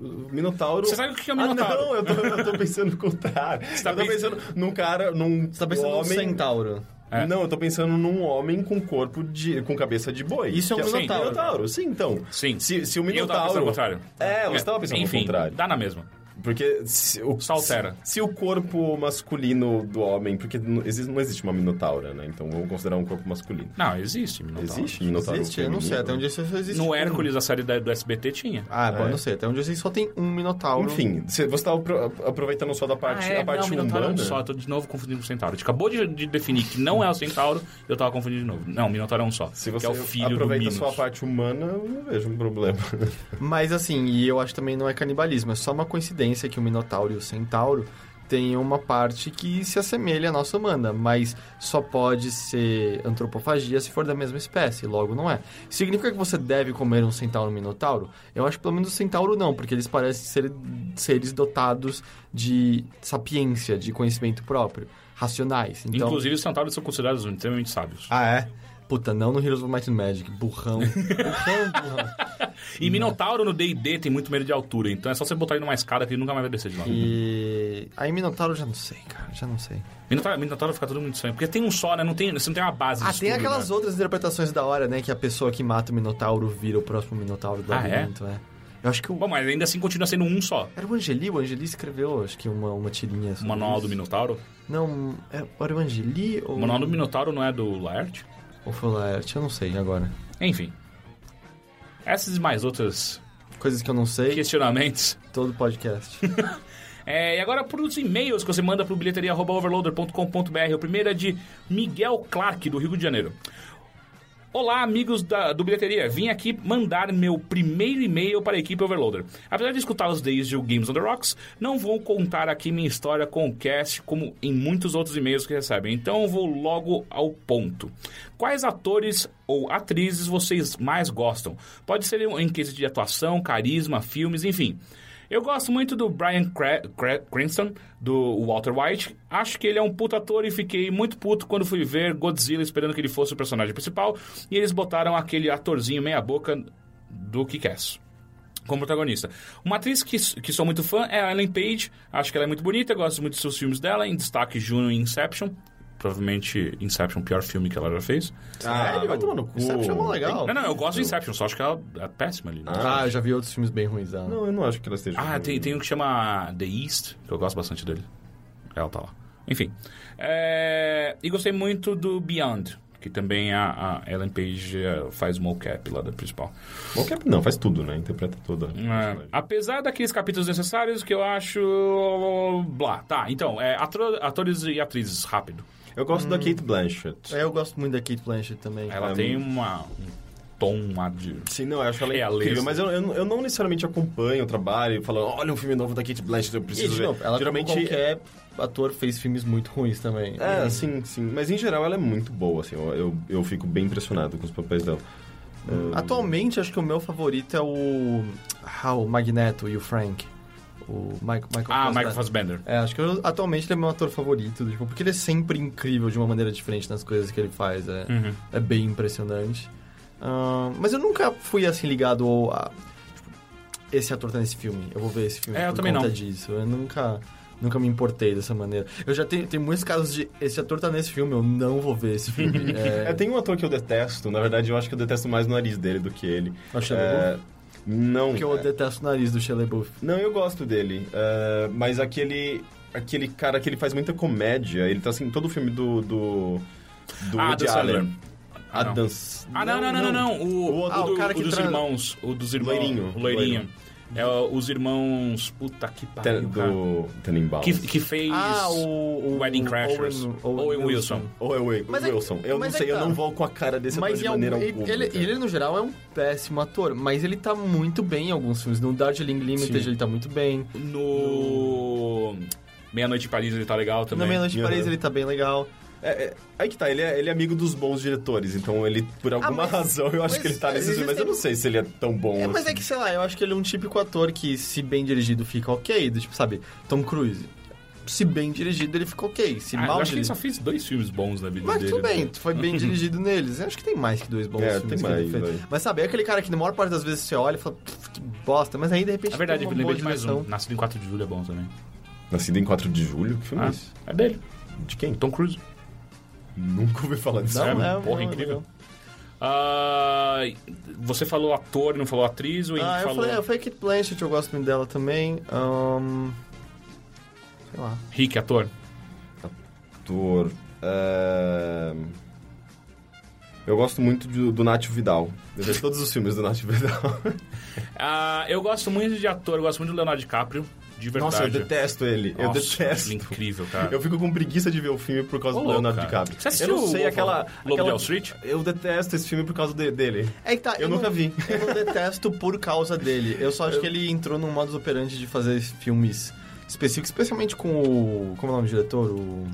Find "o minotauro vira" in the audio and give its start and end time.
85.91-86.79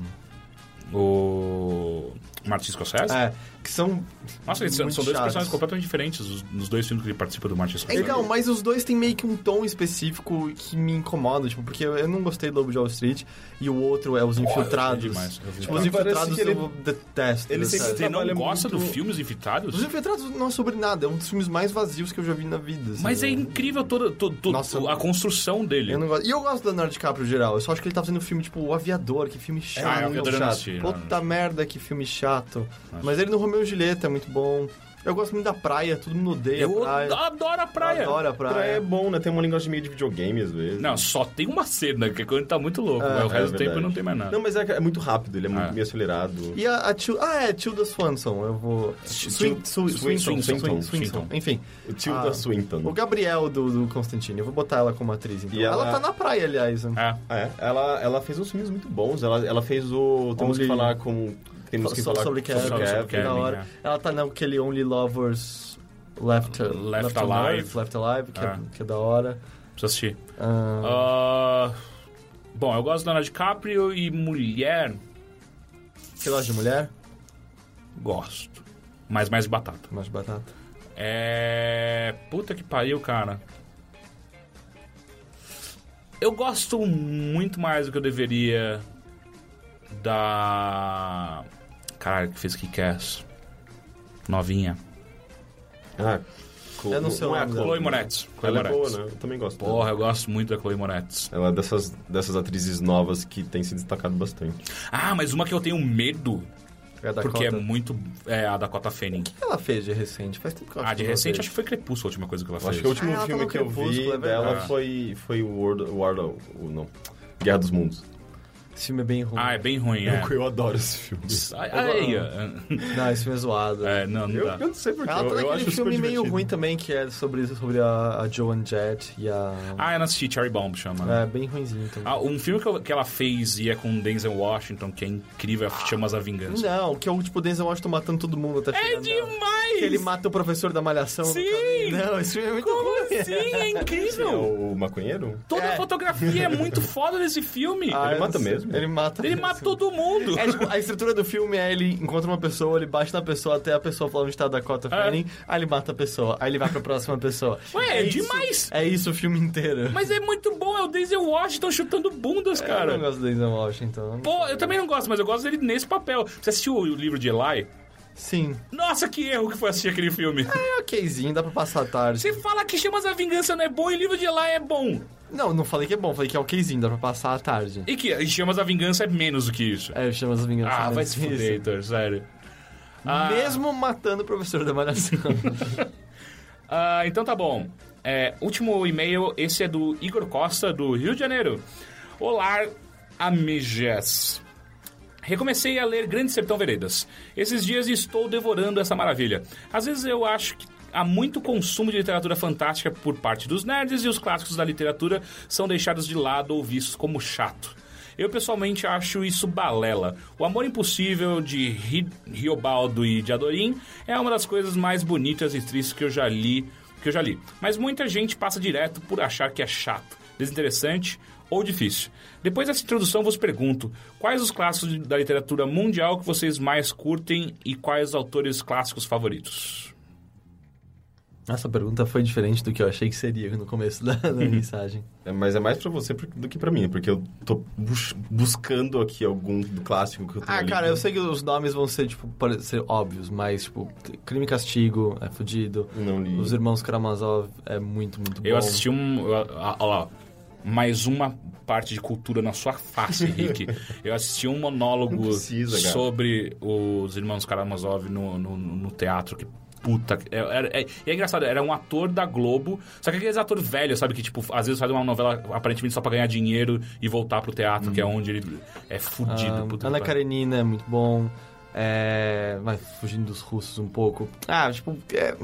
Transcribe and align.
O 0.92 2.12
Martin 2.46 2.72
Scorsese? 2.72 3.12
É, 3.14 3.32
que 3.64 3.70
são. 3.70 4.04
Nossa, 4.46 4.62
eles 4.62 4.76
são, 4.76 4.88
são 4.90 5.02
dois 5.04 5.16
personagens 5.18 5.50
completamente 5.50 5.82
diferentes 5.82 6.20
os- 6.20 6.44
nos 6.52 6.68
dois 6.68 6.86
filmes 6.86 7.02
que 7.02 7.10
ele 7.10 7.18
participa 7.18 7.48
do 7.48 7.56
Martin 7.56 7.78
Scorsese. 7.78 8.02
Então, 8.02 8.22
mas 8.22 8.46
os 8.46 8.62
dois 8.62 8.84
têm 8.84 8.94
meio 8.94 9.16
que 9.16 9.26
um 9.26 9.36
tom 9.36 9.64
específico 9.64 10.50
que 10.54 10.76
me 10.76 10.92
incomoda, 10.92 11.48
tipo, 11.48 11.62
porque 11.62 11.84
eu 11.84 12.06
não 12.06 12.22
gostei 12.22 12.50
do 12.50 12.58
Lobo 12.60 12.70
de 12.70 12.78
Wall 12.78 12.86
Street 12.86 13.24
e 13.60 13.68
o 13.70 13.74
outro 13.74 14.16
é 14.16 14.24
Os 14.24 14.38
Infiltrados. 14.38 15.04
é 15.04 15.08
demais, 15.08 15.38
vi. 15.38 15.60
tipo, 15.62 15.74
Os 15.74 15.86
Infiltrados 15.86 16.34
que 16.34 16.40
ele- 16.42 16.52
eu 16.52 16.72
detesto. 16.84 17.52
ele 17.52 17.64
Você 17.64 18.08
não 18.08 18.24
gosta 18.34 18.68
muito- 18.68 18.84
do 18.86 18.92
filmes 18.92 19.18
infiltrados? 19.18 19.74
Os 19.74 19.82
Infiltrados 19.82 20.24
não 20.30 20.48
é 20.48 20.50
sobre 20.50 20.76
nada, 20.76 21.06
é 21.06 21.08
um 21.08 21.16
dos 21.16 21.28
filmes 21.28 21.48
mais 21.48 21.72
vazios 21.72 22.12
que 22.12 22.20
eu 22.20 22.24
já 22.24 22.34
vi 22.34 22.44
na 22.44 22.58
vida. 22.58 22.92
assim. 22.92 23.02
Mas 23.02 23.22
é 23.22 23.28
incrível 23.30 23.82
toda, 23.82 24.10
toda, 24.10 24.36
toda 24.42 24.58
Nossa, 24.58 24.78
a 24.92 24.96
construção 24.96 25.64
dele. 25.64 25.92
Eu 25.94 25.98
não 25.98 26.06
gosto. 26.08 26.26
E 26.26 26.30
eu 26.30 26.40
gosto 26.40 26.62
do 26.62 26.66
Leonardo 26.68 26.92
DiCaprio 26.92 27.24
em 27.24 27.28
geral. 27.28 27.54
Eu 27.54 27.60
só 27.60 27.72
acho 27.72 27.80
que 27.80 27.88
ele 27.88 27.94
tá 27.94 28.02
fazendo 28.02 28.20
filme 28.20 28.42
tipo 28.42 28.60
O 28.60 28.74
Aviador, 28.74 29.28
que 29.28 29.38
filme 29.38 29.60
Ah, 29.60 29.66
chato. 29.80 30.02
muito 30.04 30.18
adoro 30.20 30.36
chato. 30.38 30.50
assistir. 30.50 30.80
Puta 30.82 31.20
merda, 31.22 31.64
que 31.64 31.78
filme 31.78 32.04
chato. 32.04 32.66
Mas 33.02 33.18
ele 33.18 33.30
no 33.30 33.38
Romeu 33.54 33.62
e 33.62 33.66
Julieta 33.66 34.06
é 34.06 34.10
muito 34.10 34.28
bom. 34.30 34.66
Eu 35.04 35.14
gosto 35.14 35.32
muito 35.32 35.44
da 35.44 35.52
praia, 35.52 35.98
todo 35.98 36.14
mundo 36.16 36.30
odeia 36.30 36.62
Eu 36.62 36.78
a 36.82 36.86
praia. 36.86 37.14
adoro 37.14 37.60
a 37.60 37.66
praia. 37.66 38.02
Eu 38.04 38.10
adoro 38.16 38.28
a 38.28 38.32
praia. 38.32 38.54
Praia 38.54 38.70
é 38.76 38.80
bom, 38.80 39.10
né? 39.10 39.18
Tem 39.20 39.30
uma 39.30 39.42
linguagem 39.42 39.70
meio 39.70 39.82
de 39.82 39.90
videogame 39.90 40.40
às 40.40 40.50
vezes. 40.50 40.80
Não, 40.80 40.96
só 40.96 41.26
tem 41.26 41.46
uma 41.46 41.66
cena, 41.66 42.08
que 42.08 42.22
é 42.22 42.24
quando 42.24 42.38
ele 42.38 42.46
tá 42.46 42.58
muito 42.58 42.80
louco. 42.80 43.06
mas 43.06 43.22
o 43.30 43.34
é 43.34 43.38
resto 43.38 43.52
do 43.52 43.58
tempo 43.58 43.80
não 43.80 43.92
tem 43.92 44.02
mais 44.02 44.16
nada. 44.16 44.30
Não, 44.30 44.40
mas 44.40 44.56
é, 44.56 44.62
é 44.62 44.80
muito 44.80 44.98
rápido, 45.00 45.36
ele 45.36 45.44
é 45.44 45.50
muito 45.50 45.68
Ah. 45.68 45.72
meio 45.72 45.82
acelerado. 45.82 46.54
E 46.56 46.66
a, 46.66 46.78
a 46.78 46.94
Til- 46.94 47.18
Ah, 47.20 47.42
é, 47.44 47.52
Tilda 47.52 47.84
Swanson. 47.84 48.46
Eu 48.46 48.54
vou... 48.54 48.94
Swin- 49.04 49.58
Sw- 49.62 49.88
Swinton, 49.90 50.18
Swinton, 50.18 50.42
Swinton, 50.42 50.80
Swinton. 50.82 51.26
Enfim. 51.34 51.60
O 51.86 51.92
tio 51.92 52.14
Ah, 52.14 52.32
Swinton. 52.32 52.80
O 52.82 52.90
Gabriel 52.94 53.50
do, 53.50 53.70
do 53.86 53.92
Constantine. 53.92 54.38
Eu 54.38 54.46
vou 54.46 54.54
botar 54.54 54.78
ela 54.78 54.94
como 54.94 55.12
atriz, 55.12 55.44
então. 55.44 55.58
E 55.58 55.62
ela... 55.62 55.82
ela- 55.82 55.92
tá 55.92 56.00
na 56.00 56.14
praia, 56.14 56.44
aliás. 56.46 56.82
né? 56.84 57.18
É. 57.28 57.34
É, 57.34 57.50
ela, 57.58 58.00
ela 58.00 58.22
fez 58.22 58.38
uns 58.38 58.50
filmes 58.50 58.70
muito 58.70 58.88
bons. 58.88 59.22
Ela, 59.22 59.44
ela 59.46 59.60
fez 59.60 59.92
o. 59.92 60.34
Temos 60.38 60.56
que 60.56 60.66
falar 60.66 60.94
com. 60.96 61.34
Temos 61.76 61.92
que 61.92 62.02
Só 62.02 62.12
falar 62.12 62.24
sobre 62.24 62.42
Kevin, 62.42 62.60
sobre 62.68 62.84
que 62.84 63.06
Kevin, 63.08 63.22
da 63.24 63.34
hora. 63.34 63.66
é. 63.82 63.86
Ela 63.88 63.98
tá 63.98 64.12
naquele 64.12 64.58
Only 64.60 64.84
Lovers 64.84 65.78
Left, 66.20 66.62
Left 66.62 67.18
on 67.18 67.32
Alive. 67.32 67.58
Earth, 67.60 67.74
Left 67.74 67.96
Alive, 67.96 68.32
que, 68.32 68.40
é. 68.40 68.44
É. 68.44 68.58
que 68.76 68.82
é 68.82 68.84
da 68.84 68.96
hora. 68.98 69.38
Precisa 69.72 69.86
assistir. 69.86 70.16
Ah, 70.38 70.82
Ah, 71.72 71.74
bom, 72.54 72.74
eu 72.74 72.82
gosto 72.82 73.00
de 73.00 73.06
Leonardo 73.06 73.24
DiCaprio 73.24 73.92
e 73.92 74.10
mulher, 74.10 74.94
que 76.22 76.28
loja 76.30 76.52
de 76.52 76.58
mulher? 76.58 76.90
gosto. 78.02 78.62
Mas 79.08 79.28
mais 79.28 79.46
batata. 79.46 79.88
Mais 79.90 80.08
batata. 80.08 80.42
É. 80.96 82.14
Puta 82.30 82.54
que 82.54 82.62
pariu, 82.62 82.98
cara. 83.00 83.40
Eu 86.20 86.32
gosto 86.32 86.78
muito 86.86 87.60
mais 87.60 87.86
do 87.86 87.92
que 87.92 87.98
eu 87.98 88.02
deveria 88.02 88.80
da. 90.02 91.44
Caralho, 92.04 92.30
que 92.30 92.38
fez 92.38 92.54
Kick-Ass. 92.54 93.24
Novinha. 94.28 94.76
Ah, 95.98 96.20
Eu 96.84 97.00
não 97.00 97.10
sei 97.10 97.26
o 97.26 97.34
é 97.34 97.38
a 97.38 97.46
nome 97.46 97.52
Chloe. 97.52 97.64
Chloe 97.66 97.80
Moretz. 97.80 98.28
Chloe 98.38 98.48
Ela 98.58 98.60
é 98.68 98.72
boa, 98.72 98.90
né? 98.90 98.98
Eu 99.04 99.16
também 99.16 99.38
gosto. 99.38 99.56
Porra, 99.58 99.90
eu 99.90 99.96
gosto 99.96 100.30
muito 100.30 100.54
da 100.54 100.60
Chloe 100.60 100.76
Moretz. 100.76 101.30
Ela 101.32 101.48
é 101.48 101.52
dessas, 101.52 101.90
dessas 102.08 102.36
atrizes 102.36 102.80
novas 102.80 103.24
que 103.24 103.42
tem 103.42 103.62
se 103.62 103.74
destacado 103.74 104.14
bastante. 104.14 104.64
Ah, 104.92 105.14
mas 105.14 105.32
uma 105.32 105.46
que 105.46 105.54
eu 105.54 105.60
tenho 105.62 105.78
medo, 105.78 106.42
É 107.02 107.08
a 107.08 107.12
Dakota. 107.12 107.28
porque 107.30 107.44
é 107.46 107.50
muito. 107.50 107.98
É 108.26 108.44
a 108.46 108.58
Dakota 108.58 108.90
Fanning. 108.90 109.20
O 109.20 109.22
que 109.22 109.32
ela 109.42 109.56
fez 109.56 109.86
de 109.86 109.92
recente? 109.94 110.38
Faz 110.38 110.52
tempo 110.52 110.70
que 110.70 110.76
eu 110.76 110.82
acho 110.82 110.90
Ah, 110.90 110.94
de 110.94 111.04
recente 111.04 111.40
acho 111.40 111.48
que 111.48 111.54
foi 111.54 111.64
Crepúsculo 111.64 112.08
a 112.08 112.10
última 112.10 112.26
coisa 112.28 112.44
que 112.44 112.50
ela 112.50 112.58
Eu 112.58 112.60
fez. 112.60 112.70
acho 112.72 112.80
que 112.82 112.86
o 112.86 112.90
último 112.90 113.10
Ah, 113.10 113.14
ela 113.14 113.26
filme 113.26 113.46
que 113.46 113.58
eu 113.58 113.68
vi 113.70 114.10
é 114.10 114.18
dela 114.18 114.44
verdade. 114.48 114.68
foi, 114.68 115.16
foi 115.26 115.42
o 115.42 115.48
World, 115.48 115.84
World 115.90 116.20
o, 116.20 116.68
não, 116.68 116.86
Guerra 117.42 117.58
dos 117.58 117.70
Mundos. 117.70 118.04
Esse 118.76 118.86
filme 118.86 119.02
é 119.02 119.04
bem 119.04 119.22
ruim. 119.22 119.40
Ah, 119.42 119.52
é 119.54 119.58
bem 119.58 119.78
ruim, 119.78 120.06
é. 120.06 120.20
Eu, 120.24 120.28
eu 120.36 120.46
adoro 120.46 120.76
esse 120.76 120.98
filme. 120.98 121.24
Ai, 121.56 121.70
ai, 121.72 122.56
Não, 122.96 123.10
esse 123.10 123.22
filme 123.22 123.38
é 123.38 123.40
zoado. 123.40 123.86
é, 123.86 124.06
não, 124.06 124.26
não 124.26 124.34
Eu, 124.34 124.46
dá. 124.46 124.56
eu 124.60 124.66
não 124.68 124.74
sei 124.74 124.92
porque, 124.92 125.10
Ela 125.10 125.22
eu, 125.22 125.28
tá 125.34 125.40
eu 125.42 125.50
naquele 125.50 125.70
filme 125.70 125.98
meio 125.98 126.28
ruim 126.28 126.44
também, 126.44 126.76
que 126.76 126.92
é 126.92 127.08
sobre, 127.10 127.46
sobre 127.46 127.78
a, 127.80 128.20
a 128.22 128.28
Joan 128.28 128.64
Jett 128.64 129.14
e 129.16 129.28
a... 129.28 129.54
Ah, 129.78 129.92
eu 129.92 129.98
não 129.98 130.04
assisti, 130.04 130.32
Cherry 130.32 130.50
Bomb 130.50 130.74
chama. 130.76 131.04
né? 131.04 131.22
É, 131.22 131.26
bem 131.26 131.46
ruimzinho 131.46 131.88
também. 131.88 132.12
Ah, 132.12 132.18
um 132.18 132.38
filme 132.38 132.60
que, 132.60 132.66
eu- 132.66 132.80
que 132.80 132.92
ela 132.92 133.04
fez 133.04 133.58
e 133.58 133.70
é 133.70 133.74
com 133.76 134.00
Denzel 134.00 134.32
Washington, 134.36 134.90
que 134.90 135.04
é 135.04 135.08
incrível, 135.08 135.68
é 135.68 135.86
Chamas 135.86 136.12
a 136.12 136.18
Vingança. 136.18 136.66
Não, 136.76 136.94
que 136.96 137.08
é 137.08 137.12
o 137.12 137.22
tipo 137.22 137.40
Denzel 137.40 137.66
Washington 137.66 137.88
matando 137.90 138.18
todo 138.18 138.36
mundo 138.36 138.58
até 138.58 138.70
É 138.72 138.82
chegar 138.82 139.00
nela. 139.00 139.30
demais! 139.30 139.78
Que 139.78 139.84
ele 139.84 139.98
mata 139.98 140.28
o 140.28 140.30
professor 140.30 140.72
da 140.72 140.82
malhação. 140.82 141.24
Sim! 141.24 141.90
Não, 141.92 142.18
esse 142.20 142.32
filme 142.34 142.48
é 142.48 142.52
muito 142.52 142.64
Como 142.64 142.82
ruim. 142.82 143.00
assim? 143.04 143.14
É 143.16 143.24
Sim, 143.24 143.32
é 143.34 143.70
incrível! 143.70 144.40
o 144.72 144.76
maconheiro? 144.76 145.38
Toda 145.48 145.62
É. 145.62 145.74
a 145.74 145.76
fotografia 145.76 146.44
é 146.44 146.48
muito 146.48 146.80
foda 146.82 147.18
desse 147.18 147.40
filme. 147.42 147.90
Ah, 147.94 148.10
Ele 148.10 148.20
mata 148.20 148.38
sei. 148.38 148.63
Mesmo? 148.64 148.76
Ele 148.78 148.86
mata 148.86 149.26
ele 149.26 149.36
mata 149.36 149.60
todo 149.62 149.90
mundo. 149.90 150.38
É, 150.38 150.46
tipo, 150.48 150.66
a 150.68 150.78
estrutura 150.78 151.14
do 151.14 151.24
filme 151.24 151.56
é 151.56 151.70
ele 151.72 151.92
encontra 151.92 152.30
uma 152.30 152.38
pessoa, 152.38 152.76
ele 152.78 152.86
bate 152.86 153.12
na 153.12 153.22
pessoa 153.22 153.56
até 153.56 153.72
a 153.72 153.80
pessoa 153.80 154.10
falar 154.10 154.24
onde 154.24 154.36
tá 154.36 154.44
a 154.46 154.48
Dakota 154.48 154.88
É. 154.88 154.90
Fanning, 155.04 155.26
aí 155.46 155.58
ele 155.60 155.66
mata 155.66 155.92
a 155.92 155.94
pessoa, 155.94 156.36
aí 156.40 156.50
ele 156.50 156.58
vai 156.58 156.68
pra 156.68 156.80
próxima 156.80 157.16
pessoa. 157.18 157.58
Ué, 157.74 157.98
é 157.98 158.02
isso- 158.02 158.18
demais! 158.18 158.68
É 158.72 158.84
isso 158.84 159.10
o 159.10 159.14
filme 159.14 159.38
inteiro. 159.38 159.90
Mas 159.92 160.10
é 160.10 160.20
muito 160.20 160.54
bom, 160.56 160.76
é 160.76 160.82
o 160.82 160.88
Denzel 160.88 161.22
Washington 161.24 161.70
chutando 161.70 162.10
bundas, 162.10 162.60
eu 162.60 162.66
cara. 162.66 162.92
não 162.92 163.00
gosto 163.00 163.20
do 163.20 163.26
Denzel 163.26 163.50
Washington. 163.50 164.20
Pô, 164.22 164.46
eu 164.48 164.56
também 164.56 164.78
não 164.78 164.86
gosto, 164.86 165.08
mas 165.08 165.18
eu 165.18 165.24
gosto 165.26 165.44
dele 165.44 165.58
nesse 165.58 165.86
papel. 165.86 166.24
Você 166.40 166.50
assistiu 166.50 166.76
o 166.76 166.84
livro 166.84 167.18
de 167.18 167.28
Eli? 167.28 167.66
Sim. 168.14 168.54
Nossa, 168.70 169.08
que 169.08 169.28
erro 169.28 169.50
que 169.50 169.56
foi 169.56 169.70
assistir 169.70 169.88
aquele 169.88 170.10
filme. 170.10 170.46
É 170.54 170.80
okzinho, 170.80 171.34
dá 171.34 171.42
pra 171.42 171.50
passar 171.50 171.82
a 171.82 171.84
tarde. 171.84 172.20
Você 172.20 172.32
fala 172.34 172.64
que 172.64 172.78
Chamas 172.78 173.04
a 173.04 173.12
Vingança 173.12 173.56
não 173.56 173.64
é 173.64 173.68
bom 173.68 173.90
e 173.90 173.94
o 173.94 173.98
livro 173.98 174.16
de 174.16 174.24
Eli 174.24 174.50
é 174.54 174.60
bom. 174.60 175.00
Não, 175.30 175.52
não 175.52 175.64
falei 175.64 175.88
que 175.88 175.94
é 175.94 175.96
bom, 175.96 176.14
falei 176.14 176.30
que 176.30 176.36
é 176.36 176.40
okzinho, 176.40 176.80
dá 176.80 176.88
pra 176.88 176.98
passar 176.98 177.34
a 177.34 177.38
tarde. 177.38 177.82
E 177.86 177.96
que 177.96 178.24
Chamas 178.26 178.58
a 178.58 178.62
Vingança 178.62 179.04
é 179.04 179.06
menos 179.08 179.46
do 179.46 179.52
que 179.52 179.64
isso. 179.64 179.92
É, 179.94 180.12
chama 180.12 180.34
as 180.34 180.46
vinganças. 180.46 180.78
Ah, 180.78 180.88
né? 180.88 180.94
vai 180.94 181.04
se 181.04 181.18
fuder. 181.18 181.40
Heitor, 181.40 181.82
sério. 181.82 182.24
Ah, 183.04 183.28
Mesmo 183.30 183.72
matando 183.72 184.22
o 184.22 184.26
professor 184.26 184.64
da 184.64 184.72
malhação. 184.72 185.18
ah, 186.68 187.02
então 187.04 187.24
tá 187.24 187.34
bom. 187.34 187.68
É, 188.02 188.34
último 188.40 188.86
e-mail, 188.86 189.34
esse 189.36 189.64
é 189.64 189.68
do 189.68 189.96
Igor 190.00 190.26
Costa, 190.26 190.72
do 190.72 190.94
Rio 190.94 191.14
de 191.14 191.20
Janeiro. 191.20 191.60
Olá, 192.20 192.66
amigas. 193.18 194.43
Recomecei 195.24 195.78
a 195.78 195.84
ler 195.86 196.06
Grande 196.06 196.30
Sertão 196.32 196.56
Veredas. 196.58 197.08
Esses 197.36 197.64
dias 197.64 197.88
estou 197.88 198.28
devorando 198.28 198.78
essa 198.80 198.94
maravilha. 198.94 199.42
Às 199.72 199.86
vezes 199.86 200.04
eu 200.04 200.24
acho 200.24 200.56
que 200.56 200.66
há 200.92 201.02
muito 201.02 201.40
consumo 201.40 201.90
de 201.90 201.96
literatura 201.96 202.36
fantástica 202.36 202.90
por 202.90 203.16
parte 203.16 203.48
dos 203.48 203.64
nerds 203.64 204.04
e 204.04 204.08
os 204.08 204.18
clássicos 204.18 204.54
da 204.56 204.64
literatura 204.64 205.22
são 205.48 205.66
deixados 205.66 206.06
de 206.06 206.14
lado 206.14 206.54
ou 206.54 206.62
vistos 206.62 206.94
como 206.94 207.18
chato. 207.20 207.74
Eu 208.16 208.30
pessoalmente 208.30 208.86
acho 208.86 209.24
isso 209.24 209.46
balela. 209.46 210.14
O 210.38 210.44
Amor 210.44 210.64
Impossível 210.64 211.40
de 211.40 211.70
Ri- 211.70 212.06
Riobaldo 212.30 213.04
e 213.04 213.20
de 213.22 213.32
Adorim 213.32 213.80
é 214.06 214.16
uma 214.16 214.30
das 214.30 214.46
coisas 214.46 214.76
mais 214.76 215.02
bonitas 215.02 215.52
e 215.54 215.60
tristes 215.60 215.92
que 215.92 216.04
eu 216.04 216.10
já 216.10 216.28
li, 216.28 216.64
que 217.02 217.08
eu 217.08 217.12
já 217.12 217.20
li. 217.20 217.40
Mas 217.60 217.76
muita 217.76 218.06
gente 218.06 218.36
passa 218.36 218.60
direto 218.60 219.00
por 219.00 219.20
achar 219.20 219.50
que 219.50 219.62
é 219.62 219.66
chato, 219.66 220.16
desinteressante 220.38 221.18
ou 221.50 221.62
difícil. 221.62 222.10
Depois 222.42 222.66
dessa 222.68 222.82
introdução, 222.82 223.22
vos 223.22 223.36
pergunto: 223.36 223.90
quais 224.18 224.40
os 224.42 224.50
clássicos 224.50 224.98
da 225.06 225.16
literatura 225.18 225.66
mundial 225.66 226.18
que 226.18 226.24
vocês 226.26 226.58
mais 226.58 226.92
curtem 226.92 227.54
e 227.64 227.74
quais 227.74 228.10
os 228.10 228.14
autores 228.14 228.62
clássicos 228.62 229.04
favoritos? 229.04 229.92
Essa 231.46 231.68
pergunta 231.68 232.06
foi 232.06 232.22
diferente 232.22 232.64
do 232.64 232.72
que 232.72 232.82
eu 232.82 232.88
achei 232.88 233.06
que 233.10 233.14
seria 233.14 233.54
no 233.54 233.66
começo 233.66 234.02
da, 234.02 234.14
da 234.14 234.32
mensagem. 234.32 235.04
É, 235.26 235.30
mas 235.32 235.54
é 235.54 235.60
mais 235.60 235.76
pra 235.76 235.90
você 235.90 236.14
do 236.14 236.48
que 236.48 236.58
pra 236.58 236.70
mim, 236.70 236.88
porque 236.88 237.10
eu 237.10 237.22
tô 237.44 237.62
bus- 237.76 238.14
buscando 238.30 238.98
aqui 238.98 239.26
algum 239.26 239.60
do 239.60 239.82
clássico 239.82 240.26
que 240.26 240.38
eu 240.38 240.40
tenho 240.40 240.50
Ah, 240.56 240.60
ali. 240.60 240.68
cara, 240.70 240.86
eu 240.86 240.96
sei 240.96 241.12
que 241.12 241.18
os 241.18 241.42
nomes 241.42 241.74
vão 241.74 241.86
ser, 241.86 242.06
tipo, 242.06 242.26
parecer 242.38 242.82
óbvios, 242.88 243.28
mas, 243.28 243.64
tipo, 243.64 243.92
Crime 244.24 244.44
e 244.46 244.48
Castigo 244.48 245.18
é 245.20 245.28
fudido. 245.28 245.86
Não 245.94 246.22
li. 246.22 246.34
Os 246.38 246.50
Irmãos 246.50 246.80
Karamazov 246.82 247.50
é 247.66 247.78
muito, 247.78 248.18
muito 248.20 248.40
bom. 248.40 248.48
Eu 248.48 248.56
assisti 248.56 248.88
um. 248.88 249.26
Olha 249.26 249.44
lá. 249.82 250.08
Mais 250.64 251.06
uma 251.06 251.36
parte 251.66 251.94
de 251.94 252.00
cultura 252.00 252.40
na 252.42 252.52
sua 252.52 252.72
face, 252.72 253.26
Rick. 253.26 253.66
Eu 254.02 254.14
assisti 254.14 254.48
um 254.48 254.58
monólogo 254.58 255.28
precisa, 255.28 255.78
sobre 255.78 256.56
os 256.60 257.16
irmãos 257.16 257.44
Karamazov 257.44 258.08
no, 258.08 258.38
no, 258.38 258.56
no 258.56 258.90
teatro. 258.90 259.36
Que 259.36 259.46
puta. 259.82 260.18
É, 260.30 260.38
é, 260.38 260.80
é- 260.80 260.86
e 261.06 261.10
é 261.10 261.14
engraçado, 261.14 261.44
era 261.44 261.62
um 261.62 261.72
ator 261.72 262.08
da 262.08 262.24
Globo, 262.24 262.80
só 263.00 263.10
que 263.10 263.18
aqueles 263.18 263.36
ator 263.36 263.60
velho, 263.60 263.96
sabe? 263.96 264.14
Que, 264.14 264.22
tipo, 264.22 264.42
às 264.52 264.66
vezes 264.66 264.80
faz 264.80 264.90
uma 264.90 265.04
novela 265.04 265.42
aparentemente 265.52 265.92
só 265.92 266.00
pra 266.00 266.12
ganhar 266.12 266.26
dinheiro 266.26 266.80
e 267.00 267.08
voltar 267.08 267.42
pro 267.42 267.52
teatro, 267.52 267.92
que 267.92 268.00
é 268.00 268.04
onde 268.04 268.30
ele 268.30 268.58
é 268.88 268.98
fudido. 268.98 269.78
Ah, 269.82 269.86
Ana. 269.86 270.00
Karenina 270.00 270.56
é 270.56 270.62
muito 270.62 270.84
bom. 270.88 271.28
É... 271.74 272.56
Vai 272.62 272.76
fugindo 272.76 273.26
dos 273.26 273.40
russos 273.40 273.78
um 273.78 273.88
pouco. 273.88 274.28
Ah, 274.46 274.70
tipo... 274.70 274.96
é, 275.12 275.36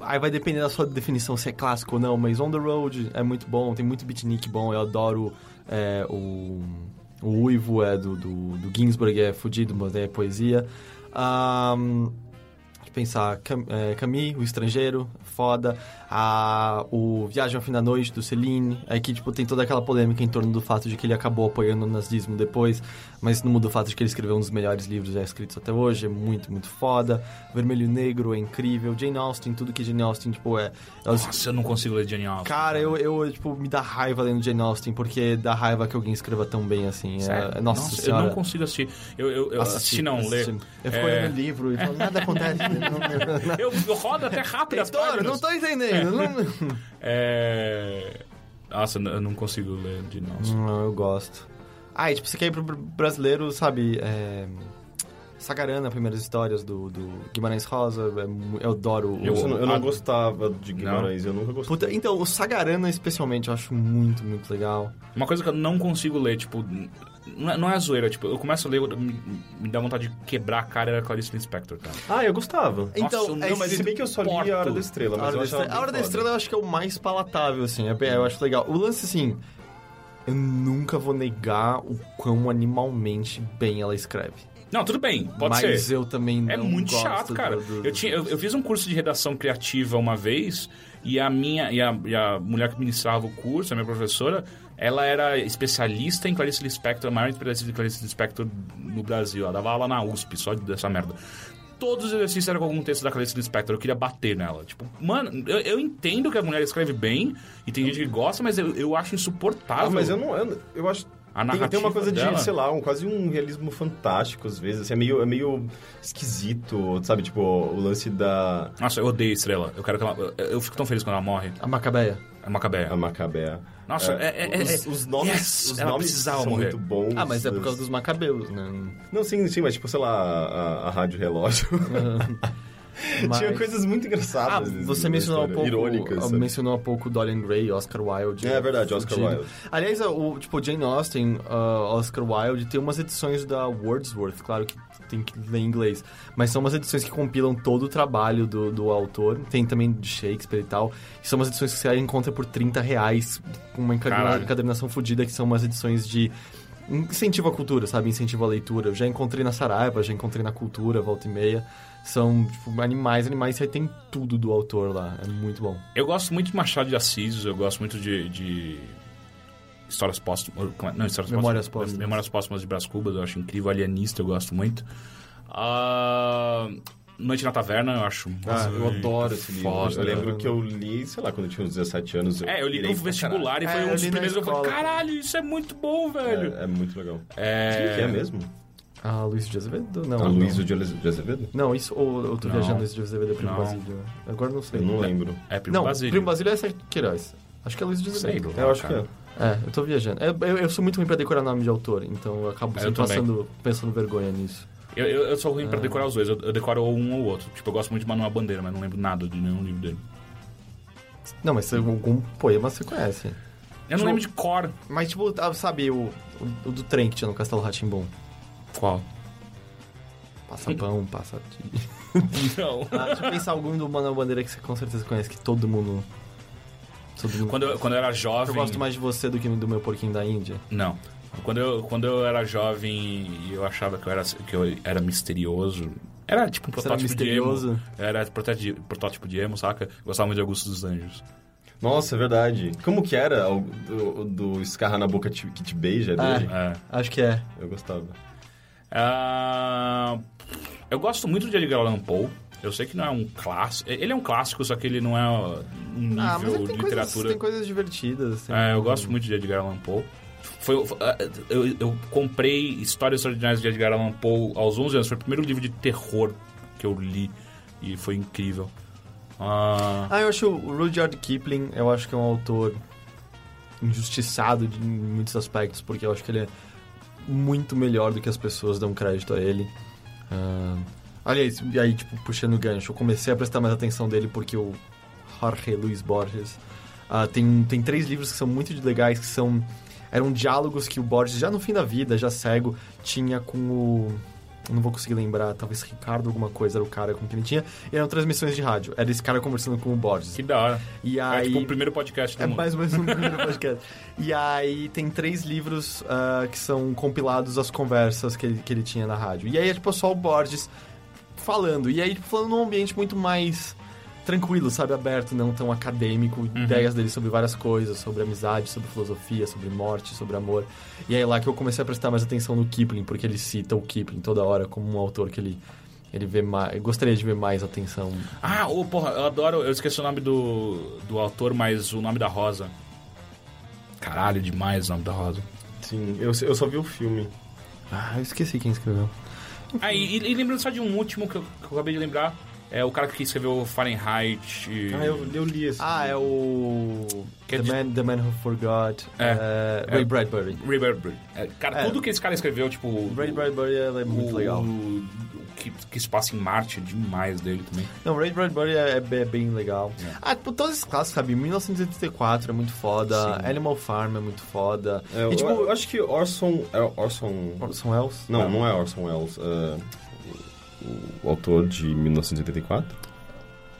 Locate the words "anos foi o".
264.96-265.20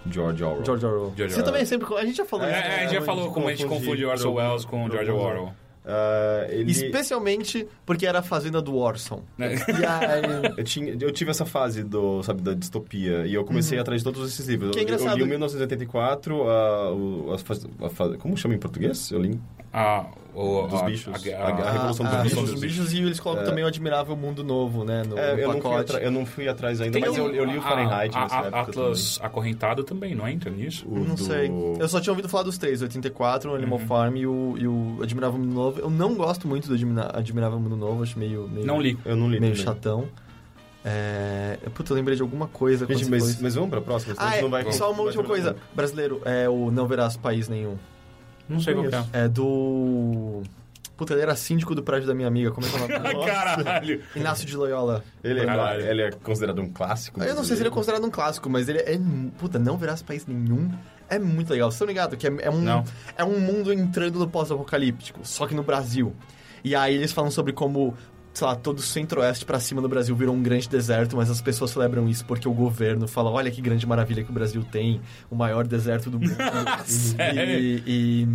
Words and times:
George 0.08 0.42
Orwell. 0.44 0.64
George 0.64 0.86
Orwell. 0.86 1.12
George 1.16 1.34
Você 1.34 1.40
Orwell. 1.40 1.44
também 1.44 1.64
sempre... 1.66 1.94
A 1.96 2.04
gente 2.04 2.16
já 2.16 2.24
falou 2.24 2.46
É, 2.46 2.50
isso. 2.52 2.60
é, 2.60 2.66
a 2.66 2.78
gente 2.80 2.88
né? 2.92 2.94
já 3.00 3.02
falou 3.02 3.32
como 3.32 3.48
a 3.48 3.50
gente 3.54 3.66
confunde 3.66 4.04
Orson 4.04 4.32
Welles 4.34 4.64
com 4.64 4.88
George 4.90 5.10
Orwell. 5.10 5.52
Ah, 5.86 6.46
ele... 6.50 6.72
Especialmente 6.72 7.66
porque 7.84 8.06
era 8.06 8.18
a 8.18 8.22
fazenda 8.22 8.60
do 8.60 8.76
Orson. 8.76 9.22
E 9.38 9.42
aí... 9.44 10.52
Eu, 10.56 10.64
tinha, 10.64 10.96
eu 11.00 11.12
tive 11.12 11.30
essa 11.30 11.46
fase 11.46 11.82
do, 11.84 12.22
sabe, 12.22 12.42
da 12.42 12.54
distopia 12.54 13.24
e 13.26 13.34
eu 13.34 13.44
comecei 13.44 13.78
atrás 13.78 14.00
de 14.00 14.04
todos 14.04 14.28
esses 14.28 14.46
livros. 14.48 14.70
Uhum. 14.70 14.74
Que 14.74 14.80
é 14.80 14.82
Eu- 14.82 14.88
eu, 14.88 14.94
engraçado. 14.94 15.16
li 15.18 15.22
o 15.22 15.26
1984, 15.26 16.42
a, 16.48 16.92
o, 16.92 17.32
a 17.34 17.38
faz- 17.38 17.66
a 17.80 17.88
faz- 17.88 18.16
como 18.16 18.36
chama 18.36 18.54
em 18.54 18.58
português? 18.58 19.10
Eu 19.12 19.20
li 19.22 19.38
Ah, 19.72 20.06
o, 20.36 20.66
Dos 20.68 20.80
a, 20.82 20.84
bichos. 20.84 21.26
A, 21.26 21.38
A- 21.38 21.48
a 21.48 21.70
Revolução 21.72 22.06
a, 22.06 22.08
dos 22.10 22.18
a 22.18 22.22
Bichos. 22.22 22.50
Dos 22.50 22.60
Bichos 22.60 22.92
e 22.92 22.98
eles 22.98 23.18
colocam 23.20 23.42
É. 23.44 23.46
também 23.46 23.64
o 23.64 23.66
Admirável 23.66 24.14
Mundo 24.16 24.44
Novo, 24.44 24.84
né? 24.84 25.02
No, 25.08 25.18
É, 25.18 25.32
no 25.34 25.40
eu, 25.40 25.54
não 25.62 25.76
atra- 25.76 25.98
eu 26.00 26.10
não 26.10 26.26
fui 26.26 26.46
atrás 26.48 26.80
ainda, 26.80 26.92
Tem 26.92 27.08
mas 27.08 27.16
eu, 27.16 27.34
eu 27.34 27.44
li 27.44 27.56
o 27.58 27.62
Fahrenheit 27.62 28.14
a, 28.16 28.20
nessa 28.22 28.34
a, 28.36 28.38
época 28.46 28.60
Atlas 28.60 29.18
acorrentado 29.22 29.82
também, 29.82 30.14
não 30.14 30.28
entra 30.28 30.50
nisso? 30.50 30.84
também. 30.84 31.02
O 31.02 31.08
Não 31.08 31.14
do- 31.14 31.24
sei. 31.24 31.50
Eu 31.80 31.88
só 31.88 32.00
tinha 32.00 32.12
ouvido 32.12 32.28
falar 32.28 32.42
dos 32.44 32.58
três, 32.58 32.80
o 32.82 32.84
84, 32.84 33.50
o 33.50 33.54
Animal 33.54 33.78
Uhum. 33.80 33.86
Farm 33.86 34.16
e 34.16 34.26
o, 34.26 34.54
e 34.58 34.66
o 34.68 34.98
Admirável 35.02 35.38
Mundo 35.38 35.54
Novo. 35.54 35.80
Eu 35.80 35.88
não 35.90 36.14
gosto 36.14 36.46
muito 36.46 36.68
do 36.68 36.74
Admirável 37.14 37.58
Mundo 37.58 37.76
Novo, 37.76 38.02
acho 38.02 38.18
meio, 38.18 38.48
meio, 38.48 38.66
Não 38.66 38.80
li. 38.80 38.98
Eu 39.04 39.16
não 39.16 39.30
li 39.30 39.40
meio 39.40 39.52
também. 39.52 39.64
chatão. 39.64 40.08
É... 40.84 41.58
Puta, 41.74 41.92
eu 41.92 41.96
lembrei 41.96 42.14
de 42.16 42.22
alguma 42.22 42.46
coisa. 42.46 42.86
Gente, 42.86 43.04
você 43.04 43.10
mas, 43.10 43.40
mas 43.40 43.54
vamos 43.56 43.70
pra 43.70 43.80
próxima, 43.80 44.14
Ah, 44.18 44.26
gente 44.28 44.38
é, 44.38 44.42
não 44.42 44.50
vai... 44.50 44.72
só 44.72 44.90
uma 44.92 45.02
última 45.02 45.24
coisa. 45.24 45.56
Brasileiro, 45.74 46.20
é 46.24 46.48
o 46.48 46.70
Não 46.70 46.86
Verás 46.86 47.16
País 47.16 47.48
Nenhum. 47.48 47.76
Não 48.48 48.60
sei 48.60 48.74
qual 48.74 48.86
é. 48.86 49.24
É 49.24 49.28
do... 49.28 50.42
Puta, 50.96 51.12
ele 51.12 51.22
era 51.22 51.36
síndico 51.36 51.74
do 51.74 51.82
prédio 51.82 52.08
da 52.08 52.14
minha 52.14 52.26
amiga, 52.26 52.50
como 52.50 52.66
é 52.66 52.70
que 52.70 52.76
é 52.76 52.78
o 52.78 52.88
nome? 52.88 52.98
dele? 53.04 53.26
Caralho! 53.26 54.02
Inácio 54.14 54.46
de 54.46 54.56
Loyola. 54.56 55.04
Ele, 55.22 55.40
é, 55.40 55.90
ele 55.90 56.02
é 56.02 56.10
considerado 56.10 56.58
um 56.62 56.70
clássico. 56.70 57.22
Eu 57.22 57.34
não 57.34 57.44
sei 57.44 57.56
se 57.56 57.62
ele 57.62 57.68
é 57.68 57.72
considerado 57.72 58.04
um 58.06 58.10
clássico, 58.10 58.48
mas 58.48 58.66
ele 58.68 58.78
é. 58.78 58.98
Puta, 59.36 59.58
não 59.58 59.76
verás 59.76 60.00
país 60.00 60.26
nenhum. 60.26 60.70
É 61.08 61.18
muito 61.18 61.50
legal. 61.50 61.70
Vocês 61.70 61.76
estão 61.76 61.86
ligados 61.86 62.18
que 62.18 62.26
é, 62.26 62.34
é 62.40 62.50
um, 62.50 62.60
Não. 62.60 62.82
é 63.16 63.22
um 63.22 63.38
mundo 63.38 63.72
entrando 63.72 64.18
no 64.18 64.26
pós-apocalíptico, 64.26 65.20
só 65.22 65.46
que 65.46 65.54
no 65.54 65.62
Brasil. 65.62 66.14
E 66.64 66.74
aí 66.74 66.94
eles 66.94 67.12
falam 67.12 67.30
sobre 67.30 67.52
como, 67.52 67.94
sei 68.36 68.46
lá, 68.46 68.54
todo 68.54 68.80
o 68.80 68.82
centro-oeste 68.82 69.46
pra 69.46 69.58
cima 69.58 69.80
do 69.80 69.88
Brasil 69.88 70.14
virou 70.14 70.34
um 70.34 70.42
grande 70.42 70.68
deserto, 70.68 71.16
mas 71.16 71.30
as 71.30 71.40
pessoas 71.40 71.70
celebram 71.70 72.06
isso 72.06 72.22
porque 72.26 72.46
o 72.46 72.52
governo 72.52 73.08
fala: 73.08 73.30
olha 73.30 73.50
que 73.50 73.62
grande 73.62 73.86
maravilha 73.86 74.22
que 74.22 74.30
o 74.30 74.34
Brasil 74.34 74.62
tem, 74.62 75.00
o 75.30 75.34
maior 75.34 75.66
deserto 75.66 76.10
do 76.10 76.20
mundo. 76.20 76.36
Sério? 76.84 77.58
e, 77.58 77.82
e, 77.86 78.28